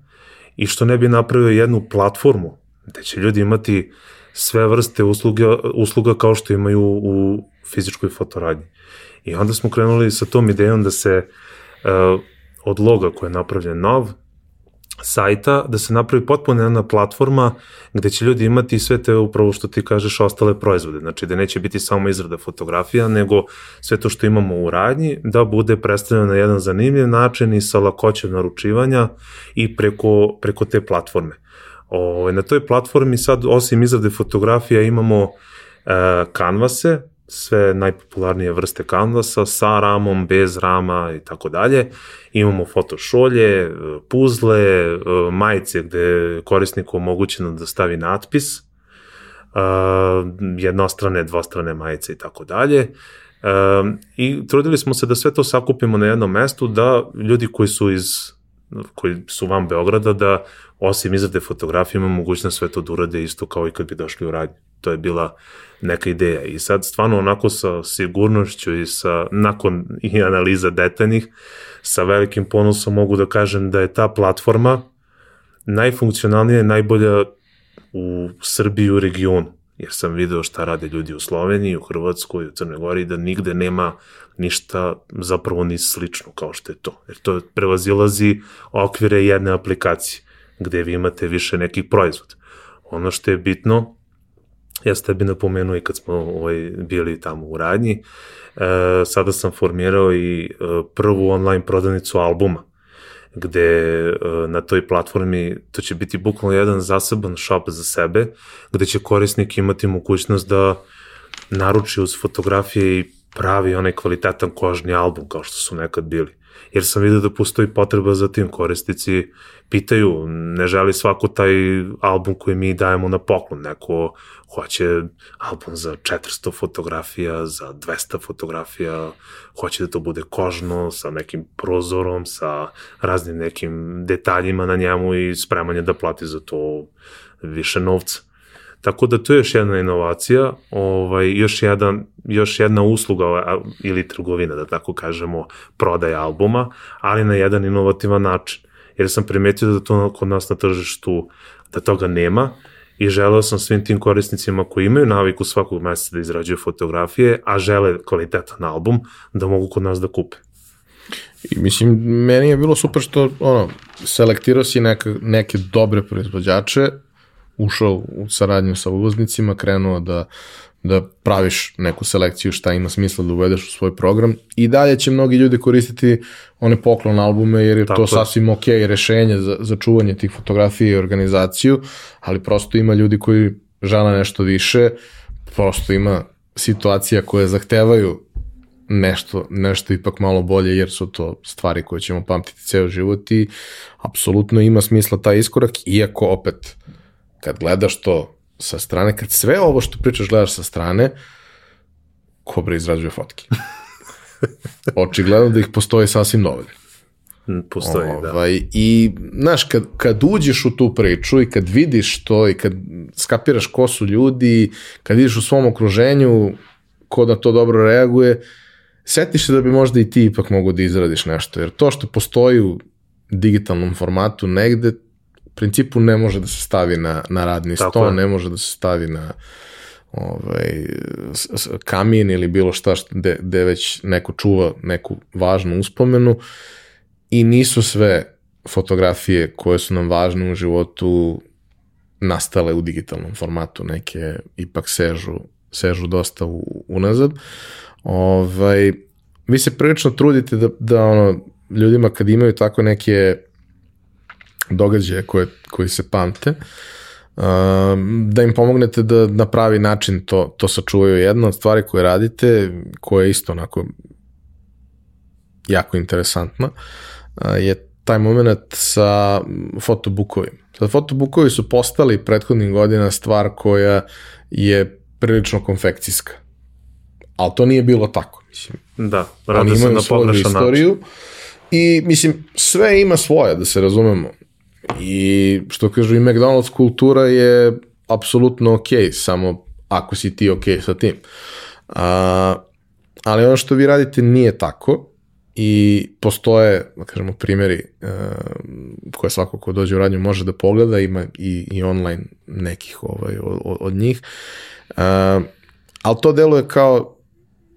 i 0.57 0.67
što 0.67 0.85
ne 0.85 0.97
bi 0.97 1.07
napravio 1.07 1.49
jednu 1.49 1.89
platformu 1.89 2.57
gde 2.85 3.03
će 3.03 3.19
ljudi 3.19 3.41
imati 3.41 3.91
sve 4.33 4.67
vrste 4.67 5.03
usluga, 5.03 5.57
usluga 5.73 6.17
kao 6.17 6.35
što 6.35 6.53
imaju 6.53 6.81
u 6.81 7.43
fizičkoj 7.73 8.09
fotoradnji. 8.09 8.65
I 9.23 9.35
onda 9.35 9.53
smo 9.53 9.69
krenuli 9.69 10.11
sa 10.11 10.25
tom 10.25 10.49
idejom 10.49 10.83
da 10.83 10.91
se 10.91 11.27
uh, 11.83 12.21
od 12.65 12.79
loga 12.79 13.11
koji 13.11 13.29
je 13.29 13.33
napravljen 13.33 13.79
nov, 13.79 14.09
sajta, 15.01 15.65
da 15.67 15.77
se 15.77 15.93
napravi 15.93 16.25
potpuno 16.25 16.63
jedna 16.63 16.87
platforma 16.87 17.55
gde 17.93 18.09
će 18.09 18.25
ljudi 18.25 18.45
imati 18.45 18.79
sve 18.79 19.03
te 19.03 19.15
upravo 19.15 19.53
što 19.53 19.67
ti 19.67 19.85
kažeš 19.85 20.19
ostale 20.19 20.59
proizvode, 20.59 20.99
znači 20.99 21.25
da 21.25 21.35
neće 21.35 21.59
biti 21.59 21.79
samo 21.79 22.09
izrada 22.09 22.37
fotografija, 22.37 23.07
nego 23.07 23.43
sve 23.81 23.99
to 23.99 24.09
što 24.09 24.25
imamo 24.25 24.55
u 24.55 24.69
radnji 24.69 25.17
da 25.23 25.43
bude 25.45 25.77
predstavljeno 25.77 26.33
na 26.33 26.39
jedan 26.39 26.59
zanimljiv 26.59 27.07
način 27.07 27.53
i 27.53 27.61
sa 27.61 27.79
lakoćem 27.79 28.31
naručivanja 28.31 29.09
i 29.55 29.75
preko, 29.75 30.37
preko 30.41 30.65
te 30.65 30.85
platforme. 30.85 31.35
O, 31.89 32.31
na 32.31 32.41
toj 32.41 32.67
platformi 32.67 33.17
sad 33.17 33.45
osim 33.45 33.83
izrade 33.83 34.09
fotografija 34.09 34.81
imamo 34.81 35.29
e, 35.85 36.25
kanvase, 36.33 37.01
sve 37.33 37.73
najpopularnije 37.73 38.53
vrste 38.53 38.83
kanvasa 38.83 39.45
sa 39.45 39.79
ramom, 39.79 40.27
bez 40.27 40.57
rama 40.57 41.13
i 41.15 41.19
tako 41.19 41.49
dalje. 41.49 41.91
Imamo 42.31 42.65
fotošolje, 42.65 43.71
puzle, 44.09 44.87
majice 45.31 45.81
gde 45.81 46.41
korisniku 46.43 46.97
omogućeno 46.97 47.51
da 47.51 47.65
stavi 47.65 47.97
natpis, 47.97 48.61
jednostrane, 50.57 51.23
dvostrane 51.23 51.73
majice 51.73 52.13
i 52.13 52.17
tako 52.17 52.45
dalje. 52.45 52.93
I 54.17 54.47
trudili 54.47 54.77
smo 54.77 54.93
se 54.93 55.05
da 55.05 55.15
sve 55.15 55.33
to 55.33 55.43
sakupimo 55.43 55.97
na 55.97 56.05
jednom 56.05 56.31
mestu, 56.31 56.67
da 56.67 57.03
ljudi 57.15 57.47
koji 57.51 57.67
su 57.67 57.91
iz 57.91 58.05
koji 58.95 59.15
su 59.27 59.47
van 59.47 59.67
Beograda, 59.67 60.13
da 60.13 60.43
osim 60.79 61.13
izrade 61.13 61.39
fotografije 61.39 61.99
ima 61.99 62.07
mogućnost 62.07 62.57
sve 62.57 62.67
to 62.67 62.81
da 62.81 62.93
urade 62.93 63.23
isto 63.23 63.45
kao 63.45 63.67
i 63.67 63.71
kad 63.71 63.87
bi 63.87 63.95
došli 63.95 64.27
u 64.27 64.31
radnju. 64.31 64.55
To 64.83 64.91
je 64.91 64.97
bila 64.97 65.35
neka 65.81 66.09
ideja. 66.09 66.41
I 66.43 66.59
sad 66.59 66.85
stvarno 66.85 67.17
onako 67.17 67.49
sa 67.49 67.83
sigurnošću 67.83 68.75
i 68.75 68.85
sa, 68.85 69.27
nakon 69.31 69.85
i 70.01 70.21
analiza 70.23 70.69
detaljnih, 70.69 71.27
sa 71.81 72.03
velikim 72.03 72.45
ponosom 72.45 72.93
mogu 72.93 73.15
da 73.15 73.25
kažem 73.25 73.71
da 73.71 73.81
je 73.81 73.93
ta 73.93 74.07
platforma 74.07 74.81
najfunkcionalnija 75.65 76.59
i 76.59 76.63
najbolja 76.63 77.23
u 77.93 78.29
Srbiji 78.41 78.89
u 78.89 78.99
regionu. 78.99 79.53
Jer 79.77 79.91
sam 79.91 80.13
video 80.13 80.43
šta 80.43 80.65
rade 80.65 80.87
ljudi 80.87 81.13
u 81.13 81.19
Sloveniji, 81.19 81.75
u 81.75 81.81
Hrvatskoj, 81.81 82.47
u 82.47 82.51
Crnoj 82.51 82.77
Gori, 82.77 83.05
da 83.05 83.17
nigde 83.17 83.53
nema 83.53 83.95
ništa 84.37 84.95
zapravo 85.09 85.63
ni 85.63 85.77
slično 85.77 86.31
kao 86.31 86.53
što 86.53 86.71
je 86.71 86.75
to. 86.81 87.03
Jer 87.07 87.17
to 87.17 87.41
prevazilazi 87.53 88.41
okvire 88.71 89.25
jedne 89.25 89.51
aplikacije, 89.51 90.21
gde 90.59 90.83
vi 90.83 90.93
imate 90.93 91.27
više 91.27 91.57
nekih 91.57 91.83
proizvoda. 91.89 92.35
Ono 92.83 93.11
što 93.11 93.31
je 93.31 93.37
bitno 93.37 93.95
Ja 94.83 94.95
sam 94.95 95.05
tebi 95.05 95.25
napomenuo 95.25 95.75
i 95.75 95.81
kad 95.81 95.97
smo 95.97 96.13
ovaj, 96.13 96.71
bili 96.77 97.21
tamo 97.21 97.45
u 97.45 97.57
radnji, 97.57 98.03
e, 98.55 99.05
sada 99.05 99.31
sam 99.31 99.51
formirao 99.51 100.13
i 100.13 100.45
e, 100.45 100.49
prvu 100.95 101.29
online 101.29 101.65
prodavnicu 101.65 102.17
albuma, 102.17 102.63
gde 103.35 103.59
e, 103.59 104.13
na 104.47 104.61
toj 104.61 104.87
platformi 104.87 105.55
to 105.71 105.81
će 105.81 105.95
biti 105.95 106.17
bukvalno 106.17 106.57
jedan 106.57 106.81
zaseban 106.81 107.35
shop 107.37 107.63
za 107.67 107.83
sebe, 107.83 108.33
gde 108.71 108.85
će 108.85 108.99
korisnik 108.99 109.57
imati 109.57 109.87
mogućnost 109.87 110.49
da 110.49 110.83
naruči 111.49 112.01
uz 112.01 112.21
fotografije 112.21 112.99
i 112.99 113.05
pravi 113.35 113.75
onaj 113.75 113.91
kvalitetan 113.91 114.49
kožni 114.49 114.93
album 114.93 115.29
kao 115.29 115.43
što 115.43 115.55
su 115.55 115.75
nekad 115.75 116.03
bili. 116.03 116.35
jer 116.71 116.85
sam 116.85 117.01
vidio 117.01 117.19
da 117.19 117.29
postoji 117.29 117.67
potreba 117.67 118.15
za 118.15 118.27
tim 118.27 118.47
korisnici 118.47 119.31
pitaju, 119.73 120.27
ne 120.27 120.67
želi 120.67 120.93
svako 120.93 121.27
taj 121.27 121.51
album 122.01 122.35
koji 122.39 122.55
mi 122.55 122.73
dajemo 122.73 123.09
na 123.09 123.17
poklon, 123.17 123.61
neko 123.61 124.13
hoće 124.55 125.01
album 125.37 125.75
za 125.75 125.95
400 125.95 126.53
fotografija, 126.53 127.45
za 127.45 127.73
200 127.73 128.21
fotografija, 128.21 129.11
hoće 129.59 129.83
da 129.83 129.89
to 129.89 129.99
bude 129.99 130.21
kožno, 130.29 130.91
sa 130.91 131.09
nekim 131.11 131.45
prozorom, 131.57 132.25
sa 132.25 132.67
raznim 133.01 133.37
nekim 133.37 134.05
detaljima 134.05 134.65
na 134.65 134.75
njemu 134.75 135.15
i 135.15 135.35
spreman 135.35 135.75
je 135.75 135.81
da 135.81 135.93
plati 135.93 136.27
za 136.27 136.39
to 136.39 136.85
više 137.41 137.79
novca. 137.79 138.21
Tako 138.81 139.07
da 139.07 139.17
to 139.17 139.33
je 139.33 139.37
još 139.37 139.55
jedna 139.55 139.79
inovacija, 139.79 140.53
ovaj, 140.71 141.31
još, 141.31 141.63
jedan, 141.63 142.05
još 142.25 142.59
jedna 142.59 142.83
usluga 142.83 143.57
ili 143.83 144.07
trgovina, 144.07 144.55
da 144.55 144.65
tako 144.65 144.93
kažemo, 144.93 145.47
prodaja 145.77 146.21
albuma, 146.21 146.69
ali 146.99 147.23
na 147.23 147.35
jedan 147.35 147.65
inovativan 147.65 148.21
način. 148.21 148.72
Jer 148.97 149.09
sam 149.09 149.23
primetio 149.23 149.71
da 149.71 149.79
to 149.79 150.13
kod 150.13 150.27
nas 150.27 150.49
na 150.49 150.55
tržištu, 150.55 151.29
da 151.73 151.79
toga 151.79 152.07
nema 152.07 152.49
i 152.97 153.09
želeo 153.09 153.41
sam 153.41 153.59
svim 153.59 153.85
tim 153.85 153.99
korisnicima 153.99 154.63
koji 154.69 154.85
imaju 154.85 155.05
naviku 155.05 155.43
svakog 155.43 155.81
meseca 155.81 156.15
da 156.15 156.21
izrađuju 156.21 156.57
fotografije, 156.57 157.41
a 157.45 157.59
žele 157.59 157.97
kvalitetan 158.05 158.63
album, 158.63 158.99
da 159.33 159.47
mogu 159.47 159.69
kod 159.69 159.83
nas 159.83 159.99
da 159.99 160.07
kupe. 160.07 160.37
I 161.51 161.59
mislim, 161.59 161.89
meni 162.25 162.49
je 162.49 162.57
bilo 162.57 162.75
super 162.75 163.01
što, 163.01 163.29
ono, 163.39 163.69
selektirao 164.05 164.63
si 164.63 164.79
neke, 164.79 165.15
neke 165.21 165.57
dobre 165.57 166.03
proizvođače, 166.03 166.89
ušao 167.57 167.93
u 167.93 168.29
saradnju 168.29 168.75
sa 168.75 168.89
uvoznicima, 168.89 169.55
krenuo 169.55 169.99
da, 169.99 170.25
da 170.83 171.01
praviš 171.23 171.75
neku 171.77 172.05
selekciju 172.05 172.51
šta 172.51 172.73
ima 172.73 172.89
smisla 172.89 173.25
da 173.25 173.33
uvedeš 173.33 173.67
u 173.67 173.71
svoj 173.71 173.95
program. 173.95 174.35
I 174.55 174.67
dalje 174.67 174.99
će 174.99 175.11
mnogi 175.11 175.37
ljudi 175.37 175.57
koristiti 175.57 176.21
one 176.59 176.81
poklon 176.81 177.19
albume 177.19 177.63
jer 177.63 177.77
je 177.77 177.85
Tako 177.85 178.01
to 178.01 178.07
sasvim 178.07 178.49
ok 178.49 178.67
rešenje 178.67 179.37
za, 179.37 179.57
za 179.59 179.75
čuvanje 179.75 180.15
tih 180.15 180.31
fotografija 180.31 180.89
i 180.91 180.95
organizaciju, 180.95 181.81
ali 182.19 182.43
prosto 182.43 182.77
ima 182.77 182.93
ljudi 182.93 183.19
koji 183.19 183.51
žele 183.81 184.17
nešto 184.17 184.43
više, 184.43 184.89
prosto 185.55 185.93
ima 185.93 186.23
situacija 186.55 187.21
koje 187.21 187.47
zahtevaju 187.47 188.21
nešto, 188.89 189.47
nešto 189.49 189.93
ipak 189.93 190.19
malo 190.19 190.41
bolje 190.41 190.77
jer 190.77 190.91
su 190.91 191.07
to 191.07 191.39
stvari 191.45 191.83
koje 191.83 192.01
ćemo 192.01 192.25
pamtiti 192.25 192.63
ceo 192.63 192.87
život 192.87 193.31
i 193.31 193.47
apsolutno 193.97 194.61
ima 194.61 194.81
smisla 194.81 195.17
taj 195.17 195.37
iskorak, 195.37 195.71
iako 195.85 196.25
opet 196.25 196.75
kad 197.39 197.59
gledaš 197.59 198.01
to 198.01 198.35
sa 198.59 198.79
strane, 198.79 199.17
kad 199.17 199.31
sve 199.31 199.59
ovo 199.59 199.81
što 199.81 199.97
pričaš 199.97 200.29
gledaš 200.29 200.53
sa 200.53 200.63
strane, 200.63 201.11
Kobra 202.43 202.75
izrađuje 202.75 203.09
fotke. 203.09 203.47
Očigledno 204.95 205.49
da 205.49 205.59
ih 205.59 205.67
postoji 205.73 206.07
sasvim 206.07 206.43
dovoljno. 206.43 206.69
Mm, 207.47 207.59
postoji, 207.69 208.07
da. 208.07 208.31
ovaj, 208.31 208.59
da. 208.59 208.67
I, 208.73 209.11
znaš, 209.33 209.63
kad, 209.63 209.83
kad 209.97 210.23
uđeš 210.23 210.65
u 210.65 210.71
tu 210.75 210.95
priču 210.95 211.41
i 211.41 211.49
kad 211.49 211.69
vidiš 211.69 212.23
to 212.23 212.49
i 212.49 212.53
kad 212.53 212.73
skapiraš 213.15 213.67
ko 213.67 213.87
su 213.87 214.05
ljudi, 214.05 214.71
kad 215.03 215.17
vidiš 215.17 215.37
u 215.37 215.41
svom 215.41 215.65
okruženju 215.65 216.51
ko 217.07 217.25
da 217.25 217.35
to 217.35 217.51
dobro 217.51 217.83
reaguje, 217.83 218.41
setiš 219.05 219.45
se 219.45 219.53
da 219.53 219.61
bi 219.61 219.71
možda 219.71 219.99
i 219.99 220.09
ti 220.09 220.25
ipak 220.25 220.49
mogu 220.49 220.71
da 220.71 220.83
izradiš 220.83 221.25
nešto, 221.25 221.59
jer 221.59 221.69
to 221.69 221.91
što 221.91 222.07
postoji 222.07 222.59
u 222.59 222.79
digitalnom 223.29 223.93
formatu 223.95 224.47
negde, 224.47 224.93
principu 225.55 225.99
ne 225.99 226.17
može 226.17 226.39
da 226.39 226.47
se 226.47 226.61
stavi 226.61 226.97
na, 226.97 227.23
na 227.29 227.45
radni 227.45 227.75
Tako 227.75 227.91
sto, 227.91 228.05
je. 228.05 228.11
ne 228.11 228.27
može 228.27 228.49
da 228.49 228.57
se 228.57 228.71
stavi 228.71 229.07
na 229.07 229.31
ovaj, 230.11 230.85
kamin 231.83 232.31
ili 232.31 232.47
bilo 232.47 232.73
šta 232.73 232.93
gde, 233.09 233.37
gde 233.41 233.63
već 233.63 234.03
neko 234.03 234.33
čuva 234.33 234.73
neku 234.83 235.17
važnu 235.33 235.79
uspomenu 235.79 236.39
i 237.29 237.43
nisu 237.43 237.81
sve 237.81 238.37
fotografije 238.69 239.53
koje 239.55 239.79
su 239.79 239.93
nam 239.93 240.09
važne 240.09 240.51
u 240.51 240.55
životu 240.55 241.41
nastale 242.19 242.73
u 242.73 242.81
digitalnom 242.81 243.35
formatu, 243.35 243.83
neke 243.83 244.35
ipak 244.57 244.89
sežu, 244.89 245.39
sežu 245.71 246.07
dosta 246.07 246.45
u, 246.45 246.83
unazad. 246.87 247.31
Ovaj, 248.03 248.91
vi 249.47 249.59
se 249.59 249.77
prilično 249.77 250.11
trudite 250.11 250.55
da, 250.55 250.69
da 250.79 251.03
ono, 251.03 251.45
ljudima 251.69 252.09
kad 252.09 252.29
imaju 252.29 252.55
tako 252.55 252.81
neke 252.81 253.37
događaje 254.69 255.21
koje, 255.21 255.47
koji 255.71 255.89
se 255.89 256.09
pamte, 256.09 256.53
da 258.27 258.43
im 258.43 258.53
pomognete 258.55 259.03
da 259.03 259.27
na 259.27 259.45
pravi 259.45 259.79
način 259.79 260.25
to, 260.25 260.55
to 260.57 260.67
sačuvaju. 260.67 261.17
Jedna 261.17 261.47
od 261.47 261.55
stvari 261.55 261.83
koje 261.87 262.03
radite, 262.03 262.71
koja 262.99 263.23
je 263.23 263.29
isto 263.29 263.51
onako 263.51 263.85
jako 265.67 265.97
interesantna, 265.97 266.69
je 267.59 267.87
taj 268.03 268.19
moment 268.19 268.59
sa 268.69 269.41
fotobukovima. 269.81 270.57
Sad, 270.79 270.89
fotobukovi 270.89 271.49
su 271.49 271.69
postali 271.69 272.25
prethodnih 272.25 272.71
godina 272.71 273.11
stvar 273.11 273.49
koja 273.55 274.01
je 274.51 274.99
prilično 275.19 275.63
konfekcijska. 275.63 276.33
Ali 277.35 277.51
to 277.55 277.65
nije 277.65 277.83
bilo 277.83 278.07
tako, 278.07 278.43
mislim. 278.49 278.77
Da, 278.97 279.27
radi 279.47 279.75
se 279.75 279.89
na 279.89 280.01
pogrešan 280.09 280.51
način. 280.51 280.97
I, 281.71 282.01
mislim, 282.05 282.45
sve 282.55 283.01
ima 283.01 283.17
svoje, 283.17 283.55
da 283.55 283.65
se 283.65 283.81
razumemo. 283.81 284.29
I 285.01 285.61
što 285.69 285.89
kažu 285.89 286.15
i 286.15 286.19
McDonald's 286.19 286.69
kultura 286.69 287.21
je 287.21 287.79
apsolutno 288.07 288.73
ok, 288.73 288.87
samo 289.11 289.65
ako 289.89 290.15
si 290.15 290.35
ti 290.35 290.49
ok 290.49 290.63
sa 290.85 290.93
tim. 290.93 291.15
A, 291.87 292.55
ali 293.23 293.45
ono 293.45 293.57
što 293.57 293.75
vi 293.75 293.87
radite 293.87 294.21
nije 294.21 294.57
tako 294.57 295.09
i 295.55 296.09
postoje, 296.19 296.91
da 296.95 297.03
kažemo, 297.03 297.33
primjeri 297.33 297.83
uh, 298.01 298.09
koje 299.15 299.29
svako 299.29 299.57
ko 299.57 299.71
dođe 299.71 299.95
u 299.95 299.99
radnju 299.99 300.19
može 300.19 300.45
da 300.45 300.53
pogleda, 300.53 300.99
ima 300.99 301.25
i, 301.37 301.67
i 301.71 301.83
online 301.83 302.23
nekih 302.47 303.03
ovaj, 303.03 303.37
od, 303.41 303.77
od 303.79 303.93
njih. 303.93 304.21
Uh, 304.89 304.95
ali 306.01 306.17
to 306.21 306.31
deluje 306.31 306.67
kao 306.67 307.12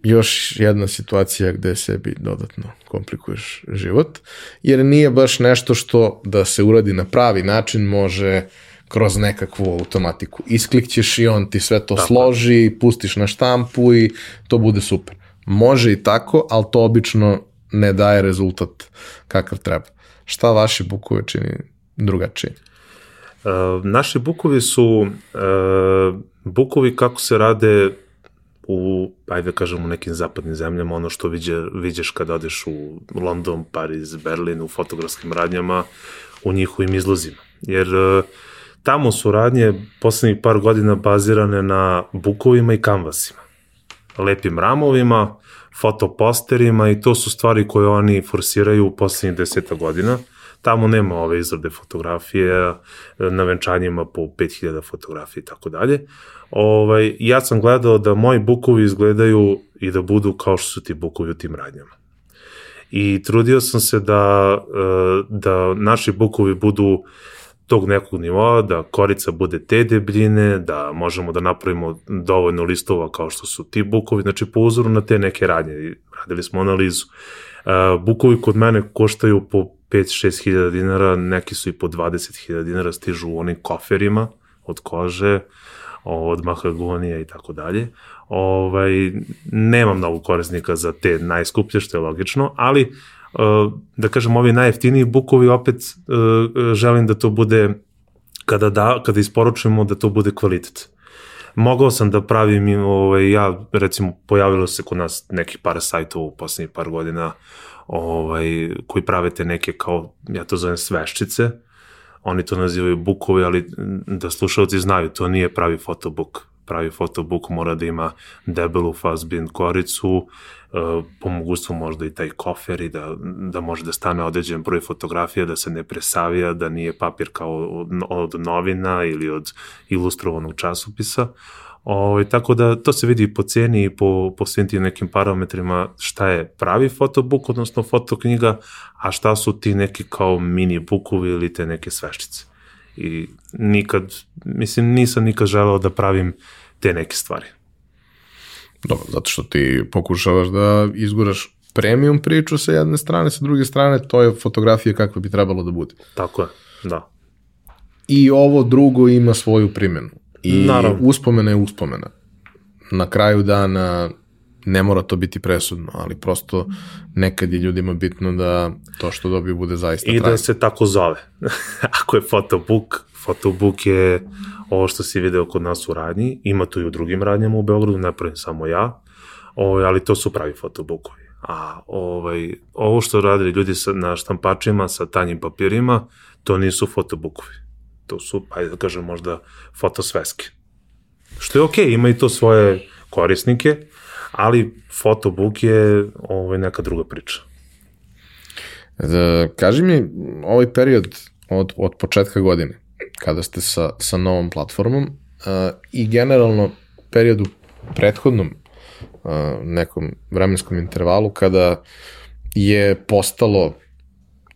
još 0.09 0.61
jedna 0.61 0.87
situacija 0.87 1.53
gde 1.53 1.77
sebi 1.77 2.15
dodatno 2.19 2.65
komplikuješ 2.89 3.65
život, 3.73 4.19
jer 4.63 4.85
nije 4.85 5.11
baš 5.11 5.39
nešto 5.39 5.75
što 5.75 6.23
da 6.25 6.45
se 6.45 6.63
uradi 6.63 6.93
na 6.93 7.05
pravi 7.05 7.43
način 7.43 7.83
može 7.83 8.43
kroz 8.89 9.17
nekakvu 9.17 9.73
automatiku. 9.73 10.43
Isklikćeš 10.47 11.19
i 11.19 11.27
on 11.27 11.51
ti 11.51 11.61
sve 11.61 11.87
to 11.87 11.95
Tako. 11.95 12.07
složi, 12.07 12.77
pustiš 12.81 13.17
na 13.17 13.27
štampu 13.27 13.95
i 13.95 14.11
to 14.49 14.59
bude 14.59 14.81
super. 14.81 15.17
Može 15.47 15.93
i 15.93 16.03
tako, 16.03 16.47
ali 16.51 16.65
to 16.73 16.85
obično 16.85 17.43
ne 17.73 17.93
daje 17.93 18.23
rezultat 18.23 18.85
kakav 19.29 19.59
treba. 19.59 19.85
Šta 20.25 20.51
vaši 20.51 20.85
bukove 20.85 21.23
čini 21.27 21.57
drugačije? 21.97 22.53
Uh, 23.45 23.85
naši 23.85 24.19
bukovi 24.19 24.61
su 24.61 25.07
uh, 25.35 26.21
bukovi 26.45 26.97
kako 26.97 27.21
se 27.21 27.39
rade 27.39 27.91
u, 28.69 29.13
ajde 29.29 29.51
da 29.51 29.57
kažem, 29.57 29.85
u 29.85 29.89
nekim 29.89 30.15
zapadnim 30.15 30.55
zemljama, 30.55 30.95
ono 30.95 31.11
što 31.11 31.29
viđe, 31.29 31.63
viđeš 31.75 32.11
kada 32.11 32.35
odeš 32.35 32.65
u 32.67 33.01
London, 33.15 33.65
Pariz, 33.73 34.17
Berlin, 34.17 34.63
u 34.63 34.69
fotografskim 34.69 35.33
radnjama, 35.33 35.85
u 36.45 36.53
njihovim 36.53 36.95
izlozima. 36.95 37.37
Jer 37.63 37.87
e, 37.87 38.23
tamo 38.83 39.13
su 39.13 39.31
radnje 39.31 39.87
poslednjih 40.01 40.41
par 40.43 40.59
godina 40.59 40.95
bazirane 40.95 41.63
na 41.63 42.03
bukovima 42.13 42.75
i 42.75 42.81
kanvasima, 42.81 43.41
lepim 44.19 44.59
ramovima, 44.59 45.37
fotoposterima 45.81 46.91
i 46.91 47.01
to 47.01 47.15
su 47.15 47.31
stvari 47.31 47.69
koje 47.69 47.89
oni 47.89 48.23
forsiraju 48.23 48.87
u 48.87 48.97
poslednjih 48.97 49.39
deseta 49.39 49.75
godina. 49.75 50.19
Tamo 50.63 50.89
nema 50.89 51.15
ove 51.15 51.39
izrade 51.39 51.71
fotografije, 51.71 52.75
na 53.19 53.43
venčanjima 53.43 54.05
po 54.05 54.21
5000 54.23 54.83
fotografije 54.83 55.41
i 55.41 55.45
tako 55.45 55.69
dalje. 55.69 56.07
Ovaj, 56.51 57.17
ja 57.19 57.41
sam 57.41 57.61
gledao 57.61 57.99
da 57.99 58.15
moji 58.15 58.39
bukovi 58.39 58.85
izgledaju 58.85 59.59
i 59.81 59.91
da 59.91 60.03
budu 60.03 60.33
kao 60.33 60.57
što 60.57 60.71
su 60.71 60.83
ti 60.83 60.95
bukovi 60.95 61.31
u 61.31 61.35
tim 61.35 61.55
radnjama. 61.55 61.91
I 62.91 63.23
trudio 63.23 63.61
sam 63.61 63.81
se 63.81 64.01
da, 64.01 64.57
e, 64.59 65.25
da 65.29 65.75
naši 65.75 66.13
bukovi 66.13 66.55
budu 66.55 67.03
tog 67.67 67.89
nekog 67.89 68.21
nivoa, 68.21 68.63
da 68.63 68.83
korica 68.83 69.31
bude 69.31 69.65
te 69.65 69.85
debljine, 69.85 70.59
da 70.59 70.93
možemo 70.93 71.33
da 71.33 71.41
napravimo 71.41 72.01
dovoljno 72.09 72.65
listova 72.65 73.13
kao 73.13 73.31
što 73.31 73.47
su 73.47 73.65
ti 73.65 73.83
bukovi, 73.83 74.23
znači 74.23 74.47
po 74.47 74.61
uzoru 74.61 74.89
na 74.89 75.01
te 75.01 75.19
neke 75.19 75.47
radnje. 75.47 75.95
Radili 76.21 76.43
smo 76.43 76.61
analizu. 76.61 77.05
E, 77.05 77.71
bukovi 78.01 78.41
kod 78.41 78.57
mene 78.57 78.83
koštaju 78.93 79.49
po 79.51 79.67
5-6 79.91 80.45
hiljada 80.45 80.71
dinara, 80.71 81.17
neki 81.17 81.55
su 81.55 81.69
i 81.69 81.73
po 81.73 81.89
20 81.89 82.47
hiljada 82.47 82.65
dinara, 82.65 82.93
stižu 82.93 83.29
u 83.29 83.39
onim 83.39 83.57
koferima 83.63 84.29
od 84.65 84.81
kože, 84.81 85.41
od 86.07 86.45
mahagonija 86.45 87.19
i 87.19 87.25
tako 87.25 87.53
dalje. 87.53 87.89
Ovaj, 88.29 89.13
nemam 89.53 89.99
mnogo 89.99 90.19
korisnika 90.19 90.77
za 90.77 90.93
te 90.93 91.19
najskuplje, 91.19 91.81
što 91.81 91.97
je 91.97 92.01
logično, 92.01 92.55
ali 92.57 92.83
e, 92.83 92.89
da 93.97 94.09
kažem, 94.09 94.37
ovi 94.37 94.53
najjeftiniji 94.53 95.05
bukovi 95.05 95.49
opet 95.49 95.77
e, 95.77 96.75
želim 96.75 97.07
da 97.07 97.15
to 97.15 97.31
bude 97.31 97.75
kada, 98.45 98.71
da, 98.71 99.03
kada 99.07 99.21
isporučujemo 99.21 99.85
da 99.85 99.95
to 99.95 100.09
bude 100.09 100.31
kvalitet. 100.35 100.89
mogao 101.55 101.91
sam 101.91 102.11
da 102.11 102.21
pravim, 102.21 102.85
ovaj, 102.85 103.31
ja, 103.31 103.61
recimo, 103.73 104.13
pojavilo 104.27 104.67
se 104.67 104.83
kod 104.83 104.99
nas 104.99 105.27
nekih 105.31 105.59
par 105.59 105.81
sajtova 105.81 106.25
u 106.25 106.37
poslednjih 106.37 106.71
par 106.71 106.91
godina, 106.91 107.33
ovaj, 107.87 108.71
koji 108.87 109.05
prave 109.05 109.31
te 109.31 109.45
neke 109.45 109.73
kao, 109.73 110.13
ja 110.29 110.45
to 110.45 110.57
zovem 110.57 110.77
sveščice, 110.77 111.51
oni 112.27 112.45
to 112.45 112.57
nazivaju 112.57 112.97
bukovi, 112.97 113.45
ali 113.45 113.67
da 114.07 114.31
slušalci 114.31 114.79
znaju, 114.79 115.09
to 115.09 115.29
nije 115.29 115.55
pravi 115.55 115.79
fotobuk. 115.79 116.47
Pravi 116.65 116.91
fotobuk 116.91 117.49
mora 117.49 117.75
da 117.75 117.87
ima 117.87 118.13
debelu 118.47 118.93
fazbin 118.93 119.47
koricu, 119.49 120.27
e, 120.73 120.79
po 121.21 121.29
mogućstvu 121.29 121.75
možda 121.75 122.07
i 122.07 122.15
taj 122.15 122.31
kofer 122.31 122.81
i 122.81 122.89
da, 122.89 123.15
da 123.51 123.61
može 123.61 123.85
da 123.85 123.93
stane 123.93 124.25
određen 124.25 124.63
broj 124.63 124.81
fotografija, 124.81 125.47
da 125.47 125.57
se 125.57 125.71
ne 125.71 125.85
presavija, 125.85 126.53
da 126.53 126.69
nije 126.69 126.99
papir 126.99 127.29
kao 127.33 127.81
od, 127.81 127.89
od 128.09 128.35
novina 128.41 129.05
ili 129.05 129.31
od 129.31 129.53
ilustrovanog 129.89 130.55
časopisa. 130.55 131.23
O, 131.23 131.33
ovaj, 131.87 132.25
tako 132.25 132.55
da 132.55 132.83
to 132.83 132.93
se 132.93 133.07
vidi 133.07 133.35
po 133.35 133.43
ceni 133.43 133.85
i 133.85 133.91
po, 133.91 134.35
po 134.39 134.47
svim 134.47 134.69
tim 134.69 134.83
nekim 134.83 135.09
parametrima 135.09 135.89
šta 135.99 136.29
je 136.29 136.49
pravi 136.49 136.89
fotobook, 136.89 137.49
odnosno 137.49 137.83
fotoknjiga, 137.83 138.59
a 139.03 139.13
šta 139.13 139.37
su 139.37 139.61
ti 139.61 139.75
neki 139.75 140.05
kao 140.09 140.39
mini 140.39 140.79
bukovi 140.79 141.31
ili 141.31 141.53
te 141.53 141.67
neke 141.67 141.91
sveščice. 141.91 142.45
I 142.97 143.29
nikad, 143.53 144.15
mislim, 144.45 144.87
nisam 144.87 145.25
nikad 145.25 145.47
želeo 145.47 145.79
da 145.79 145.91
pravim 145.91 146.33
te 146.81 146.93
neke 146.93 147.17
stvari. 147.17 147.47
Dobro, 148.85 149.07
zato 149.09 149.31
što 149.31 149.43
ti 149.43 149.85
pokušavaš 149.93 150.49
da 150.49 150.89
izguraš 150.95 151.57
premium 151.73 152.19
priču 152.19 152.59
sa 152.59 152.73
jedne 152.73 152.99
strane, 152.99 153.31
sa 153.31 153.45
druge 153.45 153.65
strane 153.65 154.09
to 154.09 154.23
je 154.23 154.35
fotografija 154.35 154.95
kakva 154.95 155.21
bi 155.21 155.31
trebalo 155.31 155.63
da 155.63 155.71
bude. 155.71 155.95
Tako 156.15 156.43
je, 156.43 156.49
da. 156.85 157.11
I 158.09 158.31
ovo 158.31 158.63
drugo 158.63 159.09
ima 159.09 159.35
svoju 159.35 159.75
primjenu. 159.75 160.09
I 160.47 160.67
Naravno. 160.67 160.99
uspomena 161.01 161.51
je 161.51 161.55
uspomena. 161.57 162.07
Na 162.91 163.11
kraju 163.11 163.43
dana 163.43 164.11
ne 164.67 164.83
mora 164.83 165.03
to 165.03 165.17
biti 165.17 165.41
presudno, 165.41 165.93
ali 165.95 166.15
prosto 166.15 166.67
nekad 167.15 167.53
je 167.53 167.59
ljudima 167.59 167.95
bitno 167.95 168.33
da 168.33 168.71
to 168.99 169.11
što 169.11 169.29
dobiju 169.29 169.57
bude 169.57 169.77
zaista 169.77 170.11
I 170.11 170.19
trajno. 170.19 170.31
da 170.31 170.37
se 170.37 170.59
tako 170.59 170.87
zove. 170.87 171.17
Ako 172.03 172.17
je 172.17 172.23
fotobook, 172.23 173.01
fotobook 173.25 173.87
je 173.87 174.29
ovo 174.71 174.89
što 174.89 175.03
si 175.03 175.21
video 175.21 175.47
kod 175.47 175.63
nas 175.63 175.89
u 175.89 175.95
radnji, 175.95 176.41
ima 176.45 176.67
to 176.67 176.81
i 176.81 176.85
u 176.85 176.91
drugim 176.91 177.23
radnjama 177.23 177.57
u 177.57 177.63
Beogradu, 177.63 177.99
ne 177.99 178.13
pravim 178.13 178.37
samo 178.37 178.67
ja, 178.67 179.03
ovaj, 179.55 179.85
ali 179.85 180.05
to 180.05 180.15
su 180.15 180.33
pravi 180.33 180.53
fotobookovi. 180.53 181.23
A 181.43 181.81
ovaj, 181.87 182.55
ovo 182.75 183.01
što 183.01 183.21
radili 183.21 183.51
ljudi 183.51 183.75
sa, 183.75 183.93
na 183.93 184.17
štampačima 184.17 184.89
sa 184.89 185.07
tanjim 185.07 185.41
papirima, 185.41 186.07
to 186.45 186.59
nisu 186.59 186.87
fotobookovi 186.87 187.66
to 188.07 188.21
su, 188.21 188.47
ajde 188.51 188.71
da 188.71 188.77
kažem, 188.77 189.05
možda 189.05 189.41
fotosveske. 189.81 190.45
Što 191.39 191.59
je 191.59 191.63
okej, 191.63 191.85
okay, 191.85 191.95
ima 191.95 192.09
i 192.09 192.19
to 192.19 192.29
svoje 192.29 192.87
korisnike, 193.11 193.77
ali 194.33 194.75
fotobook 194.93 195.63
je 195.63 196.07
ovaj, 196.29 196.59
neka 196.59 196.83
druga 196.83 197.05
priča. 197.05 197.41
Da, 198.99 199.49
kaži 199.57 199.83
mi, 199.83 200.03
ovaj 200.45 200.73
period 200.73 201.09
od, 201.51 201.73
od 201.77 201.93
početka 201.99 202.41
godine, 202.41 202.81
kada 203.19 203.43
ste 203.43 203.61
sa, 203.61 203.91
sa 203.99 204.17
novom 204.17 204.51
platformom 204.51 205.05
uh, 205.05 205.71
i 205.93 206.09
generalno 206.09 206.71
periodu 207.11 207.45
prethodnom 207.97 208.51
uh, 209.25 209.31
nekom 209.63 210.15
vremenskom 210.31 210.79
intervalu 210.79 211.31
kada 211.31 211.83
je 212.55 212.95
postalo 212.95 213.75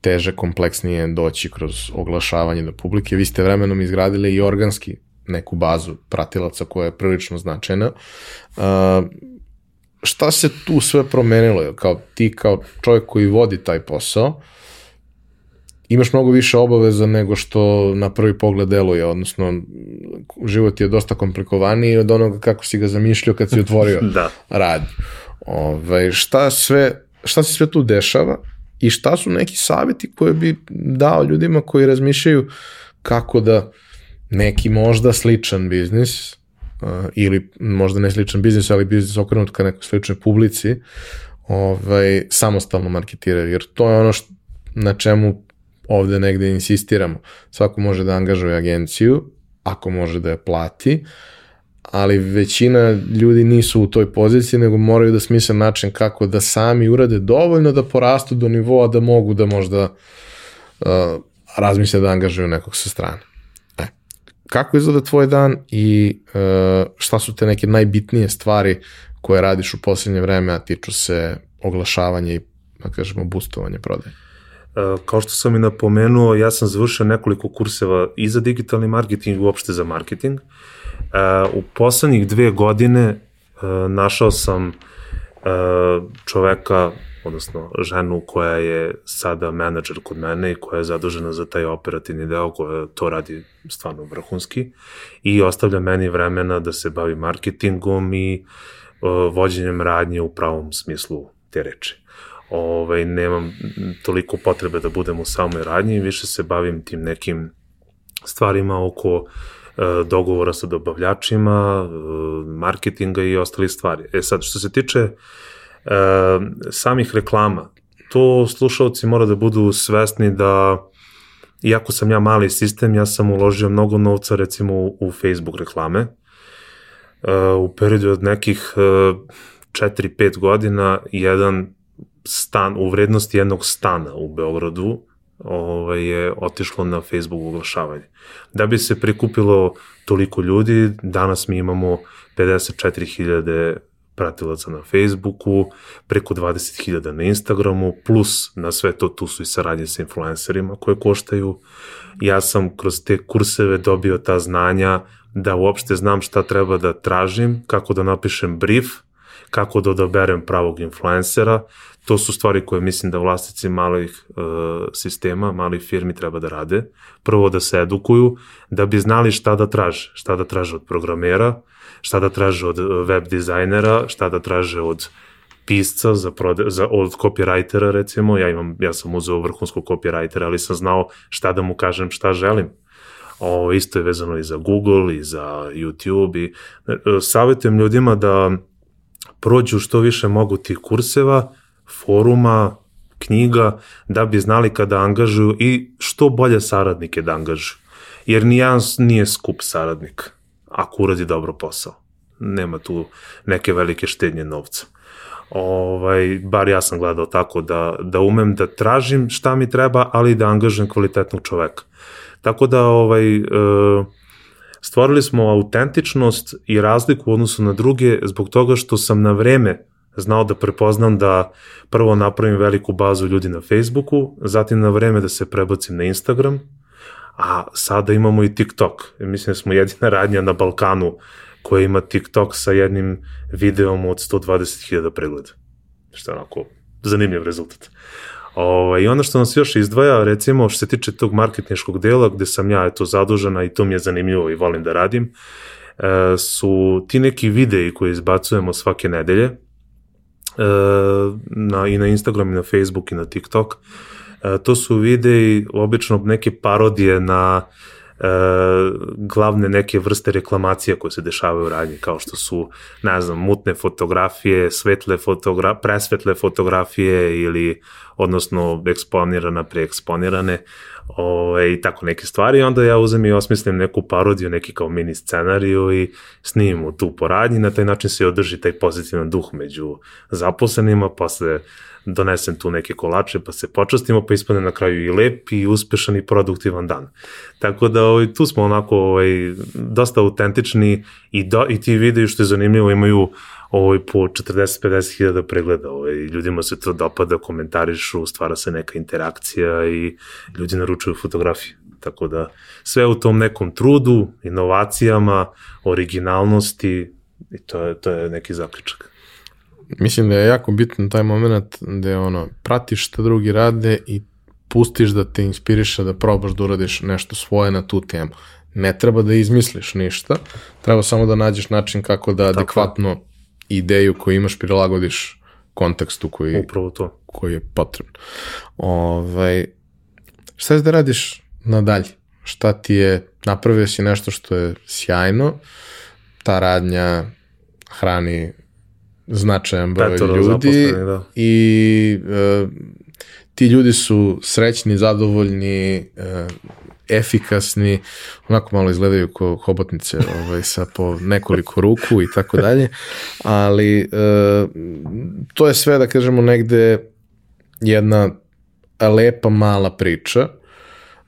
teže, 0.01 0.37
kompleksnije 0.37 1.07
doći 1.07 1.51
kroz 1.51 1.91
oglašavanje 1.95 2.63
do 2.63 2.73
publike. 2.73 3.17
Vi 3.17 3.25
ste 3.25 3.43
vremenom 3.43 3.81
izgradili 3.81 4.35
i 4.35 4.41
organski 4.41 4.97
neku 5.27 5.57
bazu 5.57 5.97
pratilaca 6.09 6.65
koja 6.65 6.85
je 6.85 6.99
prilično 6.99 7.39
značajna. 7.39 7.93
Uh, 8.57 8.63
šta 10.03 10.31
se 10.31 10.49
tu 10.67 10.81
sve 10.81 11.05
promenilo? 11.05 11.73
Kao 11.73 12.01
ti 12.15 12.33
kao 12.37 12.63
čovjek 12.81 13.07
koji 13.07 13.27
vodi 13.27 13.65
taj 13.65 13.81
posao, 13.81 14.41
imaš 15.89 16.13
mnogo 16.13 16.31
više 16.31 16.59
obaveza 16.59 17.07
nego 17.07 17.37
što 17.37 17.93
na 17.95 18.11
prvi 18.15 18.39
pogled 18.39 18.69
deluje, 18.69 19.05
odnosno 19.05 19.63
život 20.45 20.81
je 20.81 20.89
dosta 20.89 21.15
komplikovaniji 21.15 21.97
od 21.97 22.11
onoga 22.11 22.41
kako 22.41 22.65
si 22.65 22.79
ga 22.79 22.89
zamišljao 22.89 23.37
kad 23.37 23.51
si 23.51 23.61
otvorio 23.67 24.01
da. 24.01 24.31
rad. 24.49 24.83
Ove, 25.47 26.13
šta 26.13 26.51
sve, 26.51 27.05
šta 27.25 27.43
se 27.43 27.53
sve 27.53 27.71
tu 27.71 27.83
dešava 27.83 28.39
i 28.81 28.91
šta 28.91 29.17
su 29.17 29.31
neki 29.31 29.57
savjeti 29.57 30.13
koje 30.13 30.33
bi 30.33 30.57
dao 30.71 31.23
ljudima 31.23 31.61
koji 31.61 31.87
razmišljaju 31.87 32.49
kako 33.03 33.41
da 33.41 33.71
neki 34.31 34.69
možda 34.69 35.13
sličan 35.13 35.69
biznis 35.69 36.37
ili 37.15 37.51
možda 37.61 38.01
ne 38.01 38.11
sličan 38.11 38.43
biznis, 38.43 38.71
ali 38.71 38.85
biznis 38.85 39.17
okrenut 39.17 39.51
ka 39.51 39.63
nekoj 39.65 39.83
sličnoj 39.83 40.21
publici 40.21 40.77
ovaj, 41.49 42.23
samostalno 42.31 42.89
marketiraju, 42.89 43.51
jer 43.51 43.65
to 43.75 43.91
je 43.91 44.01
ono 44.01 44.13
što, 44.13 44.29
na 44.75 44.95
čemu 44.95 45.43
ovde 45.89 46.21
negde 46.21 46.51
insistiramo. 46.51 47.21
Svako 47.51 47.81
može 47.81 48.05
da 48.05 48.17
angažuje 48.17 48.57
agenciju, 48.57 49.31
ako 49.63 49.91
može 49.91 50.21
da 50.21 50.31
je 50.31 50.45
plati, 50.45 51.05
uh, 51.05 51.09
ali 51.91 52.19
većina 52.19 52.91
ljudi 53.21 53.45
nisu 53.45 53.83
u 53.83 53.87
toj 53.87 54.13
poziciji, 54.13 54.61
nego 54.61 54.77
moraju 54.77 55.13
da 55.13 55.21
smisle 55.21 55.55
način 55.55 55.91
kako 55.91 56.27
da 56.27 56.41
sami 56.41 56.89
urade 56.89 57.19
dovoljno 57.19 57.73
da 57.73 57.83
porastu 57.83 58.35
do 58.35 58.49
nivoa 58.49 58.89
da 58.89 59.01
mogu 59.01 59.35
da 59.35 59.47
možda 59.47 59.83
uh, 60.81 60.89
razmisle 61.57 62.01
da 62.01 62.09
angažuju 62.09 62.49
nekog 62.49 62.77
sa 62.77 62.89
strane. 62.89 63.19
E, 63.79 63.87
kako 64.49 64.77
izgleda 64.77 65.01
tvoj 65.01 65.27
dan 65.27 65.57
i 65.69 66.21
uh, 66.27 66.93
šta 66.97 67.19
su 67.19 67.35
te 67.35 67.47
neke 67.47 67.67
najbitnije 67.67 68.29
stvari 68.29 68.81
koje 69.21 69.41
radiš 69.41 69.75
u 69.75 69.83
poslednje 69.83 70.21
vreme, 70.21 70.53
a 70.53 70.59
tiču 70.59 70.93
se 70.93 71.37
oglašavanja 71.63 72.33
i, 72.33 72.41
da 72.79 72.91
kažemo, 72.91 73.25
boostovanja 73.25 73.79
prodaje? 73.79 74.15
Uh, 74.15 75.01
kao 75.05 75.21
što 75.21 75.31
sam 75.31 75.57
i 75.57 75.59
napomenuo, 75.59 76.35
ja 76.35 76.51
sam 76.51 76.69
završio 76.69 77.07
nekoliko 77.07 77.49
kurseva 77.49 78.09
i 78.17 78.29
za 78.29 78.41
digitalni 78.41 78.89
marketing 78.89 79.37
i 79.37 79.41
uopšte 79.41 79.73
za 79.73 79.85
marketing. 79.85 80.41
Uh, 80.41 80.47
u 81.53 81.63
poslednjih 81.75 82.27
dve 82.27 82.51
godine 82.51 83.03
e, 83.03 83.19
našao 83.89 84.31
sam 84.31 84.69
e, 84.69 84.73
čoveka, 86.25 86.91
odnosno 87.25 87.71
ženu 87.83 88.23
koja 88.27 88.57
je 88.57 88.95
sada 89.05 89.51
menadžer 89.51 90.01
kod 90.03 90.19
mene 90.19 90.53
i 90.53 90.55
koja 90.55 90.79
je 90.79 90.85
zadužena 90.85 91.33
za 91.33 91.47
taj 91.47 91.65
operativni 91.65 92.27
deo 92.27 92.53
koja 92.53 92.87
to 92.87 93.11
radi 93.11 93.45
stvarno 93.69 94.05
vrhunski 94.05 94.73
i 95.23 95.43
ostavlja 95.43 95.81
meni 95.81 96.09
vremena 96.09 96.61
da 96.61 96.73
se 96.73 96.91
bavi 96.91 97.15
marketingom 97.15 98.15
i 98.15 98.45
vođenjem 99.33 99.81
radnje 99.81 100.21
u 100.21 100.35
pravom 100.35 100.73
smislu 100.73 101.29
te 101.51 101.63
reči. 101.63 102.03
Ovaj, 102.51 103.05
nemam 103.05 103.53
toliko 104.03 104.37
potrebe 104.45 104.81
da 104.81 104.89
budem 104.89 105.21
u 105.21 105.25
samoj 105.25 105.65
radnji, 105.65 106.01
više 106.01 106.27
se 106.27 106.43
bavim 106.43 106.85
tim 106.85 107.03
nekim 107.03 107.51
stvarima 108.25 108.87
oko 108.87 109.15
uh, 109.17 109.31
dogovora 110.07 110.53
sa 110.53 110.67
dobavljačima, 110.67 111.85
e, 111.85 111.89
marketinga 112.47 113.23
i 113.23 113.37
ostali 113.37 113.69
stvari. 113.69 114.05
E 114.13 114.23
sad, 114.23 114.43
što 114.43 114.59
se 114.59 114.73
tiče 114.73 114.99
e, 114.99 115.11
samih 116.71 117.15
reklama, 117.15 117.71
to 118.13 118.47
slušalci 118.47 119.07
mora 119.07 119.27
da 119.27 119.35
budu 119.35 119.73
svesni 119.73 120.31
da 120.31 120.85
iako 121.63 121.93
sam 121.93 122.11
ja 122.11 122.21
mali 122.21 122.51
sistem, 122.51 122.95
ja 122.95 123.07
sam 123.07 123.31
uložio 123.31 123.69
mnogo 123.69 123.99
novca 123.99 124.37
recimo 124.37 124.75
u 124.75 125.13
Facebook 125.21 125.59
reklame. 125.59 126.07
U 127.59 127.75
periodu 127.77 128.11
od 128.11 128.23
nekih 128.23 128.75
4-5 129.73 130.39
godina 130.39 130.99
jedan 131.13 131.75
stan, 132.27 132.77
u 132.77 132.91
vrednosti 132.91 133.39
jednog 133.39 133.67
stana 133.67 134.15
u 134.15 134.35
Beogradu 134.35 135.03
ovaj, 135.45 136.05
je 136.05 136.33
otišlo 136.37 136.85
na 136.85 137.01
Facebook 137.01 137.43
oglašavanje. 137.43 138.05
Da 138.53 138.67
bi 138.67 138.79
se 138.79 139.01
prikupilo 139.01 139.75
toliko 140.05 140.43
ljudi, 140.43 140.91
danas 141.03 141.49
mi 141.49 141.57
imamo 141.57 141.99
54.000 142.37 143.77
pratilaca 144.15 144.71
na 144.71 144.83
Facebooku, 144.83 145.71
preko 146.07 146.35
20.000 146.35 147.11
na 147.11 147.23
Instagramu, 147.23 147.95
plus 148.05 148.57
na 148.57 148.73
sve 148.73 148.93
to 148.93 149.09
tu 149.09 149.27
su 149.27 149.43
i 149.43 149.47
saradnje 149.47 149.87
sa 149.87 150.03
influencerima 150.03 150.77
koje 150.77 151.01
koštaju. 151.01 151.59
Ja 152.21 152.41
sam 152.41 152.77
kroz 152.77 153.05
te 153.05 153.19
kurseve 153.19 153.79
dobio 153.79 154.19
ta 154.19 154.39
znanja 154.39 155.01
da 155.35 155.55
uopšte 155.57 155.97
znam 155.97 156.23
šta 156.23 156.43
treba 156.43 156.79
da 156.79 156.93
tražim, 156.93 157.63
kako 157.67 157.95
da 157.95 158.03
napišem 158.03 158.59
brief, 158.59 158.87
kako 159.51 159.81
da 159.81 159.91
odaberem 159.91 160.41
pravog 160.47 160.81
influencera, 160.81 161.63
to 162.05 162.19
su 162.19 162.33
stvari 162.33 162.67
koje 162.67 162.81
mislim 162.81 163.13
da 163.13 163.19
vlasnici 163.19 163.69
malih 163.69 164.25
uh, 164.29 164.37
sistema, 164.93 165.53
malih 165.53 165.83
firmi 165.83 166.15
treba 166.15 166.39
da 166.39 166.49
rade. 166.49 166.91
Prvo 167.23 167.49
da 167.51 167.61
se 167.61 167.81
edukuju, 167.81 168.37
da 168.71 168.87
bi 168.87 168.99
znali 168.99 169.33
šta 169.33 169.57
da 169.57 169.67
traže, 169.67 170.11
šta 170.15 170.37
da 170.37 170.45
traže 170.45 170.77
od 170.77 170.85
programera, 170.87 171.61
šta 172.01 172.21
da 172.21 172.29
traže 172.29 172.67
od 172.67 172.79
web 173.07 173.29
dizajnera, 173.29 174.09
šta 174.09 174.29
da 174.29 174.39
traže 174.39 174.81
od 174.81 175.09
pisca 175.67 176.15
za, 176.15 176.31
prode, 176.31 176.65
za 176.67 176.89
od 176.91 177.13
copywritera 177.15 177.91
recimo, 177.91 178.39
ja 178.39 178.49
imam 178.49 178.77
ja 178.81 178.93
sam 178.93 179.15
uzeo 179.15 179.41
vrhunskog 179.41 179.85
copywritera, 179.85 180.45
ali 180.45 180.59
sam 180.59 180.77
znao 180.77 181.09
šta 181.29 181.53
da 181.53 181.63
mu 181.63 181.75
kažem, 181.75 182.11
šta 182.11 182.33
želim. 182.33 182.71
O, 183.41 183.73
isto 183.73 183.99
je 183.99 184.03
vezano 184.03 184.39
i 184.39 184.43
za 184.43 184.57
Google 184.57 185.17
i 185.17 185.23
za 185.23 185.71
YouTube 185.75 186.39
i 186.39 186.55
e, 186.89 187.21
savjetujem 187.21 187.79
ljudima 187.79 188.15
da 188.15 188.51
prođu 189.41 189.79
što 189.79 190.01
više 190.01 190.29
mogu 190.29 190.57
tih 190.57 190.79
kurseva, 190.83 191.53
foruma, 192.05 192.77
knjiga, 193.19 193.79
da 194.09 194.27
bi 194.27 194.41
znali 194.41 194.75
kada 194.75 194.99
angažuju 194.99 195.57
i 195.59 195.91
što 195.99 196.29
bolje 196.29 196.61
saradnike 196.61 197.23
da 197.23 197.35
angažuju. 197.35 197.79
Jer 198.27 198.45
nijedan 198.45 198.81
nije 198.99 199.27
skup 199.27 199.57
saradnik 199.61 200.31
ako 200.71 201.03
uradi 201.03 201.25
dobro 201.25 201.53
posao. 201.53 201.95
Nema 202.39 202.79
tu 202.79 203.05
neke 203.47 203.73
velike 203.73 204.07
štednje 204.07 204.45
novca. 204.45 204.87
Ovaj, 205.51 206.41
bar 206.45 206.69
ja 206.69 206.81
sam 206.81 206.99
gledao 206.99 207.27
tako 207.27 207.61
da, 207.61 207.97
da 208.03 208.21
umem 208.21 208.55
da 208.55 208.67
tražim 208.67 209.31
šta 209.31 209.57
mi 209.57 209.71
treba, 209.71 210.11
ali 210.13 210.35
da 210.35 210.47
angažujem 210.47 210.89
kvalitetnog 210.89 211.43
čoveka. 211.43 211.83
Tako 212.41 212.67
da 212.67 212.85
ovaj, 212.85 213.37
e, 213.37 213.41
stvorili 214.81 215.23
smo 215.23 215.51
autentičnost 215.51 216.55
i 216.67 216.81
razliku 216.81 217.31
u 217.31 217.35
odnosu 217.35 217.63
na 217.63 217.73
druge 217.73 218.19
zbog 218.23 218.49
toga 218.49 218.77
što 218.77 218.97
sam 218.97 219.23
na 219.23 219.33
vreme 219.33 219.87
znao 220.17 220.45
da 220.45 220.55
prepoznam 220.55 221.19
da 221.19 221.53
prvo 221.91 222.15
napravim 222.15 222.57
veliku 222.57 222.93
bazu 222.93 223.27
ljudi 223.27 223.49
na 223.49 223.61
Facebooku, 223.61 224.37
zatim 224.41 224.81
na 224.81 224.89
vreme 224.89 225.21
da 225.21 225.29
se 225.29 225.51
prebacim 225.51 225.97
na 225.97 226.05
Instagram, 226.05 226.61
a 227.37 227.65
sada 227.75 228.13
imamo 228.13 228.45
i 228.45 228.55
TikTok. 228.55 229.03
Mislim 229.19 229.51
da 229.51 229.55
smo 229.55 229.73
jedina 229.73 230.09
radnja 230.09 230.41
na 230.41 230.53
Balkanu 230.53 231.17
koja 231.63 231.85
ima 231.85 232.01
TikTok 232.01 232.57
sa 232.57 232.73
jednim 232.73 233.23
videom 233.53 234.07
od 234.07 234.17
120.000 234.17 235.11
pregleda. 235.11 235.51
Što 236.13 236.31
je 236.31 236.37
onako 236.37 236.65
zanimljiv 237.03 237.43
rezultat. 237.43 237.91
O, 237.91 238.40
I 239.01 239.09
ono 239.09 239.23
što 239.23 239.39
nas 239.39 239.57
još 239.57 239.77
izdvaja, 239.77 240.25
recimo 240.25 240.69
što 240.69 240.79
se 240.79 240.87
tiče 240.87 241.13
tog 241.13 241.33
marketinškog 241.33 241.99
dela 241.99 242.29
gde 242.29 242.47
sam 242.47 242.71
ja 242.71 242.87
eto 242.87 243.05
zadužena 243.05 243.65
i 243.65 243.69
to 243.69 243.85
mi 243.85 243.95
je 243.95 243.99
zanimljivo 243.99 244.51
i 244.51 244.55
volim 244.55 244.83
da 244.83 244.93
radim, 244.93 245.33
e, 245.99 246.37
su 246.39 247.05
ti 247.09 247.21
neki 247.21 247.49
videi 247.49 247.95
koje 247.95 248.13
izbacujemo 248.13 248.73
svake 248.73 249.09
nedelje 249.09 249.45
e, 249.45 249.55
na, 251.47 251.87
i 251.87 251.99
na 251.99 252.07
Instagram 252.07 252.53
i 252.53 252.55
na 252.55 252.63
Facebook 252.63 253.13
i 253.13 253.15
na 253.15 253.25
TikTok. 253.25 253.75
E, 254.43 254.59
to 254.63 254.75
su 254.75 254.97
videi 254.97 255.67
obično 255.73 256.23
neke 256.25 256.51
parodije 256.61 257.21
na 257.21 257.63
e, 258.21 258.27
glavne 259.17 259.69
neke 259.69 259.99
vrste 259.99 260.33
reklamacija 260.33 260.97
koje 260.97 261.11
se 261.11 261.23
dešavaju 261.23 261.67
u 261.67 261.69
radnji, 261.69 261.99
kao 262.01 262.19
što 262.19 262.37
su, 262.37 262.71
ne 263.03 263.21
znam, 263.21 263.39
mutne 263.39 263.75
fotografije, 263.75 264.71
svetle 264.71 265.17
fotogra 265.17 265.75
presvetle 265.75 266.35
fotografije 266.35 267.43
ili, 267.43 267.81
odnosno, 268.23 268.83
eksponirana, 268.87 269.65
preeksponirane, 269.65 270.59
ove, 271.17 271.73
i 271.73 271.81
tako 271.81 272.07
neke 272.07 272.27
stvari. 272.27 272.59
I 272.59 272.63
onda 272.63 272.85
ja 272.85 272.99
uzem 272.99 273.25
i 273.25 273.33
osmislim 273.33 273.77
neku 273.77 274.03
parodiju, 274.03 274.51
neki 274.51 274.75
kao 274.75 274.89
mini 274.89 275.15
scenariju 275.15 275.93
i 275.93 276.11
snimim 276.43 276.93
tu 276.97 277.17
poradnji. 277.17 277.59
Na 277.59 277.71
taj 277.71 277.85
način 277.85 278.11
se 278.11 278.27
održi 278.27 278.61
taj 278.61 278.73
pozitivan 278.73 279.31
duh 279.31 279.49
među 279.53 279.99
zaposlenima, 280.31 281.09
posle 281.09 281.61
donesem 282.07 282.55
tu 282.55 282.71
neke 282.71 282.95
kolače, 282.95 283.41
pa 283.41 283.53
se 283.53 283.73
počastimo, 283.73 284.27
pa 284.27 284.35
ispane 284.35 284.61
na 284.61 284.71
kraju 284.71 285.05
i 285.05 285.11
lep 285.11 285.53
i 285.53 285.67
uspešan 285.67 286.17
i 286.17 286.27
produktivan 286.27 286.87
dan. 286.87 287.09
Tako 287.59 287.89
da 287.89 288.05
ovaj, 288.05 288.33
tu 288.33 288.47
smo 288.47 288.63
onako 288.63 288.97
ovaj, 288.97 289.55
dosta 289.75 290.21
autentični 290.21 291.05
i, 291.31 291.45
do, 291.45 291.67
i 291.69 291.81
ti 291.81 291.97
videi 291.97 292.27
što 292.27 292.43
je 292.43 292.47
zanimljivo 292.47 292.91
imaju 292.91 293.31
ovaj, 293.71 293.99
po 294.07 294.19
40-50 294.19 295.17
hiljada 295.17 295.43
pregleda. 295.43 295.91
Ovaj, 295.91 296.15
ljudima 296.15 296.63
se 296.63 296.81
to 296.81 296.93
dopada, 296.93 297.39
komentarišu, 297.39 298.27
stvara 298.27 298.57
se 298.57 298.71
neka 298.71 298.99
interakcija 298.99 299.87
i 299.87 300.17
ljudi 300.59 300.77
naručuju 300.77 301.17
fotografije. 301.23 301.77
Tako 302.01 302.29
da 302.29 302.49
sve 302.85 303.07
u 303.07 303.15
tom 303.15 303.39
nekom 303.39 303.75
trudu, 303.75 304.29
inovacijama, 304.43 305.47
originalnosti 305.85 307.13
i 307.51 307.59
to 307.59 307.83
je, 307.83 307.95
to 307.95 308.11
je 308.11 308.31
neki 308.31 308.55
zaključak. 308.55 309.11
Mislim 309.99 310.29
da 310.29 310.37
je 310.37 310.47
jako 310.47 310.73
bitan 310.73 311.11
taj 311.11 311.23
moment 311.23 311.77
da 311.81 312.11
je 312.11 312.19
ono, 312.19 312.49
pratiš 312.63 313.07
šta 313.07 313.23
drugi 313.23 313.53
rade 313.53 313.99
i 314.07 314.23
pustiš 314.69 315.11
da 315.11 315.25
te 315.25 315.45
inspiriše 315.45 316.05
da 316.05 316.15
probaš 316.15 316.53
da 316.53 316.65
uradiš 316.65 317.01
nešto 317.03 317.35
svoje 317.35 317.71
na 317.71 317.87
tu 317.87 318.01
temu. 318.01 318.31
Ne 318.75 318.99
treba 318.99 319.23
da 319.23 319.35
izmisliš 319.35 319.95
ništa, 319.95 320.37
treba 320.83 321.03
samo 321.03 321.27
da 321.27 321.35
nađeš 321.35 321.71
način 321.71 322.03
kako 322.03 322.33
da 322.33 322.47
Tako. 322.47 322.61
adekvatno 322.61 323.21
ideju 323.71 324.15
koju 324.19 324.37
imaš 324.37 324.59
prilagodiš 324.59 325.41
kontekstu 325.75 326.29
koji, 326.29 326.61
Upravo 326.61 326.91
to. 326.91 327.21
koji 327.27 327.53
je 327.53 327.61
potrebno. 327.75 328.13
Ovaj, 328.77 329.67
šta 330.57 330.75
je 330.75 330.83
da 330.83 330.91
radiš 330.91 331.43
nadalje? 331.65 332.09
Šta 332.45 332.73
ti 332.73 332.95
je, 332.95 333.27
napravio 333.45 333.87
si 333.87 334.03
nešto 334.03 334.31
što 334.31 334.57
je 334.57 334.75
sjajno, 334.87 335.59
ta 336.43 336.59
radnja 336.59 337.25
hrani 337.91 338.53
značajan 339.27 339.95
broj 339.95 340.11
Petoro 340.11 340.37
ljudi 340.37 340.93
da. 340.93 341.25
i 341.35 342.19
uh, 342.23 342.69
ti 343.55 343.67
ljudi 343.67 343.93
su 343.93 344.41
srećni, 344.43 344.97
zadovoljni, 344.99 346.07
uh, 346.17 346.53
efikasni, 347.11 348.01
onako 348.49 348.77
malo 348.77 348.91
izgledaju 348.91 349.29
kao 349.29 349.57
hobotnice 349.57 350.19
ovaj, 350.45 350.63
sa 350.63 350.87
po 350.95 351.19
nekoliko 351.21 351.81
ruku 351.81 352.23
i 352.23 352.27
tako 352.35 352.57
dalje, 352.57 352.89
ali 353.45 354.09
uh, 354.13 354.71
to 355.55 355.69
je 355.69 355.75
sve, 355.75 355.99
da 355.99 356.07
kažemo, 356.07 356.43
negde 356.43 356.99
jedna 357.81 358.31
lepa 359.01 359.49
mala 359.49 359.97
priča, 359.97 360.49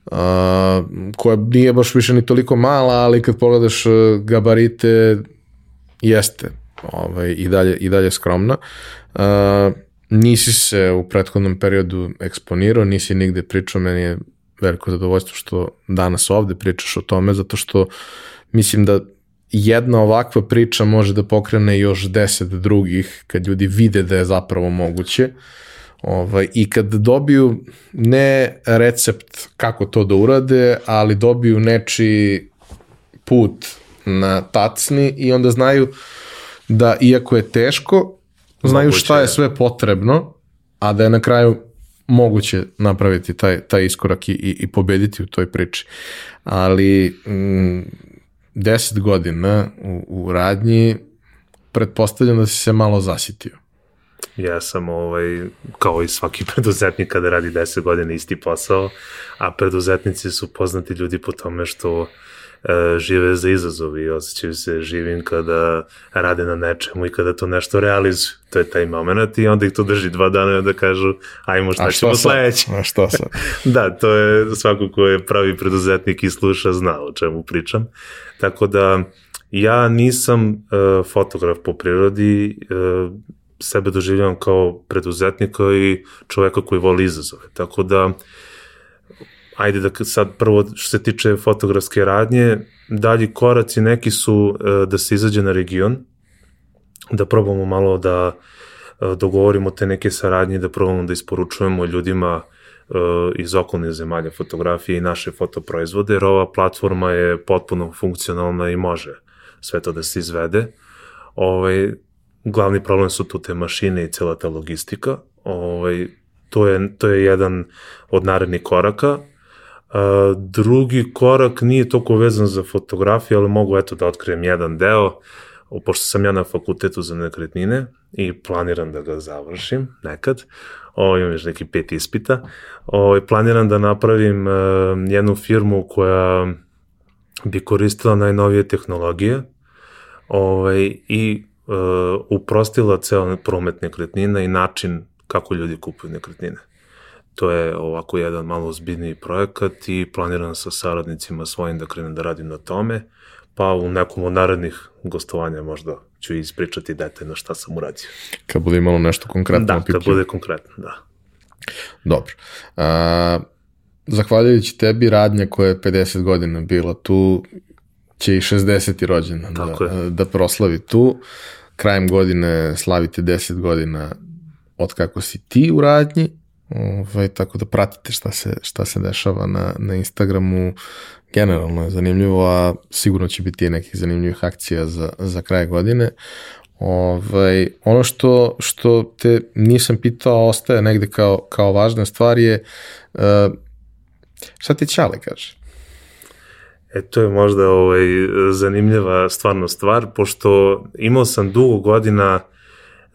uh, 0.05 0.17
koja 1.17 1.35
nije 1.35 1.73
baš 1.73 1.95
više 1.95 2.13
ni 2.13 2.25
toliko 2.25 2.55
mala, 2.55 2.93
ali 2.93 3.21
kad 3.21 3.39
pogledaš 3.39 3.83
gabarite, 4.23 5.17
jeste 6.01 6.49
ovaj, 6.91 7.35
i, 7.37 7.47
dalje, 7.47 7.77
i 7.77 7.89
dalje 7.89 8.11
skromna. 8.11 8.57
Uh, 9.15 9.21
nisi 10.09 10.53
se 10.53 10.91
u 10.91 11.09
prethodnom 11.09 11.59
periodu 11.59 12.09
eksponirao, 12.19 12.85
nisi 12.85 13.15
nigde 13.15 13.43
pričao, 13.43 13.81
meni 13.81 14.01
je 14.01 14.17
veliko 14.63 14.91
zadovoljstvo 14.91 15.35
što 15.35 15.67
danas 15.87 16.29
ovde 16.29 16.55
pričaš 16.55 16.97
o 16.97 17.01
tome, 17.01 17.33
zato 17.33 17.57
što 17.57 17.85
mislim 18.51 18.85
da 18.85 18.99
jedna 19.51 20.01
ovakva 20.01 20.41
priča 20.47 20.85
može 20.85 21.13
da 21.13 21.23
pokrene 21.23 21.79
još 21.79 22.07
deset 22.07 22.47
drugih 22.47 23.23
kad 23.27 23.47
ljudi 23.47 23.67
vide 23.67 24.03
da 24.03 24.15
je 24.15 24.25
zapravo 24.25 24.69
moguće. 24.69 25.29
Ovaj, 26.01 26.47
I 26.53 26.69
kad 26.69 26.85
dobiju 26.85 27.63
ne 27.93 28.61
recept 28.65 29.47
kako 29.57 29.85
to 29.85 30.03
da 30.03 30.15
urade, 30.15 30.77
ali 30.85 31.15
dobiju 31.15 31.59
nečiji 31.59 32.49
put 33.25 33.65
na 34.05 34.41
tacni 34.41 35.13
i 35.17 35.31
onda 35.33 35.51
znaju 35.51 35.87
da 36.67 36.97
iako 37.01 37.37
je 37.37 37.49
teško, 37.49 38.17
znaju 38.63 38.87
moguće, 38.87 39.05
šta 39.05 39.21
je 39.21 39.27
sve 39.27 39.55
potrebno, 39.55 40.33
a 40.79 40.93
da 40.93 41.03
je 41.03 41.09
na 41.09 41.19
kraju 41.19 41.57
moguće 42.07 42.63
napraviti 42.77 43.33
taj, 43.33 43.61
taj 43.61 43.85
iskorak 43.85 44.29
i, 44.29 44.31
i, 44.31 44.57
i 44.59 44.67
pobediti 44.67 45.23
u 45.23 45.25
toj 45.25 45.51
priči. 45.51 45.87
Ali 46.43 47.19
m, 47.25 47.85
deset 48.53 48.99
godina 48.99 49.69
u, 49.81 50.05
u 50.07 50.31
radnji 50.31 50.95
pretpostavljam 51.71 52.37
da 52.37 52.45
si 52.45 52.57
se 52.57 52.73
malo 52.73 53.01
zasitio. 53.01 53.57
Ja 54.37 54.61
sam 54.61 54.89
ovaj, 54.89 55.45
kao 55.79 56.03
i 56.03 56.07
svaki 56.07 56.45
preduzetnik 56.53 57.11
kada 57.11 57.29
radi 57.29 57.49
10 57.49 57.81
godina 57.81 58.13
isti 58.13 58.39
posao, 58.39 58.89
a 59.37 59.51
preduzetnici 59.51 60.31
su 60.31 60.53
poznati 60.53 60.93
ljudi 60.93 61.17
po 61.17 61.31
tome 61.31 61.65
što 61.65 62.01
e, 62.01 62.07
žive 62.97 63.35
za 63.35 63.49
izazovi 63.49 64.03
i 64.03 64.09
osjećaju 64.09 64.53
se 64.53 64.81
živim 64.81 65.23
kada 65.23 65.87
rade 66.13 66.45
na 66.45 66.55
nečemu 66.55 67.05
i 67.05 67.11
kada 67.11 67.35
to 67.35 67.47
nešto 67.47 67.79
realizuju. 67.79 68.33
To 68.49 68.59
je 68.59 68.69
taj 68.69 68.85
moment 68.85 69.37
i 69.37 69.47
onda 69.47 69.65
ih 69.65 69.71
to 69.71 69.83
drži 69.83 70.09
dva 70.09 70.29
dana 70.29 70.61
da 70.61 70.73
kažu 70.73 71.13
ajmo 71.45 71.73
šta 71.73 71.91
ćemo 71.91 72.15
sledeće. 72.15 72.67
A 72.71 72.83
što 72.83 73.09
sad? 73.09 73.27
da, 73.73 73.89
to 73.97 74.13
je 74.13 74.55
svako 74.55 74.89
ko 74.91 75.07
je 75.07 75.25
pravi 75.25 75.57
preduzetnik 75.57 76.23
i 76.23 76.29
sluša 76.29 76.73
zna 76.73 77.01
o 77.01 77.11
čemu 77.11 77.43
pričam. 77.43 77.87
Tako 78.39 78.67
da 78.67 79.03
ja 79.51 79.89
nisam 79.89 80.49
uh, 80.49 81.05
fotograf 81.05 81.57
po 81.63 81.73
prirodi, 81.73 82.57
uh, 82.69 83.11
sebe 83.59 83.91
doživljavam 83.91 84.39
kao 84.39 84.83
preduzetnika 84.87 85.63
i 85.73 86.03
čoveka 86.27 86.61
koji 86.61 86.81
voli 86.81 87.03
izazove. 87.03 87.43
Tako 87.53 87.83
da 87.83 88.11
ajde 89.55 89.79
da 89.79 90.05
sad 90.05 90.37
prvo 90.37 90.65
što 90.75 90.97
se 90.97 91.03
tiče 91.03 91.35
fotografske 91.35 92.05
radnje, 92.05 92.57
dalji 92.89 93.33
koraci 93.33 93.81
neki 93.81 94.11
su 94.11 94.57
e, 94.59 94.85
da 94.85 94.97
se 94.97 95.15
izađe 95.15 95.43
na 95.43 95.51
region, 95.51 95.97
da 97.11 97.25
probamo 97.25 97.65
malo 97.65 97.97
da 97.97 98.31
e, 99.01 99.15
dogovorimo 99.15 99.71
te 99.71 99.87
neke 99.87 100.11
saradnje, 100.11 100.57
da 100.57 100.69
probamo 100.69 101.03
da 101.03 101.13
isporučujemo 101.13 101.85
ljudima 101.85 102.41
e, 102.41 102.93
iz 103.35 103.55
okolnih 103.55 103.91
zemalja 103.91 104.31
fotografije 104.31 104.97
i 104.97 105.01
naše 105.01 105.31
fotoproizvode, 105.31 106.13
jer 106.13 106.25
ova 106.25 106.51
platforma 106.51 107.11
je 107.11 107.45
potpuno 107.45 107.91
funkcionalna 107.91 108.69
i 108.69 108.75
može 108.75 109.23
sve 109.63 109.79
to 109.79 109.91
da 109.91 110.03
se 110.03 110.19
izvede. 110.19 110.67
Ovaj, 111.35 111.93
glavni 112.43 112.83
problem 112.83 113.09
su 113.09 113.23
tu 113.23 113.41
te 113.41 113.53
mašine 113.53 114.03
i 114.03 114.11
cela 114.11 114.35
ta 114.35 114.49
logistika. 114.49 115.17
Ovaj, 115.43 116.07
to, 116.49 116.67
je, 116.67 116.97
to 116.97 117.07
je 117.07 117.23
jedan 117.23 117.65
od 118.09 118.25
narednih 118.25 118.63
koraka. 118.63 119.19
Uh, 119.93 119.99
drugi 120.37 121.13
korak 121.13 121.61
nije 121.61 121.89
toliko 121.89 122.15
vezan 122.15 122.47
za 122.47 122.63
fotografiju, 122.63 123.39
ali 123.39 123.49
mogu 123.49 123.77
eto 123.77 123.95
da 123.95 124.07
otkrijem 124.07 124.43
jedan 124.43 124.77
deo, 124.77 125.19
pošto 125.85 126.05
sam 126.05 126.25
ja 126.25 126.31
na 126.31 126.43
fakultetu 126.43 127.01
za 127.01 127.15
nekretnine 127.15 127.85
i 128.11 128.33
planiram 128.33 128.91
da 128.91 129.01
ga 129.01 129.19
završim 129.19 129.87
nekad, 130.03 130.43
o, 130.95 131.17
imam 131.17 131.31
još 131.31 131.45
neki 131.45 131.65
pet 131.65 131.91
ispita, 131.91 132.41
o, 132.85 133.19
planiram 133.27 133.69
da 133.69 133.77
napravim 133.77 134.47
uh, 134.47 134.53
jednu 135.07 135.35
firmu 135.35 135.87
koja 135.89 136.53
bi 137.43 137.59
koristila 137.59 138.15
najnovije 138.15 138.67
tehnologije 138.67 139.43
ovaj, 140.27 140.97
i 141.07 141.43
uh, 141.67 141.75
uprostila 142.29 142.97
ceo 142.97 143.37
promet 143.37 143.81
nekretnina 143.81 144.39
i 144.39 144.47
način 144.47 145.05
kako 145.27 145.53
ljudi 145.53 145.77
kupuju 145.77 146.11
nekretnine. 146.11 146.57
To 147.35 147.51
je 147.51 147.75
ovako 147.75 148.17
jedan 148.17 148.45
malo 148.45 148.67
ozbiljniji 148.67 149.15
projekat 149.15 149.73
i 149.87 150.11
planiram 150.13 150.55
sa 150.55 150.71
saradnicima 150.71 151.45
svojim 151.45 151.77
da 151.77 151.85
krenem 151.85 152.15
da 152.15 152.21
radim 152.21 152.47
na 152.47 152.57
tome, 152.57 153.07
pa 153.55 153.73
u 153.73 153.91
nekom 153.91 154.23
od 154.23 154.33
narednih 154.33 154.89
gostovanja 155.03 155.61
možda 155.61 155.95
ću 156.19 156.35
ispričati 156.35 156.93
detaljno 156.93 157.35
šta 157.35 157.55
sam 157.55 157.77
uradio. 157.77 158.07
Kad 158.47 158.61
bude 158.61 158.77
imalo 158.77 158.99
nešto 158.99 159.27
konkretno 159.27 159.65
Da, 159.65 159.81
kad 159.91 160.03
bude 160.05 160.23
konkretno, 160.23 160.73
da. 160.77 160.93
Dobro. 162.03 162.33
A, 162.77 163.39
zahvaljujući 164.07 164.77
tebi 164.77 165.09
radnja 165.09 165.47
koja 165.49 165.67
je 165.67 165.81
50 165.81 166.21
godina 166.21 166.61
bila 166.61 166.93
tu, 166.93 167.43
će 168.17 168.35
i 168.35 168.41
60. 168.41 169.05
rođendan 169.05 169.53
da, 169.53 169.75
da 170.09 170.25
proslavi 170.25 170.79
tu. 170.79 171.19
Krajem 171.75 172.07
godine 172.07 172.77
slavite 172.77 173.21
10 173.21 173.59
godina 173.59 174.11
od 174.77 174.93
kako 174.93 175.21
si 175.21 175.41
ti 175.47 175.71
u 175.73 175.81
radnji, 175.81 176.29
ovaj, 176.75 177.27
tako 177.27 177.57
da 177.57 177.65
pratite 177.65 178.11
šta 178.11 178.31
se, 178.31 178.57
šta 178.61 178.85
se 178.85 178.99
dešava 178.99 179.47
na, 179.47 179.73
na 179.79 179.95
Instagramu, 179.95 180.73
generalno 181.33 181.83
je 181.83 181.89
zanimljivo, 181.89 182.47
a 182.47 182.73
sigurno 182.89 183.27
će 183.27 183.43
biti 183.43 183.69
nekih 183.69 183.95
zanimljivih 183.95 184.43
akcija 184.43 184.85
za, 184.85 185.09
za 185.19 185.41
kraj 185.41 185.65
godine. 185.67 186.09
Ovaj, 186.79 187.67
ono 187.83 188.03
što, 188.03 188.55
što 188.59 189.13
te 189.17 189.41
nisam 189.55 189.97
pitao, 189.97 190.47
ostaje 190.47 190.81
negde 190.81 191.07
kao, 191.07 191.47
kao 191.49 191.71
važna 191.71 192.05
stvar 192.05 192.37
je 192.37 192.63
uh, 193.13 193.21
šta 194.57 194.73
ti 194.73 194.87
Ćale 194.87 195.19
kaže? 195.19 195.57
E, 196.93 197.01
to 197.01 197.21
je 197.21 197.29
možda 197.29 197.69
ovaj, 197.69 198.01
zanimljiva 198.51 199.29
stvarno 199.29 199.67
stvar, 199.67 200.07
pošto 200.15 200.83
imao 200.97 201.25
sam 201.25 201.51
dugo 201.51 201.77
godina 201.77 202.39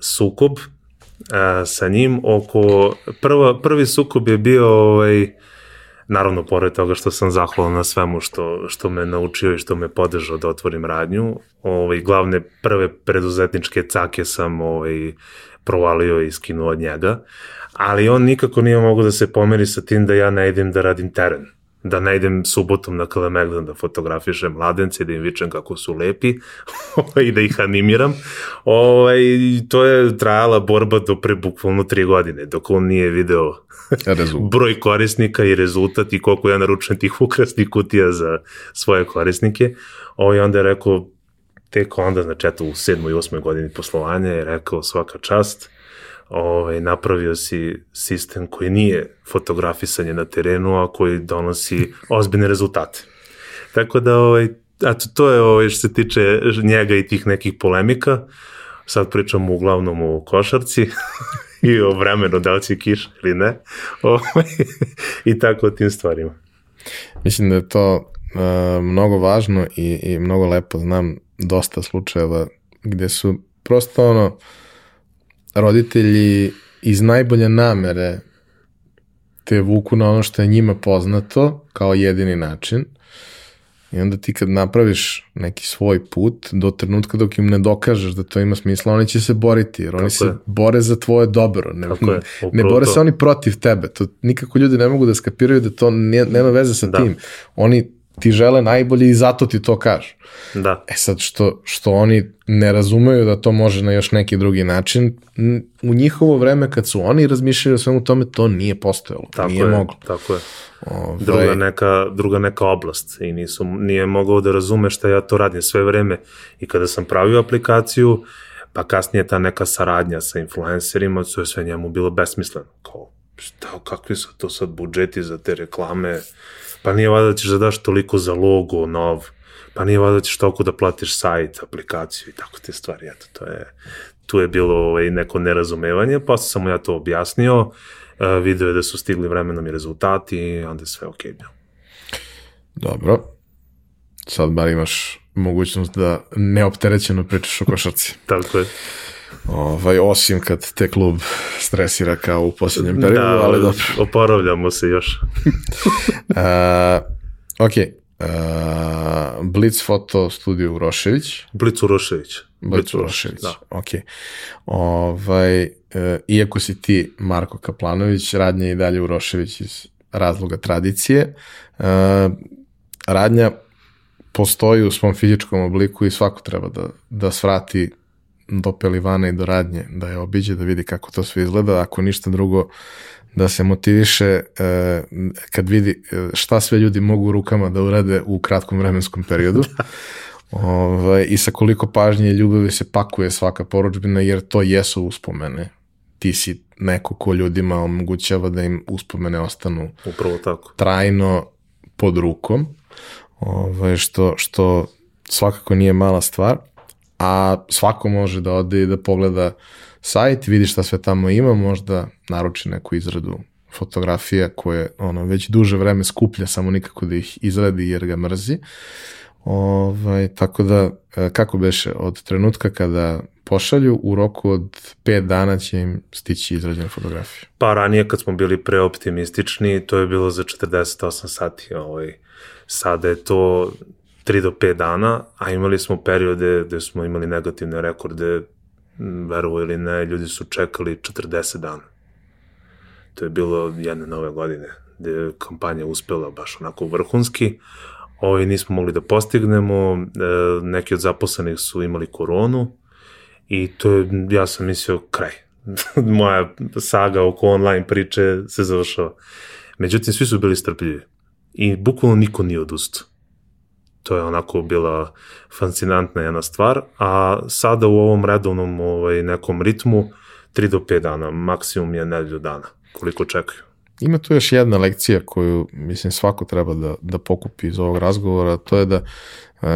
sukob 0.01 0.53
a, 1.33 1.67
sa 1.67 1.89
njim. 1.89 2.21
Oko, 2.25 2.95
prva, 3.21 3.61
prvi 3.61 3.87
sukob 3.87 4.29
je 4.29 4.39
bio 4.39 4.69
ovaj, 4.69 5.33
naravno 6.09 6.47
pored 6.47 6.73
toga 6.73 6.95
što 6.95 7.11
sam 7.11 7.31
zahvalan 7.31 7.73
na 7.73 7.85
svemu 7.85 8.21
što, 8.21 8.69
što 8.69 8.91
me 8.91 9.07
naučio 9.07 9.55
i 9.55 9.59
što 9.59 9.77
me 9.77 9.89
podržao 9.89 10.37
da 10.37 10.49
otvorim 10.49 10.85
radnju, 10.85 11.41
ovaj, 11.63 12.01
glavne 12.01 12.41
prve 12.63 12.89
preduzetničke 12.95 13.83
cake 13.83 14.25
sam 14.25 14.61
ovaj, 14.61 15.13
provalio 15.65 16.21
i 16.21 16.31
skinuo 16.31 16.71
od 16.71 16.79
njega, 16.79 17.25
ali 17.73 18.09
on 18.09 18.23
nikako 18.23 18.63
nije 18.63 18.79
mogo 18.79 19.03
da 19.03 19.11
se 19.11 19.33
pomeri 19.33 19.67
sa 19.67 19.81
tim 19.81 20.07
da 20.07 20.15
ja 20.15 20.31
ne 20.31 20.49
idem 20.49 20.73
da 20.73 20.83
radim 20.83 21.13
teren 21.13 21.58
da 21.89 22.01
ne 22.01 22.17
idem 22.17 22.45
subotom 22.45 22.97
na 22.97 23.07
Kalemegdan 23.07 23.67
da 23.67 23.75
fotografišem 23.75 24.53
mladence, 24.53 25.05
da 25.05 25.13
im 25.13 25.23
vičem 25.23 25.51
kako 25.51 25.77
su 25.77 25.95
lepi 25.95 26.35
i 27.27 27.33
da 27.33 27.41
ih 27.41 27.61
animiram. 27.61 28.15
Ovaj, 28.65 29.21
to 29.69 29.85
je 29.85 30.19
trajala 30.19 30.61
borba 30.61 30.99
do 30.99 31.21
pre 31.21 31.35
bukvalno 31.35 31.85
tri 31.85 32.05
godine, 32.05 32.47
dok 32.47 32.71
on 32.71 32.87
nije 32.87 33.11
video 33.11 33.55
broj 34.53 34.81
korisnika 34.81 35.45
i 35.45 35.55
rezultat 35.55 36.13
i 36.13 36.23
koliko 36.23 36.51
ja 36.51 36.59
naručujem 36.59 36.99
tih 36.99 37.21
ukrasnih 37.21 37.69
kutija 37.71 38.13
za 38.13 38.39
svoje 38.73 39.05
korisnike. 39.05 39.75
Ovaj, 40.17 40.41
onda 40.41 40.59
je 40.59 40.63
rekao, 40.63 41.07
tek 41.71 41.99
onda, 41.99 42.23
znači 42.23 42.47
eto 42.47 42.65
u 42.65 42.75
sedmoj 42.75 43.11
i 43.13 43.15
osmoj 43.15 43.41
godini 43.41 43.71
poslovanja 43.71 44.31
je 44.31 44.45
rekao 44.45 44.83
svaka 44.83 45.19
čast, 45.19 45.71
ovaj, 46.29 46.81
napravio 46.81 47.35
si 47.35 47.83
sistem 47.93 48.47
koji 48.47 48.71
nije 48.71 49.17
fotografisanje 49.33 50.15
na 50.15 50.25
terenu, 50.25 50.83
a 50.83 50.93
koji 50.93 51.19
donosi 51.19 51.93
ozbiljne 52.09 52.49
rezultate. 52.49 53.01
Tako 53.75 54.01
da, 54.01 54.17
ovaj, 54.17 54.49
eto, 54.87 55.07
to 55.15 55.31
je 55.31 55.41
ovaj, 55.41 55.69
što 55.69 55.89
se 55.89 55.95
tiče 55.95 56.41
njega 56.63 56.97
i 56.97 57.07
tih 57.07 57.27
nekih 57.27 57.55
polemika. 57.61 58.27
Sad 58.87 59.11
pričamo 59.11 59.55
uglavnom 59.55 60.03
o 60.03 60.25
košarci 60.25 60.91
i 61.71 61.81
o 61.81 61.91
vremenu, 61.91 62.39
da 62.39 62.53
li 62.53 62.63
će 62.63 62.79
kiš 62.79 63.11
ili 63.23 63.35
ne. 63.35 63.59
Ovaj, 64.03 64.45
I 65.25 65.39
tako 65.39 65.67
o 65.67 65.71
tim 65.71 65.91
stvarima. 65.91 66.35
Mislim 67.25 67.51
da 67.51 67.57
je 67.57 67.69
to 67.69 68.13
uh, 68.35 68.85
mnogo 68.85 69.19
važno 69.19 69.67
i, 69.77 70.01
i 70.03 70.19
mnogo 70.19 70.47
lepo. 70.47 70.79
Znam 70.79 71.17
dosta 71.39 71.83
slučajeva 71.83 72.47
gde 72.83 73.09
su 73.09 73.35
prosto 73.63 74.11
ono, 74.11 74.39
roditelji 75.55 76.53
iz 76.83 77.01
najbolje 77.01 77.49
namere 77.49 78.21
te 79.45 79.61
vuku 79.61 79.97
na 79.97 80.11
ono 80.11 80.23
što 80.23 80.43
je 80.43 80.49
njima 80.49 80.75
poznato 80.75 81.67
kao 81.73 81.95
jedini 81.95 82.37
način 82.37 82.85
i 83.93 84.01
onda 84.01 84.17
ti 84.17 84.33
kad 84.33 84.51
napraviš 84.51 85.31
neki 85.35 85.67
svoj 85.67 86.07
put 86.07 86.49
do 86.53 86.71
trenutka 86.71 87.17
dok 87.17 87.39
im 87.39 87.47
ne 87.47 87.59
dokažeš 87.59 88.13
da 88.13 88.23
to 88.23 88.41
ima 88.41 88.57
smisla, 88.57 88.93
oni 88.93 89.07
će 89.07 89.21
se 89.21 89.35
boriti 89.35 89.83
jer 89.83 89.97
oni 89.97 90.05
Tako 90.05 90.11
se 90.11 90.25
je. 90.25 90.35
bore 90.47 90.81
za 90.81 90.97
tvoje 90.97 91.27
dobro 91.27 91.73
ne, 91.75 91.89
ne, 91.89 92.21
ne 92.53 92.63
bore 92.63 92.87
to. 92.87 92.93
se 92.93 93.01
oni 93.01 93.19
protiv 93.19 93.59
tebe 93.59 93.89
to 93.89 94.07
nikako 94.23 94.59
ljudi 94.59 94.79
ne 94.79 94.89
mogu 94.89 95.07
da 95.07 95.15
skapiraju 95.15 95.61
da 95.61 95.71
to 95.71 95.91
nema 95.91 96.51
veze 96.51 96.75
sa 96.75 96.87
da. 96.87 96.99
tim 96.99 97.17
oni 97.57 97.98
ti 98.21 98.33
žele 98.33 98.63
najbolje 98.63 99.09
i 99.09 99.15
zato 99.15 99.47
ti 99.47 99.63
to 99.63 99.79
kažu. 99.79 100.15
Da. 100.55 100.85
E 100.89 100.95
sad, 100.97 101.19
što, 101.19 101.61
što 101.65 101.93
oni 101.93 102.31
ne 102.47 102.73
razumeju 102.73 103.25
da 103.25 103.41
to 103.41 103.53
može 103.53 103.83
na 103.83 103.93
još 103.93 104.13
neki 104.13 104.37
drugi 104.37 104.65
način, 104.65 105.17
u 105.83 105.95
njihovo 105.95 106.37
vreme 106.37 106.71
kad 106.71 106.89
su 106.89 107.01
oni 107.05 107.27
razmišljali 107.27 107.75
o 107.75 107.79
svemu 107.79 108.05
tome, 108.05 108.25
to 108.33 108.49
nije 108.49 108.81
postojalo, 108.81 109.25
tako 109.33 109.49
nije 109.49 109.63
je, 109.63 109.71
moglo. 109.71 109.95
Tako 110.07 110.35
je. 110.35 110.41
Ovaj- 110.87 111.19
druga, 111.21 111.55
neka, 111.55 112.07
druga 112.13 112.39
neka 112.39 112.67
oblast 112.67 113.21
i 113.21 113.33
nisu, 113.33 113.65
nije 113.65 114.07
mogao 114.07 114.41
da 114.41 114.53
razume 114.53 114.91
šta 114.91 115.09
ja 115.09 115.21
to 115.21 115.39
radim 115.39 115.63
sve 115.63 115.83
vreme 115.83 116.21
i 116.61 116.67
kada 116.67 116.87
sam 116.87 117.05
pravio 117.05 117.41
aplikaciju, 117.41 118.25
pa 118.73 118.85
kasnije 118.85 119.27
ta 119.27 119.39
neka 119.39 119.67
saradnja 119.67 120.21
sa 120.21 120.39
influencerima, 120.39 121.25
to 121.25 121.41
je 121.41 121.47
sve 121.47 121.65
njemu 121.65 121.89
bilo 121.89 122.11
besmisleno. 122.11 122.67
Kao, 122.83 123.11
šta, 123.37 123.69
kakvi 123.85 124.17
su 124.17 124.29
to 124.37 124.51
sad 124.51 124.69
budžeti 124.69 125.23
za 125.23 125.39
te 125.39 125.55
reklame, 125.55 126.21
pa 126.83 126.93
nije 126.93 127.09
vada 127.09 127.27
da 127.27 127.35
ćeš 127.35 127.51
da 127.51 127.59
daš 127.59 127.83
toliko 127.83 128.19
za 128.19 128.35
logo 128.35 128.87
nov, 128.87 129.27
pa 129.75 129.85
nije 129.85 129.99
vada 129.99 130.15
da 130.15 130.21
ćeš 130.21 130.39
toliko 130.39 130.63
da 130.63 130.77
platiš 130.77 131.19
sajt, 131.19 131.63
aplikaciju 131.63 132.29
i 132.29 132.33
tako 132.33 132.59
te 132.59 132.73
stvari, 132.73 133.07
eto, 133.07 133.27
to 133.33 133.45
je, 133.45 133.75
tu 134.27 134.41
je 134.41 134.49
bilo 134.49 134.75
ovaj, 134.75 135.11
neko 135.11 135.39
nerazumevanje, 135.39 136.21
pa 136.21 136.37
sam 136.37 136.63
mu 136.63 136.69
ja 136.69 136.79
to 136.79 136.97
objasnio, 136.97 137.61
uh, 137.61 137.73
video 138.43 138.69
je 138.69 138.75
da 138.75 138.83
su 138.83 138.99
stigli 138.99 139.29
vremenom 139.29 139.67
i 139.67 139.71
rezultati 139.71 140.65
onda 140.69 140.83
je 140.83 140.87
sve 140.87 141.09
ok 141.09 141.23
bilo. 141.23 141.51
Dobro, 142.75 143.25
sad 144.27 144.51
bar 144.51 144.69
imaš 144.69 145.21
mogućnost 145.35 145.99
da 145.99 146.25
neopterećeno 146.37 147.25
pričaš 147.25 147.63
o 147.63 147.65
košarci. 147.65 148.15
tako 148.27 148.59
je. 148.59 148.65
Ovaj, 149.49 149.99
osim 149.99 150.41
kad 150.41 150.73
te 150.73 150.91
klub 150.91 151.21
stresira 151.59 152.17
kao 152.17 152.43
u 152.43 152.53
posljednjem 152.53 153.01
periodu, 153.01 153.39
da, 153.39 153.43
ali 153.43 153.61
dobro. 153.61 153.85
oporavljamo 153.99 154.71
se 154.71 154.87
još. 154.87 155.07
uh, 156.29 156.37
ok, 157.59 157.73
uh, 158.19 158.27
Blitz 159.43 159.85
Foto 159.85 160.31
Studio 160.31 160.75
Urošević. 160.75 161.43
Blitz 161.53 161.83
Urošević. 161.83 162.37
Blitz 162.61 162.95
Urošević, 162.95 163.41
da. 163.41 163.55
ok. 163.71 163.89
Ovaj, 164.67 165.65
uh, 165.65 165.71
iako 166.29 166.61
si 166.61 166.83
ti 166.83 167.13
Marko 167.19 167.59
Kaplanović, 167.59 168.35
radnja 168.35 168.67
je 168.67 168.73
i 168.73 168.77
dalje 168.77 169.01
Urošević 169.01 169.61
iz 169.61 169.87
razloga 170.13 170.57
tradicije. 170.57 171.35
Uh, 171.79 171.85
radnja 173.07 173.51
postoji 174.33 174.83
u 174.83 174.91
svom 174.91 175.15
fizičkom 175.15 175.61
obliku 175.61 176.07
i 176.07 176.11
svako 176.11 176.41
treba 176.41 176.69
da, 176.69 176.89
da 177.11 177.31
svrati 177.31 177.91
do 178.49 178.73
Pelivana 178.73 179.29
i 179.29 179.33
do 179.33 179.45
Radnje, 179.45 179.85
da 179.91 180.09
je 180.09 180.19
obiđe, 180.19 180.55
da 180.55 180.65
vidi 180.65 180.85
kako 180.85 181.11
to 181.11 181.23
sve 181.23 181.43
izgleda, 181.43 181.81
ako 181.81 182.03
ništa 182.03 182.31
drugo, 182.31 182.69
da 183.35 183.49
se 183.49 183.65
motiviše 183.65 184.25
e, 184.25 184.43
kad 185.51 185.69
vidi 185.69 186.03
e, 186.13 186.29
šta 186.33 186.61
sve 186.61 186.79
ljudi 186.79 187.01
mogu 187.01 187.33
rukama 187.33 187.71
da 187.71 187.83
urade 187.83 188.23
u 188.27 188.39
kratkom 188.39 188.79
vremenskom 188.79 189.23
periodu. 189.23 189.63
Ove, 190.51 190.65
ovaj, 191.05 191.27
I 191.29 191.37
sa 191.37 191.51
koliko 191.51 191.87
pažnje 191.87 192.31
i 192.31 192.37
ljubavi 192.37 192.71
se 192.71 192.93
pakuje 192.93 193.31
svaka 193.31 193.65
poručbina, 193.65 194.21
jer 194.21 194.41
to 194.41 194.63
jesu 194.63 195.03
uspomene. 195.03 195.69
Ti 196.19 196.33
si 196.33 196.63
neko 196.79 197.15
ko 197.15 197.35
ljudima 197.35 197.83
omogućava 197.83 198.49
da 198.49 198.63
im 198.63 198.85
uspomene 198.89 199.41
ostanu 199.41 199.91
Upravo 200.05 200.39
tako. 200.39 200.73
trajno 200.77 201.47
pod 201.97 202.19
rukom, 202.19 202.67
ove, 203.41 203.79
ovaj, 203.79 203.97
što, 203.97 204.35
što 204.37 204.87
svakako 205.29 205.75
nije 205.75 205.93
mala 205.93 206.21
stvar 206.21 206.59
a 207.19 207.65
svako 207.69 208.09
može 208.09 208.41
da 208.41 208.53
ode 208.53 208.83
i 208.83 208.87
da 208.87 208.97
pogleda 208.97 209.53
sajt, 210.01 210.47
vidi 210.47 210.67
šta 210.67 210.83
sve 210.83 211.03
tamo 211.03 211.31
ima, 211.31 211.55
možda 211.55 212.09
naruči 212.29 212.69
neku 212.69 212.95
izradu 212.95 213.39
fotografija 213.73 214.49
koje 214.49 214.89
ono, 214.99 215.25
već 215.25 215.49
duže 215.49 215.77
vreme 215.77 216.05
skuplja, 216.05 216.47
samo 216.47 216.71
nikako 216.71 217.07
da 217.07 217.15
ih 217.15 217.39
izradi 217.43 217.89
jer 217.89 218.07
ga 218.07 218.17
mrzi. 218.17 218.59
Ovaj, 219.45 220.29
tako 220.29 220.63
da, 220.63 220.91
e, 221.17 221.31
kako 221.33 221.59
beše, 221.59 221.93
od 221.93 222.23
trenutka 222.23 222.71
kada 222.71 223.21
pošalju, 223.45 224.01
u 224.03 224.15
roku 224.15 224.51
od 224.51 224.95
5 225.05 225.27
dana 225.27 225.59
će 225.59 225.81
im 225.81 226.03
stići 226.13 226.55
izrađena 226.55 226.89
fotografija. 226.89 227.49
Pa 227.59 227.75
ranije 227.75 228.09
kad 228.09 228.21
smo 228.21 228.33
bili 228.33 228.65
preoptimistični, 228.65 229.87
to 229.87 229.99
je 229.99 230.07
bilo 230.07 230.31
za 230.31 230.45
48 230.45 231.29
sati. 231.29 231.75
Ovaj. 231.75 232.19
Sada 232.67 233.09
je 233.09 233.25
to 233.25 233.73
3 234.29 234.43
do 234.43 234.51
5 234.51 234.75
dana, 234.75 235.25
a 235.39 235.51
imali 235.51 235.79
smo 235.79 235.97
periode 236.03 236.65
gde 236.67 236.81
smo 236.81 237.05
imali 237.05 237.27
negativne 237.27 237.83
rekorde, 237.83 238.43
verovo 239.29 239.61
ili 239.61 239.79
ne, 239.79 240.05
ljudi 240.05 240.27
su 240.27 240.45
čekali 240.45 240.97
40 240.97 241.59
dana. 241.59 241.83
To 243.15 243.25
je 243.25 243.29
bilo 243.29 243.75
jedne 243.79 244.07
nove 244.07 244.31
godine, 244.31 244.69
gde 244.99 245.11
je 245.11 245.33
kampanja 245.39 245.87
uspela 245.87 246.31
baš 246.31 246.59
onako 246.61 246.87
vrhunski, 246.87 247.59
ovaj, 248.21 248.47
nismo 248.47 248.75
mogli 248.75 248.93
da 248.93 249.01
postignemo, 249.01 249.95
e, 249.95 250.07
neki 250.63 250.95
od 250.95 251.01
zaposlenih 251.01 251.59
su 251.59 251.83
imali 251.83 252.07
koronu 252.07 252.73
i 253.49 253.69
to 253.79 253.93
je, 253.93 254.09
ja 254.31 254.47
sam 254.47 254.67
mislio, 254.67 254.99
kraj. 255.11 255.33
Moja 256.19 256.55
saga 256.77 257.23
oko 257.23 257.47
online 257.47 257.87
priče 257.87 258.43
se 258.49 258.65
završava. 258.65 259.15
Međutim, 259.79 260.13
svi 260.13 260.27
su 260.27 260.39
bili 260.39 260.57
strpljivi 260.57 261.01
i 261.53 261.77
bukvalno 261.77 262.17
niko 262.17 262.43
nije 262.43 262.61
odustao. 262.61 263.18
To 264.09 264.17
je 264.17 264.23
onako 264.23 264.63
bila 264.63 265.13
fascinantna 265.59 266.23
jedna 266.23 266.43
stvar, 266.43 266.81
a 266.99 267.39
sada 267.49 267.87
u 267.87 267.99
ovom 267.99 268.25
redovnom 268.25 268.81
ovaj, 268.81 269.23
nekom 269.23 269.63
ritmu 269.63 270.11
3 270.55 270.69
do 270.69 270.79
5 270.79 271.01
dana, 271.01 271.31
maksimum 271.31 271.95
je 271.95 272.07
nedelju 272.07 272.39
dana, 272.39 272.67
koliko 272.93 273.25
čekaju. 273.25 273.61
Ima 274.01 274.19
tu 274.19 274.35
još 274.35 274.53
jedna 274.53 274.79
lekcija 274.79 275.21
koju, 275.25 275.69
mislim, 275.73 276.13
svako 276.13 276.45
treba 276.45 276.75
da, 276.75 276.95
da 277.03 277.19
pokupi 277.19 277.67
iz 277.67 277.79
ovog 277.79 277.99
razgovora, 277.99 278.57
to 278.57 278.79
je 278.79 278.87
da 278.87 279.03
uh, 279.63 279.69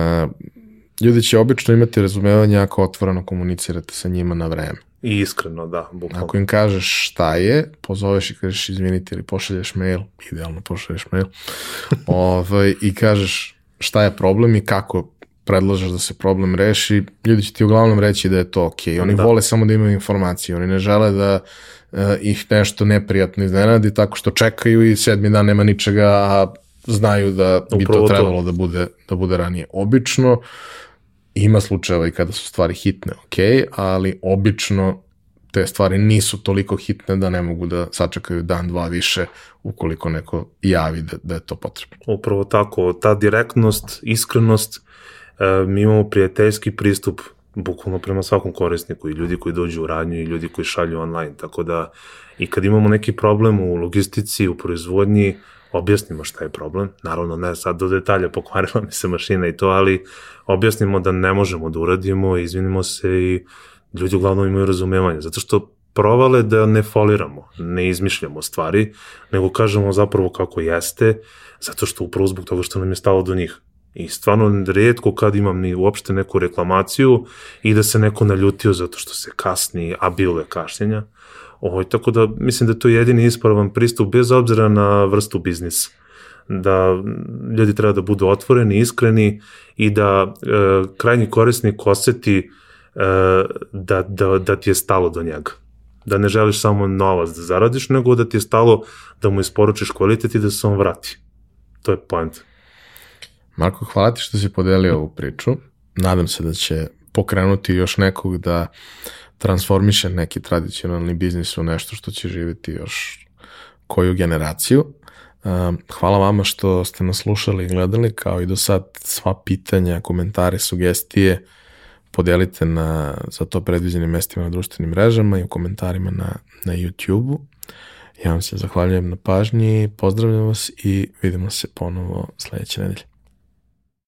ljudi 1.00 1.22
će 1.22 1.38
obično 1.38 1.74
imati 1.74 2.02
razumevanje 2.02 2.58
ako 2.58 2.82
otvoreno 2.82 3.26
komunicirate 3.26 3.94
sa 3.94 4.08
njima 4.08 4.34
na 4.34 4.46
vreme. 4.46 4.78
I 5.02 5.18
iskreno, 5.18 5.66
da, 5.66 5.88
bukvalno. 5.92 6.26
Ako 6.26 6.36
im 6.36 6.46
kažeš 6.46 7.10
šta 7.10 7.36
je, 7.36 7.72
pozoveš 7.80 8.30
i 8.30 8.34
kažeš 8.34 8.68
izvinite 8.68 9.14
ili 9.14 9.22
pošalješ 9.22 9.74
mail, 9.74 10.00
idealno 10.32 10.60
pošalješ 10.60 11.06
mail, 11.10 11.26
ovaj, 12.06 12.74
i 12.80 12.94
kažeš 12.94 13.61
šta 13.82 14.02
je 14.02 14.16
problem 14.16 14.56
i 14.56 14.60
kako 14.60 15.08
predlažeš 15.44 15.88
da 15.88 15.98
se 15.98 16.14
problem 16.14 16.54
reši, 16.54 17.02
ljudi 17.26 17.42
će 17.42 17.52
ti 17.52 17.64
uglavnom 17.64 18.00
reći 18.00 18.28
da 18.28 18.38
je 18.38 18.50
to 18.50 18.66
ok. 18.66 18.80
Oni 19.02 19.14
da. 19.14 19.24
vole 19.24 19.42
samo 19.42 19.66
da 19.66 19.74
imaju 19.74 19.92
informacije, 19.92 20.56
oni 20.56 20.66
ne 20.66 20.78
žele 20.78 21.10
da 21.10 21.40
uh, 21.92 21.98
ih 22.20 22.46
nešto 22.50 22.84
neprijatno 22.84 23.44
iznenadi 23.44 23.94
tako 23.94 24.16
što 24.16 24.30
čekaju 24.30 24.90
i 24.90 24.96
sedmi 24.96 25.30
dan 25.30 25.46
nema 25.46 25.64
ničega, 25.64 26.08
a 26.08 26.52
znaju 26.86 27.32
da 27.32 27.60
bi 27.76 27.84
Upravo 27.84 28.08
to 28.08 28.14
trebalo 28.14 28.40
to. 28.40 28.42
da 28.42 28.52
bude, 28.52 28.86
da 29.08 29.16
bude 29.16 29.36
ranije. 29.36 29.66
Obično 29.72 30.40
ima 31.34 31.60
slučajeva 31.60 32.08
i 32.08 32.10
kada 32.10 32.32
su 32.32 32.46
stvari 32.46 32.74
hitne, 32.74 33.12
ok, 33.12 33.68
ali 33.76 34.18
obično 34.22 35.02
te 35.52 35.66
stvari 35.66 35.98
nisu 35.98 36.42
toliko 36.42 36.76
hitne 36.76 37.16
da 37.16 37.30
ne 37.30 37.42
mogu 37.42 37.66
da 37.66 37.86
sačekaju 37.92 38.42
dan, 38.42 38.68
dva 38.68 38.88
više 38.88 39.26
ukoliko 39.62 40.10
neko 40.10 40.48
javi 40.62 41.02
da, 41.02 41.16
da 41.22 41.34
je 41.34 41.40
to 41.40 41.56
potrebno. 41.56 41.96
Upravo 42.06 42.44
tako, 42.44 42.92
ta 42.92 43.14
direktnost, 43.14 44.00
iskrenost, 44.02 44.80
e, 45.38 45.64
mi 45.66 45.82
imamo 45.82 46.10
prijateljski 46.10 46.70
pristup 46.70 47.20
bukvalno 47.54 47.98
prema 47.98 48.22
svakom 48.22 48.52
korisniku 48.52 49.08
i 49.08 49.12
ljudi 49.12 49.36
koji 49.36 49.52
dođu 49.52 49.82
u 49.82 49.86
radnju 49.86 50.20
i 50.20 50.24
ljudi 50.24 50.48
koji 50.48 50.64
šalju 50.64 51.00
online, 51.00 51.34
tako 51.36 51.62
da 51.62 51.92
i 52.38 52.46
kad 52.46 52.64
imamo 52.64 52.88
neki 52.88 53.12
problem 53.12 53.60
u 53.60 53.74
logistici, 53.74 54.48
u 54.48 54.56
proizvodnji, 54.56 55.36
objasnimo 55.72 56.24
šta 56.24 56.44
je 56.44 56.50
problem, 56.50 56.90
naravno 57.02 57.36
ne 57.36 57.56
sad 57.56 57.78
do 57.78 57.88
detalja 57.88 58.28
pokvarila 58.38 58.80
mi 58.84 58.92
se 58.92 59.08
mašina 59.08 59.46
i 59.46 59.56
to, 59.56 59.68
ali 59.68 60.04
objasnimo 60.46 61.00
da 61.00 61.12
ne 61.12 61.32
možemo 61.32 61.70
da 61.70 61.78
uradimo, 61.78 62.36
izvinimo 62.36 62.82
se 62.82 63.08
i 63.08 63.44
ljudi 64.00 64.16
uglavnom 64.16 64.48
imaju 64.48 64.66
razumevanje, 64.66 65.20
zato 65.20 65.40
što 65.40 65.70
provale 65.94 66.42
da 66.42 66.66
ne 66.66 66.82
foliramo, 66.82 67.48
ne 67.58 67.88
izmišljamo 67.88 68.42
stvari, 68.42 68.92
nego 69.32 69.48
kažemo 69.48 69.92
zapravo 69.92 70.28
kako 70.28 70.60
jeste, 70.60 71.20
zato 71.60 71.86
što 71.86 72.04
upravo 72.04 72.26
zbog 72.26 72.44
toga 72.44 72.62
što 72.62 72.78
nam 72.78 72.88
je 72.88 72.96
stalo 72.96 73.22
do 73.22 73.34
njih. 73.34 73.60
I 73.94 74.08
stvarno 74.08 74.64
redko 74.66 75.14
kad 75.14 75.36
imam 75.36 75.60
ni 75.60 75.74
uopšte 75.74 76.12
neku 76.12 76.38
reklamaciju 76.38 77.26
i 77.62 77.74
da 77.74 77.82
se 77.82 77.98
neko 77.98 78.24
naljutio 78.24 78.72
zato 78.72 78.98
što 78.98 79.14
se 79.14 79.30
kasni, 79.36 79.94
a 80.00 80.10
bilo 80.10 80.38
je 80.40 80.46
kašnjenja. 80.48 81.02
Ovo, 81.60 81.84
tako 81.84 82.10
da 82.10 82.28
mislim 82.36 82.66
da 82.66 82.78
to 82.78 82.88
je 82.88 82.94
jedini 82.94 83.24
ispravan 83.24 83.72
pristup 83.72 84.12
bez 84.12 84.30
obzira 84.30 84.68
na 84.68 85.04
vrstu 85.04 85.38
biznisa. 85.38 85.90
Da 86.48 87.02
ljudi 87.58 87.74
treba 87.74 87.92
da 87.92 88.02
budu 88.02 88.26
otvoreni, 88.26 88.78
iskreni 88.78 89.40
i 89.76 89.90
da 89.90 90.34
e, 90.42 90.48
krajnji 90.96 91.30
korisnik 91.30 91.86
oseti 91.86 92.50
da, 93.72 94.02
da, 94.08 94.38
da 94.38 94.56
ti 94.56 94.70
je 94.70 94.74
stalo 94.74 95.10
do 95.10 95.22
njega. 95.22 95.50
Da 96.04 96.18
ne 96.18 96.28
želiš 96.28 96.60
samo 96.60 96.86
novac 96.86 97.28
da 97.28 97.42
zaradiš, 97.42 97.88
nego 97.88 98.14
da 98.14 98.28
ti 98.28 98.36
je 98.36 98.40
stalo 98.40 98.82
da 99.22 99.30
mu 99.30 99.40
isporučiš 99.40 99.90
kvalitet 99.90 100.34
i 100.34 100.38
da 100.38 100.50
se 100.50 100.66
on 100.66 100.78
vrati. 100.78 101.18
To 101.82 101.90
je 101.90 102.00
point. 102.00 102.40
Marko, 103.56 103.84
hvala 103.84 104.14
ti 104.14 104.20
što 104.20 104.38
si 104.38 104.52
podelio 104.52 104.96
ovu 104.96 105.14
priču. 105.14 105.50
Nadam 105.96 106.28
se 106.28 106.42
da 106.42 106.52
će 106.52 106.86
pokrenuti 107.12 107.74
još 107.74 107.96
nekog 107.96 108.38
da 108.38 108.66
transformiše 109.38 110.10
neki 110.10 110.42
tradicionalni 110.42 111.14
biznis 111.14 111.58
u 111.58 111.62
nešto 111.62 111.96
što 111.96 112.10
će 112.10 112.28
živeti 112.28 112.72
još 112.72 113.26
koju 113.86 114.14
generaciju. 114.14 114.94
Um, 115.44 115.78
hvala 115.90 116.18
vama 116.18 116.44
što 116.44 116.84
ste 116.84 117.04
nas 117.04 117.16
slušali 117.16 117.64
i 117.64 117.68
gledali, 117.68 118.14
kao 118.14 118.40
i 118.40 118.46
do 118.46 118.56
sad 118.56 118.84
sva 118.94 119.42
pitanja, 119.44 120.00
komentare, 120.00 120.58
sugestije 120.58 121.46
podelite 122.12 122.64
na 122.64 123.14
za 123.28 123.44
to 123.44 123.60
predviđenim 123.60 124.10
mestima 124.10 124.44
na 124.44 124.50
društvenim 124.50 124.90
mrežama 124.90 125.38
i 125.38 125.42
u 125.42 125.48
komentarima 125.48 126.10
na, 126.10 126.36
na 126.64 126.72
YouTube-u. 126.72 127.40
Ja 128.24 128.30
vam 128.30 128.42
se 128.42 128.56
zahvaljujem 128.56 129.10
na 129.10 129.16
pažnji, 129.16 129.90
pozdravljam 129.96 130.46
vas 130.46 130.70
i 130.84 131.08
vidimo 131.22 131.50
se 131.50 131.68
ponovo 131.74 132.28
sledeće 132.38 132.80
nedelje. 132.80 133.11